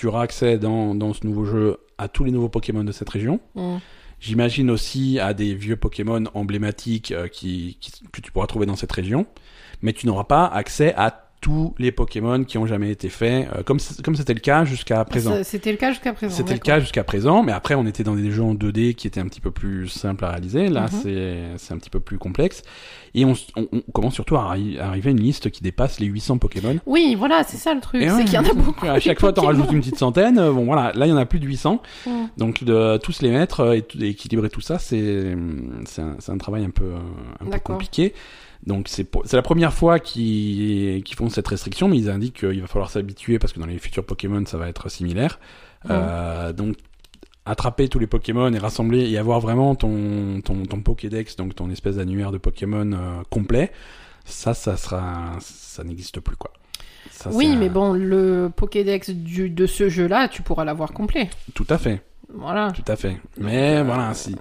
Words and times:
tu 0.00 0.06
auras 0.06 0.22
accès 0.22 0.58
dans, 0.58 0.94
dans 0.94 1.12
ce 1.12 1.26
nouveau 1.26 1.44
jeu 1.44 1.76
à 1.98 2.08
tous 2.08 2.24
les 2.24 2.30
nouveaux 2.30 2.48
Pokémon 2.48 2.84
de 2.84 2.92
cette 2.92 3.10
région. 3.10 3.38
Mhm. 3.54 3.80
J'imagine 4.18 4.70
aussi 4.70 5.18
à 5.18 5.34
des 5.34 5.54
vieux 5.54 5.76
Pokémon 5.76 6.24
emblématiques 6.34 7.12
euh, 7.12 7.28
qui, 7.28 7.76
qui- 7.80 7.92
que 8.12 8.20
tu 8.22 8.32
pourras 8.32 8.46
trouver 8.46 8.66
dans 8.66 8.76
cette 8.76 8.92
région, 8.92 9.26
mais 9.82 9.92
tu 9.92 10.06
n'auras 10.06 10.24
pas 10.24 10.46
accès 10.46 10.94
à 10.94 11.29
tous 11.40 11.74
les 11.78 11.90
Pokémon 11.90 12.44
qui 12.44 12.58
ont 12.58 12.66
jamais 12.66 12.90
été 12.90 13.08
faits, 13.08 13.48
euh, 13.56 13.62
comme 13.62 13.78
comme 14.04 14.14
c'était 14.14 14.34
le 14.34 14.40
cas 14.40 14.64
jusqu'à 14.64 15.04
présent. 15.04 15.32
C'était 15.42 15.70
le 15.70 15.78
cas 15.78 15.90
jusqu'à 15.90 16.12
présent. 16.12 16.34
C'était 16.34 16.52
le 16.52 16.58
cas 16.60 16.80
jusqu'à 16.80 17.02
présent, 17.04 17.42
mais 17.42 17.52
après 17.52 17.74
on 17.74 17.86
était 17.86 18.04
dans 18.04 18.14
des 18.14 18.30
jeux 18.30 18.42
en 18.42 18.54
2D 18.54 18.94
qui 18.94 19.06
étaient 19.06 19.20
un 19.20 19.26
petit 19.26 19.40
peu 19.40 19.50
plus 19.50 19.88
simples 19.88 20.24
à 20.24 20.30
réaliser. 20.32 20.68
Là, 20.68 20.82
Mhm. 20.82 21.00
c'est 21.02 21.38
c'est 21.56 21.72
un 21.74 21.78
petit 21.78 21.88
peu 21.90 22.00
plus 22.00 22.18
complexe. 22.18 22.62
Et 23.14 23.24
on, 23.24 23.32
on, 23.56 23.66
on 23.72 23.80
commence 23.92 24.14
surtout 24.14 24.36
à, 24.36 24.54
arri- 24.54 24.78
à 24.78 24.86
arriver 24.88 25.08
à 25.08 25.10
une 25.12 25.20
liste 25.20 25.50
qui 25.50 25.62
dépasse 25.62 25.98
les 25.98 26.06
800 26.06 26.38
Pokémon. 26.38 26.78
Oui, 26.86 27.16
voilà, 27.18 27.42
c'est 27.42 27.56
ça 27.56 27.74
le 27.74 27.80
truc. 27.80 28.02
C'est 28.02 28.12
ouais, 28.12 28.24
qu'il 28.24 28.34
y 28.34 28.38
en 28.38 28.44
a 28.44 28.52
beaucoup. 28.54 28.86
À 28.86 29.00
chaque 29.00 29.18
fois, 29.18 29.32
t'en 29.32 29.46
rajoutes 29.46 29.72
une 29.72 29.80
petite 29.80 29.98
centaine. 29.98 30.38
Euh, 30.38 30.52
Bon, 30.52 30.64
voilà, 30.66 30.92
là, 30.94 31.06
il 31.06 31.10
y 31.10 31.12
en 31.12 31.16
a 31.16 31.26
plus 31.26 31.40
de 31.40 31.46
800. 31.46 31.80
Mhm. 32.06 32.12
Donc, 32.36 32.62
de 32.64 32.98
tous 32.98 33.22
les 33.22 33.30
mettre 33.30 33.60
euh, 33.60 33.74
et, 34.00 34.08
équilibrer 34.08 34.48
tout 34.50 34.60
ça, 34.60 34.78
c'est 34.78 35.34
c'est 35.86 36.02
un, 36.02 36.16
un 36.28 36.38
travail 36.38 36.64
un 36.64 36.70
peu, 36.70 36.92
un 37.40 37.50
peu 37.50 37.58
compliqué. 37.58 38.14
Donc, 38.66 38.88
c'est 38.88 39.06
la 39.32 39.42
première 39.42 39.72
fois 39.72 39.98
qu'ils 39.98 41.02
font 41.16 41.30
cette 41.30 41.48
restriction, 41.48 41.88
mais 41.88 41.96
ils 41.96 42.10
indiquent 42.10 42.40
qu'il 42.40 42.60
va 42.60 42.66
falloir 42.66 42.90
s'habituer 42.90 43.38
parce 43.38 43.52
que 43.52 43.60
dans 43.60 43.66
les 43.66 43.78
futurs 43.78 44.04
Pokémon, 44.04 44.44
ça 44.44 44.58
va 44.58 44.68
être 44.68 44.90
similaire. 44.90 45.40
Euh, 45.88 46.52
donc, 46.52 46.76
attraper 47.46 47.88
tous 47.88 47.98
les 47.98 48.06
Pokémon 48.06 48.52
et 48.52 48.58
rassembler 48.58 49.10
et 49.10 49.16
avoir 49.16 49.40
vraiment 49.40 49.74
ton, 49.74 50.40
ton, 50.42 50.66
ton 50.66 50.80
Pokédex, 50.82 51.36
donc 51.36 51.54
ton 51.54 51.70
espèce 51.70 51.96
d'annuaire 51.96 52.32
de 52.32 52.38
Pokémon 52.38 52.92
euh, 52.92 53.22
complet, 53.30 53.72
ça, 54.24 54.52
ça 54.52 54.76
sera, 54.76 55.38
ça 55.40 55.82
n'existe 55.82 56.20
plus, 56.20 56.36
quoi. 56.36 56.52
Ça, 57.10 57.30
Oui, 57.32 57.56
mais 57.56 57.70
bon, 57.70 57.94
le 57.94 58.50
Pokédex 58.54 59.10
du, 59.10 59.48
de 59.48 59.66
ce 59.66 59.88
jeu-là, 59.88 60.28
tu 60.28 60.42
pourras 60.42 60.64
l'avoir 60.64 60.92
complet. 60.92 61.30
Tout 61.54 61.66
à 61.70 61.78
fait. 61.78 62.02
Voilà. 62.32 62.72
Tout 62.72 62.84
à 62.86 62.96
fait. 62.96 63.16
Mais 63.38 63.78
euh, 63.78 63.84
voilà, 63.84 64.12
si. 64.14 64.36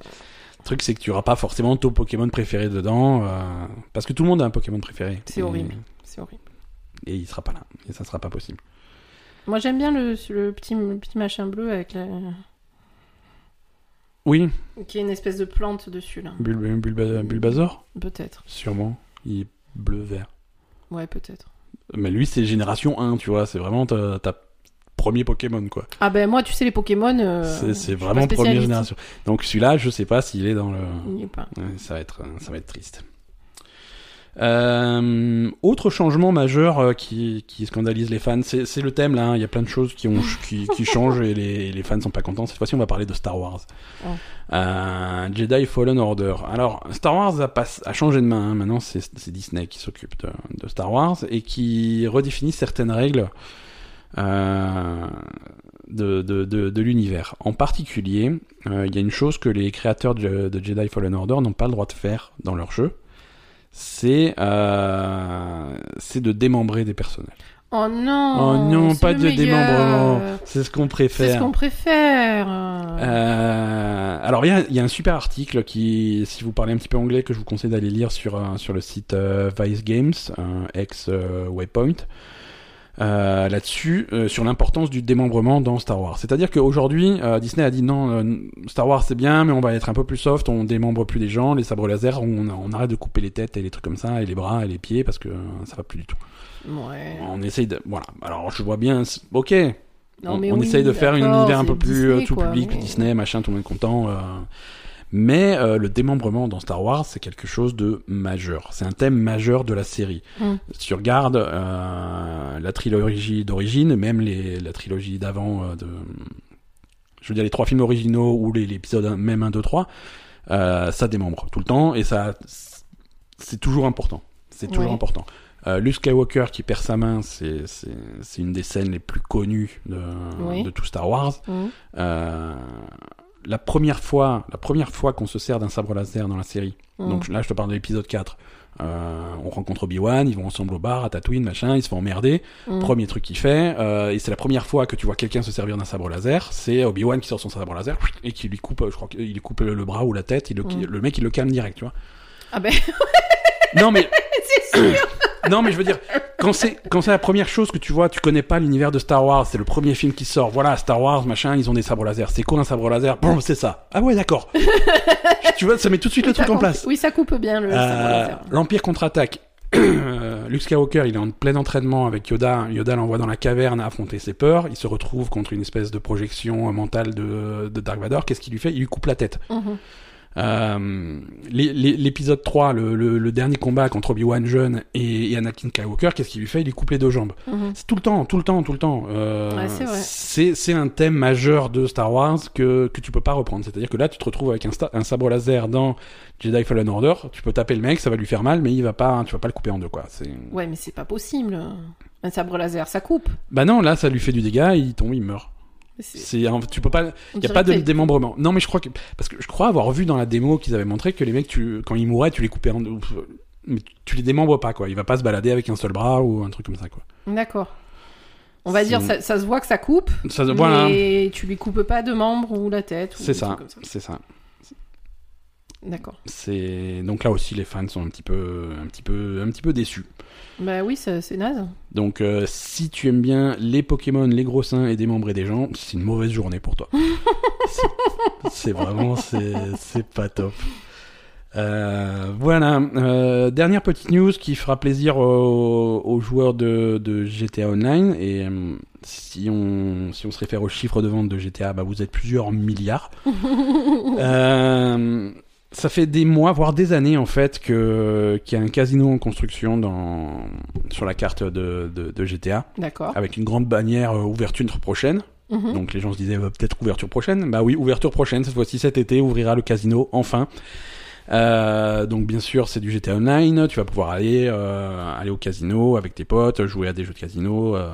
Truc, 0.70 0.84
c'est 0.84 0.94
que 0.94 1.00
tu 1.00 1.10
auras 1.10 1.24
pas 1.24 1.36
forcément 1.36 1.76
ton 1.78 1.90
Pokémon 1.92 2.30
préféré 2.30 2.70
dedans. 2.70 3.26
euh, 3.26 3.66
parce 3.92 4.06
que 4.06 4.14
tout 4.14 4.22
le 4.22 4.30
monde 4.30 4.40
a 4.44 4.46
un 4.46 4.52
Pokémon 4.52 4.80
préféré. 4.80 5.24
C'est 5.26 5.40
Et- 5.40 5.44
horrible. 5.44 5.74
C'est 6.04 6.22
horrible. 6.22 6.44
Et 7.08 7.16
il 7.16 7.26
sera 7.26 7.42
pas 7.42 7.54
là. 7.54 7.64
Et 7.90 7.92
ça 7.94 8.04
sera 8.04 8.20
pas 8.20 8.30
possible. 8.30 8.60
Moi, 9.48 9.58
j'aime 9.58 9.80
bien 9.80 9.92
le, 9.92 10.12
le 10.30 10.52
petit, 10.52 10.76
le 10.76 10.98
petit 11.00 11.18
machin 11.18 11.48
bleu 11.48 11.72
avec 11.72 11.94
la... 11.94 12.06
Oui, 14.26 14.50
qui 14.88 15.00
est 15.00 15.02
une 15.02 15.10
espèce 15.10 15.38
de 15.38 15.46
plante 15.46 15.90
dessus, 15.90 16.22
là. 16.22 16.34
Bulb- 16.40 16.80
Bulba- 16.80 17.24
Bulbasaur, 17.24 17.84
Peut-être. 18.00 18.44
sûrement. 18.46 18.96
Il 19.26 19.42
est 19.42 19.48
bleu-vert. 19.76 20.28
Ouais, 20.92 21.08
peut-être. 21.08 21.48
Mais 21.96 22.12
lui, 22.12 22.28
c'est 22.28 22.46
génération 22.46 23.00
1, 23.00 23.18
tu 23.18 23.32
vois. 23.32 23.48
C'est 23.48 23.58
vraiment 23.58 23.88
ta, 23.88 24.20
ta 24.20 24.40
premier 25.00 25.24
Pokémon, 25.24 25.66
quoi. 25.70 25.86
Ah 26.00 26.10
ben 26.10 26.30
moi, 26.30 26.44
tu 26.44 26.54
sais, 26.54 26.66
les 26.66 26.72
Pokémon... 26.72 27.18
euh, 27.20 27.74
c'est 27.74 27.96
vraiment 27.96 28.28
première 28.28 28.62
génération. 28.62 28.96
Donc 29.26 29.44
celui-là, 29.44 29.78
je 29.78 29.90
sais 29.90 30.06
pas 30.06 30.22
s'il 30.22 30.46
est 30.46 30.54
dans 30.54 30.72
le. 30.72 30.80
Il 31.16 31.22
y 31.22 31.24
est 31.24 31.28
pas. 31.28 31.48
Ouais, 31.58 31.64
ça 31.78 31.94
va 31.96 32.00
être, 32.02 32.22
ça 32.40 32.52
va 32.52 32.58
être 32.58 32.68
triste. 32.68 33.04
Euh, 34.42 35.52
autre 35.64 35.90
changement 35.90 36.32
majeur 36.32 36.80
euh, 36.80 36.94
qui, 36.94 37.44
qui 37.48 37.66
scandalise 37.66 38.10
les 38.10 38.20
fans, 38.20 38.40
c'est 38.44 38.82
le 38.82 38.92
thème 38.92 39.14
là. 39.16 39.30
hein. 39.30 39.36
Il 39.36 39.42
y 39.42 39.44
a 39.44 39.50
plein 39.50 39.64
de 39.64 39.68
choses 39.68 39.94
qui, 39.96 40.08
ont, 40.08 40.22
qui, 40.48 40.66
qui 40.76 40.86
changent 40.86 41.20
et 41.20 41.34
les, 41.34 41.72
les 41.74 41.84
fans 41.84 42.00
sont 42.00 42.12
pas 42.12 42.22
contents. 42.22 42.46
Cette 42.46 42.58
fois-ci, 42.58 42.76
on 42.76 42.78
va 42.78 42.86
parler 42.86 43.06
de 43.06 43.14
Star 43.14 43.38
Wars. 43.38 43.62
Oh. 44.06 44.10
Euh, 44.54 45.28
Jedi 45.34 45.66
Fallen 45.66 45.98
Order. 46.00 46.36
Alors, 46.54 46.88
Star 46.92 47.16
Wars 47.16 47.42
a, 47.42 47.48
pas, 47.50 47.66
a 47.86 47.92
changé 47.92 48.22
de 48.22 48.28
main. 48.28 48.52
hein. 48.52 48.56
Maintenant, 48.56 48.80
c'est 48.80 49.30
Disney 49.30 49.68
qui 49.68 49.80
s'occupe 49.80 50.14
de, 50.22 50.30
de 50.58 50.68
Star 50.70 50.90
Wars 50.90 51.18
et 51.30 51.42
qui 51.42 52.08
redéfinit 52.08 52.54
certaines 52.54 52.92
règles 52.92 53.30
de, 54.18 56.22
de, 56.22 56.46
de, 56.46 56.70
de 56.70 56.82
l'univers. 56.82 57.36
En 57.40 57.54
particulier, 57.54 58.40
euh, 58.68 58.86
il 58.88 58.96
y 58.96 58.98
a 58.98 59.02
une 59.02 59.12
chose 59.12 59.38
que 59.38 59.50
les 59.50 59.72
créateurs 59.72 60.16
de, 60.16 60.52
Jedi 60.64 60.88
Fallen 60.90 61.16
Order 61.16 61.36
n'ont 61.42 61.54
pas 61.54 61.66
le 61.66 61.72
droit 61.72 61.86
de 61.86 61.94
faire 61.94 62.32
dans 62.44 62.56
leur 62.56 62.72
jeu. 62.72 62.96
C'est 63.72 64.34
euh, 64.40 65.78
c'est 65.98 66.22
de 66.22 66.32
démembrer 66.32 66.86
des 66.86 66.96
personnages. 66.96 67.30
Oh 67.72 67.86
non 67.88 68.36
oh 68.40 68.58
non, 68.58 68.96
c'est 68.96 69.00
pas 69.00 69.14
de 69.14 69.30
démembrement. 69.30 70.22
C'est 70.44 70.64
ce 70.64 70.72
qu'on 70.72 70.84
C'est 70.84 70.90
préfère. 70.90 71.36
ce 71.36 71.40
qu'on 71.40 71.52
préfère. 71.52 72.48
Euh, 72.50 74.20
alors 74.24 74.44
il 74.44 74.66
y 74.72 74.74
y 74.74 74.80
a 74.80 74.84
un 74.84 74.88
super 74.88 75.14
article 75.14 75.64
qui, 75.64 76.24
si 76.26 76.44
vous 76.44 76.52
parlez 76.52 76.74
un 76.74 76.78
petit 76.78 76.88
peu 76.88 76.98
anglais, 76.98 77.22
que 77.22 77.32
je 77.32 77.38
vous 77.38 77.46
conseille 77.46 77.70
d'aller 77.70 77.92
lire 77.92 78.12
sur 78.12 78.38
euh, 78.38 78.58
sur 78.58 78.74
le 78.74 78.82
site 78.82 79.14
euh, 79.14 79.52
Vice 79.60 79.84
Games, 79.84 80.14
euh, 80.40 80.66
ex 80.74 81.10
euh, 81.10 81.48
Waypoint, 81.48 81.90
euh, 81.92 81.94
là-dessus 83.00 84.08
euh, 84.12 84.28
sur 84.28 84.44
l'importance 84.44 84.90
du 84.90 85.02
démembrement 85.02 85.62
dans 85.62 85.80
Star 85.80 86.00
Wars. 86.02 86.18
C'est-à-dire 86.18 86.52
qu'aujourd'hui 86.52 87.20
euh, 87.24 87.40
Disney 87.40 87.66
a 87.66 87.72
dit 87.72 87.82
non, 87.82 88.10
euh, 88.12 88.24
Star 88.68 88.88
Wars 88.88 89.04
c'est 89.04 89.16
bien, 89.16 89.46
mais 89.46 89.54
on 89.54 89.62
va 89.62 89.74
être 89.74 89.90
un 89.90 89.94
peu 89.94 90.04
plus 90.04 90.18
soft, 90.18 90.50
on 90.50 90.64
démembre 90.66 91.06
plus 91.06 91.20
les 91.20 91.30
gens, 91.30 91.54
les 91.54 91.64
sabres 91.64 91.88
laser, 91.88 92.22
on, 92.22 92.48
on 92.50 92.74
arrête 92.74 92.90
de 92.90 92.96
couper 92.96 93.22
les 93.22 93.32
têtes 93.32 93.56
et 93.58 93.62
les 93.62 93.70
trucs 93.70 93.84
comme 93.84 93.98
ça, 93.98 94.22
et 94.22 94.26
les 94.26 94.36
bras 94.36 94.66
et 94.66 94.68
les 94.68 94.78
pieds 94.78 95.04
parce 95.04 95.18
que 95.18 95.30
euh, 95.30 95.38
ça 95.66 95.76
va 95.78 95.84
plus 95.84 96.00
du 96.00 96.06
tout. 96.06 96.18
Ouais. 96.68 97.18
On 97.30 97.42
essaye 97.42 97.68
de, 97.68 97.80
voilà. 97.86 98.06
Alors 98.22 98.52
je 98.52 98.62
vois 98.64 98.76
bien, 98.78 99.04
ok, 99.34 99.52
Non, 100.24 100.32
on, 100.34 100.38
mais 100.38 100.52
on 100.52 100.58
oui, 100.60 100.68
essaye 100.68 100.84
de 100.84 100.92
faire 100.92 101.14
un 101.14 101.18
univers 101.18 101.60
un 101.60 101.66
peu 101.66 101.76
plus 101.76 102.12
euh, 102.12 102.26
tout 102.26 102.36
quoi, 102.36 102.48
public, 102.48 102.78
Disney, 102.80 103.14
machin, 103.14 103.42
tout 103.42 103.52
le 103.52 103.58
monde 103.58 103.66
est 103.66 103.70
content. 103.70 104.10
euh. 104.10 104.14
Mais 105.12 105.58
euh, 105.58 105.78
le 105.78 105.90
démembrement 105.90 106.48
dans 106.48 106.60
Star 106.60 106.84
Wars, 106.84 107.06
c'est 107.06 107.20
quelque 107.20 107.48
chose 107.48 107.76
de 107.76 108.04
majeur. 108.08 108.70
C'est 108.74 108.86
un 108.86 108.92
thème 108.92 109.16
majeur 109.18 109.64
de 109.64 109.74
la 109.74 109.84
série. 109.84 110.22
Mm. 110.40 110.56
Si 110.74 110.88
tu 110.88 110.94
regardes 110.94 111.36
euh, 111.38 112.60
la 112.60 112.72
trilogie 112.74 113.44
d'origine, 113.46 113.96
même 113.96 114.22
les, 114.22 114.60
la 114.60 114.72
trilogie 114.72 115.18
d'avant, 115.18 115.64
euh, 115.64 115.76
de, 115.76 115.88
je 117.22 117.30
veux 117.30 117.34
dire 117.36 117.44
les 117.44 117.50
trois 117.50 117.66
films 117.66 117.82
originaux 117.82 118.34
ou 118.36 118.54
les- 118.54 118.66
l'épisode 118.68 119.06
même 119.18 119.42
1, 119.44 119.50
2, 119.52 119.62
3, 119.62 119.88
euh, 120.52 120.92
ça 120.92 121.08
démembre 121.08 121.48
tout 121.52 121.60
le 121.60 121.66
temps 121.66 121.96
et 121.96 122.04
ça, 122.04 122.36
c'est 123.38 123.60
toujours 123.60 123.86
important. 123.88 124.22
C'est 124.52 124.68
toujours 124.68 124.86
Ouais. 124.90 124.92
important. 124.94 125.26
Euh, 125.68 125.80
Luke 125.80 125.96
Skywalker 125.96 126.46
qui 126.52 126.64
perd 126.64 126.82
sa 126.82 126.96
main, 126.98 127.22
c'est 127.22 127.68
c'est 127.68 127.92
c'est 128.22 128.42
une 128.42 128.54
des 128.54 128.64
scènes 128.64 128.92
les 128.92 129.00
plus 129.00 129.20
connues 129.20 129.82
de, 129.86 130.00
Oui. 130.42 130.64
de 130.64 130.70
tout 130.70 130.86
Star 130.86 131.10
Wars. 131.10 131.34
Mhm. 131.48 131.70
Euh, 131.98 132.56
la 133.50 133.58
première 133.58 134.00
fois, 134.00 134.46
la 134.52 134.58
première 134.60 134.92
fois 134.92 135.12
qu'on 135.12 135.26
se 135.26 135.40
sert 135.40 135.58
d'un 135.60 135.70
sabre 135.70 135.94
laser 135.96 136.28
dans 136.28 136.38
la 136.38 136.44
série. 136.44 136.76
Mhm. 137.00 137.10
Donc 137.10 137.28
là, 137.28 137.42
je 137.42 137.48
te 137.50 137.54
parle 137.54 137.70
de 137.70 137.74
l'épisode 137.74 138.06
4. 138.06 138.38
Euh, 138.82 139.34
on 139.44 139.50
rencontre 139.50 139.84
Obi-Wan, 139.84 140.30
ils 140.30 140.36
vont 140.36 140.46
ensemble 140.46 140.76
au 140.76 140.80
bar 140.80 141.04
à 141.04 141.10
Tatooine, 141.10 141.44
machin, 141.44 141.76
ils 141.76 141.82
se 141.82 141.90
font 141.90 141.98
emmerder. 141.98 142.44
Mhm. 142.68 142.80
Premier 142.80 143.08
truc 143.08 143.24
qu'il 143.24 143.38
fait, 143.38 143.76
euh, 143.80 144.12
et 144.12 144.20
c'est 144.20 144.30
la 144.30 144.38
première 144.38 144.68
fois 144.68 144.86
que 144.86 144.96
tu 144.96 145.08
vois 145.08 145.16
quelqu'un 145.16 145.42
se 145.42 145.52
servir 145.52 145.78
d'un 145.78 145.84
sabre 145.84 146.08
laser, 146.10 146.48
c'est 146.54 146.86
Obi-Wan 146.86 147.20
qui 147.20 147.28
sort 147.28 147.40
son 147.40 147.50
sabre 147.50 147.74
laser 147.74 147.98
et 148.24 148.32
qui 148.32 148.48
lui 148.48 148.60
coupe, 148.60 148.86
je 148.88 148.96
crois 148.96 149.08
qu'il 149.08 149.34
lui 149.34 149.42
coupe 149.42 149.62
le, 149.62 149.84
bras 149.84 150.06
ou 150.06 150.14
la 150.14 150.22
tête, 150.24 150.52
il 150.52 150.58
le, 150.58 150.64
Mhm. 150.64 150.86
le 150.86 151.02
mec 151.02 151.18
il 151.18 151.24
le 151.24 151.32
calme 151.32 151.50
direct, 151.52 151.78
tu 151.80 151.86
vois. 151.86 151.94
Ah 152.52 152.60
ben, 152.60 152.72
Non 153.76 153.92
mais 153.92 154.08
c'est 154.72 154.78
sûr. 154.78 155.08
non, 155.50 155.62
mais 155.62 155.72
je 155.72 155.78
veux 155.78 155.84
dire, 155.84 155.98
quand 156.40 156.54
c'est 156.54 156.78
quand 156.90 157.02
c'est 157.02 157.12
la 157.12 157.20
première 157.20 157.48
chose 157.48 157.72
que 157.72 157.78
tu 157.78 157.94
vois, 157.94 158.10
tu 158.10 158.20
connais 158.20 158.42
pas 158.42 158.60
l'univers 158.60 158.92
de 158.92 159.00
Star 159.00 159.24
Wars, 159.26 159.46
c'est 159.48 159.58
le 159.58 159.64
premier 159.64 159.96
film 159.96 160.14
qui 160.14 160.26
sort. 160.26 160.50
Voilà, 160.50 160.76
Star 160.78 161.02
Wars, 161.02 161.26
machin, 161.26 161.56
ils 161.56 161.70
ont 161.70 161.74
des 161.74 161.82
sabres 161.82 162.04
laser. 162.04 162.30
C'est 162.30 162.44
quoi 162.44 162.60
un 162.60 162.64
sabre 162.64 162.90
laser? 162.90 163.18
Bon, 163.18 163.40
c'est 163.40 163.56
ça. 163.56 163.88
Ah 163.94 164.02
ouais, 164.02 164.16
d'accord. 164.16 164.50
tu 165.58 165.66
vois, 165.66 165.78
ça 165.78 165.90
met 165.90 165.98
tout 165.98 166.08
de 166.10 166.14
suite 166.14 166.26
le 166.26 166.32
Oui, 166.32 166.38
ça 166.38 166.44
truc 166.44 166.56
en 166.56 166.60
place. 166.60 166.86
Oui, 166.88 166.98
ça 166.98 167.12
coupe 167.12 167.34
bien 167.36 167.60
le 167.62 167.72
sabre 167.72 167.84
Euh, 167.84 168.22
laser. 168.22 168.40
L'Empire 168.52 168.82
contre-attaque. 168.82 169.40
Euh, 169.76 170.48
Luke 170.48 170.64
Skywalker, 170.64 171.04
il 171.06 171.14
est 171.16 171.20
en 171.20 171.30
plein 171.30 171.56
entraînement 171.56 172.08
avec 172.08 172.28
Yoda. 172.30 172.66
Yoda 172.72 172.96
l'envoie 172.96 173.20
dans 173.20 173.28
la 173.28 173.36
caverne 173.36 173.80
à 173.80 173.86
affronter 173.86 174.18
ses 174.18 174.34
peurs. 174.34 174.68
Il 174.68 174.76
se 174.76 174.88
retrouve 174.88 175.30
contre 175.30 175.54
une 175.54 175.62
espèce 175.62 175.92
de 175.92 176.00
projection 176.00 176.74
mentale 176.74 177.14
de, 177.14 177.70
de 177.72 177.80
Dark 177.82 178.00
Vador. 178.00 178.26
Qu'est-ce 178.26 178.42
qu'il 178.42 178.52
lui 178.52 178.60
fait? 178.60 178.72
Il 178.72 178.80
lui 178.80 178.88
coupe 178.88 179.06
la 179.06 179.14
tête. 179.16 179.40
Mhm. 179.52 179.78
L'épisode 181.52 182.42
3, 182.44 182.74
le, 182.74 182.96
le- 182.96 183.18
le 183.18 183.32
dernier 183.32 183.56
combat 183.58 183.90
contre 183.90 184.12
Obi-Wan 184.12 184.46
jeune 184.46 184.84
et, 184.94 185.32
et 185.32 185.38
Anakin 185.38 185.70
Skywalker, 185.70 186.10
qu'est-ce 186.16 186.30
qu'il 186.30 186.42
lui 186.42 186.48
fait? 186.48 186.62
Il 186.62 186.66
lui 186.66 186.74
coupe 186.74 186.92
les 186.92 186.98
deux 186.98 187.10
jambes. 187.10 187.34
Mhm. 187.48 187.72
C'est 187.74 187.88
tout 187.88 187.96
le 187.96 188.02
temps, 188.02 188.26
tout 188.26 188.38
le 188.38 188.44
temps, 188.44 188.64
tout 188.64 188.72
le 188.74 188.78
temps. 188.80 189.04
Euh, 189.10 189.50
Ouais, 189.56 189.68
c'est 190.54 190.74
un 190.74 190.88
thème 190.88 191.14
majeur 191.16 191.70
de 191.70 191.86
Star 191.88 192.12
Wars 192.12 192.40
que, 192.54 192.88
que 192.88 193.02
tu 193.02 193.12
peux 193.12 193.22
pas 193.22 193.34
reprendre. 193.34 193.64
C'est-à-dire 193.66 193.90
que 193.90 193.98
là, 193.98 194.08
tu 194.10 194.18
te 194.18 194.26
retrouves 194.26 194.50
avec 194.52 194.66
un, 194.66 194.72
un 194.94 195.04
sabre 195.04 195.30
laser 195.30 195.68
dans 195.68 195.96
Jedi 196.40 196.64
Fallen 196.64 196.88
Order. 196.90 197.14
Tu 197.32 197.42
peux 197.42 197.52
taper 197.54 197.76
le 197.76 197.82
mec, 197.82 198.00
ça 198.00 198.10
va 198.10 198.16
lui 198.16 198.26
faire 198.26 198.44
mal, 198.44 198.62
mais 198.62 198.74
il 198.74 198.82
va 198.84 198.94
pas, 198.94 199.24
tu 199.26 199.34
vas 199.34 199.40
pas 199.40 199.48
le 199.48 199.54
couper 199.54 199.72
en 199.72 199.80
deux, 199.80 199.90
quoi. 199.90 200.04
Ouais, 200.52 200.68
mais 200.68 200.76
c'est 200.76 200.94
pas 200.94 201.06
possible. 201.06 201.60
Un 202.24 202.30
sabre 202.30 202.58
laser, 202.58 202.88
ça 202.88 203.02
coupe. 203.02 203.30
Bah 203.52 203.66
non, 203.66 203.82
là, 203.82 203.96
ça 203.96 204.10
lui 204.10 204.20
fait 204.20 204.32
du 204.32 204.42
dégât, 204.42 204.76
il 204.76 204.94
tombe, 204.94 205.14
il 205.14 205.22
meurt. 205.22 205.50
C'est- 206.00 206.42
tu 206.72 206.82
peux 206.82 206.90
pas, 206.90 207.12
il 207.36 207.44
y 207.44 207.46
a 207.48 207.50
pas 207.50 207.64
de 207.64 207.74
démembrement. 207.74 208.36
Non, 208.38 208.52
mais 208.52 208.60
je 208.60 208.68
crois 208.68 208.80
que, 208.80 208.90
parce 209.18 209.28
que 209.28 209.36
je 209.40 209.48
crois 209.48 209.68
avoir 209.68 209.92
vu 209.92 210.06
dans 210.06 210.18
la 210.18 210.26
démo 210.26 210.58
qu'ils 210.58 210.74
avaient 210.76 210.86
montré 210.86 211.14
que 211.14 211.24
les 211.24 211.32
mecs, 211.34 211.48
tu, 211.48 211.82
quand 211.86 211.96
ils 211.96 212.08
mouraient, 212.08 212.32
tu 212.32 212.42
les 212.42 212.48
coupais 212.48 212.72
en 212.72 212.80
deux. 212.82 212.92
Mais 213.68 213.82
tu 214.06 214.16
les 214.16 214.24
démembres 214.24 214.60
pas, 214.60 214.74
quoi. 214.74 214.90
Il 214.90 214.96
va 214.96 215.04
pas 215.04 215.18
se 215.18 215.24
balader 215.24 215.52
avec 215.52 215.70
un 215.70 215.76
seul 215.76 215.92
bras 215.92 216.22
ou 216.22 216.44
un 216.44 216.50
truc 216.50 216.66
comme 216.66 216.76
ça, 216.78 216.90
quoi. 216.90 217.04
D'accord. 217.28 217.68
On 218.66 218.72
va 218.72 218.84
dire, 218.84 219.02
ça, 219.02 219.22
ça 219.22 219.40
se 219.40 219.46
voit 219.46 219.60
que 219.62 219.68
ça 219.68 219.78
coupe, 219.78 220.12
Ça, 220.30 220.44
voilà. 220.46 220.88
mais 220.90 221.30
tu 221.34 221.46
lui 221.48 221.58
coupes 221.58 221.82
pas 221.84 222.02
de 222.04 222.14
membres 222.14 222.52
ou 222.58 222.70
la 222.70 222.82
tête. 222.84 223.16
C'est 223.18 223.34
ça, 223.34 223.58
c'est 223.84 224.00
ça. 224.00 224.20
D'accord. 225.82 226.20
C'est 226.26 227.02
donc 227.04 227.24
là 227.24 227.32
aussi 227.32 227.56
les 227.56 227.64
fans 227.64 227.88
sont 227.88 228.04
un 228.06 228.10
petit 228.10 228.22
peu, 228.22 228.70
un 228.82 228.88
petit 228.88 229.02
peu, 229.02 229.42
un 229.42 229.50
petit 229.50 229.62
peu 229.62 229.72
déçus. 229.72 230.06
Bah 230.60 230.84
oui, 230.84 230.98
c'est 230.98 231.38
naze. 231.38 231.66
Donc 231.94 232.20
euh, 232.20 232.44
si 232.48 232.90
tu 232.90 233.08
aimes 233.08 233.22
bien 233.22 233.56
les 233.60 233.82
Pokémon, 233.82 234.28
les 234.28 234.44
gros 234.44 234.62
seins 234.62 234.88
et 234.88 234.98
démembrer 234.98 235.34
des 235.34 235.46
gens, 235.46 235.70
c'est 235.74 235.94
une 235.94 236.04
mauvaise 236.04 236.32
journée 236.32 236.60
pour 236.60 236.76
toi. 236.76 236.90
C'est- 238.50 238.72
vraiment, 238.72 239.16
c'est, 239.16 239.54
c'est 239.78 240.06
pas 240.06 240.28
top. 240.30 240.54
Euh, 241.56 242.32
voilà. 242.40 242.80
Euh, 242.96 243.50
dernière 243.52 243.82
petite 243.82 244.12
news 244.12 244.32
qui 244.32 244.56
fera 244.56 244.80
plaisir 244.80 245.18
aux, 245.18 246.02
aux 246.04 246.20
joueurs 246.20 246.54
de, 246.54 247.00
de 247.04 247.26
GTA 247.26 247.70
Online 247.70 248.16
et 248.20 248.46
euh, 248.46 248.76
si 249.04 249.50
on 249.50 250.12
si 250.14 250.26
on 250.28 250.32
se 250.32 250.40
réfère 250.40 250.62
aux 250.62 250.70
chiffres 250.70 251.02
de 251.02 251.08
vente 251.08 251.30
de 251.30 251.38
GTA, 251.38 251.74
bah 251.74 251.84
vous 251.84 252.02
êtes 252.02 252.12
plusieurs 252.12 252.52
milliards. 252.52 253.12
Ça 255.72 255.88
fait 255.88 256.08
des 256.08 256.26
mois, 256.26 256.52
voire 256.52 256.74
des 256.74 256.94
années 256.94 257.16
en 257.18 257.28
fait, 257.28 257.60
que 257.60 258.42
qu'il 258.44 258.58
y 258.58 258.62
a 258.62 258.64
un 258.64 258.70
casino 258.70 259.12
en 259.12 259.20
construction 259.20 259.78
dans 259.78 260.32
sur 260.90 261.06
la 261.06 261.14
carte 261.14 261.44
de, 261.44 261.92
de, 261.94 262.12
de 262.12 262.26
GTA, 262.26 262.66
D'accord. 262.78 263.12
avec 263.16 263.38
une 263.38 263.44
grande 263.44 263.66
bannière 263.68 264.14
euh, 264.14 264.24
ouverture 264.24 264.80
prochaine. 264.80 265.22
Mhm. 265.52 265.74
Donc 265.74 265.94
les 265.94 266.00
gens 266.00 266.12
se 266.14 266.18
disaient 266.18 266.38
euh, 266.38 266.50
peut-être 266.50 266.76
ouverture 266.82 267.10
prochaine. 267.10 267.52
Bah 267.52 267.62
oui, 267.62 267.76
ouverture 267.76 268.12
prochaine. 268.12 268.44
Cette 268.44 268.54
fois-ci, 268.56 268.80
cet 268.80 268.98
été, 268.98 269.22
ouvrira 269.22 269.56
le 269.56 269.62
casino 269.62 270.10
enfin. 270.12 270.48
Euh, 271.32 272.06
donc 272.08 272.26
bien 272.26 272.40
sûr, 272.40 272.68
c'est 272.68 272.80
du 272.80 272.92
GTA 272.92 273.16
Online. 273.16 273.68
Tu 273.68 273.78
vas 273.80 273.86
pouvoir 273.86 274.10
aller 274.10 274.48
euh, 274.48 275.14
aller 275.20 275.30
au 275.30 275.38
casino 275.38 275.96
avec 275.98 276.16
tes 276.16 276.26
potes, 276.26 276.66
jouer 276.66 276.88
à 276.88 276.94
des 276.94 277.04
jeux 277.04 277.14
de 277.14 277.20
casino. 277.20 277.76
euh, 277.76 277.92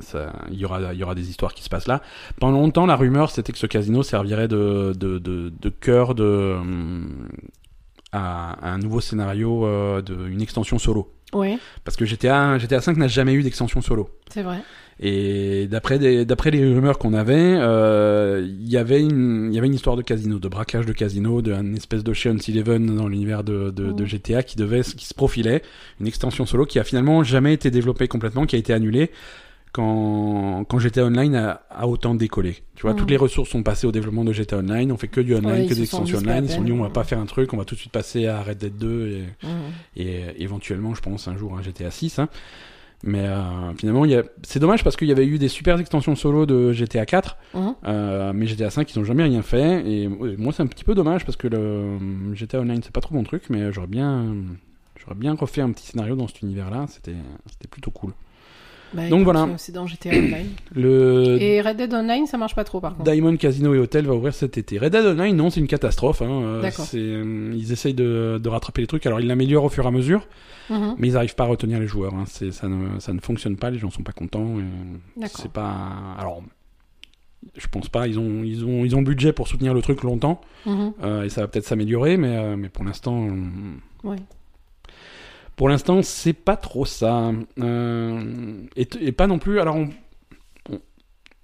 ça- 0.00 0.32
Il 0.50 0.58
y 0.58 0.64
aura 0.64 0.92
il 0.92 0.98
y 0.98 1.02
aura 1.04 1.14
des 1.14 1.28
histoires 1.30 1.54
qui 1.54 1.62
se 1.62 1.68
passent 1.68 1.86
là. 1.86 2.02
Pendant 2.40 2.58
longtemps, 2.60 2.86
la 2.86 2.96
rumeur 2.96 3.30
c'était 3.30 3.52
que 3.52 3.58
ce 3.58 3.66
casino 3.66 4.02
servirait 4.02 4.48
de 4.48 4.92
de 4.98 5.18
de, 5.18 5.52
de 5.60 5.68
cœur 5.68 6.14
de 6.14 6.56
hum, 6.60 7.28
à, 8.12 8.52
à 8.66 8.72
un 8.72 8.78
nouveau 8.78 9.00
scénario 9.00 9.64
euh, 9.66 10.02
de 10.02 10.26
une 10.28 10.40
extension 10.42 10.78
solo. 10.78 11.12
Oui, 11.32 11.58
Parce 11.84 11.96
que 11.96 12.04
GTA 12.04 12.56
GTA 12.58 12.80
5 12.80 12.96
n'a 12.96 13.08
jamais 13.08 13.34
eu 13.34 13.42
d'extension 13.42 13.80
solo. 13.80 14.08
c'est 14.32 14.42
vrai. 14.42 14.58
Et 14.98 15.66
d'après 15.68 15.98
les 15.98 16.24
rumeurs 16.74 16.98
qu'on 16.98 17.12
avait, 17.12 17.34
euh, 17.36 18.46
il 18.48 18.66
y 18.70 18.78
avait 18.78 19.00
une 19.02 19.48
il 19.50 19.54
y 19.54 19.58
avait 19.58 19.66
une 19.66 19.74
histoire 19.74 19.94
de 19.96 20.00
casino, 20.02 20.38
de 20.38 20.48
braquage 20.48 20.86
de 20.86 20.92
casino, 20.92 21.42
d'une 21.42 21.76
espèce 21.76 22.02
d'Ocean's 22.02 22.48
Eleven 22.48 22.96
dans 22.96 23.06
l'univers 23.06 23.44
de, 23.44 23.70
de, 23.70 23.92
de 23.92 24.02
Mhm. 24.02 24.06
GTA 24.08 24.42
qui 24.42 24.56
devait 24.56 24.80
qui 24.82 25.04
se 25.06 25.12
profilait, 25.12 25.60
une 26.00 26.06
extension 26.06 26.46
solo 26.46 26.64
qui 26.64 26.78
a 26.78 26.84
finalement 26.84 27.22
jamais 27.24 27.52
été 27.52 27.70
développée 27.70 28.08
complètement, 28.08 28.46
qui 28.46 28.56
a 28.56 28.58
été 28.58 28.72
annulée 28.72 29.10
quand 29.72 30.64
quand 30.66 30.78
GTA 30.78 31.04
Online 31.04 31.34
a, 31.34 31.50
a 31.70 31.86
autant 31.86 32.14
décollé. 32.14 32.56
Tu 32.76 32.82
vois, 32.82 32.94
toutes 32.94 33.10
les 33.10 33.16
ressources 33.18 33.50
sont 33.50 33.62
passées 33.62 33.86
au 33.86 33.92
développement 33.92 34.24
de 34.24 34.32
GTA 34.32 34.58
Online, 34.58 34.90
on 34.92 34.96
fait 34.96 35.08
que 35.08 35.20
du 35.20 35.34
online, 35.34 35.60
Ouais, 35.62 35.66
que 35.66 35.74
des 35.74 35.82
extensions 35.82 36.18
online, 36.18 36.44
ils 36.44 36.48
se 36.50 36.56
sont 36.56 36.62
dit 36.62 36.72
on 36.72 36.82
va 36.82 36.88
pas 36.90 37.04
faire 37.04 37.18
un 37.18 37.26
truc, 37.26 37.52
on 37.52 37.58
va 37.58 37.64
tout 37.66 37.74
de 37.74 37.80
suite 37.80 37.92
passer 37.92 38.26
à 38.26 38.42
Red 38.42 38.56
Dead 38.58 38.78
2 38.78 39.08
et 39.08 39.46
Mhm. 39.46 39.50
et 39.96 40.42
éventuellement, 40.42 40.94
je 40.94 41.02
pense, 41.02 41.28
un 41.28 41.36
jour 41.36 41.54
un 41.58 41.62
GTA 41.62 41.90
6. 41.90 42.18
Hein. 42.18 42.28
Mais 43.04 43.26
euh, 43.26 43.72
finalement, 43.78 44.04
a... 44.04 44.22
c'est 44.42 44.58
dommage 44.58 44.82
parce 44.82 44.96
qu'il 44.96 45.06
y 45.08 45.12
avait 45.12 45.26
eu 45.26 45.38
des 45.38 45.48
super 45.48 45.78
extensions 45.78 46.16
solo 46.16 46.46
de 46.46 46.72
GTA 46.72 47.06
4, 47.06 47.36
Mhm. 47.54 47.74
euh, 47.86 48.32
mais 48.34 48.46
GTA 48.46 48.70
5, 48.70 48.92
ils 48.94 48.98
n'ont 48.98 49.04
jamais 49.04 49.22
rien 49.24 49.42
fait. 49.42 49.88
Et 49.88 50.06
euh, 50.06 50.34
moi, 50.38 50.52
c'est 50.52 50.62
un 50.62 50.66
petit 50.66 50.84
peu 50.84 50.94
dommage 50.94 51.24
parce 51.24 51.36
que 51.36 51.46
le 51.46 51.98
GTA 52.34 52.60
Online, 52.60 52.80
c'est 52.82 52.92
pas 52.92 53.00
trop 53.02 53.14
mon 53.14 53.22
truc, 53.22 53.44
mais 53.50 53.72
j'aurais 53.72 53.86
bien, 53.86 54.24
J'aurais 54.98 55.14
bien 55.20 55.34
refait 55.34 55.60
un 55.60 55.70
petit 55.70 55.86
scénario 55.86 56.16
dans 56.16 56.26
cet 56.26 56.42
univers-là, 56.42 56.86
c'était 56.88 57.14
c'était 57.48 57.68
plutôt 57.68 57.92
cool. 57.92 58.12
Bah, 58.94 59.08
Donc 59.08 59.24
voilà. 59.24 59.42
euh, 59.42 59.54
C'est 59.58 59.72
dans 59.72 59.86
GTA 59.86 60.10
Online. 60.10 60.46
Le 60.74 61.36
Et 61.40 61.60
Red 61.60 61.76
Dead 61.76 61.92
Online, 61.92 62.26
ça 62.26 62.38
marche 62.38 62.54
pas 62.54 62.64
trop 62.64 62.80
par 62.80 62.96
contre. 62.96 63.10
Diamond 63.10 63.36
Casino 63.36 63.74
et 63.74 63.78
Hotel 63.78 64.06
va 64.06 64.14
ouvrir 64.14 64.32
cet 64.34 64.56
été. 64.58 64.78
Red 64.78 64.92
Dead 64.92 65.04
Online, 65.06 65.36
non, 65.36 65.50
c'est 65.50 65.60
une 65.60 65.66
catastrophe. 65.66 66.22
Hein. 66.22 66.30
euh, 66.42 66.70
c'est, 66.70 66.98
euh, 66.98 67.52
ils 67.54 67.72
essayent 67.72 67.94
de, 67.94 68.40
de 68.42 68.48
rattraper 68.48 68.80
les 68.82 68.86
trucs. 68.86 69.04
Alors, 69.06 69.20
ils 69.20 69.26
l'améliorent 69.26 69.64
au 69.64 69.68
fur 69.68 69.84
et 69.84 69.88
à 69.88 69.90
mesure, 69.90 70.26
Mhm. 70.70 70.94
mais 70.98 71.08
ils 71.08 71.14
n'arrivent 71.14 71.34
pas 71.34 71.44
à 71.44 71.48
retenir 71.48 71.78
les 71.80 71.86
joueurs. 71.86 72.14
Hein. 72.14 72.24
C'est, 72.26 72.52
ça, 72.52 72.68
ne, 72.68 72.98
ça 73.00 73.12
ne 73.12 73.20
fonctionne 73.20 73.56
pas, 73.56 73.70
les 73.70 73.78
gens 73.78 73.90
sont 73.90 74.02
pas 74.02 74.12
contents. 74.12 74.58
et 74.58 75.20
D'accord. 75.20 75.40
C'est 75.42 75.52
pas. 75.52 75.74
Alors, 76.18 76.42
je 77.56 77.66
pense 77.68 77.88
pas. 77.88 78.06
Ils 78.08 78.18
ont, 78.18 78.42
ils 78.44 78.64
ont, 78.64 78.84
ils 78.84 78.94
ont 78.96 79.00
le 79.00 79.04
budget 79.06 79.32
pour 79.32 79.46
soutenir 79.48 79.74
le 79.74 79.82
truc 79.82 80.02
longtemps, 80.02 80.40
Mhm. 80.64 80.92
euh, 81.04 81.22
et 81.24 81.28
ça 81.28 81.42
va 81.42 81.48
peut-être 81.48 81.66
s'améliorer, 81.66 82.16
mais, 82.16 82.36
euh, 82.36 82.56
mais 82.56 82.68
pour 82.68 82.84
l'instant. 82.84 83.26
euh, 83.28 84.08
Ouais. 84.08 84.16
Pour 85.56 85.68
l'instant, 85.70 86.02
c'est 86.02 86.32
pas 86.34 86.56
trop 86.56 86.84
ça. 86.84 87.32
Euh, 87.58 88.62
et, 88.76 89.12
pas 89.12 89.26
non 89.26 89.38
plus. 89.38 89.58
Alors, 89.58 89.76
on, 89.76 89.88
on- 90.70 90.78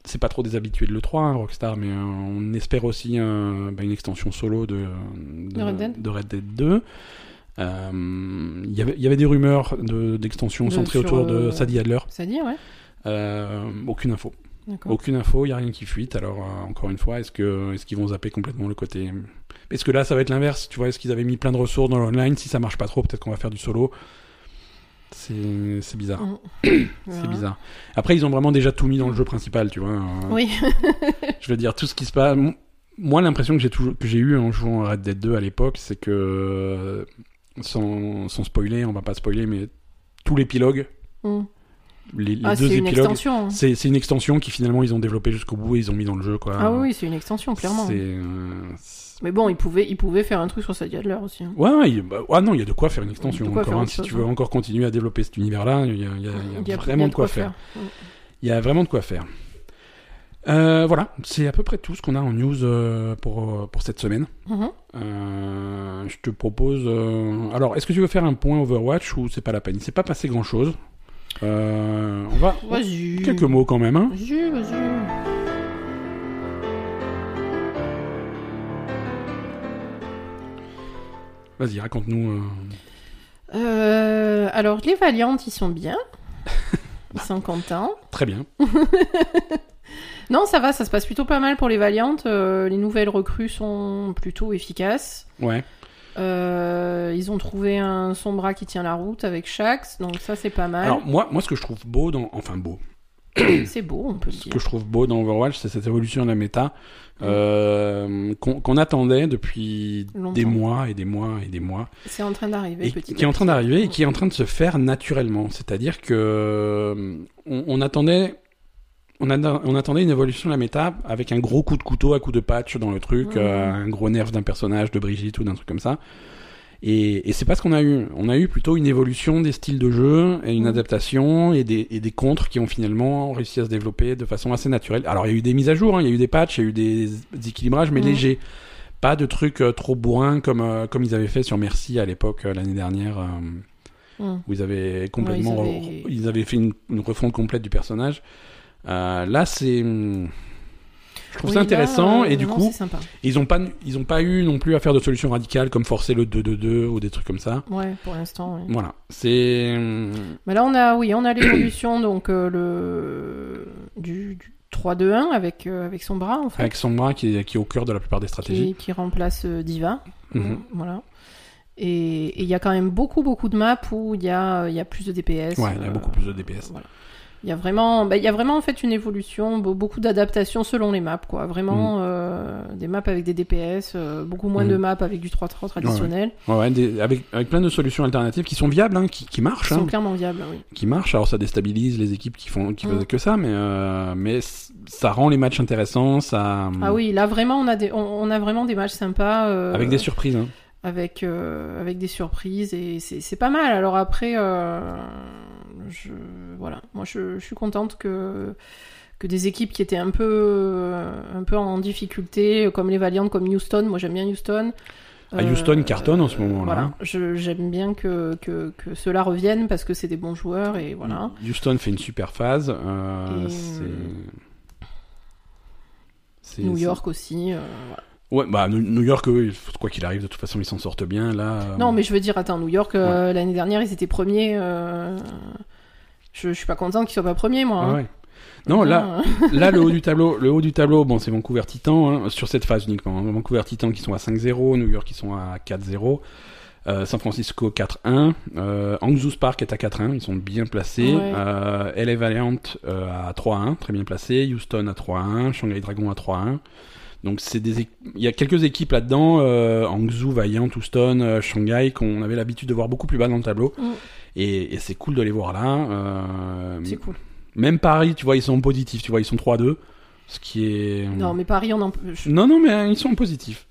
c'est 0.04 0.18
pas 0.20 0.28
trop 0.28 0.42
des 0.42 0.54
habitués 0.54 0.86
de 0.86 0.92
l'E3, 0.92 1.18
hein, 1.20 1.32
Rockstar, 1.34 1.76
mais 1.78 1.88
euh, 1.88 1.94
on 2.02 2.52
espère 2.52 2.84
aussi 2.84 3.18
euh, 3.18 3.70
bah, 3.72 3.82
une 3.84 3.92
extension 3.92 4.30
solo 4.30 4.66
de, 4.66 4.84
De 5.50 5.62
Red 5.62 5.76
Dead 5.76 6.02
de 6.02 6.10
Red 6.10 6.26
Dead 6.28 6.54
2. 6.54 6.82
Euh, 7.58 8.62
Il 8.64 8.72
y 8.72 8.82
avait- 8.82 8.94
il 8.96 9.02
y 9.02 9.06
avait 9.06 9.16
des 9.16 9.26
rumeurs 9.26 9.76
de- 9.80 10.16
d'extension 10.16 10.66
De- 10.66 10.70
centrées 10.72 10.98
autour 10.98 11.26
de 11.26 11.50
Sadie 11.50 11.78
Adler. 11.78 11.98
Ça 12.08 12.26
dit, 12.26 12.38
ouais. 12.42 12.56
Aucune 13.86 14.12
info. 14.12 14.32
Aucune 14.86 15.16
info, 15.16 15.44
il 15.44 15.48
n'y 15.48 15.52
a 15.52 15.56
rien 15.56 15.70
qui 15.72 15.86
fuite. 15.86 16.14
Alors, 16.16 16.38
encore 16.68 16.88
une 16.90 16.98
fois, 16.98 17.18
est-ce 17.20 17.32
qu'ils 17.32 17.98
vont 17.98 18.08
zapper 18.08 18.30
complètement 18.30 18.68
le 18.68 18.74
côté. 18.74 19.10
Est-ce 19.72 19.84
que 19.84 19.90
là, 19.90 20.04
ça 20.04 20.14
va 20.14 20.20
être 20.20 20.30
l'inverse 20.30 20.68
Tu 20.68 20.78
vois, 20.78 20.88
est-ce 20.88 20.98
qu'ils 20.98 21.10
avaient 21.12 21.24
mis 21.24 21.36
plein 21.36 21.50
de 21.52 21.56
ressources 21.56 21.88
dans 21.90 21.98
l'online 21.98 22.36
Si 22.36 22.48
ça 22.48 22.58
marche 22.58 22.76
pas 22.76 22.86
trop, 22.86 23.02
peut-être 23.02 23.20
qu'on 23.20 23.30
va 23.30 23.36
faire 23.36 23.50
du 23.50 23.58
solo. 23.58 23.90
C'est 25.10 25.96
bizarre. 25.96 26.22
Mhm. 26.22 26.38
C'est 27.10 27.28
bizarre. 27.28 27.58
Après, 27.96 28.16
ils 28.16 28.24
ont 28.24 28.30
vraiment 28.30 28.52
déjà 28.52 28.72
tout 28.72 28.86
mis 28.86 28.98
dans 28.98 29.08
le 29.08 29.14
jeu 29.14 29.24
principal, 29.24 29.70
tu 29.70 29.80
vois. 29.80 29.90
euh, 29.90 30.00
Oui. 30.30 30.50
Je 31.40 31.48
veux 31.48 31.56
dire, 31.56 31.74
tout 31.74 31.86
ce 31.86 31.94
qui 31.94 32.04
se 32.04 32.12
passe. 32.12 32.36
Moi, 32.98 33.22
l'impression 33.22 33.54
que 33.54 33.60
j'ai 33.60 33.70
toujours 33.70 33.96
que 33.98 34.06
j'ai 34.06 34.18
eu 34.18 34.36
en 34.36 34.52
jouant 34.52 34.84
à 34.84 34.90
Red 34.92 35.02
Dead 35.02 35.18
2 35.18 35.34
à 35.34 35.40
l'époque, 35.40 35.76
c'est 35.78 35.96
que 35.96 36.10
euh, 36.10 37.04
sans, 37.60 38.28
sans 38.28 38.44
spoiler, 38.44 38.84
on 38.84 38.92
va 38.92 39.02
pas 39.02 39.14
spoiler, 39.14 39.46
mais 39.46 39.68
tout 40.24 40.36
l'épilogue, 40.36 40.86
Mhm. 41.24 41.46
les, 42.18 42.34
les 42.36 42.40
Ah, 42.44 42.54
deux 42.56 42.68
c'est 42.68 42.78
une 42.78 42.86
épilogues, 42.86 43.06
extension. 43.10 43.46
hein. 43.46 43.50
c'est 43.50 43.84
une 43.84 43.94
extension 43.96 44.40
qui 44.40 44.50
finalement 44.50 44.82
ils 44.82 44.92
ont 44.92 44.98
développé 44.98 45.30
jusqu'au 45.32 45.56
bout 45.56 45.76
et 45.76 45.78
ils 45.78 45.90
ont 45.90 45.94
mis 45.94 46.04
dans 46.04 46.16
le 46.16 46.22
jeu, 46.22 46.36
quoi. 46.36 46.56
Ah 46.58 46.72
oui, 46.72 46.92
c'est 46.92 47.06
une 47.06 47.12
extension, 47.14 47.54
clairement. 47.54 47.86
C'est, 47.86 47.94
euh, 47.98 48.20
Mais 49.22 49.32
bon, 49.32 49.48
ils 49.48 49.56
pouvaient, 49.56 49.86
ils 49.88 49.96
pouvaient 49.96 50.24
faire 50.24 50.40
un 50.40 50.48
truc 50.48 50.64
sur 50.64 50.74
Sadie 50.74 50.96
Adler 50.96 51.16
aussi. 51.22 51.44
hein. 51.44 51.52
Ouais, 51.56 51.88
il- 51.90 52.02
bah, 52.02 52.18
ah 52.30 52.40
non, 52.40 52.54
il 52.54 52.58
y 52.60 52.62
a 52.62 52.66
de 52.66 52.72
quoi 52.72 52.88
faire 52.88 53.04
une 53.04 53.10
extension. 53.10 53.46
Encore, 53.46 53.64
faire 53.64 53.78
hein. 53.78 53.86
si 53.86 54.02
tu 54.02 54.14
veux 54.14 54.24
hein. 54.24 54.28
encore 54.28 54.50
continuer 54.50 54.84
à 54.84 54.90
développer 54.90 55.22
cet 55.22 55.36
univers-là, 55.36 55.86
il 55.86 55.96
y 56.00 56.04
a, 56.04 56.08
il 56.16 56.22
y 56.24 56.28
a- 56.28 56.32
il 56.60 56.68
y 56.68 56.72
a 56.72 56.76
vraiment 56.76 57.08
de 57.08 57.14
quoi 57.14 57.28
faire. 57.28 57.52
Il 58.42 58.48
y 58.48 58.52
a 58.52 58.60
vraiment 58.60 58.82
de 58.82 58.88
quoi 58.88 59.00
faire. 59.02 59.24
Euh, 60.48 60.86
voilà, 60.88 61.14
c'est 61.22 61.46
à 61.46 61.52
peu 61.52 61.62
près 61.62 61.78
tout 61.78 61.94
ce 61.94 62.02
qu'on 62.02 62.16
a 62.16 62.20
en 62.20 62.32
news 62.32 62.64
euh, 62.64 63.14
pour, 63.14 63.38
euh, 63.62 63.66
pour 63.70 63.82
cette 63.82 64.00
semaine. 64.00 64.26
Mhm. 64.48 64.68
Euh, 64.96 66.04
je 66.08 66.16
te 66.20 66.30
propose. 66.30 66.80
Alors, 67.54 67.76
est-ce 67.76 67.86
que 67.86 67.92
tu 67.92 68.00
veux 68.00 68.08
faire 68.08 68.24
un 68.24 68.34
point 68.34 68.58
Overwatch 68.60 69.16
ou 69.16 69.28
c'est 69.28 69.40
pas 69.40 69.52
la 69.52 69.60
peine? 69.60 69.76
Il 69.76 69.82
s'est 69.82 69.92
pas 69.92 70.02
passé 70.02 70.26
grand 70.26 70.42
chose. 70.42 70.72
on 71.42 72.26
va. 72.40 72.56
Vas-y. 72.68 73.22
Quelques 73.24 73.42
mots 73.42 73.64
quand 73.64 73.78
même. 73.78 73.94
Hein. 73.94 74.10
Vas-y, 74.12 74.50
vas-y. 74.50 74.74
Vas-y, 81.62 81.78
raconte-nous. 81.78 82.30
euh, 82.32 82.40
Euh, 83.54 84.48
alors, 84.52 84.80
les 84.84 84.96
Valiantes, 84.96 85.46
ils 85.46 85.52
sont 85.52 85.68
bien. 85.68 85.96
Ils 87.14 87.20
sont 87.20 87.40
contents. 87.40 87.90
Très 88.10 88.26
bien. 88.26 88.44
Non, 90.30 90.46
ça 90.46 90.60
va, 90.60 90.72
ça 90.72 90.86
se 90.86 90.90
passe 90.90 91.04
plutôt 91.04 91.26
pas 91.26 91.40
mal 91.40 91.56
pour 91.58 91.68
les 91.68 91.76
Valiantes. 91.76 92.24
Euh, 92.24 92.66
les 92.68 92.78
nouvelles 92.78 93.10
recrues 93.10 93.50
sont 93.50 94.14
plutôt 94.16 94.54
efficaces. 94.54 95.26
Ouais. 95.40 95.62
Euh, 96.16 97.12
ils 97.14 97.30
ont 97.30 97.36
trouvé 97.36 97.76
un 97.78 98.14
Sombra 98.14 98.54
qui 98.54 98.64
tient 98.64 98.82
la 98.82 98.94
route 98.94 99.24
avec 99.24 99.46
Shax, 99.46 99.98
donc 99.98 100.20
ça 100.20 100.34
c'est 100.34 100.48
pas 100.48 100.68
mal. 100.68 100.84
Alors, 100.84 101.04
moi, 101.04 101.28
moi, 101.30 101.42
ce 101.42 101.48
que 101.48 101.56
je 101.56 101.60
trouve 101.60 101.80
beau 101.84 102.10
dans. 102.10 102.30
Enfin, 102.32 102.56
beau. 102.56 102.78
c'est 103.66 103.82
beau, 103.82 104.04
on 104.08 104.14
peut 104.14 104.30
le 104.30 104.32
Ce 104.36 104.42
dire. 104.44 104.52
que 104.52 104.58
je 104.58 104.64
trouve 104.64 104.84
beau 104.84 105.06
dans 105.06 105.20
Overwatch, 105.20 105.56
c'est 105.58 105.68
cette 105.68 105.86
évolution 105.86 106.22
de 106.22 106.28
la 106.28 106.34
méta 106.34 106.74
euh, 107.22 108.34
qu'on 108.40 108.76
attendait 108.76 109.26
depuis 109.26 110.06
Longtemps. 110.14 110.32
des 110.32 110.44
mois 110.44 110.88
et 110.90 110.94
des 110.94 111.04
mois 111.04 111.38
et 111.44 111.48
des 111.48 111.60
mois. 111.60 111.88
C'est 112.06 112.22
en 112.22 112.32
train 112.32 112.48
d'arriver 112.48 112.88
et 112.88 112.90
petit 112.90 113.14
qui 113.14 113.22
est 113.22 113.26
en 113.26 113.32
train 113.32 113.44
d'arriver 113.46 113.82
et 113.84 113.88
qui 113.88 114.02
est 114.02 114.06
en 114.06 114.12
train 114.12 114.26
de 114.26 114.32
se 114.32 114.44
faire 114.44 114.78
naturellement. 114.78 115.48
C'est-à-dire 115.50 116.00
que 116.00 116.12
euh, 116.14 117.16
on, 117.46 117.64
on 117.68 117.80
attendait, 117.80 118.34
on, 119.20 119.30
a- 119.30 119.62
on 119.64 119.74
attendait 119.76 120.02
une 120.02 120.10
évolution 120.10 120.48
de 120.48 120.52
la 120.54 120.58
méta 120.58 120.94
avec 121.04 121.30
un 121.32 121.38
gros 121.38 121.62
coup 121.62 121.76
de 121.76 121.82
couteau 121.82 122.14
à 122.14 122.20
coup 122.20 122.32
de 122.32 122.40
patch 122.40 122.76
dans 122.76 122.90
le 122.90 123.00
truc, 123.00 123.28
Mhm. 123.36 123.42
euh, 123.42 123.72
un 123.72 123.88
gros 123.88 124.10
nerf 124.10 124.32
d'un 124.32 124.42
personnage, 124.42 124.90
de 124.90 124.98
Brigitte 124.98 125.38
ou 125.38 125.44
d'un 125.44 125.54
truc 125.54 125.68
comme 125.68 125.78
ça. 125.78 125.98
Et, 126.84 127.28
et 127.28 127.32
c'est 127.32 127.44
pas 127.44 127.54
ce 127.54 127.62
qu'on 127.62 127.72
a 127.72 127.82
eu. 127.82 128.06
On 128.16 128.28
a 128.28 128.36
eu 128.36 128.48
plutôt 128.48 128.76
une 128.76 128.86
évolution 128.86 129.40
des 129.40 129.52
styles 129.52 129.78
de 129.78 129.90
jeu 129.90 130.38
et 130.44 130.52
une 130.52 130.64
Mhm. 130.64 130.68
adaptation 130.70 131.52
et 131.54 131.62
des, 131.62 131.86
et 131.90 132.00
des 132.00 132.10
contres 132.10 132.48
qui 132.48 132.58
ont 132.58 132.66
finalement 132.66 133.32
réussi 133.32 133.60
à 133.60 133.64
se 133.64 133.68
développer 133.70 134.16
de 134.16 134.24
façon 134.24 134.52
assez 134.52 134.68
naturelle. 134.68 135.04
Alors 135.06 135.26
il 135.26 135.30
y 135.30 135.34
a 135.34 135.38
eu 135.38 135.42
des 135.42 135.54
mises 135.54 135.68
à 135.68 135.74
jour, 135.76 135.96
hein, 135.96 136.02
il 136.02 136.08
y 136.08 136.10
a 136.10 136.14
eu 136.14 136.18
des 136.18 136.26
patchs, 136.28 136.58
il 136.58 136.62
y 136.62 136.66
a 136.66 136.68
eu 136.70 136.72
des, 136.72 137.08
des 137.34 137.48
équilibrages, 137.48 137.90
mais 137.92 138.00
Mhm. 138.00 138.06
légers. 138.06 138.38
Pas 139.00 139.14
de 139.16 139.26
trucs 139.26 139.60
euh, 139.60 139.72
trop 139.72 139.94
bourrins 139.94 140.40
comme, 140.40 140.60
euh, 140.60 140.86
comme 140.88 141.02
ils 141.04 141.14
avaient 141.14 141.26
fait 141.28 141.42
sur 141.44 141.56
Merci 141.58 141.98
à 142.00 142.04
l'époque, 142.04 142.44
euh, 142.46 142.54
l'année 142.54 142.74
dernière, 142.74 143.18
Mm. 144.18 144.24
où 144.46 144.52
ils 144.52 144.62
avaient 144.62 145.08
complètement. 145.10 145.60
Ouais, 145.62 145.68
ils 145.82 145.88
avaient- 145.88 146.04
ils 146.14 146.28
avaient 146.28 146.44
fait 146.44 146.56
une, 146.56 146.72
une 146.90 147.00
refonte 147.00 147.32
complète 147.32 147.62
du 147.62 147.70
personnage. 147.70 148.22
Là, 148.84 149.44
c'est. 149.46 149.84
Je 151.32 151.38
trouve 151.38 151.50
Oui, 151.50 151.54
ça 151.54 151.60
intéressant 151.60 152.24
et 152.24 152.36
du 152.36 152.46
non, 152.46 152.54
coup, 152.54 152.72
ils 153.22 153.38
ont 153.38 153.46
pas 153.46 153.58
ils 153.84 153.98
ont 153.98 154.04
pas 154.04 154.22
eu 154.22 154.42
non 154.44 154.58
plus 154.58 154.74
à 154.74 154.80
faire 154.80 154.92
de 154.94 155.00
solutions 155.00 155.30
radicales 155.30 155.70
comme 155.70 155.84
forcer 155.84 156.14
le 156.14 156.24
2-2-2 156.26 156.86
ou 156.86 157.00
des 157.00 157.10
trucs 157.10 157.26
comme 157.26 157.38
ça. 157.38 157.62
Ouais, 157.70 157.94
pour 158.04 158.14
l'instant. 158.14 158.60
Voilà, 158.68 158.94
c'est 159.08 159.74
hum, 159.76 160.12
Mais 160.46 160.54
là, 160.54 160.64
on 160.64 160.74
a, 160.74 160.94
oui, 160.96 161.14
on 161.14 161.24
a 161.24 161.32
l'évolution 161.32 162.00
donc 162.00 162.28
euh, 162.28 162.50
le 162.50 163.68
du, 163.96 164.36
du 164.36 164.52
3-2-1 164.72 165.32
avec 165.32 165.66
euh, 165.66 165.86
avec 165.86 166.02
son 166.02 166.16
bras 166.16 166.38
en 166.38 166.50
fait, 166.50 166.62
avec 166.62 166.74
Sombra 166.74 167.14
qui 167.14 167.36
est, 167.36 167.44
qui 167.44 167.56
est 167.56 167.60
au 167.60 167.64
cœur 167.64 167.84
de 167.84 167.92
la 167.92 168.00
plupart 168.00 168.20
des 168.20 168.28
stratégies. 168.28 168.74
qui, 168.74 168.84
qui 168.86 168.92
remplace 168.92 169.44
euh, 169.44 169.62
Diva. 169.62 170.02
Mhm. 170.34 170.60
Voilà. 170.74 171.02
Et 171.78 172.40
il 172.42 172.46
y 172.46 172.54
a 172.54 172.58
quand 172.58 172.70
même 172.70 172.90
beaucoup 172.90 173.22
beaucoup 173.22 173.48
de 173.48 173.56
maps 173.56 173.80
où 173.92 174.14
il 174.14 174.22
y 174.22 174.28
a 174.30 174.68
y 174.68 174.80
a 174.80 174.84
plus 174.84 175.06
de 175.06 175.12
DPS. 175.12 175.58
Ouais, 175.58 175.72
il 175.76 175.82
y 175.82 175.84
a 175.84 175.88
euh, 175.88 175.90
beaucoup 175.90 176.10
plus 176.10 176.26
de 176.26 176.32
DPS. 176.32 176.70
Voilà. 176.70 176.86
Il 177.44 177.48
y 177.50 177.52
a 177.52 177.56
vraiment, 177.56 178.06
bah, 178.06 178.16
il 178.16 178.22
y 178.22 178.28
a 178.28 178.32
vraiment 178.32 178.56
en 178.56 178.60
fait 178.60 178.82
une 178.84 178.92
évolution, 178.92 179.58
be- 179.58 179.74
beaucoup 179.74 179.98
d'adaptations 179.98 180.62
selon 180.62 180.92
les 180.92 181.00
maps, 181.00 181.20
quoi. 181.28 181.46
Vraiment 181.46 181.96
euh, 182.00 182.62
des 182.74 182.86
maps 182.86 183.02
avec 183.04 183.24
des 183.24 183.34
DPS, 183.34 183.94
euh, 183.96 184.24
beaucoup 184.24 184.48
moins 184.48 184.62
Mhm. 184.62 184.70
de 184.70 184.76
maps 184.76 184.96
avec 185.00 185.18
du 185.20 185.28
3-3 185.28 185.68
traditionnel, 185.68 186.30
Ouais, 186.46 186.56
ouais, 186.56 186.70
des- 186.70 187.00
avec, 187.00 187.24
avec 187.32 187.48
plein 187.50 187.60
de 187.60 187.68
solutions 187.68 188.04
alternatives 188.04 188.44
qui 188.44 188.54
sont 188.54 188.68
viables, 188.68 188.96
hein, 188.96 189.08
qui, 189.08 189.26
qui 189.26 189.42
marchent. 189.42 189.68
qui 189.68 189.74
sont 189.74 189.82
hein. 189.82 189.86
clairement 189.86 190.12
viables, 190.12 190.42
oui. 190.52 190.58
qui 190.74 190.86
marche. 190.86 191.14
Alors 191.16 191.26
ça 191.26 191.36
déstabilise 191.36 191.98
les 191.98 192.12
équipes 192.12 192.36
qui 192.36 192.48
font 192.48 192.74
qui 192.74 192.86
Mm. 192.86 192.90
faisaient 192.90 193.06
que 193.06 193.18
ça, 193.18 193.36
mais 193.36 193.48
euh, 193.50 194.14
mais 194.16 194.38
ça 194.86 195.10
rend 195.10 195.28
les 195.28 195.36
matchs 195.36 195.58
intéressants. 195.58 196.20
Ça 196.20 196.70
Ah 196.80 196.92
oui, 196.94 197.10
là 197.12 197.26
vraiment 197.26 197.58
on 197.58 197.66
a 197.66 197.74
des, 197.74 197.90
on, 197.92 197.98
on 198.22 198.30
a 198.30 198.38
vraiment 198.38 198.64
des 198.66 198.74
matchs 198.76 198.92
sympas. 198.92 199.72
avec 199.74 199.88
des 199.88 199.98
surprises. 199.98 200.36
Hein. 200.36 200.46
avec 200.84 201.24
avec 201.24 201.98
des 201.98 202.06
surprises 202.08 202.72
et 202.74 203.00
c'est 203.00 203.20
c'est 203.20 203.36
pas 203.36 203.50
mal. 203.50 203.72
Alors 203.72 203.96
après, 203.96 204.34
je 205.88 206.10
voilà, 206.62 206.80
moi 206.94 207.04
je, 207.04 207.38
je 207.38 207.44
suis 207.44 207.54
contente 207.56 207.96
que 207.98 208.54
que 209.18 209.26
des 209.28 209.46
équipes 209.46 209.72
qui 209.72 209.82
étaient 209.82 209.98
un 210.08 210.10
peu 210.10 210.26
euh, 210.28 211.12
un 211.38 211.44
peu 211.44 211.56
en 211.56 211.78
difficulté, 211.78 212.70
comme 212.74 212.88
les 212.90 212.98
Valiant, 212.98 213.28
comme 213.28 213.46
Houston. 213.48 213.84
Moi 213.88 213.98
j'aime 213.98 214.14
bien 214.14 214.26
Houston. 214.26 214.72
Ah, 215.34 215.42
Houston 215.44 215.82
cartonne 215.82 216.20
en 216.20 216.28
ce 216.28 216.36
moment-là, 216.42 216.64
Voilà, 216.64 216.82
hein. 216.82 216.94
J'aime 217.36 217.70
bien 217.70 217.94
que, 217.94 218.34
que 218.42 218.72
que 218.76 218.94
ceux-là 218.94 219.22
reviennent 219.22 219.66
parce 219.66 219.82
que 219.84 219.94
c'est 219.94 220.08
des 220.08 220.18
bons 220.18 220.34
joueurs 220.34 220.76
et 220.76 220.92
voilà. 220.94 221.30
Houston 221.48 221.78
fait 221.78 221.90
une 221.90 221.98
super 221.98 222.32
phase. 222.32 222.68
euh, 222.68 223.48
c'est 226.42 226.62
New 226.62 226.76
York 226.76 227.06
aussi. 227.06 227.52
euh, 227.52 227.60
voilà. 227.88 228.02
Ouais, 228.30 228.50
bah 228.50 228.66
New 228.68 229.02
York, 229.02 229.26
quoi 229.78 229.90
qu'il 229.90 230.04
arrive, 230.06 230.22
de 230.22 230.26
toute 230.26 230.40
façon, 230.40 230.58
ils 230.58 230.64
s'en 230.64 230.78
sortent 230.78 231.04
bien 231.04 231.32
là. 231.32 231.52
euh, 231.62 231.76
Non, 231.76 231.92
mais 231.92 232.02
je 232.02 232.12
veux 232.14 232.20
dire, 232.20 232.36
attends, 232.38 232.58
New 232.58 232.68
York 232.68 232.94
euh, 232.94 233.32
l'année 233.32 233.52
dernière 233.54 233.82
ils 233.82 233.92
étaient 233.92 234.06
premiers. 234.06 234.58
Je, 236.32 236.48
je 236.48 236.52
suis 236.54 236.66
pas 236.66 236.76
contente 236.76 237.06
qu'ils 237.06 237.14
soient 237.14 237.22
pas 237.22 237.34
premiers 237.34 237.64
moi. 237.64 237.82
hein. 237.84 237.94
ouais. 237.96 238.06
Non, 238.68 238.84
là, 238.84 239.22
Putain, 239.40 239.56
là, 239.58 239.70
le 239.70 239.80
haut 239.80 239.90
du 239.90 240.00
tableau, 240.02 240.38
le 240.38 240.50
haut 240.50 240.60
du 240.60 240.72
tableau, 240.72 241.04
bon, 241.04 241.18
c'est 241.18 241.30
Vancouver 241.30 241.62
Titan 241.66 242.10
hein, 242.10 242.28
sur 242.30 242.48
cette 242.48 242.64
phase 242.64 242.86
uniquement. 242.86 243.18
hein. 243.18 243.22
Vancouver 243.32 243.62
Titan 243.64 243.90
qui 243.90 244.00
sont 244.02 244.14
à 244.14 244.18
5-0, 244.18 244.76
New 244.78 244.88
York 244.88 245.06
qui 245.06 245.14
sont 245.14 245.34
à 245.34 245.56
4-0, 245.66 246.20
euh, 246.86 247.04
San 247.04 247.18
Francisco 247.20 247.70
4-1, 247.70 248.32
euh, 248.56 248.96
Hangzhou 249.00 249.30
Spark 249.30 249.62
est 249.62 249.72
à 249.72 249.76
4-1, 249.76 250.14
ils 250.14 250.20
sont 250.20 250.34
bien 250.34 250.64
placés. 250.66 251.12
Ouais. 251.14 251.32
Euh, 251.36 251.92
LA 251.96 252.16
Valiant 252.16 252.56
euh, 252.86 253.08
à 253.28 253.32
3-1, 253.32 253.76
très 253.76 253.92
bien 253.92 254.04
placé. 254.04 254.48
Houston 254.52 254.86
à 254.86 254.92
3-1, 254.92 255.52
Shanghai 255.52 255.80
Dragon 255.80 256.10
à 256.10 256.14
3-1. 256.14 256.58
Donc 257.24 257.40
c'est 257.40 257.60
des, 257.60 257.86
il 258.16 258.22
y 258.22 258.26
a 258.26 258.32
quelques 258.32 258.64
équipes 258.64 258.90
là-dedans, 258.92 259.38
Hangzhou, 259.88 260.32
Vaillant, 260.32 260.68
Houston, 260.74 261.38
Shanghai, 261.40 261.92
qu'on 261.92 262.22
avait 262.22 262.34
l'habitude 262.34 262.68
de 262.68 262.74
voir 262.74 262.88
beaucoup 262.88 263.06
plus 263.06 263.18
bas 263.18 263.28
dans 263.28 263.36
le 263.36 263.44
tableau. 263.44 263.72
Mm. 263.78 263.82
Et, 264.36 264.74
et 264.74 264.78
c'est 264.78 264.94
cool 264.94 265.14
de 265.14 265.22
les 265.22 265.30
voir 265.30 265.52
là. 265.52 265.76
Euh, 265.90 266.80
C'est 266.84 266.96
cool. 266.96 267.14
Même 267.54 267.78
Paris, 267.78 268.14
tu 268.14 268.24
vois, 268.24 268.36
ils 268.36 268.42
sont 268.42 268.60
positifs. 268.60 269.02
Tu 269.02 269.10
vois, 269.10 269.20
ils 269.20 269.24
sont 269.26 269.36
3-2. 269.36 269.76
Ce 270.26 270.40
qui 270.40 270.64
est. 270.66 271.06
Non, 271.06 271.34
mais 271.34 271.44
Paris, 271.44 271.72
on 271.74 271.82
en... 271.82 271.92
je- 272.14 272.30
Non, 272.30 272.46
non, 272.46 272.58
mais 272.60 272.90
ils 272.90 272.96
sont 272.96 273.14
positifs. 273.14 273.66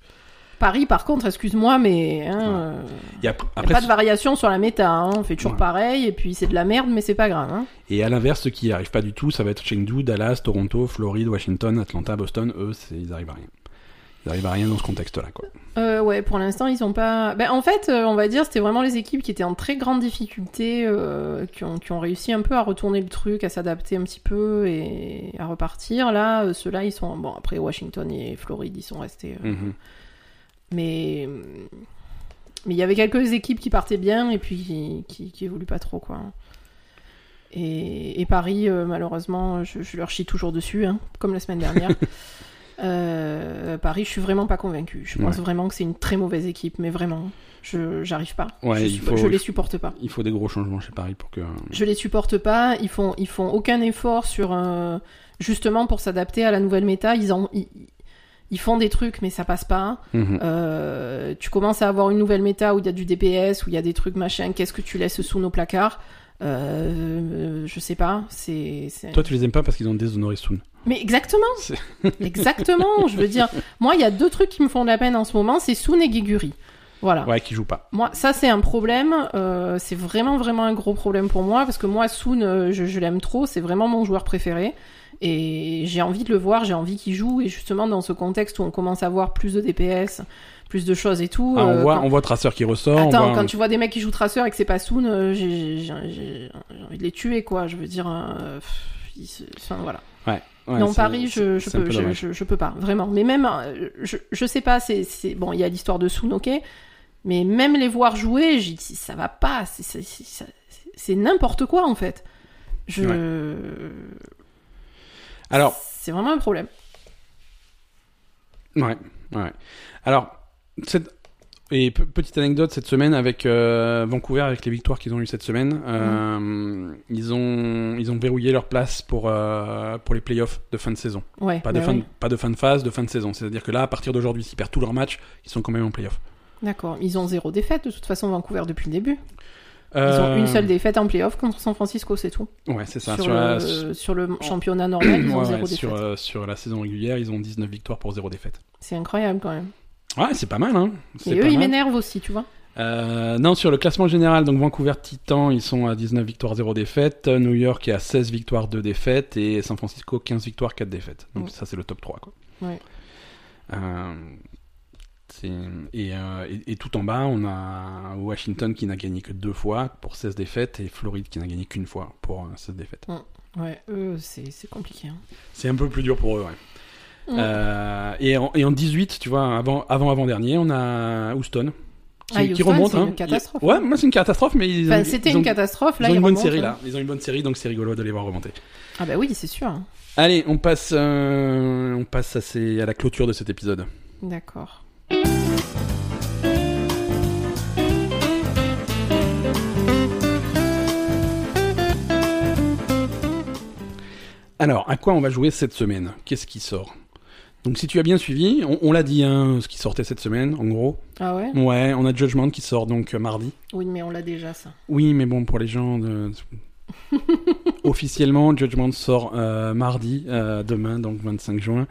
Paris, 0.60 0.86
par 0.86 1.04
contre, 1.04 1.26
excuse-moi, 1.26 1.78
mais 1.78 2.28
hein, 2.28 2.38
euh, 2.40 2.82
Et 3.24 3.26
ap- 3.26 3.42
y 3.56 3.60
a 3.60 3.62
pas 3.64 3.80
de 3.80 3.86
variation 3.88 4.36
sur 4.36 4.48
la 4.48 4.58
méta. 4.58 4.88
hein. 4.88 5.10
On 5.16 5.24
fait 5.24 5.34
toujours 5.34 5.52
Ouais. 5.52 5.58
pareil, 5.58 6.06
et 6.06 6.12
puis 6.12 6.34
c'est 6.34 6.46
de 6.46 6.54
la 6.54 6.64
merde, 6.64 6.86
mais 6.88 7.00
c'est 7.00 7.16
pas 7.16 7.28
grave. 7.28 7.50
Hein. 7.52 7.66
et 7.90 8.04
à 8.04 8.08
l'inverse, 8.08 8.42
ceux 8.42 8.50
qui 8.50 8.66
n'y 8.66 8.72
arrivent 8.72 8.92
pas 8.92 9.02
du 9.02 9.12
tout, 9.12 9.32
ça 9.32 9.42
va 9.42 9.50
être 9.50 9.64
Chengdu, 9.64 10.04
Dallas, 10.04 10.40
Toronto, 10.44 10.86
Floride, 10.86 11.26
Washington, 11.26 11.80
Atlanta, 11.80 12.14
Boston. 12.14 12.52
Eux, 12.56 12.70
ils 12.92 13.12
arrivent 13.12 13.30
à 13.30 13.34
rien. 13.34 13.46
Ils 14.24 14.28
arrivent 14.30 14.46
à 14.46 14.52
rien 14.52 14.68
dans 14.68 14.78
ce 14.78 14.82
contexte-là, 14.82 15.28
quoi. 15.34 15.48
Euh, 15.78 16.00
ouais, 16.00 16.22
pour 16.22 16.38
l'instant, 16.38 16.66
ils 16.66 16.84
ont 16.84 16.92
pas. 16.92 17.34
Ben, 17.34 17.50
en 17.50 17.62
fait, 17.62 17.88
euh, 17.88 18.04
on 18.04 18.14
va 18.14 18.28
dire, 18.28 18.44
c'était 18.44 18.60
vraiment 18.60 18.82
les 18.82 18.96
équipes 18.96 19.22
qui 19.22 19.30
étaient 19.30 19.42
en 19.42 19.54
très 19.54 19.76
grande 19.76 20.00
difficulté, 20.00 20.84
euh, 20.86 21.46
qui, 21.46 21.64
ont, 21.64 21.78
qui 21.78 21.92
ont 21.92 21.98
réussi 21.98 22.32
un 22.32 22.42
peu 22.42 22.54
à 22.54 22.62
retourner 22.62 23.00
le 23.00 23.08
truc, 23.08 23.42
à 23.42 23.48
s'adapter 23.48 23.96
un 23.96 24.02
petit 24.02 24.20
peu 24.20 24.66
et 24.68 25.32
à 25.38 25.46
repartir. 25.46 26.12
Là, 26.12 26.52
ceux-là, 26.52 26.84
ils 26.84 26.92
sont. 26.92 27.16
Bon, 27.16 27.32
après, 27.34 27.58
Washington 27.58 28.10
et 28.12 28.36
Floride, 28.36 28.76
ils 28.76 28.82
sont 28.82 28.98
restés. 28.98 29.36
Mhm. 29.42 29.72
Mais. 30.72 31.28
Mais 32.64 32.74
il 32.74 32.76
y 32.76 32.82
avait 32.84 32.94
quelques 32.94 33.32
équipes 33.32 33.58
qui 33.58 33.70
partaient 33.70 33.96
bien 33.96 34.30
et 34.30 34.38
puis 34.38 34.56
qui, 34.56 35.04
qui, 35.08 35.32
qui 35.32 35.46
évoluent 35.46 35.66
pas 35.66 35.80
trop, 35.80 35.98
quoi. 35.98 36.20
Et, 37.50 38.20
et 38.20 38.24
Paris, 38.24 38.70
malheureusement, 38.70 39.64
je, 39.64 39.82
je 39.82 39.96
leur 39.96 40.10
chie 40.10 40.24
toujours 40.24 40.52
dessus, 40.52 40.86
hein, 40.86 41.00
comme 41.18 41.32
la 41.32 41.40
semaine 41.40 41.58
dernière. 41.58 41.90
Euh, 42.80 43.78
Paris, 43.78 44.04
je 44.04 44.10
suis 44.10 44.20
vraiment 44.20 44.46
pas 44.46 44.56
convaincu. 44.56 45.02
Je 45.04 45.18
pense 45.18 45.36
Ouais. 45.36 45.42
vraiment 45.42 45.68
que 45.68 45.74
c'est 45.74 45.84
une 45.84 45.94
très 45.94 46.16
mauvaise 46.16 46.46
équipe, 46.46 46.78
mais 46.78 46.90
vraiment, 46.90 47.30
je 47.62 48.02
j'arrive 48.04 48.34
pas. 48.34 48.48
Ouais, 48.62 48.80
je, 48.80 48.84
il 48.84 48.90
suis- 48.92 49.00
faut- 49.00 49.16
je 49.16 49.26
les 49.26 49.38
supporte 49.38 49.78
pas. 49.78 49.92
Il 50.00 50.08
faut 50.10 50.22
des 50.22 50.30
gros 50.32 50.48
changements 50.48 50.80
chez 50.80 50.92
Paris 50.92 51.14
pour 51.14 51.30
que. 51.30 51.40
Je 51.70 51.84
les 51.84 51.94
supporte 51.94 52.38
pas. 52.38 52.76
Ils 52.80 52.88
font 52.88 53.14
ils 53.18 53.28
font 53.28 53.48
aucun 53.50 53.80
effort 53.82 54.26
sur 54.26 54.52
euh, 54.52 54.98
justement 55.40 55.86
pour 55.86 56.00
s'adapter 56.00 56.44
à 56.44 56.50
la 56.50 56.60
nouvelle 56.60 56.84
méta. 56.84 57.14
Ils 57.14 57.32
en 57.32 57.48
ils, 57.52 57.68
ils 58.50 58.60
font 58.60 58.76
des 58.76 58.88
trucs, 58.90 59.22
mais 59.22 59.30
ça 59.30 59.44
passe 59.44 59.64
pas. 59.64 59.98
Mhm. 60.12 60.38
Euh, 60.42 61.34
tu 61.38 61.48
commences 61.50 61.82
à 61.82 61.88
avoir 61.88 62.10
une 62.10 62.18
nouvelle 62.18 62.42
méta 62.42 62.74
où 62.74 62.78
il 62.80 62.86
y 62.86 62.88
a 62.88 62.92
du 62.92 63.04
DPS, 63.06 63.64
où 63.64 63.70
il 63.70 63.74
y 63.74 63.78
a 63.78 63.82
des 63.82 63.94
trucs 63.94 64.16
machin. 64.16 64.52
Qu'est-ce 64.52 64.72
que 64.72 64.82
tu 64.82 64.98
laisses 64.98 65.22
sous 65.22 65.38
nos 65.38 65.50
placards? 65.50 66.00
Euh, 66.42 67.66
Je 67.66 67.80
sais 67.80 67.94
pas. 67.94 68.24
C'est 68.28 68.88
Toi, 69.12 69.22
tu 69.22 69.32
les 69.34 69.44
aimes 69.44 69.52
pas 69.52 69.62
parce 69.62 69.76
qu'ils 69.76 69.88
ont 69.88 69.94
déshonoré 69.94 70.36
Soon. 70.36 70.58
mais 70.86 71.00
exactement, 71.00 71.46
exactement. 72.20 73.06
je 73.08 73.16
veux 73.16 73.28
dire, 73.28 73.48
moi, 73.80 73.94
il 73.94 74.00
y 74.00 74.04
a 74.04 74.10
deux 74.10 74.30
trucs 74.30 74.48
qui 74.50 74.62
me 74.62 74.68
font 74.68 74.82
de 74.82 74.88
la 74.88 74.98
peine 74.98 75.16
en 75.16 75.24
ce 75.24 75.36
moment, 75.36 75.58
c'est 75.60 75.74
Soon 75.74 76.00
et 76.00 76.10
Giguri. 76.12 76.52
Voilà. 77.00 77.26
Ouais, 77.26 77.40
qui 77.40 77.54
jouent 77.54 77.64
pas. 77.64 77.88
Moi, 77.90 78.10
ça, 78.12 78.32
c'est 78.32 78.48
un 78.48 78.60
problème. 78.60 79.12
euh, 79.34 79.76
c'est 79.80 79.96
vraiment, 79.96 80.36
vraiment 80.36 80.62
un 80.64 80.72
gros 80.72 80.94
problème 80.94 81.28
pour 81.28 81.42
moi 81.42 81.64
parce 81.64 81.76
que 81.76 81.86
moi, 81.86 82.06
Soon, 82.06 82.42
euh, 82.42 82.70
je, 82.70 82.84
je 82.84 83.00
l'aime 83.00 83.20
trop. 83.20 83.44
C'est 83.46 83.60
vraiment 83.60 83.88
mon 83.88 84.04
joueur 84.04 84.22
préféré. 84.22 84.74
Et 85.20 85.82
j'ai 85.86 86.00
envie 86.02 86.22
de 86.24 86.30
le 86.32 86.38
voir, 86.38 86.64
j'ai 86.64 86.74
envie 86.74 86.96
qu'il 86.96 87.14
joue. 87.14 87.40
Et 87.40 87.48
justement, 87.48 87.88
dans 87.88 88.02
ce 88.02 88.12
contexte 88.12 88.58
où 88.60 88.62
on 88.62 88.70
commence 88.70 89.02
à 89.02 89.08
voir 89.08 89.32
plus 89.32 89.54
de 89.54 89.60
DPS, 89.60 90.22
plus 90.72 90.86
de 90.86 90.94
choses 90.94 91.20
et 91.20 91.28
tout. 91.28 91.54
Ah, 91.58 91.66
on, 91.66 91.68
euh, 91.68 91.82
voit, 91.82 91.94
quand- 91.96 92.04
on 92.04 92.08
voit 92.08 92.22
Tracer 92.22 92.48
qui 92.54 92.64
ressort. 92.64 92.96
on 92.98 93.08
Attends, 93.10 93.26
voit- 93.26 93.34
quand 93.34 93.44
tu 93.44 93.56
vois 93.58 93.68
des 93.68 93.76
mecs 93.76 93.92
qui 93.92 94.00
jouent 94.00 94.10
Tracer 94.10 94.42
et 94.46 94.48
que 94.48 94.56
c'est 94.56 94.64
pas 94.64 94.78
Soon, 94.78 95.04
euh, 95.04 95.34
j'ai 95.34 96.50
envie 96.88 96.96
de 96.96 97.02
les 97.02 97.12
tuer, 97.12 97.44
quoi. 97.44 97.66
Je 97.66 97.76
veux 97.76 97.86
dire. 97.86 98.08
euh, 98.08 98.58
pff, 98.58 98.70
ils 99.16 99.26
se- 99.26 99.42
enfin, 99.58 99.76
voilà. 99.82 100.00
Ouais, 100.26 100.78
non, 100.78 100.94
Paris, 100.94 101.26
je, 101.26 101.58
je 101.58 101.68
peux, 101.70 101.84
peu 101.84 101.90
je, 101.90 101.98
dommage. 101.98 102.20
je, 102.20 102.32
je 102.32 102.44
peux 102.44 102.56
pas, 102.56 102.72
vraiment. 102.78 103.06
Mais 103.08 103.24
même, 103.24 103.44
euh, 103.44 103.90
je, 104.00 104.16
je 104.30 104.46
sais 104.46 104.60
pas, 104.62 104.78
c'est, 104.80 105.02
c'est, 105.04 105.34
bon, 105.34 105.52
il 105.52 105.58
y 105.58 105.64
a 105.64 105.68
l'histoire 105.68 105.98
de 105.98 106.06
Soon, 106.08 106.30
ok, 106.32 106.48
mais 107.24 107.42
même 107.44 107.74
les 107.76 107.88
voir 107.88 108.14
jouer, 108.16 108.60
j'ai 108.60 108.74
dit, 108.74 108.94
ça 108.94 109.14
va 109.16 109.28
pas, 109.28 109.64
c'est 109.66 111.14
n'importe 111.16 111.66
quoi, 111.66 111.86
en 111.86 111.96
fait. 111.96 112.24
Je... 112.86 113.04
Alors, 115.50 115.76
C'est 116.00 116.12
vraiment 116.12 116.32
un 116.32 116.38
problème. 116.38 116.68
ouais, 118.76 118.96
ouais. 119.34 119.52
Alors, 120.04 120.34
cette... 120.86 121.14
et 121.70 121.90
pe- 121.90 122.04
petite 122.04 122.36
anecdote 122.38 122.70
cette 122.72 122.86
semaine 122.86 123.14
avec 123.14 123.46
euh, 123.46 124.06
Vancouver, 124.08 124.42
avec 124.42 124.64
les 124.64 124.70
victoires 124.70 124.98
qu'ils 124.98 125.14
ont 125.14 125.20
eues 125.20 125.26
cette 125.26 125.42
semaine, 125.42 125.80
euh, 125.86 126.92
ils 127.08 127.32
ont 127.32 127.96
ils 127.98 128.10
ont 128.10 128.18
verrouillé 128.18 128.52
leur 128.52 128.64
place 128.66 129.02
pour 129.02 129.28
euh, 129.28 129.96
pour 129.98 130.14
les 130.14 130.20
playoffs 130.20 130.60
de 130.70 130.76
fin 130.78 130.90
de 130.90 130.96
saison. 130.98 131.22
Ouais. 131.40 131.60
Pas 131.60 131.72
de 131.72 131.78
bah 131.80 131.84
fin, 131.86 131.94
ouais. 131.94 132.04
pas 132.20 132.28
de 132.28 132.36
fin 132.36 132.50
de 132.50 132.56
phase, 132.56 132.82
de 132.82 132.90
fin 132.90 133.02
de 133.04 133.10
saison. 133.10 133.32
C'est-à-dire 133.32 133.62
que 133.62 133.70
là, 133.70 133.82
à 133.82 133.86
partir 133.86 134.12
d'aujourd'hui, 134.12 134.42
s'ils 134.44 134.56
perdent 134.56 134.70
tous 134.70 134.80
leurs 134.80 134.92
matchs, 134.94 135.18
ils 135.44 135.50
sont 135.50 135.62
quand 135.62 135.72
même 135.72 135.84
en 135.86 135.90
playoff. 135.90 136.20
D'accord. 136.62 136.96
Ils 137.00 137.18
ont 137.18 137.26
zéro 137.26 137.50
défaite, 137.50 137.84
de 137.86 137.90
toute 137.90 138.06
façon, 138.06 138.28
Vancouver, 138.28 138.62
depuis 138.68 138.86
le 138.86 138.92
début. 138.92 139.18
Ils 139.94 139.98
Euh, 139.98 140.34
ont 140.34 140.36
une 140.38 140.46
seule 140.46 140.66
défaite 140.66 140.96
en 140.96 141.06
playoff 141.06 141.36
contre 141.36 141.60
San 141.60 141.74
Francisco, 141.74 142.16
c'est 142.16 142.30
tout. 142.30 142.48
Ouais, 142.66 142.84
c'est 142.86 142.98
ça. 143.00 143.14
sur, 143.16 143.24
Sur, 143.24 143.34
la, 143.34 143.58
le, 143.58 143.92
sur 143.94 144.14
le 144.14 144.28
championnat 144.40 144.88
normal, 144.88 145.22
ils 145.22 145.30
ont 145.30 145.40
ouais, 145.40 145.44
zéro 145.44 145.62
défaite. 145.64 145.76
sur, 145.78 145.94
euh, 145.94 146.16
sur 146.16 146.46
la 146.46 146.56
saison 146.56 146.80
régulière, 146.80 147.18
ils 147.18 147.30
ont 147.30 147.38
19 147.40 147.68
victoires 147.68 147.98
pour 147.98 148.12
0 148.12 148.30
défaite. 148.30 148.60
C'est 148.80 148.96
incroyable, 148.96 149.40
quand 149.42 149.50
même. 149.50 149.66
Ouais, 150.18 150.34
c'est 150.34 150.48
pas 150.48 150.58
mal, 150.58 150.76
hein. 150.76 150.90
C'est 151.18 151.30
Et 151.30 151.38
eux, 151.38 151.42
pas 151.42 151.48
ils 151.48 151.58
m'énervent 151.58 151.94
aussi, 151.94 152.20
tu 152.20 152.32
vois. 152.32 152.44
Euh, 152.78 153.38
non, 153.38 153.54
sur 153.54 153.70
le 153.70 153.76
classement 153.76 154.08
général, 154.08 154.44
donc 154.44 154.58
Vancouver 154.58 154.94
Titan, 155.02 155.50
ils 155.50 155.60
sont 155.62 155.86
à 155.86 155.94
19 155.94 156.24
victoires, 156.24 156.54
0 156.54 156.72
défaites. 156.74 157.28
New 157.28 157.52
York 157.54 157.86
est 157.88 157.92
à 157.92 157.98
16 157.98 158.30
victoires, 158.30 158.68
2 158.68 158.80
défaites. 158.82 159.36
Et 159.36 159.60
San 159.62 159.76
Francisco, 159.76 160.18
15 160.18 160.44
victoires, 160.44 160.74
4 160.74 160.88
défaites. 160.88 161.28
Donc 161.34 161.44
Ouais. 161.44 161.50
ça, 161.50 161.66
c'est 161.66 161.76
le 161.76 161.84
top 161.84 162.00
3. 162.00 162.18
Quoi. 162.20 162.32
Ouais. 162.62 162.78
Euh, 163.74 164.14
et, 165.92 166.10
euh, 166.14 166.46
et, 166.48 166.72
et 166.72 166.76
tout 166.76 166.94
en 166.96 167.02
bas, 167.04 167.20
on 167.26 167.44
a 167.46 168.14
Washington 168.16 168.74
qui 168.74 168.86
n'a 168.86 168.96
gagné 168.96 169.22
que 169.22 169.32
deux 169.32 169.52
fois 169.54 169.88
pour 170.00 170.14
16 170.14 170.34
défaites 170.34 170.78
et 170.80 170.88
Floride 170.88 171.28
qui 171.28 171.38
n'a 171.38 171.46
gagné 171.46 171.64
qu'une 171.64 171.86
fois 171.86 172.12
pour 172.22 172.44
euh, 172.44 172.48
16 172.56 172.76
défaites. 172.76 173.06
Ouais, 173.56 173.80
eux, 173.88 174.16
c'est 174.18 174.50
c'est 174.50 174.68
compliqué. 174.70 175.08
hein. 175.08 175.16
C'est 175.52 175.68
un 175.68 175.74
peu 175.74 175.88
plus 175.88 176.02
dur 176.02 176.16
pour 176.16 176.36
eux, 176.38 176.42
ouais. 176.42 176.52
Euh, 177.30 178.14
et, 178.20 178.36
en, 178.36 178.50
et 178.54 178.64
en 178.64 178.72
18, 178.72 179.18
tu 179.20 179.28
vois, 179.28 179.56
avant, 179.56 179.84
avant, 179.88 180.10
avant 180.10 180.26
dernier, 180.26 180.58
on 180.58 180.68
a 180.70 181.34
Houston. 181.34 181.72
Qui, 182.26 182.34
Ah, 182.38 182.44
qui 182.46 182.52
Houston, 182.52 182.64
remonte, 182.72 182.90
c'est 182.92 182.96
hein. 182.98 183.06
une 183.08 183.14
catastrophe. 183.14 183.62
Ouais, 183.62 183.80
moi 183.80 183.96
c'est 183.96 184.06
une 184.06 184.12
catastrophe, 184.12 184.54
mais 184.54 184.68
ils, 184.68 184.86
Enfin, 184.90 185.00
ont- 185.02 185.04
c'était 185.04 185.30
ils 185.30 185.34
ont- 185.36 185.38
une 185.40 185.44
catastrophe, 185.44 186.00
là, 186.00 186.08
ils 186.08 186.12
ont 186.12 186.14
ils 186.14 186.16
une 186.16 186.22
bonne 186.22 186.36
série 186.36 186.58
hein. 186.60 186.62
là. 186.62 186.78
Ils 186.84 186.96
ont 186.96 187.00
une 187.00 187.06
bonne 187.06 187.20
série, 187.20 187.42
donc 187.42 187.56
c'est 187.56 187.68
rigolo 187.68 187.94
de 187.94 188.02
les 188.02 188.10
voir 188.10 188.24
remonter. 188.24 188.50
Ah 188.98 189.04
bah 189.04 189.14
oui, 189.18 189.30
c'est 189.34 189.46
sûr. 189.46 189.70
Allez, 190.16 190.44
on 190.46 190.56
passe, 190.58 190.92
euh, 190.96 191.94
on 191.94 192.04
passe 192.04 192.36
à, 192.36 192.40
ces- 192.40 192.80
à 192.80 192.86
la 192.86 192.94
clôture 192.94 193.26
de 193.26 193.32
cet 193.32 193.50
épisode. 193.50 193.86
D'accord. 194.22 194.84
Alors, 204.58 204.88
à 204.88 204.96
quoi 204.96 205.12
on 205.14 205.20
va 205.20 205.30
jouer 205.30 205.50
cette 205.50 205.72
semaine? 205.72 206.12
Qu'est-ce 206.24 206.46
qui 206.46 206.60
sort? 206.60 206.94
Donc, 207.64 207.78
si 207.78 207.86
tu 207.86 207.98
as 208.00 208.02
bien 208.02 208.18
suivi, 208.18 208.64
on, 208.66 208.78
on 208.82 208.92
l'a 208.92 209.02
dit, 209.02 209.22
hein, 209.22 209.58
ce 209.60 209.68
qui 209.68 209.78
sortait 209.78 210.04
cette 210.04 210.20
semaine, 210.20 210.54
en 210.54 210.64
gros. 210.64 210.98
Ah 211.20 211.36
ouais? 211.36 211.50
Ouais, 211.54 211.94
on 211.94 212.04
a 212.06 212.14
Judgment 212.14 212.50
qui 212.50 212.60
sort 212.60 212.86
donc 212.86 213.14
euh, 213.14 213.18
mardi. 213.18 213.52
Oui, 213.72 213.84
mais 213.84 214.02
on 214.02 214.10
l'a 214.10 214.22
déjà, 214.22 214.52
ça. 214.52 214.72
Oui, 214.88 215.14
mais 215.14 215.26
bon, 215.26 215.44
pour 215.44 215.58
les 215.58 215.68
gens, 215.68 215.98
de... 215.98 216.32
officiellement, 217.84 218.56
Judgment 218.56 218.92
sort 218.92 219.32
euh, 219.34 219.74
mardi, 219.74 220.24
euh, 220.28 220.62
demain, 220.62 220.98
donc 220.98 221.20
25 221.22 221.60
juin. 221.60 221.86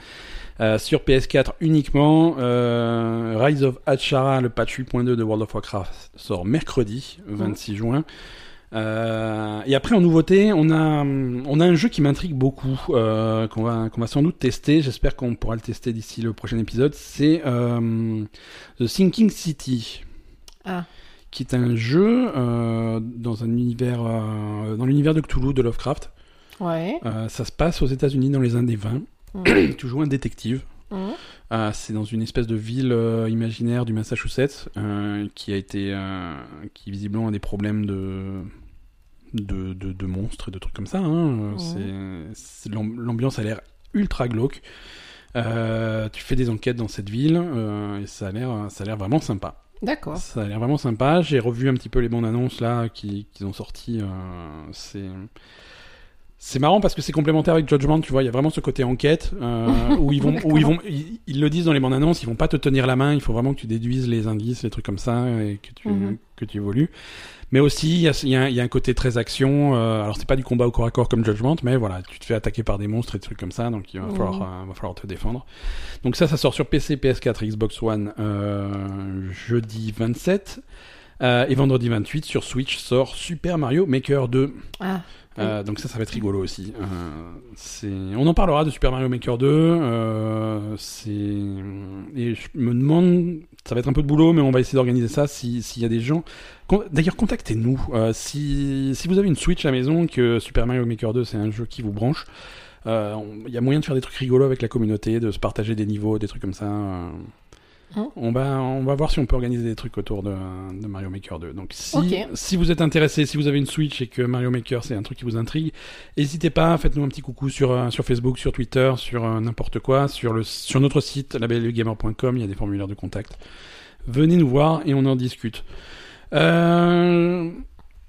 Euh, 0.60 0.77
sur 0.77 0.99
PS4 0.99 1.53
uniquement, 1.60 2.35
euh, 2.38 3.35
Rise 3.39 3.64
of 3.64 3.80
Achara, 3.85 4.41
le 4.41 4.49
patch 4.49 4.77
8.2 4.80 5.15
de 5.15 5.23
World 5.23 5.41
of 5.43 5.53
Warcraft, 5.53 6.11
sort 6.15 6.45
mercredi 6.45 7.18
26 7.27 7.76
juin. 7.77 8.03
Euh, 8.73 9.61
et 9.65 9.76
après 9.76 9.95
en 9.95 10.02
nouveauté, 10.02 10.53
on 10.53 10.69
a 10.69 11.03
on 11.03 11.60
a 11.60 11.65
un 11.65 11.76
jeu 11.76 11.89
qui 11.89 12.02
m'intrigue 12.02 12.34
beaucoup, 12.34 12.80
euh, 12.89 13.48
qu'on 13.48 13.64
va 13.64 13.89
qu'on 13.89 14.02
va 14.02 14.07
sans 14.07 14.22
doute 14.22 14.39
tester. 14.39 14.81
J'espère 14.81 15.15
qu'on 15.15 15.35
pourra 15.35 15.56
le 15.56 15.61
tester 15.61 15.93
d'ici 15.93 16.22
le 16.22 16.34
prochain 16.34 16.57
épisode. 16.57 16.93
C'est 16.93 17.41
euh, 17.45 18.23
The 18.80 18.88
Sinking 18.88 19.30
City 19.30 20.03
Ah, 20.65 20.85
qui 21.31 21.43
est 21.43 21.53
un 21.53 21.76
jeu 21.76 22.31
dans 23.02 23.43
un 23.43 23.48
univers 23.48 24.03
dans 24.77 24.85
l'univers 24.85 25.14
de 25.14 25.22
Cthulhu 25.22 25.53
de 25.53 25.61
Lovecraft. 25.61 26.11
ouais. 26.60 26.99
Ça 27.30 27.45
se 27.45 27.52
passe 27.52 27.81
aux 27.81 27.88
États-Unis 27.88 28.30
dans 28.30 28.41
les 28.41 28.56
années 28.56 28.76
20. 28.76 29.02
Mhm. 29.34 29.76
tu 29.77 29.88
joues 29.88 30.02
un 30.02 30.07
détective. 30.07 30.61
Euh, 31.52 31.72
c'est 31.73 31.93
dans 31.93 32.03
une 32.03 32.22
espèce 32.22 32.48
de 32.48 32.56
ville 32.56 32.91
euh, 32.91 33.30
imaginaire 33.30 33.85
du 33.85 33.93
Massachusetts 33.93 34.69
euh, 34.77 35.27
qui 35.35 35.52
a 35.53 35.57
été 35.57 35.95
qui 36.73 36.91
visiblement 36.91 37.27
a 37.27 37.31
des 37.31 37.39
problèmes 37.39 37.85
de 37.85 38.41
de, 39.33 39.73
de, 39.73 39.91
de 39.93 40.05
monstres 40.05 40.49
et 40.49 40.51
de 40.51 40.59
trucs 40.59 40.73
comme 40.73 40.87
ça. 40.87 40.99
Hein. 40.99 41.57
C'est- 41.57 42.33
c'est 42.33 42.73
l'am- 42.73 42.99
l'ambiance 42.99 43.39
a 43.39 43.43
l'air 43.43 43.61
ultra 43.93 44.27
glauque. 44.27 44.61
Euh, 45.35 46.09
tu 46.11 46.21
fais 46.21 46.35
des 46.35 46.49
enquêtes 46.49 46.75
dans 46.75 46.87
cette 46.89 47.09
ville 47.09 47.37
euh, 47.41 48.01
et 48.01 48.05
ça 48.05 48.27
a 48.27 48.31
l'air 48.31 48.65
ça 48.69 48.83
a 48.83 48.87
l'air 48.87 48.97
vraiment 48.97 49.19
sympa. 49.19 49.63
D'accord. 49.81 50.17
Ça 50.17 50.43
a 50.43 50.45
l'air 50.45 50.59
vraiment 50.59 50.77
sympa. 50.77 51.21
J'ai 51.21 51.39
revu 51.39 51.69
un 51.69 51.73
petit 51.73 51.89
peu 51.89 51.99
les 51.99 52.09
bandes 52.09 52.25
annonces 52.25 52.59
là 52.61 52.89
qui, 52.89 53.27
qui 53.33 53.43
ont 53.45 53.53
sorti. 53.53 53.99
euh, 54.01 54.05
c'est 54.73 55.07
C'est 56.43 56.57
marrant 56.57 56.81
parce 56.81 56.95
que 56.95 57.03
c'est 57.03 57.11
complémentaire 57.11 57.53
avec 57.53 57.69
Judgment, 57.69 58.01
tu 58.01 58.11
vois, 58.11 58.23
il 58.23 58.26
y 58.26 58.27
a 58.27 58.31
vraiment 58.31 58.49
ce 58.49 58.59
côté 58.61 58.84
enquête 58.84 59.31
euh, 59.43 59.95
où 59.99 60.11
ils 60.11 60.23
vont, 60.23 60.35
où 60.43 60.57
ils 60.57 60.65
vont, 60.65 60.80
ils, 60.89 61.19
ils 61.27 61.39
le 61.39 61.51
disent 61.51 61.65
dans 61.65 61.72
les 61.73 61.80
bandes 61.80 61.93
annonces, 61.93 62.23
ils 62.23 62.26
vont 62.26 62.34
pas 62.34 62.47
te 62.47 62.57
tenir 62.57 62.88
la 62.88 62.95
main, 62.95 63.13
il 63.13 63.22
faut 63.22 63.31
vraiment 63.31 63.53
que 63.53 63.59
tu 63.59 63.68
déduises 63.68 64.07
les 64.09 64.26
indices, 64.26 64.63
les 64.63 64.72
trucs 64.72 64.84
comme 64.84 64.97
ça 64.97 65.27
et 65.39 65.59
que 65.61 65.72
tu, 65.76 65.88
Mhm. 65.89 66.18
que 66.35 66.43
tu 66.45 66.57
évolues. 66.57 66.89
Mais 67.51 67.59
aussi, 67.59 67.89
il 68.05 68.27
y 68.27 68.30
y 68.31 68.35
a 68.35 68.41
un- 68.41 68.47
il 68.47 68.55
y 68.55 68.59
a 68.59 68.63
un 68.63 68.68
côté 68.68 68.95
très 68.95 69.19
action. 69.19 69.76
euh, 69.76 70.01
alors 70.01 70.18
c'est 70.18 70.26
pas 70.26 70.35
du 70.35 70.43
combat 70.43 70.65
au 70.65 70.72
corps 70.72 70.88
à 70.88 70.89
corps 70.91 71.09
comme 71.09 71.23
Judgment, 71.23 71.57
mais 71.61 71.77
voilà, 71.77 72.01
tu 72.09 72.18
te 72.18 72.26
fais 72.26 72.34
attaquer 72.34 72.63
par 72.63 72.80
des 72.80 72.88
monstres 72.88 73.13
et 73.13 73.19
des 73.19 73.23
trucs 73.23 73.38
comme 73.38 73.51
ça, 73.51 73.69
donc 73.69 73.93
il 73.93 73.99
va 73.99 74.07
Mhm. 74.07 74.15
falloir, 74.15 74.41
euh, 74.41 74.65
va 74.68 74.73
falloir 74.73 74.95
te 74.95 75.05
défendre. 75.05 75.45
Donc 76.03 76.15
ça, 76.15 76.27
ça 76.27 76.38
sort 76.38 76.55
sur 76.55 76.65
PC, 76.65 76.97
PS4, 76.97 77.45
Xbox 77.45 77.84
One 77.84 78.13
euh, 78.19 79.30
jeudi 79.31 79.93
27. 79.95 80.61
Euh, 81.22 81.45
et 81.48 81.56
vendredi 81.56 81.88
28 81.89 82.26
sur 82.26 82.43
Switch 82.43 82.77
sort 82.77 83.15
Super 83.15 83.57
Mario 83.57 83.85
Maker 83.85 84.27
2. 84.27 84.53
Ah, 84.80 85.02
Euh, 85.39 85.64
donc 85.64 85.80
ça, 85.80 85.88
ça 85.88 85.98
va 85.98 86.03
être 86.03 86.10
rigolo 86.10 86.39
aussi. 86.43 86.73
Euh, 86.81 88.14
on 88.18 88.27
en 88.27 88.34
parlera 88.34 88.65
de 88.65 88.69
Super 88.69 88.91
Mario 88.91 89.07
Maker 89.07 89.38
2. 89.38 89.48
Euh, 89.48 90.76
c'est, 90.77 91.10
et 91.11 92.35
je 92.35 92.48
me 92.56 92.73
demande, 92.73 93.38
ça 93.65 93.73
va 93.76 93.80
être 93.80 93.88
un 93.88 93.93
peu 93.93 94.02
de 94.02 94.07
boulot, 94.07 94.34
mais 94.34 94.41
on 94.41 94.52
va 94.52 94.60
essayer 94.60 94.76
d'organiser 94.76 95.07
ça. 95.07 95.27
Si- 95.27 95.61
S'il 95.61 95.84
y 95.84 95.85
a 95.85 95.89
des 95.89 96.02
gens, 96.02 96.23
Con- 96.68 96.84
d'ailleurs, 96.91 97.15
contactez-nous. 97.15 97.80
Si, 98.14 98.91
si 98.93 99.07
vous 99.07 99.19
avez 99.19 99.27
une 99.30 99.35
Switch 99.35 99.64
à 99.65 99.69
la 99.72 99.77
maison, 99.77 100.06
que 100.07 100.39
Super 100.39 100.68
Mario 100.68 100.85
Maker 100.85 101.14
2 101.14 101.23
c'est 101.23 101.38
un 101.38 101.49
jeu 101.52 101.65
qui 101.65 101.81
vous 101.81 101.91
branche. 101.93 102.26
on- 102.85 103.26
Il 103.48 103.53
y 103.53 103.57
a 103.57 103.61
moyen 103.61 103.80
de 103.80 103.85
faire 103.85 103.95
des 103.95 104.02
trucs 104.02 104.15
rigolos 104.15 104.45
avec 104.45 104.61
la 104.61 104.68
communauté, 104.68 105.19
de 105.19 105.31
se 105.31 105.39
partager 105.39 105.76
des 105.76 105.85
niveaux, 105.85 106.19
des 106.19 106.27
trucs 106.27 106.41
comme 106.41 106.53
ça. 106.53 106.65
Hein 107.95 108.09
on, 108.15 108.31
va, 108.31 108.61
on 108.61 108.84
va 108.84 108.95
voir 108.95 109.11
si 109.11 109.19
on 109.19 109.26
peut 109.26 109.35
organiser 109.35 109.63
des 109.63 109.76
trucs 109.76 109.97
autour 109.97 110.23
de, 110.23 110.31
de 110.31 110.88
Mario 110.88 111.09
Maker 111.09 111.39
2. 111.39 111.53
Donc 111.53 111.72
si, 111.73 111.97
si 112.34 112.55
vous 112.55 112.72
êtes 112.72 112.81
intéressé, 112.81 113.26
si 113.26 113.38
vous 113.38 113.47
avez 113.47 113.57
une 113.57 113.65
Switch 113.65 114.01
et 114.01 114.07
que 114.07 114.22
Mario 114.22 114.49
Maker 114.49 114.84
c'est 114.84 114.95
un 114.95 115.01
truc 115.01 115.18
qui 115.18 115.26
vous 115.26 115.38
intrigue, 115.38 115.73
n'hésitez 116.18 116.49
pas, 116.49 116.77
faites-nous 116.77 117.03
un 117.03 117.09
petit 117.09 117.22
coucou 117.22 117.49
sur, 117.49 117.72
euh, 117.72 117.89
sur 117.89 118.05
Facebook, 118.05 118.39
sur 118.39 118.51
Twitter, 118.51 118.93
sur 118.97 119.26
euh, 119.26 119.39
n'importe 119.39 119.80
quoi, 119.80 120.07
sur, 120.07 120.34
le, 120.34 120.43
sur 120.43 120.80
notre 120.80 121.01
site 121.01 121.35
labellegamer.com, 121.35 122.38
il 122.38 122.41
y 122.41 122.43
a 122.45 122.47
des 122.47 122.55
formulaires 122.55 122.88
de 122.88 122.93
contact. 122.93 123.38
Venez 124.07 124.38
nous 124.38 124.47
voir 124.47 124.81
et 124.85 124.93
on 124.93 125.05
en 125.05 125.15
discute. 125.15 125.63
Euh, 126.34 127.51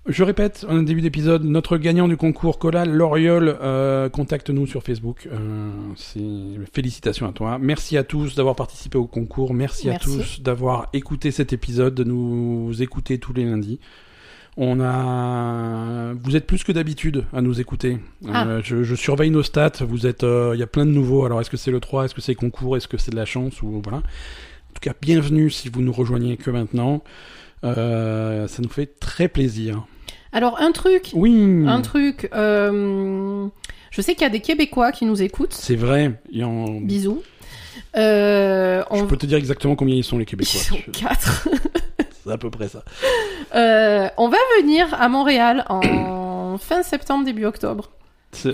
je 0.06 0.24
répète, 0.24 0.66
en 0.68 0.82
début 0.82 1.00
d'épisode, 1.00 1.44
notre 1.44 1.76
gagnant 1.76 2.08
du 2.08 2.16
concours 2.16 2.58
Cola 2.58 2.84
L'Oriole, 2.84 3.56
euh, 3.62 4.08
contacte-nous 4.08 4.66
sur 4.66 4.82
Facebook. 4.82 5.28
Euh, 5.30 5.70
félicitations 6.72 7.28
à 7.28 7.32
toi. 7.32 7.58
Merci 7.60 7.96
à 7.96 8.02
tous 8.02 8.34
d'avoir 8.34 8.56
participé 8.56 8.98
au 8.98 9.06
concours. 9.06 9.54
Merci, 9.54 9.90
à 9.90 10.00
tous 10.00 10.40
d'avoir 10.42 10.88
écouté 10.92 11.30
cet 11.30 11.52
épisode, 11.52 11.94
de 11.94 12.02
nous 12.02 12.82
écouter 12.82 13.18
tous 13.18 13.32
les 13.32 13.44
lundis. 13.44 13.78
On 14.56 14.80
a, 14.80 16.14
vous 16.14 16.34
êtes 16.34 16.48
plus 16.48 16.64
que 16.64 16.72
d'habitude 16.72 17.24
à 17.32 17.40
nous 17.40 17.60
écouter. 17.60 17.98
Ah. 18.28 18.44
Euh, 18.46 18.60
je, 18.64 18.82
je 18.82 18.94
surveille 18.96 19.30
nos 19.30 19.44
stats. 19.44 19.84
Vous 19.86 20.08
êtes, 20.08 20.24
euh, 20.24 20.50
il 20.54 20.58
y 20.58 20.64
a 20.64 20.66
plein 20.66 20.84
de 20.84 20.90
nouveaux. 20.90 21.24
Alors 21.24 21.40
est-ce 21.40 21.48
que 21.48 21.56
c'est 21.56 21.70
le 21.70 21.78
3 21.78 22.06
Est-ce 22.06 22.14
que 22.14 22.20
c'est 22.20 22.34
concours? 22.34 22.76
Est-ce 22.76 22.88
que 22.88 22.98
c'est 22.98 23.12
de 23.12 23.16
la 23.16 23.24
chance? 23.24 23.62
Ou 23.62 23.80
voilà. 23.84 23.98
En 23.98 24.74
tout 24.74 24.80
cas, 24.80 24.94
bienvenue 25.00 25.48
si 25.48 25.68
vous 25.68 25.80
nous 25.80 25.92
rejoignez 25.92 26.36
que 26.36 26.50
maintenant. 26.50 27.04
Ça 27.62 28.58
nous 28.58 28.68
fait 28.68 28.98
très 28.98 29.28
plaisir. 29.28 29.86
Alors, 30.32 30.60
un 30.60 30.72
truc, 30.72 31.10
Oui. 31.14 31.64
un 31.66 31.80
truc. 31.82 32.28
euh, 32.34 33.46
je 33.90 34.00
sais 34.00 34.14
qu'il 34.14 34.22
y 34.22 34.26
a 34.26 34.30
des 34.30 34.40
Québécois 34.40 34.92
qui 34.92 35.04
nous 35.04 35.20
écoutent. 35.22 35.52
C'est 35.52 35.76
vrai. 35.76 36.20
En- 36.42 36.80
Bisous. 36.80 37.22
Euh, 37.96 38.82
Je 38.92 39.02
on... 39.02 39.06
peux 39.06 39.16
te 39.16 39.26
dire 39.26 39.38
exactement 39.38 39.76
combien 39.76 39.94
ils 39.94 40.04
sont 40.04 40.16
les 40.18 40.22
Ils 40.24 40.26
Québécois. 40.26 40.60
sont 40.60 40.76
quatre. 40.92 41.48
C'est 42.24 42.30
à 42.30 42.38
peu 42.38 42.50
près 42.50 42.68
ça. 42.68 42.84
Euh, 43.54 44.08
on 44.16 44.28
va 44.28 44.36
venir 44.60 44.86
à 44.98 45.08
Montréal 45.08 45.64
en 45.68 46.56
fin 46.60 46.82
septembre, 46.82 47.24
début 47.24 47.44
octobre. 47.44 47.90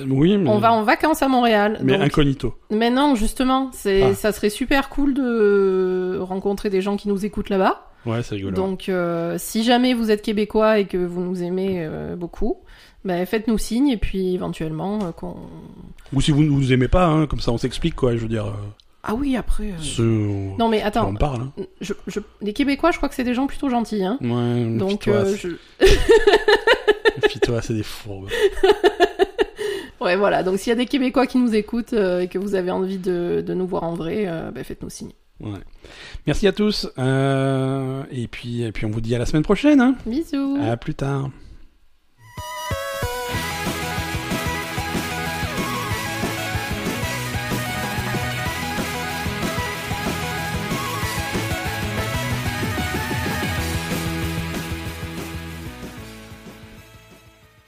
Oui, 0.09 0.37
mais, 0.39 0.51
On 0.51 0.59
va 0.59 0.73
en 0.73 0.83
vacances 0.83 1.23
à 1.23 1.29
Montréal. 1.29 1.79
mais 1.85 1.93
donc- 1.93 2.03
incognito. 2.07 2.55
Mais 2.71 2.91
non, 2.91 3.15
justement, 3.15 3.71
c'est, 3.73 4.03
Ah. 4.03 4.15
ça 4.15 4.33
serait 4.33 4.51
super 4.51 4.89
cool 4.89 5.15
de 5.15 6.19
rencontrer 6.21 6.69
des 6.71 6.81
gens 6.81 6.97
qui 6.97 7.07
nous 7.09 7.25
écoutent 7.25 7.51
là-bas. 7.51 7.88
Ouais, 8.07 8.23
c'est 8.23 8.37
rigolo. 8.37 8.55
Donc, 8.57 8.89
euh, 8.89 9.37
si 9.39 9.65
jamais 9.65 9.93
vous 9.95 10.11
êtes 10.11 10.23
québécois 10.23 10.79
et 10.79 10.87
que 10.87 10.97
vous 10.97 11.21
nous 11.21 11.43
aimez 11.43 11.85
euh, 11.85 12.17
beaucoup, 12.17 12.57
ben, 13.05 13.25
faites-nous 13.27 13.59
signe 13.59 13.89
et 13.89 13.97
puis 13.97 14.35
éventuellement 14.35 14.99
euh, 15.03 15.13
qu'on. 15.13 15.37
Ou 16.13 16.21
si 16.21 16.31
vous 16.31 16.43
ne 16.43 16.49
nous 16.51 16.73
aimez 16.73 16.89
pas, 16.89 17.07
hein, 17.07 17.27
comme 17.27 17.41
ça 17.41 17.53
on 17.53 17.59
s'explique 17.59 17.95
quoi. 17.97 18.13
Je 18.17 18.21
veux 18.21 18.29
dire, 18.29 18.55
Ah 19.03 19.15
oui, 19.15 19.37
après. 19.37 19.65
euh, 19.73 19.79
ce- 19.81 20.03
on 20.03 20.57
Non 20.57 20.69
mais 20.69 20.83
on 20.83 20.87
attends, 20.87 21.09
en 21.11 21.15
parle. 21.15 21.43
Hein. 21.59 21.63
je, 21.81 21.93
je- 22.07 22.21
les 22.41 22.53
Québécois, 22.53 22.93
je 22.93 22.97
crois 22.97 23.09
que 23.09 23.15
c'est 23.15 23.25
des 23.25 23.35
gens 23.35 23.47
plutôt 23.47 23.69
gentils, 23.69 24.05
hein. 24.05 24.19
Ouais, 24.23 24.77
Donc, 24.79 25.01
toi, 25.01 25.15
euh, 25.17 25.35
c'est- 25.37 25.49
je... 25.49 25.57
c'est 27.63 27.75
des 27.75 27.83
fourbes. 27.83 28.29
ouais, 30.01 30.17
voilà. 30.17 30.43
Donc, 30.43 30.59
s'il 30.59 30.71
y 30.71 30.73
a 30.73 30.77
des 30.77 30.87
Québécois 30.87 31.27
qui 31.27 31.39
nous 31.39 31.55
écoutent 31.55 31.93
euh, 31.93 32.21
et 32.21 32.29
que 32.29 32.39
vous 32.39 32.55
avez 32.55 32.71
envie 32.71 32.99
de, 32.99 33.43
de 33.47 33.55
nous 33.55 33.67
voir 33.67 33.83
en 33.85 33.95
vrai, 33.95 34.27
ben, 34.55 34.65
faites-nous 34.65 34.91
signe. 34.91 35.13
Ouais. 35.41 35.61
Merci 36.27 36.47
à 36.49 36.53
tous. 36.53 36.89
euh, 36.99 38.03
et 38.11 38.27
puis, 38.29 38.63
et 38.63 38.73
puis 38.73 38.87
on 38.87 38.91
vous 38.91 39.01
dit 39.01 39.15
à 39.15 39.19
la 39.19 39.27
semaine 39.27 39.43
prochaine. 39.45 39.81
Hein. 39.81 39.95
Bisous. 40.07 40.59
À 40.61 40.77
plus 40.77 40.95
tard. 40.95 41.31